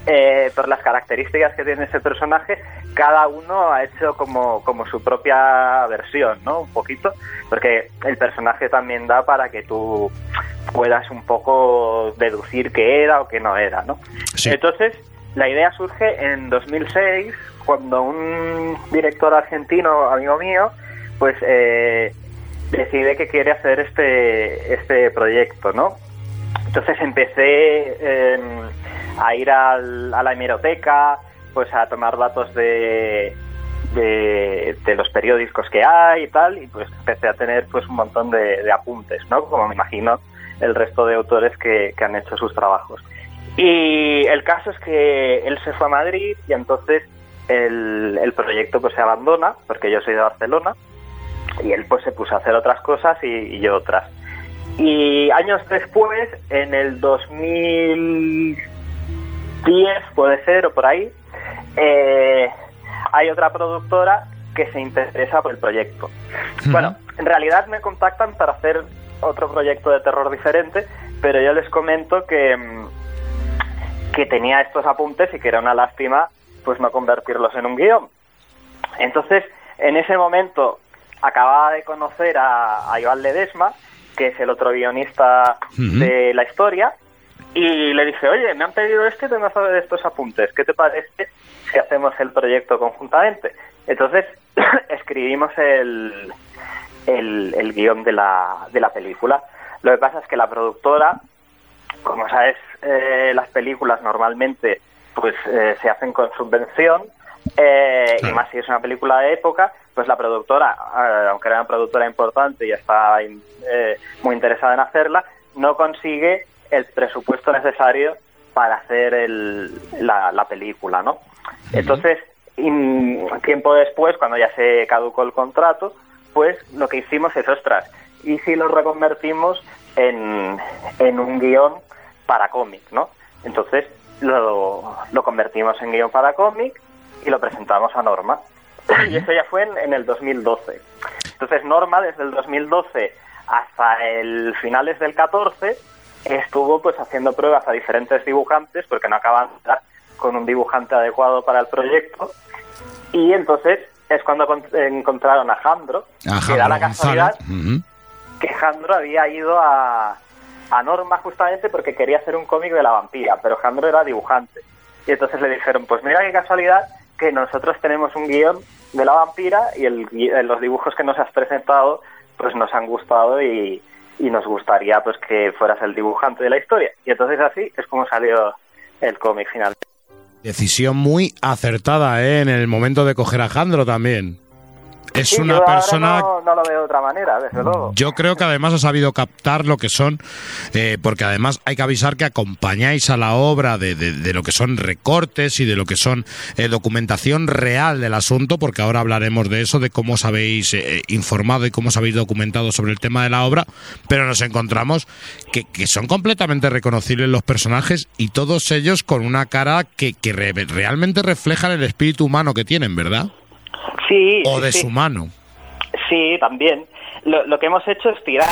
[0.07, 2.57] eh, por las características que tiene ese personaje,
[2.93, 6.61] cada uno ha hecho como, como su propia versión, ¿no?
[6.61, 7.13] Un poquito,
[7.49, 10.09] porque el personaje también da para que tú
[10.71, 13.99] puedas un poco deducir qué era o qué no era, ¿no?
[14.45, 14.97] Entonces,
[15.35, 17.33] la idea surge en 2006,
[17.65, 20.71] cuando un director argentino, amigo mío,
[21.19, 22.13] pues eh,
[22.71, 25.97] decide que quiere hacer este, este proyecto, ¿no?
[26.77, 28.39] Entonces empecé eh,
[29.19, 31.17] a ir al- a la hemeroteca,
[31.51, 33.35] pues a tomar datos de,
[33.95, 38.29] de, los periódicos que hay y tal, y pues empecé a tener pues un montón
[38.29, 39.45] de, de apuntes, ¿no?
[39.45, 40.19] Como me imagino
[40.61, 43.03] el resto de autores que, que han hecho sus trabajos.
[43.55, 47.01] Y el caso es que él se fue a Madrid y entonces
[47.47, 50.75] el, el proyecto pues se abandona, porque yo soy de Barcelona,
[51.63, 54.07] y él pues se puso a hacer otras cosas y, y yo otras.
[54.77, 58.57] Y años después, en el 2010
[60.13, 61.11] puede ser o por ahí,
[61.75, 62.49] eh,
[63.11, 66.09] hay otra productora que se interesa por el proyecto.
[66.67, 68.83] Bueno, en realidad me contactan para hacer
[69.21, 70.87] otro proyecto de terror diferente,
[71.21, 72.87] pero yo les comento que, mm,
[74.13, 76.29] que tenía estos apuntes y que era una lástima
[76.63, 78.09] pues no convertirlos en un guion.
[78.99, 79.43] Entonces,
[79.77, 80.79] en ese momento
[81.21, 83.71] acababa de conocer a, a Iván Ledesma,
[84.17, 86.93] que es el otro guionista de la historia,
[87.53, 90.51] y le dije, oye, me han pedido esto y tengo que hacer estos apuntes.
[90.53, 91.29] ¿Qué te parece
[91.71, 93.53] si hacemos el proyecto conjuntamente?
[93.87, 94.25] Entonces,
[94.89, 96.33] escribimos el,
[97.05, 99.41] el, el guion de la, de la película.
[99.81, 101.19] Lo que pasa es que la productora,
[102.03, 104.81] como sabes, eh, las películas normalmente
[105.15, 107.03] pues eh, se hacen con subvención
[107.55, 111.59] eh, y más si es una película de época, pues la productora, eh, aunque era
[111.61, 115.23] una productora importante y estaba eh, muy interesada en hacerla,
[115.55, 118.15] no consigue el presupuesto necesario
[118.53, 119.71] para hacer el-
[120.05, 121.19] la, la película, ¿no?
[121.73, 122.17] Entonces,
[123.43, 125.93] tiempo después, cuando ya se caducó el contrato,
[126.33, 127.89] pues lo que hicimos es, ostras,
[128.23, 129.63] y si lo reconvertimos
[129.95, 130.57] en,
[130.99, 131.75] en un guion
[132.25, 133.09] para cómic, ¿no?
[133.43, 133.85] Entonces
[134.21, 136.81] lo, lo convertimos en guion para cómic
[137.27, 138.39] y lo presentamos a Norma.
[139.09, 140.81] Y eso ya fue en, en el 2012.
[141.33, 143.13] Entonces Norma, desde el 2012
[143.47, 145.77] hasta el finales del 14,
[146.25, 149.81] estuvo pues haciendo pruebas a diferentes dibujantes porque no acaban de dar
[150.15, 152.31] con un dibujante adecuado para el proyecto.
[153.11, 153.79] Y entonces
[154.09, 157.35] es cuando con- encontraron a Jandro, A que da la casualidad
[158.39, 160.15] que Jandro había ido a,
[160.71, 164.61] a Norma justamente porque quería hacer un cómic de la vampira, pero Jandro era dibujante.
[165.05, 166.87] Y entonces le dijeron, pues mira qué casualidad
[167.17, 168.57] que nosotros tenemos un guion
[168.93, 172.01] de la vampira y el, eh, los dibujos que nos has presentado
[172.37, 173.81] pues nos han gustado y,
[174.19, 176.91] y nos gustaría pues que fueras el dibujante de la historia.
[177.05, 178.53] Y entonces así es como salió
[179.01, 179.73] el cómic final.
[180.43, 182.41] Decisión muy acertada, ¿eh?
[182.41, 184.37] En el momento de coger a Jandro también.
[185.13, 187.91] Es Sí, una yo persona No, no lo veo de otra manera, desde luego.
[187.95, 190.19] Yo creo que además ha sabido captar lo que son,
[190.73, 194.43] eh, porque además hay que avisar que acompañáis a la obra de, de- de lo
[194.43, 196.25] que son recortes y de lo que son
[196.57, 201.01] eh, documentación real del asunto, porque ahora hablaremos de eso, de cómo os habéis eh,
[201.07, 203.65] informado y cómo os habéis documentado sobre el tema de la obra,
[204.07, 205.07] pero nos encontramos
[205.51, 210.33] que, que son completamente reconocibles los personajes y todos ellos con una cara que, que
[210.33, 213.31] re- realmente reflejan el espíritu humano que tienen, ¿verdad?
[214.07, 214.81] Sí, O de sí.
[214.81, 215.27] su mano.
[216.09, 216.85] Sí, también.
[217.23, 218.47] Lo, lo que hemos hecho es tirar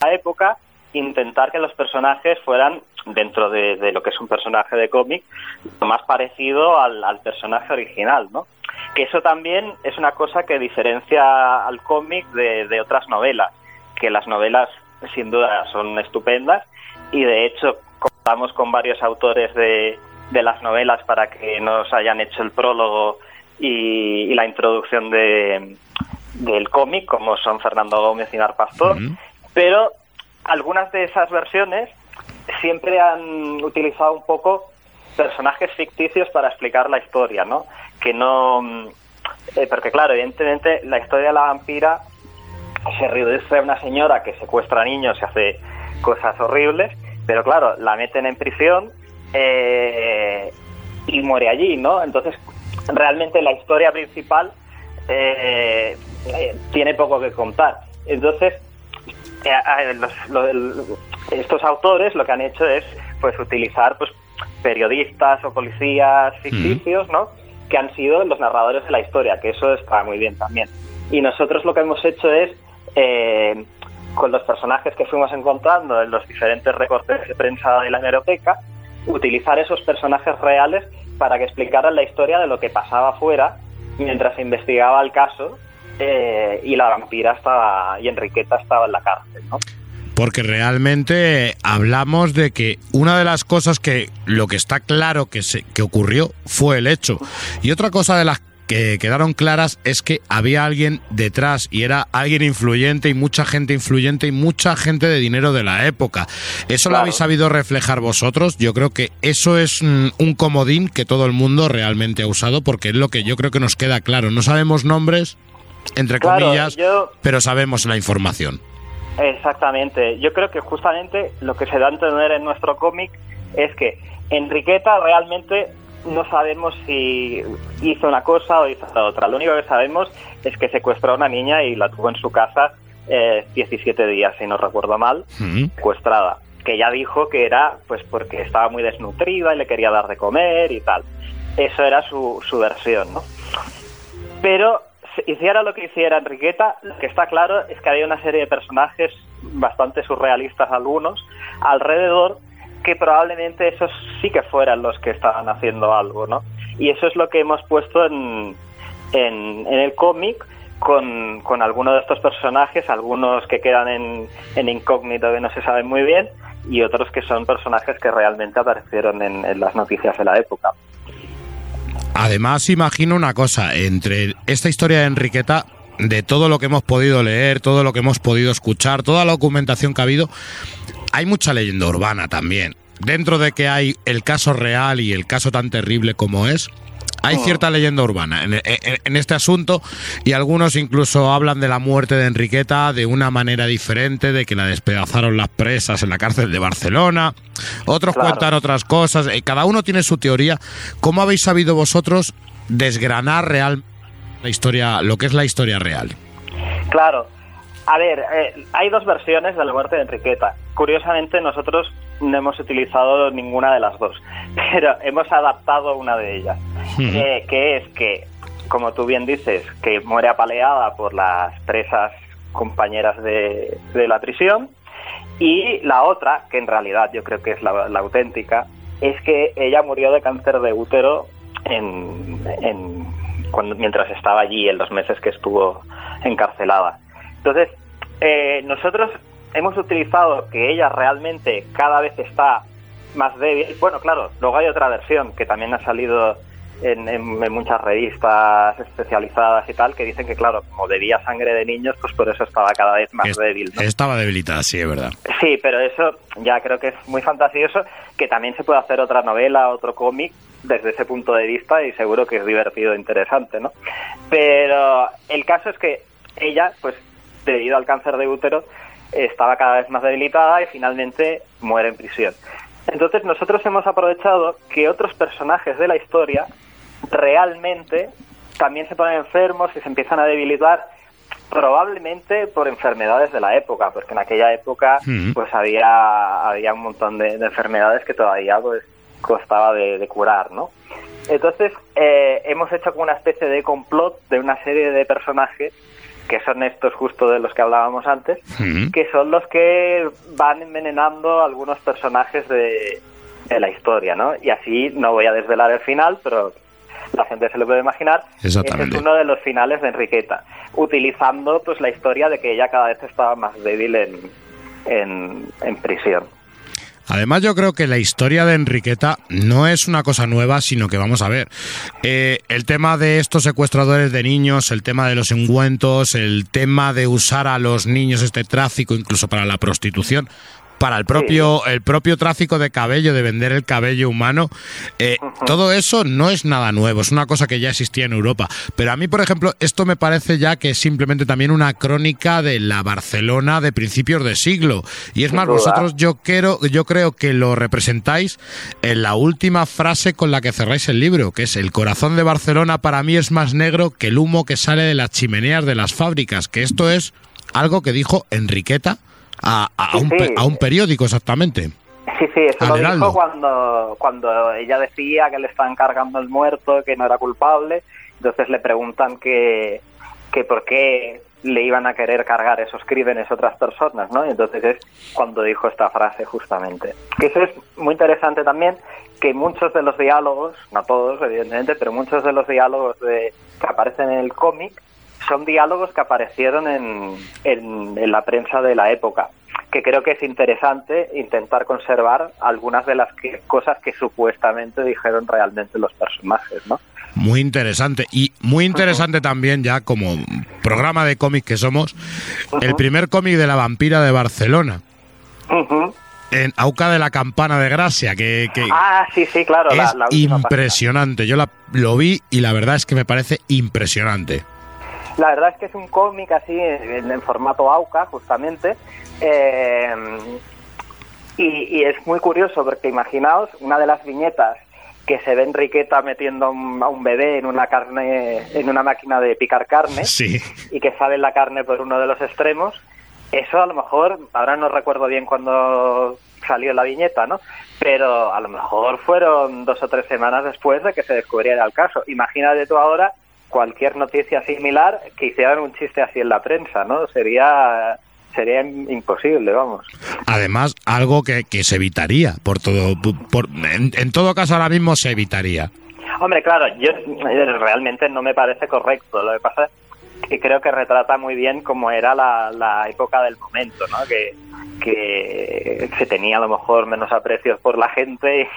[0.00, 0.56] la época,
[0.92, 5.22] intentar que los personajes fueran, dentro de, de lo que es un personaje de cómic,
[5.80, 8.46] lo más parecido al, al personaje original, ¿no?
[8.94, 13.52] Que eso también es una cosa que diferencia al cómic de, de otras novelas,
[14.00, 14.68] que las novelas
[15.14, 16.64] sin duda son estupendas
[17.12, 19.98] y de hecho contamos con varios autores de,
[20.30, 23.18] de las novelas para que nos hayan hecho el prólogo
[23.58, 25.76] y, y la introducción de,
[26.34, 28.96] del cómic, como son Fernando Gómez y Nar Pastor,
[29.52, 29.92] pero
[30.44, 31.88] algunas de esas versiones
[32.60, 34.70] siempre han utilizado un poco
[35.16, 37.66] personajes ficticios para explicar la historia, ¿no?
[38.00, 38.62] Que no...
[38.62, 38.88] mm,
[39.56, 42.00] eh, porque claro, evidentemente la historia de la vampira
[42.98, 45.60] se reduce a una señora que secuestra niños y hace
[46.02, 46.92] cosas horribles,
[47.26, 48.90] pero claro, la meten en prisión
[49.32, 50.52] eh,
[51.06, 52.02] y muere allí, ¿no?
[52.02, 52.34] Entonces,
[52.92, 54.52] realmente la historia principal
[55.08, 55.96] eh,
[56.28, 57.80] eh, tiene poco que contar.
[58.06, 58.54] Entonces,
[59.44, 60.98] eh, los-
[61.30, 62.84] estos autores lo que han hecho es
[63.20, 64.10] pues utilizar pues
[64.62, 67.28] periodistas o policías ficticios, ¿no?
[67.68, 70.68] Que han sido los narradores de la historia, que eso está muy bien también.
[71.10, 72.50] Y nosotros lo que hemos hecho es
[74.14, 78.58] con los personajes que fuimos encontrando en los diferentes recortes de prensa de la hemeroteca,
[79.06, 80.84] utilizar esos personajes reales
[81.18, 83.58] para que explicaran la historia de lo que pasaba afuera
[83.98, 85.58] mientras se investigaba el caso
[85.98, 89.58] eh, y la vampira estaba y Enriqueta estaba en la cárcel, ¿no?
[90.14, 95.42] Porque realmente hablamos de que una de las cosas que lo que está claro que,
[95.42, 97.18] se, que ocurrió fue el hecho.
[97.62, 102.08] Y otra cosa de las que quedaron claras es que había alguien detrás y era
[102.12, 106.26] alguien influyente y mucha gente influyente y mucha gente de dinero de la época.
[106.68, 108.56] ¿Eso lo habéis sabido reflejar vosotros?
[108.58, 112.62] Yo creo que eso es mm, un comodín que todo el mundo realmente ha usado
[112.62, 114.30] porque es lo que yo creo que nos queda claro.
[114.30, 115.36] No sabemos nombres,
[115.96, 118.60] entre Claro, comillas, yo- pero sabemos la información.
[119.18, 120.18] Exactamente.
[120.20, 123.10] Yo creo que justamente lo que se da a entender en nuestro cómic
[123.56, 123.98] es que
[124.30, 125.68] Enriqueta realmente
[126.06, 127.42] no sabemos si
[127.82, 129.28] hizo una cosa o hizo la otra.
[129.28, 130.08] Lo único que sabemos
[130.44, 132.74] es que secuestró a una niña y la tuvo en su casa
[133.08, 135.24] eh, 17 días, si no recuerdo mal,
[135.76, 136.38] secuestrada.
[136.64, 140.16] Que ya dijo que era pues porque estaba muy desnutrida y le quería dar de
[140.16, 141.02] comer y tal.
[141.56, 143.22] Eso era su, su versión, ¿no?
[144.40, 144.82] Pero
[145.26, 148.46] hiciera lo que hiciera Enriqueta, lo que está claro es que había una serie de
[148.46, 151.24] personajes bastante surrealistas algunos
[151.60, 152.38] alrededor
[152.84, 153.90] que probablemente esos
[154.22, 156.42] sí que fueran los que estaban haciendo algo, ¿no?
[156.78, 158.54] Y eso es lo que hemos puesto en,
[159.12, 160.44] en, en el cómic
[160.78, 165.62] con, con algunos de estos personajes, algunos que quedan en, en incógnito que no se
[165.62, 166.28] saben muy bien
[166.70, 170.70] y otros que son personajes que realmente aparecieron en- en las noticias de la época.
[172.14, 175.64] Además, imagino una cosa, entre esta historia de Enriqueta,
[175.98, 179.32] de todo lo que hemos podido leer, todo lo que hemos podido escuchar, toda la
[179.32, 180.28] documentación que ha habido,
[181.14, 182.74] hay mucha leyenda urbana también.
[183.00, 186.68] Dentro de que hay el caso real y el caso tan terrible como es,
[187.22, 188.60] hay cierta leyenda urbana en, en-
[189.04, 189.82] en este asunto
[190.24, 194.54] y algunos incluso hablan de la muerte de Enriqueta de una manera diferente, de que
[194.54, 197.34] la despedazaron las presas en la cárcel de Barcelona.
[197.86, 198.28] Otros Claro.
[198.30, 199.26] cuentan otras cosas.
[199.28, 200.60] eh, Cada uno tiene su teoría.
[201.00, 202.34] ¿Cómo habéis sabido vosotros
[202.68, 203.82] desgranar real
[204.42, 206.14] la historia, lo que es la historia real?
[206.90, 207.26] Claro.
[207.86, 210.54] A ver, eh, hay dos versiones de la muerte de Enriqueta.
[210.74, 214.16] Curiosamente, nosotros no hemos utilizado ninguna de las dos,
[214.72, 216.58] pero hemos adaptado una de ellas,
[216.98, 218.26] eh, que es que,
[218.68, 222.12] como tú bien dices, que muere apaleada por las presas
[222.52, 224.70] compañeras de, de la prisión,
[225.38, 228.66] y la otra, que en realidad yo creo que es la, la auténtica,
[229.00, 231.26] es que ella murió de cáncer de útero
[231.64, 233.04] en, en-
[233.50, 235.82] cuando, mientras estaba allí, en los meses que estuvo
[236.24, 236.98] encarcelada.
[237.44, 237.68] Entonces,
[238.22, 239.10] eh, nosotros
[239.52, 242.62] hemos utilizado que ella realmente cada vez está
[243.14, 243.76] más débil.
[243.78, 246.38] Bueno, claro, luego hay otra versión que también ha salido
[246.82, 251.52] en, en- en muchas revistas especializadas y tal que dicen que, claro, como bebía sangre
[251.52, 253.70] de niños, pues por eso estaba cada vez más Es- débil.
[253.74, 253.82] ¿no?
[253.82, 255.10] Estaba debilitada, sí, es verdad.
[255.40, 257.84] Sí, pero eso ya creo que es muy fantasioso,
[258.16, 260.32] que también se puede hacer otra novela, otro cómic
[260.62, 263.70] desde ese punto de vista y seguro que es divertido e interesante, ¿no?
[264.30, 266.02] Pero el caso es que
[266.36, 266.94] ella, pues
[267.44, 268.64] debido al cáncer de útero,
[269.12, 272.34] estaba cada vez más debilitada y finalmente muere en prisión.
[272.86, 276.46] Entonces nosotros hemos aprovechado que otros personajes de la historia
[277.10, 278.10] realmente
[278.58, 280.86] también se ponen enfermos y se empiezan a debilitar
[281.50, 285.32] probablemente por enfermedades de la época, porque en aquella época Mm.
[285.32, 288.82] pues había, había un montón de, de enfermedades que todavía pues
[289.20, 290.70] costaba de, de curar, ¿no?
[291.28, 295.72] Entonces eh, hemos hecho como una especie de complot de una serie de personajes
[296.28, 298.38] que son estos justo de los que hablábamos antes,
[298.92, 303.00] que son los que van envenenando a algunos personajes de,
[303.48, 304.32] de la historia, ¿no?
[304.40, 306.52] Y así no voy a desvelar el final, pero
[307.16, 308.24] la gente se lo puede imaginar.
[308.42, 308.90] Exactamente.
[308.90, 310.44] Ese es uno de los finales de Enriqueta,
[310.74, 314.18] utilizando pues la historia de que ella cada vez estaba más débil en,
[314.86, 316.24] en, en prisión.
[317.06, 320.96] Además, yo creo que la historia de Enriqueta no es una cosa nueva, sino que
[320.96, 321.48] vamos a ver.
[322.02, 326.92] eh, el tema de estos secuestradores de niños, el tema de los ungüentos, el tema
[326.92, 330.28] de usar a los niños este tráfico, incluso para la prostitución.
[330.84, 334.50] Para el propio, el propio tráfico de cabello, de vender el cabello humano,
[334.98, 338.50] eh, todo eso no es nada nuevo, es una cosa que ya existía en Europa.
[338.76, 342.42] Pero a mí, por ejemplo, esto me parece ya que es simplemente también una crónica
[342.42, 344.84] de la Barcelona de principios de siglo.
[345.14, 348.38] Y es más, vosotros yo quiero, yo creo que lo representáis
[348.82, 352.24] en la última frase con la que cerráis el libro, que es el corazón de
[352.24, 355.76] Barcelona para mí es más negro que el humo que sale de las chimeneas de
[355.76, 357.14] las fábricas, que esto es
[357.54, 358.98] algo que dijo Enriqueta
[359.44, 360.16] a, a un, sí.
[360.16, 361.68] pe- a un periódico exactamente.
[362.18, 366.82] Sí, sí, eso lo dijo cuando, cuando ella decía que le estaban cargando el muerto,
[366.84, 367.82] que no era culpable.
[368.18, 369.80] Entonces le preguntan que,
[370.32, 374.24] que por qué le iban a querer cargar esos crímenes otras personas, ¿no?
[374.24, 374.78] Y entonces es
[375.12, 376.94] cuando dijo esta frase justamente.
[377.18, 378.76] Que eso es muy interesante también,
[379.20, 383.66] que muchos de los diálogos, no todos evidentemente, pero muchos de los diálogos de, que
[383.66, 384.80] aparecen en el cómic
[385.28, 389.28] son diálogos que aparecieron en, en, en la prensa de la época,
[389.70, 395.26] que creo que es interesante intentar conservar algunas de las que- cosas que supuestamente dijeron
[395.26, 396.80] realmente los personajes, ¿no?
[397.16, 398.06] Muy interesante.
[398.10, 400.16] Y muy interesante también, ya como
[400.62, 401.94] programa de cómic que somos,
[402.60, 404.80] el primer cómic de la vampira de Barcelona.
[406.30, 409.70] En Auca de la Campana de Gracia, que, que Ah, sí, sí, claro.
[409.70, 411.28] es la impresionante.
[411.28, 414.42] Yo la, lo vi y la verdad es que me parece impresionante.
[415.18, 418.76] La verdad es que es un cómic así en, en formato AUCA, justamente.
[419.20, 419.94] eh,
[421.36, 424.56] y, y es muy curioso porque imaginaos una de las viñetas
[425.06, 428.82] que se ve Enriqueta metiendo a un, a un bebé en una carne, en una
[428.82, 430.40] máquina de picar carne Sí.
[430.70, 432.80] y que sale la carne por uno de los extremos.
[433.32, 437.40] Eso a lo mejor, ahora no recuerdo bien cuándo salió la viñeta, ¿no?
[437.80, 441.72] Pero a lo mejor fueron dos o tres semanas después de que se descubriera el
[441.72, 442.02] caso.
[442.06, 443.12] Imagínate tú ahora
[443.54, 447.06] cualquier noticia similar que hicieran un chiste así en la prensa, ¿no?
[447.06, 447.96] Sería
[448.34, 449.86] sería im- imposible, vamos.
[450.26, 452.32] Además, algo que, que se evitaría.
[452.42, 452.96] Por todo,
[453.30, 455.70] por, en, en todo caso, ahora mismo se evitaría.
[456.20, 459.22] Hombre, claro, yo eh, realmente no me parece correcto.
[459.22, 459.70] Lo que pasa es
[460.28, 463.98] que creo que retrata muy bien cómo era la, la época del momento, ¿no?
[464.08, 464.34] Que,
[464.80, 468.48] que se tenía a lo mejor menos aprecios por la gente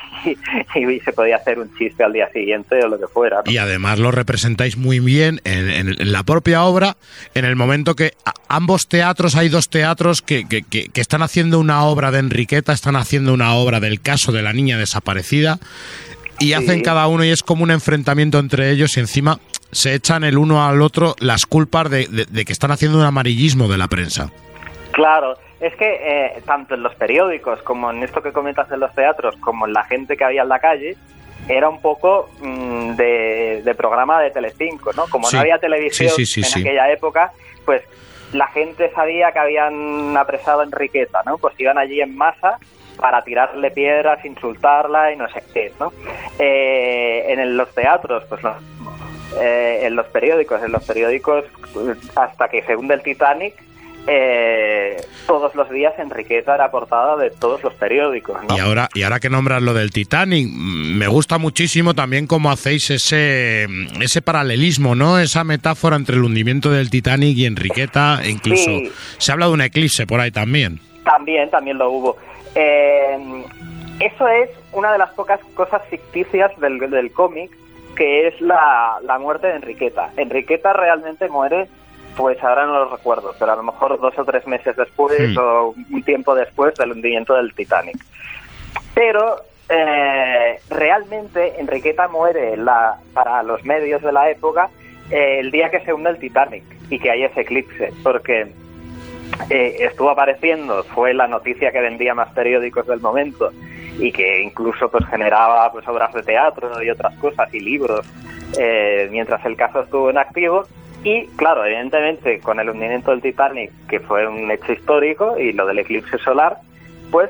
[0.76, 3.38] y, y se podía hacer un chiste al día siguiente o lo que fuera.
[3.46, 3.52] ¿no?
[3.52, 6.98] Y además lo representáis muy bien en, en- en la propia obra,
[7.34, 8.12] en el momento que
[8.48, 12.74] ambos teatros, hay dos teatros que, que- que- que están haciendo una obra de Enriqueta,
[12.74, 15.60] están haciendo una obra del caso de la niña desaparecida,
[16.40, 19.40] y hacen cada uno y es como un enfrentamiento entre ellos y encima
[19.72, 23.04] se echan el uno al otro las culpas de, de- de que están haciendo un
[23.06, 24.32] amarillismo de la prensa.
[24.92, 28.94] Claro, es que eh, tanto en los periódicos como en esto que comentas de los
[28.96, 30.96] teatros, como en la gente que había en la calle,
[31.50, 35.06] era un poco mm, de, de programa de Telecinco, ¿no?
[35.08, 35.36] Como Sí.
[35.36, 37.32] no había televisión Sí, sí, sí, en aquella época,
[37.66, 37.82] pues
[38.34, 41.38] la gente sabía que habían apresado a Enriqueta, ¿no?
[41.38, 42.58] Pues iban allí en masa
[43.00, 45.94] para tirarle piedras, insultarla y no sé qué, ¿no?
[46.40, 48.56] Eh, en el- los teatros, pues no.
[49.40, 51.46] Eh, en los periódicos, en los periódicos,
[52.16, 53.54] hasta que se hunde el Titanic,
[54.10, 58.56] eh, todos los días Enriqueta era portada de todos los periódicos, ¿no?
[58.56, 62.50] Y ahora, y ahora que nombras lo del Titanic, mm, me gusta muchísimo también cómo
[62.50, 63.68] hacéis ese,
[64.00, 65.20] ese paralelismo, ¿no?
[65.20, 68.92] Esa metáfora entre el hundimiento del Titanic y Enriqueta, incluso Sí.
[69.18, 70.80] se habla de un eclipse por ahí también.
[71.04, 72.18] También, también lo hubo.
[72.56, 73.18] Eh,
[74.00, 77.52] eso es una de las pocas cosas ficticias del, del cómic
[77.98, 80.12] que es la, la muerte de Enriqueta.
[80.16, 81.68] Enriqueta realmente muere,
[82.16, 85.74] pues ahora no lo recuerdo, pero a lo mejor dos o tres meses después o
[85.92, 87.98] un tiempo después del hundimiento del Titanic.
[88.94, 89.38] Pero
[89.70, 94.70] eh, realmente Enriqueta muere la, para los medios de la época
[95.10, 98.48] eh, el día que se hunde el Titanic y que hay ese eclipse, porque
[99.50, 103.52] eh, estuvo apareciendo, fue la noticia que vendía más periódicos del momento
[104.00, 108.06] y que incluso pues generaba pues obras de teatro y otras cosas y libros
[108.58, 110.64] eh, mientras el caso estuvo en activo.
[111.04, 115.66] Y claro evidentemente con el hundimiento del Titanic que fue un hecho histórico y lo
[115.66, 116.58] del eclipse solar
[117.12, 117.30] pues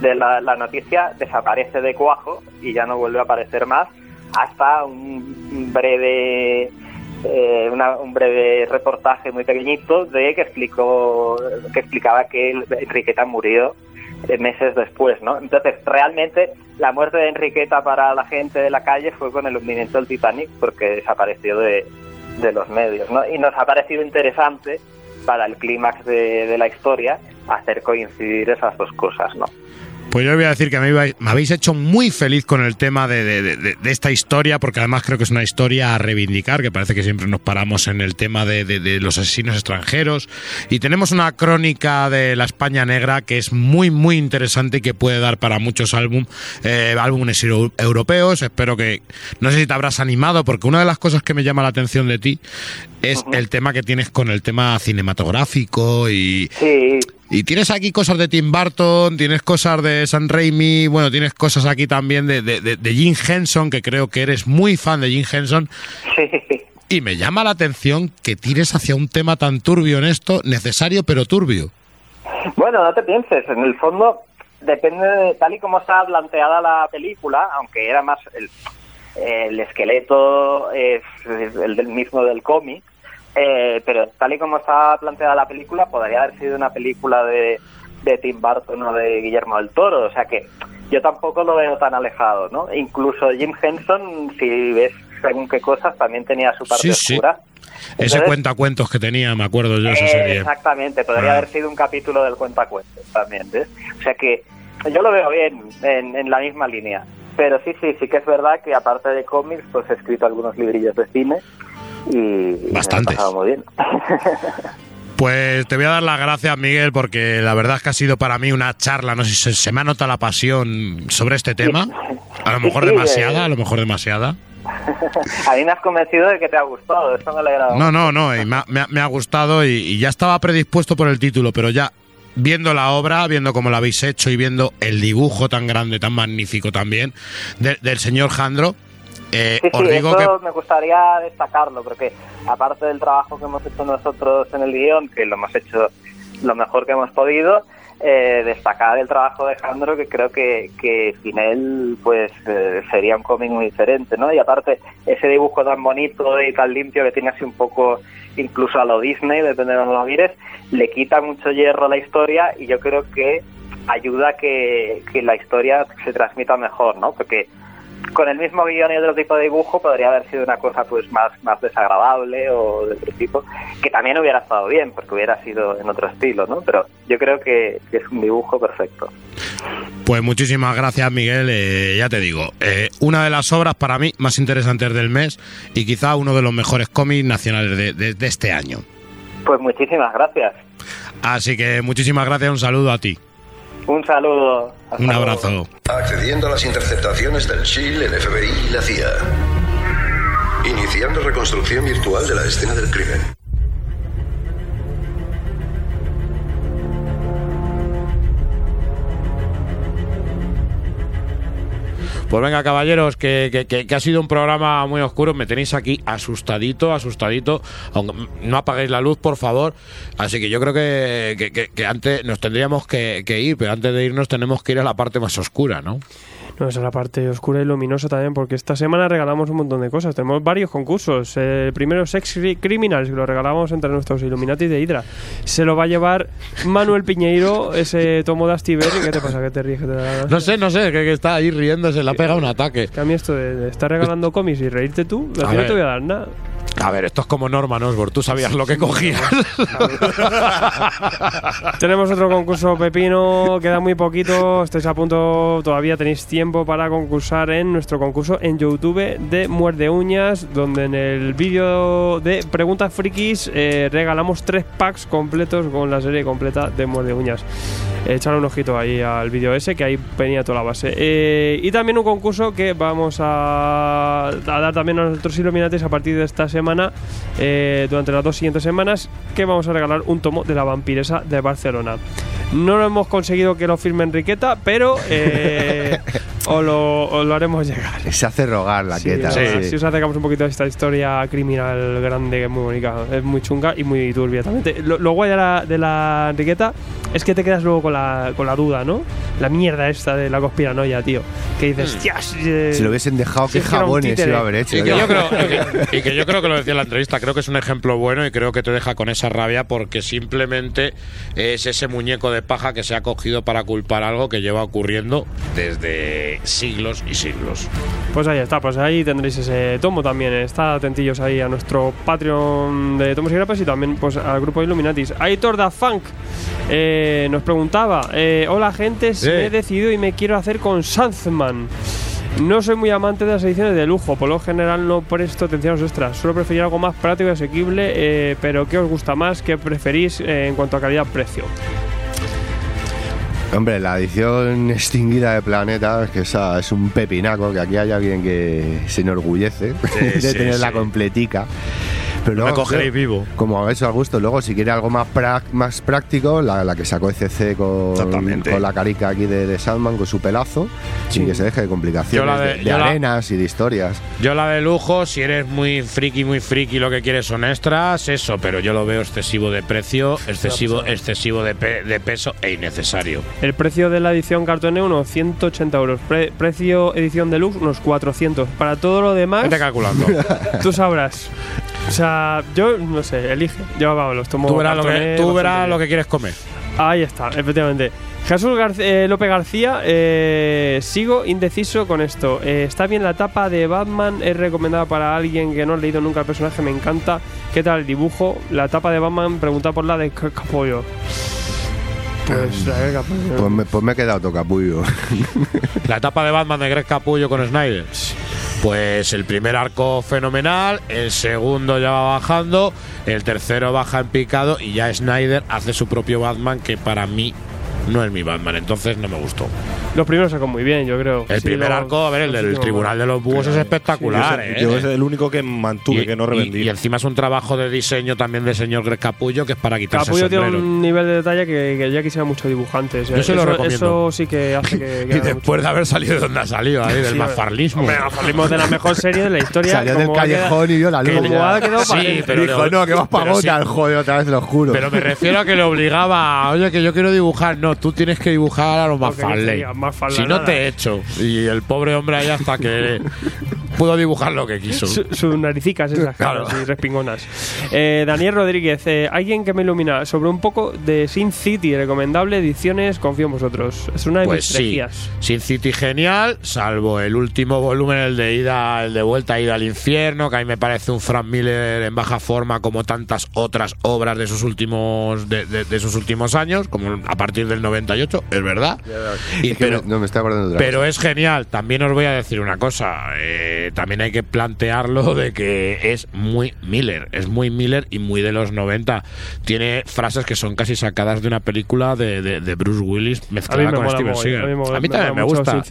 [0.00, 3.88] de la, la noticia desaparece de cuajo y ya no vuelve a aparecer más
[4.36, 6.70] hasta un breve
[7.24, 11.36] eh, una- un breve reportaje muy pequeñito de que explicó
[11.72, 13.74] que explicaba que Enriqueta murió
[14.38, 15.38] meses después, ¿no?
[15.38, 19.56] Entonces, realmente la muerte de Enriqueta para la gente de la calle fue con el
[19.56, 21.86] hundimiento del Titanic porque desapareció de,
[22.40, 23.26] de los medios, ¿no?
[23.28, 24.80] Y nos ha parecido interesante
[25.26, 29.46] para el clímax de, de la historia hacer coincidir esas dos cosas, ¿no?
[30.10, 32.78] Pues yo voy a decir que me, iba- me habéis hecho muy feliz con el
[32.78, 35.98] tema de, de- de- de esta historia, porque además creo que es una historia a
[35.98, 38.64] reivindicar, que parece que siempre nos paramos en el tema de,
[39.00, 40.30] los asesinos extranjeros.
[40.70, 44.94] Y tenemos una crónica de la España negra que es muy, muy interesante y que
[44.94, 46.24] puede dar para muchos álbum,
[46.64, 48.40] eh, álbumes eu- europeos.
[48.40, 49.02] Espero que...
[49.40, 51.68] No sé si te habrás animado, porque una de las cosas que me llama la
[51.68, 52.38] atención de ti
[53.02, 56.50] es el tema que tienes con el tema cinematográfico y...
[57.30, 61.66] Y tienes aquí cosas de Tim Burton, tienes cosas de San Raimi, bueno, tienes cosas
[61.66, 65.10] aquí también de, de, de- de Jim Henson, que creo que eres muy fan de
[65.10, 65.68] Jim Henson.
[66.88, 71.02] Y me llama la atención que tires hacia un tema tan turbio en esto, necesario
[71.02, 71.70] pero turbio.
[72.56, 74.20] Bueno, no te pienses, en el fondo
[74.62, 78.48] depende de tal y como está planteada la película, aunque era más el,
[79.22, 82.82] el esqueleto es, es el del mismo del cómic,
[83.38, 87.60] eh, pero tal y como está planteada la película podría haber sido una película de,
[88.02, 90.46] de Tim Burton o de Guillermo del Toro, o sea que
[90.90, 92.72] yo tampoco lo veo tan alejado, ¿no?
[92.74, 97.14] Incluso Jim Henson, si ves según qué cosas, también tenía su parte Sí, sí.
[97.14, 97.38] oscura.
[97.96, 100.38] Ese Entonces, cuentacuentos que tenía, me acuerdo yo, esa eh, serie.
[100.38, 101.36] Exactamente, podría Ah.
[101.38, 103.68] haber sido un capítulo del cuentacuentos también, ¿ves?
[103.98, 104.42] O sea que
[104.92, 107.04] yo lo veo bien, en, en la misma línea.
[107.36, 110.56] Pero sí, sí, sí que es verdad que aparte de cómics, pues he escrito algunos
[110.56, 111.36] librillos de cine
[112.10, 113.16] y, y me lo he Bastantes.
[113.16, 113.64] pasado muy bien.
[115.16, 118.16] Pues te voy a dar las gracias, Miguel, porque la verdad es que ha sido
[118.18, 121.34] para mí una charla, no sé si se, se me ha notado la pasión sobre
[121.34, 121.88] este tema.
[122.44, 123.44] A lo mejor Sí, sí, demasiada, eh.
[123.44, 124.36] a lo mejor demasiada.
[125.48, 127.70] A mí me has convencido de que te ha gustado, eso me alegra.
[127.76, 130.38] No, no, no, y me, ha, me ha- me ha gustado y, y ya estaba
[130.38, 131.92] predispuesto por el título, pero ya
[132.36, 136.12] viendo la obra, viendo cómo la habéis hecho y viendo el dibujo tan grande, tan
[136.12, 137.12] magnífico también
[137.58, 138.76] de- del señor Jandro,
[139.32, 142.12] eh, Sí, os sí, digo que eso me gustaría destacarlo, porque
[142.46, 145.88] aparte del trabajo que hemos hecho nosotros en el guion, que lo hemos hecho
[146.42, 147.62] lo mejor que hemos podido,
[148.00, 153.16] eh, destacar el trabajo de Alejandro, que creo que, que sin él pues eh, sería
[153.16, 154.32] un cómic muy diferente, ¿no?
[154.32, 158.00] Y aparte, ese dibujo tan bonito y tan limpio que tiene así un poco
[158.36, 160.30] incluso a lo Disney, depende de donde lo mires,
[160.70, 163.42] le quita mucho hierro a la historia y yo creo que
[163.88, 167.12] ayuda a que, que la historia se transmita mejor, ¿no?
[167.12, 167.48] Porque
[168.12, 171.10] con el mismo guion y otro tipo de dibujo podría haber sido una cosa pues
[171.12, 173.44] más, más desagradable o de otro tipo,
[173.82, 176.60] que también hubiera estado bien porque hubiera sido en otro estilo, ¿no?
[176.62, 179.08] Pero yo creo que, que es un dibujo perfecto.
[180.04, 181.48] Pues muchísimas gracias, Miguel.
[181.50, 185.38] Eh, ya te digo, eh, una de las obras para mí más interesantes del mes
[185.74, 188.78] y quizá uno de los mejores cómics nacionales de, de- de este año.
[189.44, 190.54] Pues muchísimas gracias.
[191.22, 193.18] Así que muchísimas gracias, un saludo a ti.
[193.88, 194.72] Un saludo.
[194.90, 195.22] Hasta Un luego.
[195.22, 195.66] abrazo.
[195.88, 199.08] Accediendo a las interceptaciones del Chile, el FBI y la CIA.
[200.66, 203.20] Iniciando reconstrucción virtual de la escena del crimen.
[212.28, 215.32] Pues venga, caballeros, que, que- que- que ha sido un programa muy oscuro.
[215.32, 217.62] Me tenéis aquí asustadito, asustadito.
[217.94, 219.72] Aunque no apaguéis la luz, por favor.
[220.18, 224.62] Así que yo creo que, antes nos tendríamos que ir, pero antes de irnos tenemos
[224.62, 226.00] que ir a la parte más oscura, ¿no?
[226.58, 229.80] No, esa es la parte oscura y luminosa también, porque esta semana regalamos un montón
[229.80, 230.14] de cosas.
[230.14, 231.36] Tenemos varios concursos.
[231.36, 235.04] El primero, Sex Cri- Criminals, que lo regalamos entre nuestros Illuminati de Hydra.
[235.44, 236.28] Se lo va a llevar
[236.66, 239.00] Manuel Piñeiro, ese tomo de Astiberri.
[239.04, 239.40] ¿Qué te pasa?
[239.40, 239.80] ¿Qué te ríes?
[239.80, 242.38] ¿Qué te da- No sé, no sé, que, que está ahí riéndose, le ha pegado
[242.38, 242.88] un ataque.
[242.88, 245.66] Que a mí esto de, de estar regalando cómics y reírte tú, ver.
[245.66, 246.28] te voy a dar nada.
[246.80, 248.12] A ver, esto es como Norman Osborn.
[248.12, 249.20] Tú sabías lo que cogías.
[251.80, 257.50] Tenemos otro concurso pepino, queda muy poquito, estáis a punto, todavía tenéis tiempo para concursar
[257.50, 263.50] en nuestro concurso en YouTube de Muerde Uñas, donde en el vídeo de Preguntas Frikis
[263.54, 267.44] eh, regalamos tres packs completos con la serie completa de Muerde Uñas.
[268.06, 270.94] Echar un ojito ahí al vídeo ese, que ahí venía toda la base.
[270.96, 275.88] Eh, y también un concurso que vamos a, a dar también a nuestros Illuminatis a
[275.88, 276.92] partir de esta semana,
[277.38, 281.22] eh, durante las dos siguientes semanas, que vamos a regalar un tomo de la vampiresa
[281.28, 281.96] de Barcelona.
[282.52, 285.98] No lo hemos conseguido que lo firme Enriqueta, pero eh,
[286.48, 288.00] os, lo, os lo haremos llegar.
[288.10, 289.30] Se hace rogar la Sí, queta.
[289.32, 289.64] sí.
[289.68, 293.22] Si os acercamos un poquito a esta historia criminal grande, que es muy bonita, es
[293.22, 294.62] muy chunga y muy turbia también.
[294.64, 296.72] Te- Lo, lo guay de la, de la Enriqueta
[297.12, 299.02] es que te quedas luego con la, con la duda, ¿no?
[299.40, 301.22] La mierda esta de la conspiranoia, tío.
[301.60, 304.28] Que dices, "Hostias, eh, Si lo hubiesen dejado, si qué jabones títere".
[304.30, 304.76] iba a haber hecho.
[304.78, 304.96] Y que, ¿eh?
[304.98, 305.48] yo creo, y
[305.88, 307.56] que- y que yo creo que lo decía en la entrevista, creo que es un
[307.56, 310.92] ejemplo bueno y creo que te deja con esa rabia porque simplemente
[311.36, 315.26] es ese muñeco de paja que se ha cogido para culpar algo que lleva ocurriendo
[315.54, 317.68] desde siglos y siglos.
[318.14, 320.32] Pues ahí está, pues ahí tendréis ese tomo también.
[320.32, 324.62] Estad atentillos ahí a nuestro Patreon de Tomos y Grapas y también pues al grupo
[324.62, 325.12] Illuminatis.
[325.18, 326.02] Aitor da Funk
[326.70, 327.42] eh, nos
[327.86, 329.30] preguntaba: eh, Hola, gente, si Sí.
[329.30, 331.68] he decidido y me quiero hacer con Sanzman.
[332.42, 335.72] No soy muy amante de las ediciones de lujo, por lo general no presto atención
[335.72, 336.16] a los extras.
[336.16, 339.42] Suelo preferir algo más práctico y asequible, eh, pero ¿qué os gusta más?
[339.42, 341.44] ¿Qué preferís eh, en cuanto a calidad-precio?
[343.56, 348.22] Hombre, la edición extinguida de Planeta, que esa es un pepinaco, que aquí hay alguien
[348.22, 350.72] que se enorgullece de sí, tenerla sí.
[350.74, 351.46] completica.
[352.28, 353.26] Pero Me cogeréis vivo.
[353.36, 354.20] Como a eso al gusto.
[354.20, 358.62] Luego, si quiere algo más, prac- más práctico, la, la que sacó ECC con, con
[358.62, 360.68] la carica aquí de, de Sandman, con su pelazo,
[361.08, 364.00] sin que se deje de complicaciones, de- de, de yo la- arenas y de historias.
[364.20, 368.08] Yo la de lujo, si eres muy friki, muy friki, lo que quieres son extras,
[368.08, 372.52] eso, pero yo lo veo excesivo de precio, excesivo, excesivo de, pe- de peso e
[372.52, 373.22] innecesario.
[373.42, 376.00] El precio de la edición cartone, unos 180 euros.
[376.08, 378.48] Pre- precio edición deluxe, unos 400.
[378.58, 380.06] Para todo lo demás, Vete calculando.
[380.62, 381.28] tú sabrás.
[381.88, 382.17] O sea,
[382.54, 383.62] yo no sé, elige.
[383.78, 384.48] Yo vamos, los tomo.
[384.48, 386.34] tú verás, lo que, tú verás lo que quieres comer.
[386.78, 387.90] Ahí está, efectivamente.
[388.26, 392.40] Jesús eh, López García, eh, sigo indeciso con esto.
[392.44, 396.00] Eh, está bien la tapa de Batman, es recomendada para alguien que no ha leído
[396.00, 397.20] nunca el personaje, me encanta.
[397.54, 398.38] ¿Qué tal el dibujo?
[398.50, 400.84] La tapa de Batman, pregunta por la de C- Capollo.
[402.26, 403.36] Pues la de Capollo.
[403.38, 404.82] Pues me, pues me he quedado tocapullo.
[405.88, 407.86] La etapa de Batman de Greg Capullo con Snyder.
[408.62, 412.72] Pues el primer arco fenomenal, el segundo ya va bajando,
[413.06, 417.34] el tercero baja en picado y ya Snyder hace su propio Batman que para mí
[417.88, 419.46] no es mi Batman, entonces no me gustó.
[419.96, 421.26] Los primeros sacó muy bien, yo creo.
[421.28, 424.40] El Sí, primer los- arco, a ver, el del Tribunal de los Búhos es espectacular,
[424.40, 424.56] ¿eh?
[424.60, 426.60] Yo es el único que mantuve, Y- que no revendí.
[426.60, 429.58] Y, y encima es un trabajo de diseño también del señor Greg Capullo que es
[429.58, 433.08] para quitarse Capullo el tiene un nivel de detalle que, que ya quisiera muchos dibujantes.
[433.08, 433.76] Yo se lo eso, recomiendo.
[433.76, 434.84] Eso sí que hace que.
[434.86, 435.34] que Y mucho.
[435.34, 437.80] después de haber salido de donde ha salido, ahí, del Sí, mafarlismo.
[437.82, 439.72] Hombre, Mafarlismo de la mejor serie de la historia.
[439.72, 441.14] Salió del callejón y vio la luz.
[441.28, 443.66] Como ha quedado Sí, pero Dijo, no, que vas para pero gota, sí.
[443.66, 444.72] joder, otra vez lo juro.
[444.72, 447.58] Pero me refiero a que le obligaba, a, oye, que yo quiero dibujar.
[447.58, 449.06] No, tú tienes que dibujar a los Lo
[450.10, 450.44] Si no nada.
[450.44, 451.02] te he hecho.
[451.20, 453.00] Y el pobre hombre ahí hasta que
[453.78, 454.86] pudo dibujar lo que quiso.
[454.86, 456.46] Su- Sus naricicas esas Claro.
[456.60, 457.24] y respingonas.
[457.72, 462.38] Eh, Daniel Rodríguez, eh, alguien que me ilumina sobre un poco de Sin City, recomendable
[462.38, 463.90] ediciones, confío en vosotros.
[463.94, 464.80] Es una de Pues mis sí.
[465.20, 469.62] Sin City genial, salvo el último volumen, el de ida, el de vuelta, ida al
[469.62, 473.74] infierno, que a mí me parece un Frank Miller en baja forma, como tantas otras
[473.82, 478.24] obras de sus últimos de, de- de sus últimos años, como a partir del 98,
[478.30, 478.78] es verdad.
[479.42, 481.46] Y, Es que pero, me- no me estoy acordando de otra Pero es genial.
[481.46, 483.12] También os voy a decir una cosa.
[483.16, 487.08] eh, también hay que plantearlo de que es muy Miller.
[487.12, 489.04] Es muy Miller y muy de los 90.
[489.44, 493.70] Tiene frases que son casi sacadas de una película de, de- de Bruce Willis mezclada
[493.70, 494.42] me con Steven Seagal.
[494.44, 495.62] a mí me A mí me también me gusta.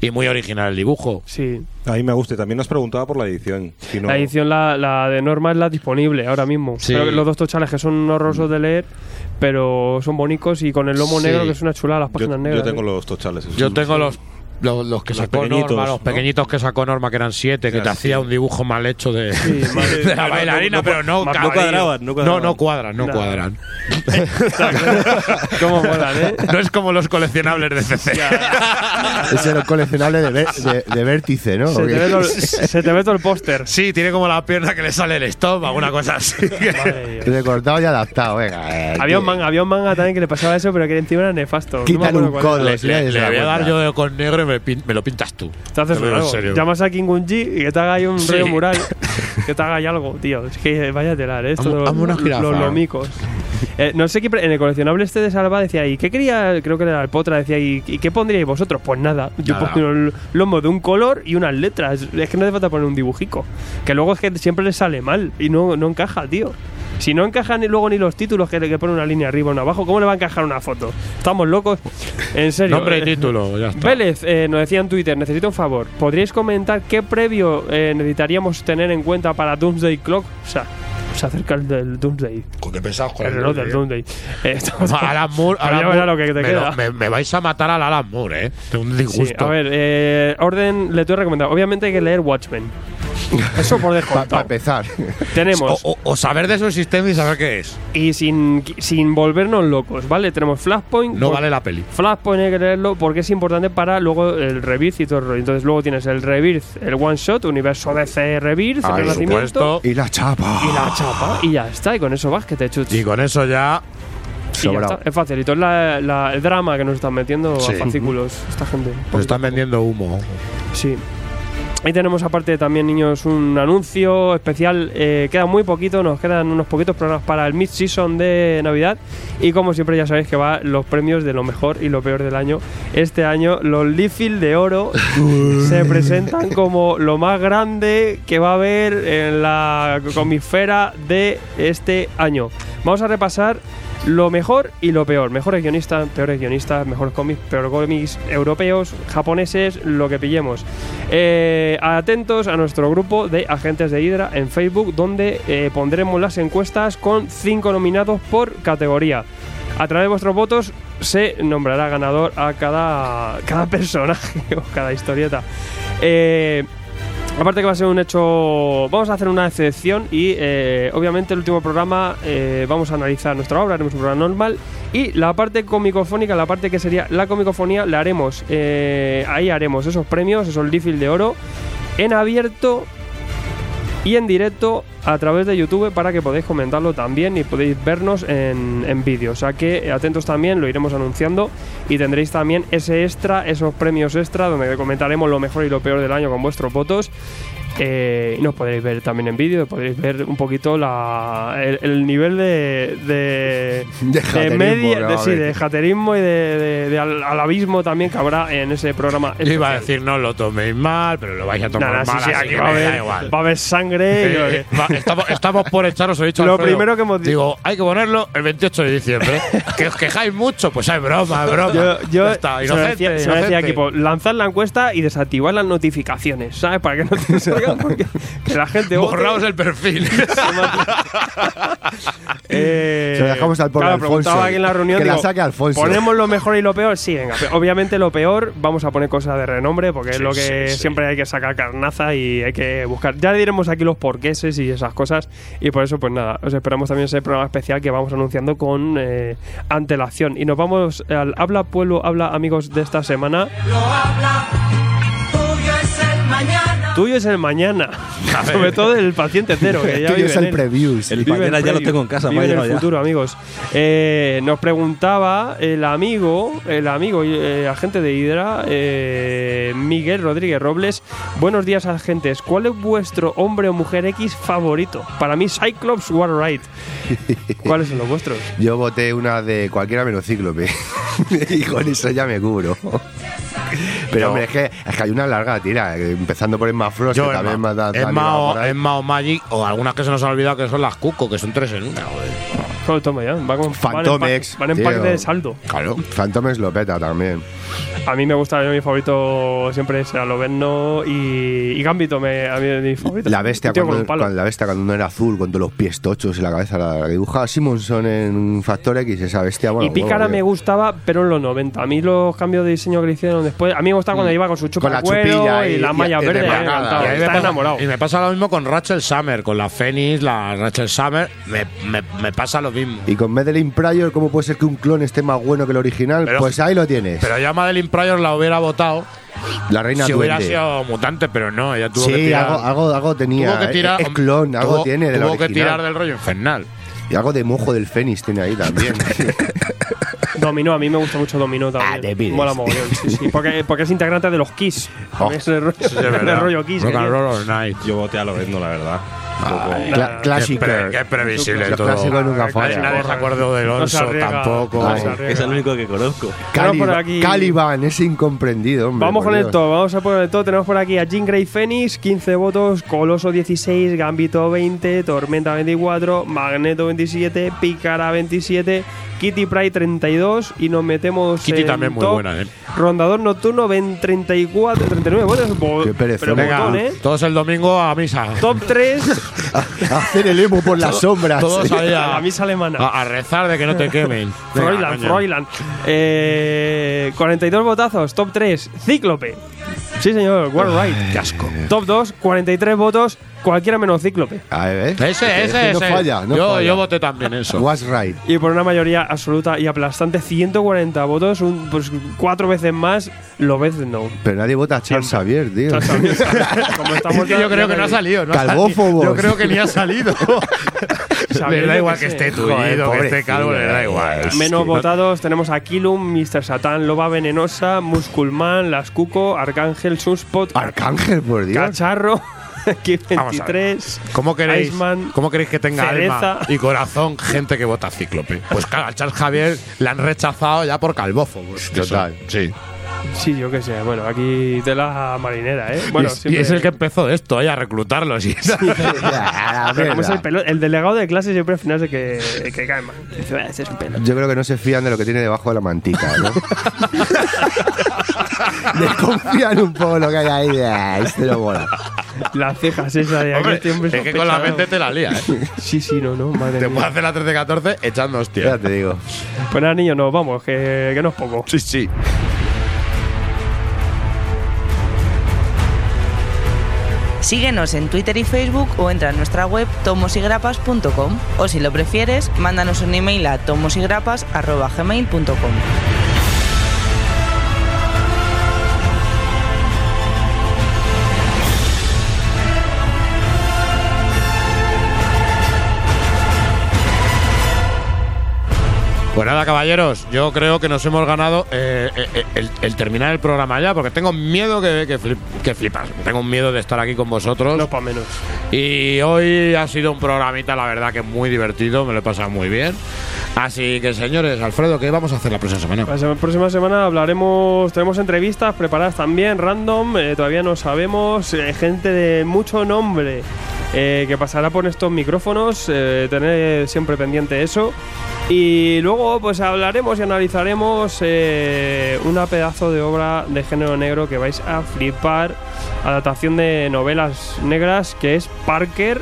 [0.00, 1.22] Y muy original el dibujo.
[1.26, 1.60] Sí.
[1.86, 2.34] A mí me gusta.
[2.34, 3.72] y También nos preguntaba por la edición.
[3.78, 6.76] Si no- La edición, la, la de Norma, es la disponible ahora mismo.
[6.78, 6.92] Sí.
[6.92, 8.84] Pero los dos tochales que son horrorosos de leer,
[9.38, 11.26] pero son bonicos y con el lomo Sí.
[11.26, 12.64] negro, que es una chulada, las yo, páginas yo negras.
[12.64, 12.84] tengo ¿eh?
[12.84, 13.56] los tochales.
[13.56, 14.18] Yo tengo los
[14.60, 16.04] los, los que Los sacó pequeñitos, Norma, los ¿no?
[16.04, 17.88] pequeñitos que sacó Norma, que eran siete, que te sí.
[17.90, 19.32] hacía un dibujo mal hecho de,
[20.16, 22.42] la bailarina, no, pero no, no cuadraban, no cuadraban.
[22.42, 23.58] no, no cuadran, no cuadran.
[25.60, 26.36] ¿Cómo molan, eh?
[26.52, 28.12] No es como los coleccionables de CC.
[28.12, 31.68] Era el coleccionable de, de, de vértice, ¿no?
[31.68, 32.26] Se te, ve todo, el-
[32.68, 33.62] se te ve todo el póster.
[33.66, 36.46] Sí, tiene como la pierna que le sale el estómago, una cosa así.
[37.26, 38.92] Recortado y adaptado, venga.
[38.94, 41.22] eh, Había un, manga, había un manga también que le pasaba eso, pero que encima
[41.22, 41.82] era nefasto.
[41.82, 42.64] Acuerdo un codo.
[42.64, 45.34] Le, le le- voy a dar yo con negro y me, pin- me lo pintas
[45.34, 45.50] tú.
[45.74, 46.28] Te haces Te algo.
[46.28, 46.54] serio.
[46.54, 48.34] Llamas a King Unji y que te haga ahí un Sí.
[48.44, 48.76] mural.
[49.46, 50.46] que te haga ahí algo, tío.
[50.46, 51.52] Es que vaya telar, ¿eh?
[51.52, 52.42] esto los, jirafa.
[52.42, 53.10] los lomicos.
[53.78, 54.26] Eh, no sé qué.
[54.38, 56.60] En el coleccionable este de Salva decía, ¿y qué quería?
[56.62, 58.82] Creo que era el Potra, decía, ¿y, y qué pondríais vosotros?
[58.84, 59.30] Pues nada.
[59.38, 59.72] Yo Nada.
[59.72, 62.06] pongo el lomo de un color y unas letras.
[62.12, 63.46] Es que no hace falta poner un dibujico.
[63.86, 66.52] Que luego es que siempre le sale mal y no, no encaja, tío.
[66.98, 69.52] Si no encajan ni luego ni los títulos que, que pone una línea arriba o
[69.52, 70.92] una abajo, ¿cómo le va a encajar una foto?
[71.18, 71.78] Estamos locos.
[72.34, 72.76] En serio.
[72.76, 73.86] Nombre y Eh, título, ya está.
[73.88, 75.86] Vélez eh, nos decía en Twitter, necesito un favor.
[75.98, 80.24] ¿Podríais comentar qué previo eh, necesitaríamos tener en cuenta para Doomsday Clock?
[80.24, 80.64] O sea,
[81.14, 82.42] se acerca el del Doomsday.
[82.60, 84.00] ¿Con qué pensabas con El reloj del Doomsday.
[84.44, 86.70] Eh, estamos- Alan Moore, Alan lo que te me, queda.
[86.70, 88.52] lo- me- me vais a matar al Alan Moore, ¿eh?
[88.72, 89.24] De un disgusto.
[89.24, 91.52] Sí, a ver, eh, orden, le estoy recomendando.
[91.54, 92.64] Obviamente hay que leer Watchmen.
[93.58, 94.42] Eso por Para descontado.
[94.42, 94.86] empezar.
[95.34, 95.80] Tenemos.
[95.84, 97.76] O, o- o saber de su sistema y saber qué es.
[97.94, 100.32] Y sin, sin volvernos locos, ¿vale?
[100.32, 101.14] Tenemos Flashpoint.
[101.16, 101.84] No vale la peli.
[101.90, 105.38] Flashpoint hay que leerlo porque es importante para luego el Rebirth y todo el rollo.
[105.40, 109.80] Entonces luego tienes el Rebirth, el One Shot, Universo DC Rebirth, Ah, el Renacimiento.
[109.82, 110.60] Y la chapa.
[110.64, 111.38] y la chapa.
[111.42, 112.94] Y ya está, y con eso vas que te chuches.
[112.94, 113.82] Y con eso ya.
[114.62, 115.52] Y está, es facilito.
[115.52, 117.72] Es la- la- el drama que nos están metiendo Sí.
[117.72, 118.90] a fascículos esta gente.
[119.12, 120.18] Nos están vendiendo humo.
[120.72, 120.96] Sí.
[121.86, 124.90] Ahí tenemos aparte también, niños, un anuncio especial.
[124.92, 128.98] Eh, queda muy poquito, nos quedan unos poquitos programas para el mid-season de Navidad.
[129.40, 132.24] Y como siempre ya sabéis que va los premios de lo mejor y lo peor
[132.24, 132.58] del año.
[132.92, 134.90] Este año los Leafil de oro
[135.68, 142.08] se presentan como lo más grande que va a haber en la comisfera de este
[142.18, 142.50] año.
[142.82, 143.58] Vamos a repasar
[144.06, 145.30] lo mejor y lo peor.
[145.30, 150.64] Mejores guionistas, peores guionistas, mejores cómics, peores cómics europeos, japoneses, lo que pillemos.
[151.10, 156.38] Eh, atentos a nuestro grupo de agentes de Hydra en Facebook, donde eh, pondremos las
[156.38, 159.24] encuestas con cinco nominados por categoría.
[159.78, 165.42] A través de vuestros votos se nombrará ganador a cada, cada personaje o cada historieta.
[166.00, 166.64] Eh,
[167.38, 171.34] Aparte que va a ser un hecho, vamos a hacer una excepción y eh, obviamente
[171.34, 174.58] el último programa eh, vamos a analizar nuestra obra, haremos un programa normal
[174.94, 179.84] y la parte comicofónica, la parte que sería la comicofonía, la haremos, eh, ahí haremos
[179.84, 181.36] esos premios, esos Leafil de oro
[181.98, 182.86] en abierto
[184.06, 188.22] y en directo a través de YouTube para que podáis comentarlo también y podéis vernos
[188.22, 189.32] en, en vídeo.
[189.32, 191.50] O sea que atentos también, lo iremos anunciando
[191.88, 195.98] y tendréis también ese extra, esos premios extra donde comentaremos lo mejor y lo peor
[196.00, 197.10] del año con vuestros votos.
[197.78, 202.06] Eh, y nos podréis ver también en vídeo, podréis ver un poquito la, el, el
[202.06, 205.08] nivel de, de, De jaterismo, media, ¿no?
[205.08, 208.94] de, sí, de jaterismo y de, de- de al, alabismo también que habrá en ese
[208.94, 209.34] programa.
[209.38, 212.06] Yo iba a decir, no lo toméis mal, pero lo vais a tomar mal.
[212.06, 213.34] sí, así aquí que va a, haber, igual.
[213.34, 214.06] va a haber sangre.
[214.22, 216.70] y Eh, que- va- estamos, estamos por echaros, he dicho Lo Alfredo.
[216.76, 219.40] primero que hemos dicho- Digo, hay que ponerlo el 28 de diciembre.
[219.76, 221.72] que os quejáis mucho, pues hay broma, es broma.
[221.74, 225.00] Yo, yo Ya está, se lo inocente, se decía aquí, pues, lanzar la encuesta y
[225.02, 226.80] desactivar las notificaciones, ¿sabes?
[226.80, 228.06] Para que no te salgan, porque
[228.44, 229.16] que la gente vote.
[229.16, 230.08] Borraos el perfil.
[232.48, 234.08] Eh, Se lo dejamos al pobre claro, Alfonso.
[234.22, 234.98] preguntaba aquí en la reunión.
[234.98, 235.80] Que la saque Alfonso.
[235.80, 236.96] ¿Ponemos lo mejor y lo peor?
[236.96, 237.34] Sí, venga.
[237.38, 240.74] Pero Obviamente lo peor, vamos a poner cosas de renombre, porque es lo que sí,
[240.74, 240.78] sí.
[240.80, 243.16] siempre hay que sacar carnaza y hay que buscar.
[243.16, 245.28] Ya diremos aquí los porqueses y esas cosas.
[245.60, 248.96] Y por eso, pues nada, os esperamos también ese programa especial que vamos anunciando con
[248.98, 249.36] eh,
[249.68, 250.36] antelación.
[250.36, 253.48] Y nos vamos al Habla Pueblo, Habla Amigos de esta semana.
[256.94, 257.90] Tuyo es el mañana.
[258.52, 259.82] Sobre todo el paciente cero.
[259.84, 260.50] Que ya Tuyo es el él.
[260.50, 261.10] previews.
[261.10, 261.86] El Vive mañana ya lo preview.
[261.92, 263.36] tengo en casa, Vive en el futuro, amigos.
[263.72, 271.02] Eh, nos preguntaba el amigo, el amigo eh, agente de Hydra, eh, Miguel Rodríguez Robles.
[271.40, 272.40] Buenos días, agentes.
[272.42, 275.04] ¿Cuál es vuestro hombre o mujer X favorito?
[275.18, 276.62] Para mí, Cyclops Warright.
[277.62, 278.38] ¿Cuáles son los vuestros?
[278.58, 280.66] Yo voté una de cualquiera menos Cíclope.
[281.50, 282.76] y con eso ya me cubro.
[284.10, 287.16] Pero hombre, es que, es que hay una larga tira, eh, empezando por Emma Frost,
[287.16, 288.62] Yo, que también Emma, me ha dado Emma, o.
[288.62, 291.38] Emma o Magic, o algunas que se nos han olvidado que son las Cuco, que
[291.38, 292.02] son tres en una.
[292.02, 293.02] joder.
[293.02, 293.34] Toma ya.
[293.34, 295.56] Va con, Fantomex, Van en, pa- van en de saldo.
[295.66, 295.96] Claro.
[295.96, 297.42] Phantomex lo peta también.
[298.06, 301.10] A mí me gusta, mi favorito siempre es Aloverno y,
[301.76, 302.20] y Gambito.
[302.20, 303.28] Me, a mí es mi favorito.
[303.30, 304.20] La bestia, cuando, un palo.
[304.22, 306.78] cuando- la bestia cuando no era azul, con todos los pies tochos y la cabeza,
[306.78, 309.90] la, la dibujaba Simonson en Factor X, esa bestia, bueno.
[309.90, 311.82] y Pícara bueno, me gustaba, pero en los 90.
[311.82, 313.74] A mí los cambios de diseño que le hicieron después.
[313.74, 315.92] A mí me gustaba cuando iba con su chupa Con la chupilla y, y- las
[315.92, 316.44] y- mallas y verdes.
[316.44, 316.48] Y
[317.18, 317.76] me pasa- enamorado.
[317.80, 321.64] Y me pasa lo mismo con Rachel Summer, con la Phoenix, la Rachel Summer, me,
[321.88, 322.98] me, me pasa lo mismo.
[323.06, 325.78] Y con Madeline Pryor, ¿cómo puede ser que un clon esté más bueno que el
[325.78, 326.24] original?
[326.24, 327.18] Pero- pues ahí lo tienes.
[327.20, 329.04] Pero ya Madeline Pryor la hubiera votado
[329.70, 330.48] la reina si hubiera duende.
[330.54, 332.44] sido mutante, pero no, ella tuvo que Sí, tirar.
[332.46, 333.50] algo, algo, algo tenía.
[333.52, 335.66] tuvo que tirar es clon, algo tuvo- tiene del Tuvo que original.
[335.68, 336.66] tirar del rollo infernal.
[337.10, 338.94] Y algo de mojo del Fénix tiene ahí también.
[340.38, 341.94] Dominó, a mí me gusta mucho Dominó también.
[341.94, 342.32] Ah, te pides.
[342.34, 343.28] Mola mogollón, sí, sí.
[343.32, 344.88] Porque, porque es integrante de los Kiss.
[345.18, 346.82] Oh, es el rollo, es el rollo Kiss.
[346.82, 347.76] Rock and que- Roll All Night.
[347.86, 349.00] Yo voté a Lorendo, la verdad.
[350.22, 350.60] Clásico.
[350.60, 351.86] Qué, pre- previsible todo.
[351.86, 352.82] clásicos nunca fallan.
[352.82, 354.82] Nadie se acuerda de No se Alonso arriesga, tampoco.
[354.82, 355.02] no Ay.
[355.28, 356.28] Es el único que conozco.
[356.52, 359.06] Tenemos por Caliban, aquí- Caliban, ese incomprendido, hombre.
[359.06, 359.52] Vamos con el Dios.
[359.52, 360.44] top, vamos a poner el top.
[360.44, 366.24] Tenemos por aquí a Jean Grey Phoenix, 15 votos, Coloso 16, Gambito 20, Tormenta 24,
[366.24, 368.84] Magneto 27, Pícara 27,
[369.20, 372.12] Kitty Pride 32 y nos metemos Kitty en también muy top.
[372.14, 372.46] buena, ¿eh?
[372.76, 375.84] Rondador Nocturno 20, 34, 39 votos.
[375.86, 376.92] Qué pero Venga, montón, ¿eh?
[377.02, 378.26] todos el domingo a misa.
[378.40, 379.02] Top 3,
[379.90, 381.40] Hacer el emo por las sombras.
[381.40, 382.78] Todos ahí a, la misa alemana.
[382.78, 384.32] a- a rezar de que no te quemen.
[384.54, 385.08] Venga, Froilan, coño.
[385.08, 385.46] Froilan.
[385.86, 388.14] Eh, 42 votazos.
[388.14, 389.34] Top 3, Cíclope.
[390.00, 391.12] Sí, señor, War Right.
[391.12, 391.48] Qué asco.
[391.68, 394.40] Top 2, 43 votos, cualquiera menos Cíclope.
[394.50, 394.70] A.
[394.70, 395.88] Ese, ese, no ese.
[395.88, 396.66] falla, no yo, falla.
[396.66, 397.58] yo voté también eso.
[397.60, 398.14] Was right.
[398.28, 403.58] Y por una mayoría absoluta y aplastante, 140 votos, un, pues cuatro veces más, lo
[403.58, 404.08] ves no.
[404.22, 405.70] Pero nadie vota a Charles Xavier, tío.
[406.76, 408.26] Como estamos Es que yo creo que no ha salido.
[408.26, 408.34] No
[409.16, 410.14] creo que ni ha salido.
[411.50, 414.20] Le da igual que esté tullido, que esté calvo, le da pobrecillo, igual.
[414.20, 414.36] eh.
[414.36, 416.42] Menos votados tenemos a Kilum, Mr.
[416.44, 421.62] Satan, Loba Venenosa, Musculman, Las Cuco, Arcángel, Sunspot, Arcángel, por Dios.
[421.62, 422.22] Cacharro,
[423.10, 423.76] Vamos a ver.
[423.78, 426.32] X23, ¿Cómo queréis, Iceman, ¿Cómo queréis que tenga Cereza.
[426.32, 428.40] alma y corazón gente que vota a Cíclope?
[428.50, 431.70] Pues claro, a Charles Javier le han rechazado ya por calvófobos.
[431.70, 432.16] Total.
[432.28, 432.50] Sí.
[433.14, 433.80] Sí, yo qué sé.
[433.82, 435.80] Bueno, aquí tela marinera, ¿eh?
[435.92, 438.24] Bueno, y, es, y siempre- es el que empezó esto, ahí a reclutarlos.
[438.24, 438.58] Y Pero
[439.90, 440.22] como es el, mierda.
[440.22, 442.94] pelo- el delegado de clase siempre al final es el que, el que cae mal.
[443.16, 443.98] Dice, "Ah, este es un pelo.
[444.02, 446.30] Yo creo que no se fían de lo que tiene debajo de la mantita, ¿no?
[448.78, 450.56] Desconfían un poco lo que hay ahí.
[450.56, 451.66] De, "Ah, este no mola.
[452.34, 453.38] Las cejas esas de aquí.
[453.42, 455.48] Hombre, este hombre es que con la mente te la lía, ¿eh?
[455.58, 456.74] Sí, sí, no, no, madre Te mía.
[456.74, 457.14] puedes hacer la
[457.46, 458.60] 13-14 echando Ya hostias.
[458.60, 458.98] te digo.
[459.52, 461.44] Pues nada, niños, nos vamos, que, que no es poco.
[461.46, 461.88] Sí, sí.
[467.26, 472.30] Síguenos en Twitter y Facebook o entra en nuestra web tomosigrapas.com o si lo prefieres,
[472.38, 476.05] mándanos un email a tomosigrapas.gmail.com.
[489.16, 493.18] Pues nada, caballeros, yo creo que nos hemos ganado eh, eh, el, el terminar el
[493.18, 495.88] programa ya, porque tengo miedo que, que, flip- que flipas.
[496.04, 497.56] Tengo miedo de estar aquí con vosotros.
[497.56, 498.04] No para menos.
[498.52, 502.28] Y hoy ha sido un programita, la verdad, que muy divertido, me lo he pasado
[502.28, 502.74] muy bien.
[503.36, 505.86] Así que, señores, Alfredo, ¿qué vamos a hacer la próxima semana?
[505.88, 511.54] La sema- próxima semana hablaremos, tenemos entrevistas preparadas también, random, eh, todavía no sabemos, eh,
[511.54, 513.22] gente de mucho nombre
[513.72, 517.72] eh, que pasará por estos micrófonos, eh, tener siempre pendiente eso.
[518.28, 524.18] Y luego pues hablaremos y analizaremos eh, una pedazo de obra de género negro que
[524.18, 525.36] vais a flipar,
[525.84, 529.00] adaptación de novelas negras que es Parker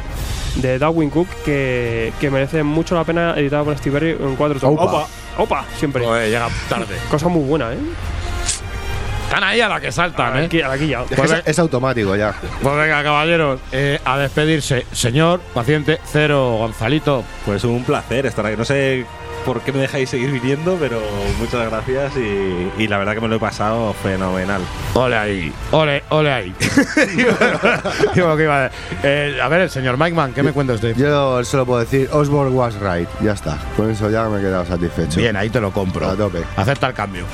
[0.56, 4.60] de Darwin Cook que, que merece mucho la pena editado por Steve Berry en cuatro
[4.60, 4.80] tomos.
[4.80, 5.06] Opa.
[5.36, 6.04] Opa, siempre.
[6.28, 6.96] Llega tarde.
[7.10, 7.78] Cosa muy buena, ¿eh?
[9.24, 10.44] Están ahí a la que saltan, ¿eh?
[10.46, 11.02] Aquí, aquí ya.
[11.02, 12.34] Es, que es, ve- es automático ya.
[12.62, 14.86] Pues venga, caballeros, eh, a despedirse.
[14.92, 17.24] Señor, paciente, cero, Gonzalito.
[17.44, 18.56] Pues un placer estar aquí.
[18.56, 19.04] No sé
[19.44, 21.00] por qué me dejáis seguir viniendo, pero
[21.38, 24.60] muchas gracias y, y la verdad que me lo he pasado fenomenal.
[24.94, 26.54] Ole ahí, ole, ole ahí.
[28.14, 28.70] Digo que iba a,
[29.02, 30.96] eh, a ver, el señor Mike Man, ¿qué me cuenta usted?
[30.96, 33.08] Yo solo puedo decir, Osborne was right.
[33.20, 33.58] Ya está.
[33.76, 35.20] Con eso ya me he quedado satisfecho.
[35.20, 36.08] Bien, ahí te lo compro.
[36.08, 36.42] A tope.
[36.56, 37.24] Acepta el cambio.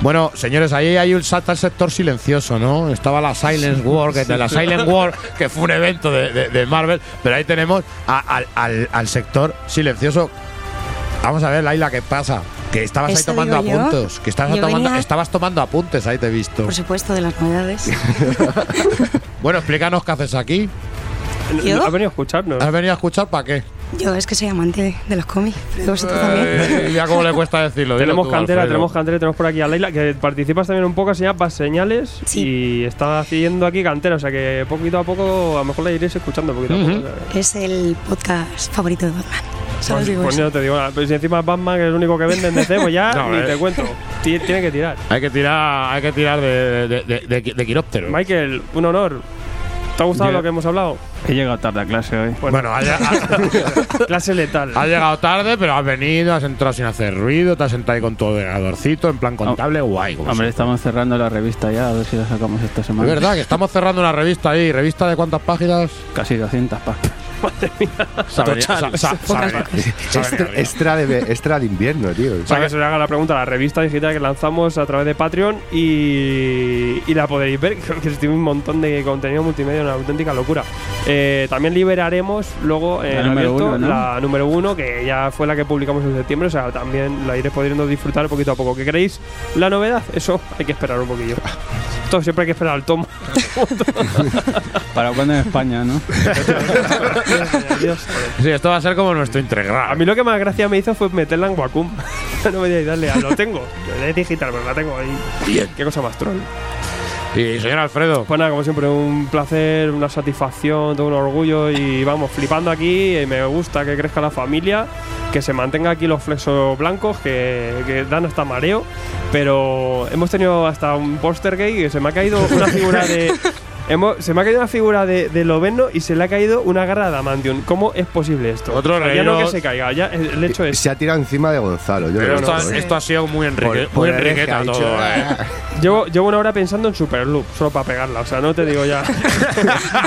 [0.00, 2.90] Bueno, señores, ahí hay un salta el sector silencioso, ¿no?
[2.90, 6.48] Estaba la Silence War, que de la Silent War, que fue un evento de, de-
[6.50, 10.30] de Marvel, pero ahí tenemos a- al, al- al sector silencioso.
[11.26, 12.40] Vamos a ver, Laila, ¿qué pasa?
[12.72, 14.20] Que estabas ahí tomando apuntes.
[14.20, 16.62] Que estabas tomando, venía- estabas tomando apuntes, ahí te he visto.
[16.64, 17.90] Por supuesto, de las novedades.
[19.42, 20.68] Bueno, explícanos qué haces aquí.
[21.64, 21.84] ¿Yo?
[21.84, 22.60] Ha venido a escucharnos.
[22.62, 23.62] ¿Has venido a escuchar para qué?
[23.98, 25.56] Yo es que soy amante de los cómics.
[25.76, 26.46] pero ¿Vosotros también?
[26.48, 27.96] Eh, ya cómo le cuesta decirlo.
[27.96, 28.74] Tenemos tú, cantera, Alfredo.
[28.74, 31.54] tenemos cantera, tenemos por aquí a Leila, que participas también un poco, se llama Pas
[31.54, 35.84] Señales, y está haciendo aquí cantera, o sea que poquito a poco, a lo mejor
[35.84, 36.90] la iréis escuchando poquito a poco.
[36.90, 36.98] Ujú.
[37.00, 37.40] o sea.
[37.40, 39.40] Es el podcast favorito de Batman.
[39.88, 42.26] Pues, pues no te digo nada, pero si encima Batman, que es el único que
[42.26, 43.42] vende en DC, pues ya No, ni eh.
[43.42, 43.82] te cuento.
[44.22, 44.96] Ti- Tiene que tirar.
[45.10, 48.08] Hay que tirar, hay que tirar de, de, de, de- de quiróptero.
[48.10, 49.20] Michael, un honor.
[49.96, 50.98] ¿Te ha gustado lo que hemos hablado?
[51.26, 52.34] He llegado tarde a clase hoy.
[52.42, 52.80] Bueno, ha,
[54.06, 54.72] Clase letal.
[54.76, 58.02] has llegado tarde, pero has venido, has entrado sin hacer ruido, te has sentado ahí
[58.02, 60.14] con tu ordenadorcito, en plan contable, guay.
[60.16, 60.48] Hombre, siempre.
[60.50, 63.08] estamos cerrando la revista ya, a ver si la sacamos esta Es semana.
[63.08, 64.70] verdad que estamos cerrando una revista ahí.
[64.70, 65.90] ¿Revista de cuántas páginas?
[66.14, 67.12] Casi 200 páginas.
[67.42, 67.88] Madre mía.
[68.28, 69.52] Sabe- sa- sa- sabe-
[70.14, 72.32] Extra, extra de, extra de invierno, tío.
[72.48, 75.14] Para que se le haga la pregunta la revista digital que lanzamos a través de
[75.14, 79.92] Patreon y, y la podréis ver, creo que tiene un montón de contenido multimedia, una
[79.92, 80.62] auténtica locura.
[81.06, 83.88] Eh, también liberaremos luego en La número abierto uno, ¿no?
[83.88, 87.36] la número uno, que ya fue la que publicamos en septiembre, o sea, también la
[87.36, 88.74] iréis pudiendo disfrutar poquito a poco.
[88.74, 89.20] ¿Qué queréis?
[89.56, 90.02] ¿La novedad?
[90.14, 91.36] Eso hay que esperar un poquillo.
[92.06, 93.04] Esto siempre hay que esperar al tomo.
[94.94, 96.00] Para cuando en España, ¿no?
[98.40, 99.90] Sí, esto va a ser como nuestro integral.
[99.90, 101.90] A mí lo que más gracia me hizo fue meterla en Wacom.
[102.52, 103.66] no me digáis, dale, ah, lo tengo.
[104.04, 105.18] Es digital, pero la tengo ahí.
[105.48, 105.68] Bien.
[105.76, 106.36] Qué cosa más troll.
[107.34, 108.24] Y señor Alfredo.
[108.24, 113.18] Pues nada, como siempre, un placer, una satisfacción, todo un orgullo y vamos, flipando aquí.
[113.18, 114.86] y me gusta que crezca la familia,
[115.32, 118.84] que se mantenga aquí los flexos blancos, que, que dan hasta mareo.
[119.32, 123.32] Pero hemos tenido hasta un póster gay que se me ha caído una figura de.
[123.88, 126.62] hemos- se me ha caído una figura de, de Loveno y se le ha caído
[126.62, 127.62] una garra de Adamantium.
[127.62, 128.74] ¿Cómo es posible esto?
[128.74, 130.78] Otro ya no que se caiga, ya el el hecho es.
[130.78, 132.10] Se ha tirado encima de Gonzalo.
[132.10, 134.72] Yo Pero esto, ha, esto ha sido muy, enrique, Por- muy hereje enriqueta ha dicho,
[134.72, 134.98] todo.
[135.04, 135.24] ¿eh?
[135.80, 138.20] Llevo, llevo una hora pensando en Superloop, solo para pegarla.
[138.20, 139.02] O sea, no te digo ya.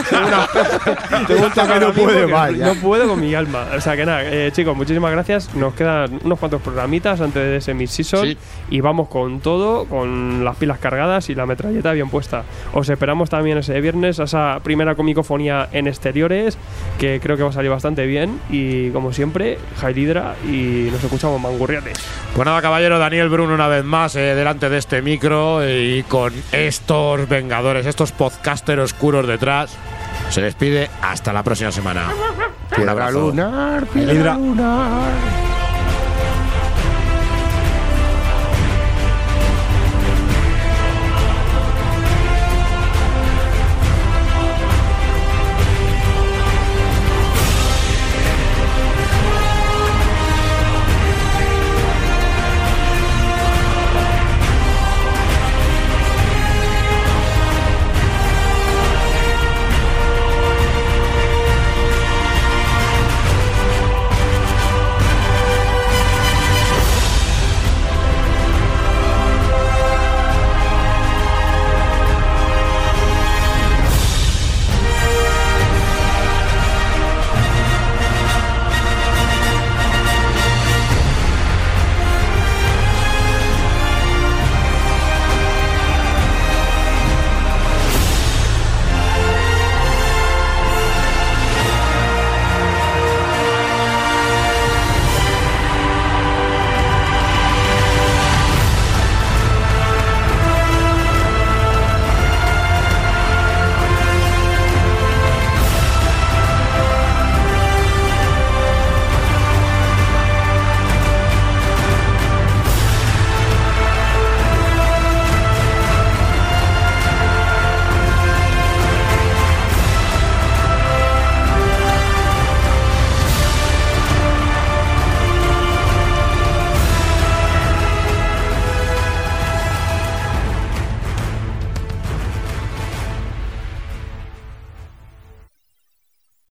[0.10, 0.48] tengo una,
[1.28, 2.66] tengo un toque que no mismo puede que más, ya.
[2.66, 3.68] No puedo con mi alma.
[3.78, 5.54] O sea, que nada, eh, chicos, muchísimas gracias.
[5.54, 8.26] Nos quedan unos cuantos programitas antes de ese mid-season.
[8.26, 8.38] Sí.
[8.72, 12.44] Y vamos con todo, con las pilas cargadas y la metralleta bien puesta.
[12.74, 16.58] Os esperamos también ese viernes a esa primera comicofonía en exteriores,
[16.98, 18.40] que creo que va a salir bastante bien.
[18.50, 21.98] Y como siempre, Jailidra y nos escuchamos mangurriates.
[22.36, 26.04] Pues nada, caballero, Daniel Bruno una vez más eh, delante de este micro eh, y
[26.04, 29.76] con estos vengadores, estos podcasters oscuros detrás,
[30.30, 32.08] se despide hasta la próxima semana.
[32.10, 33.20] Un Piedra abrazo.
[33.20, 35.49] lunar, piedra lunar.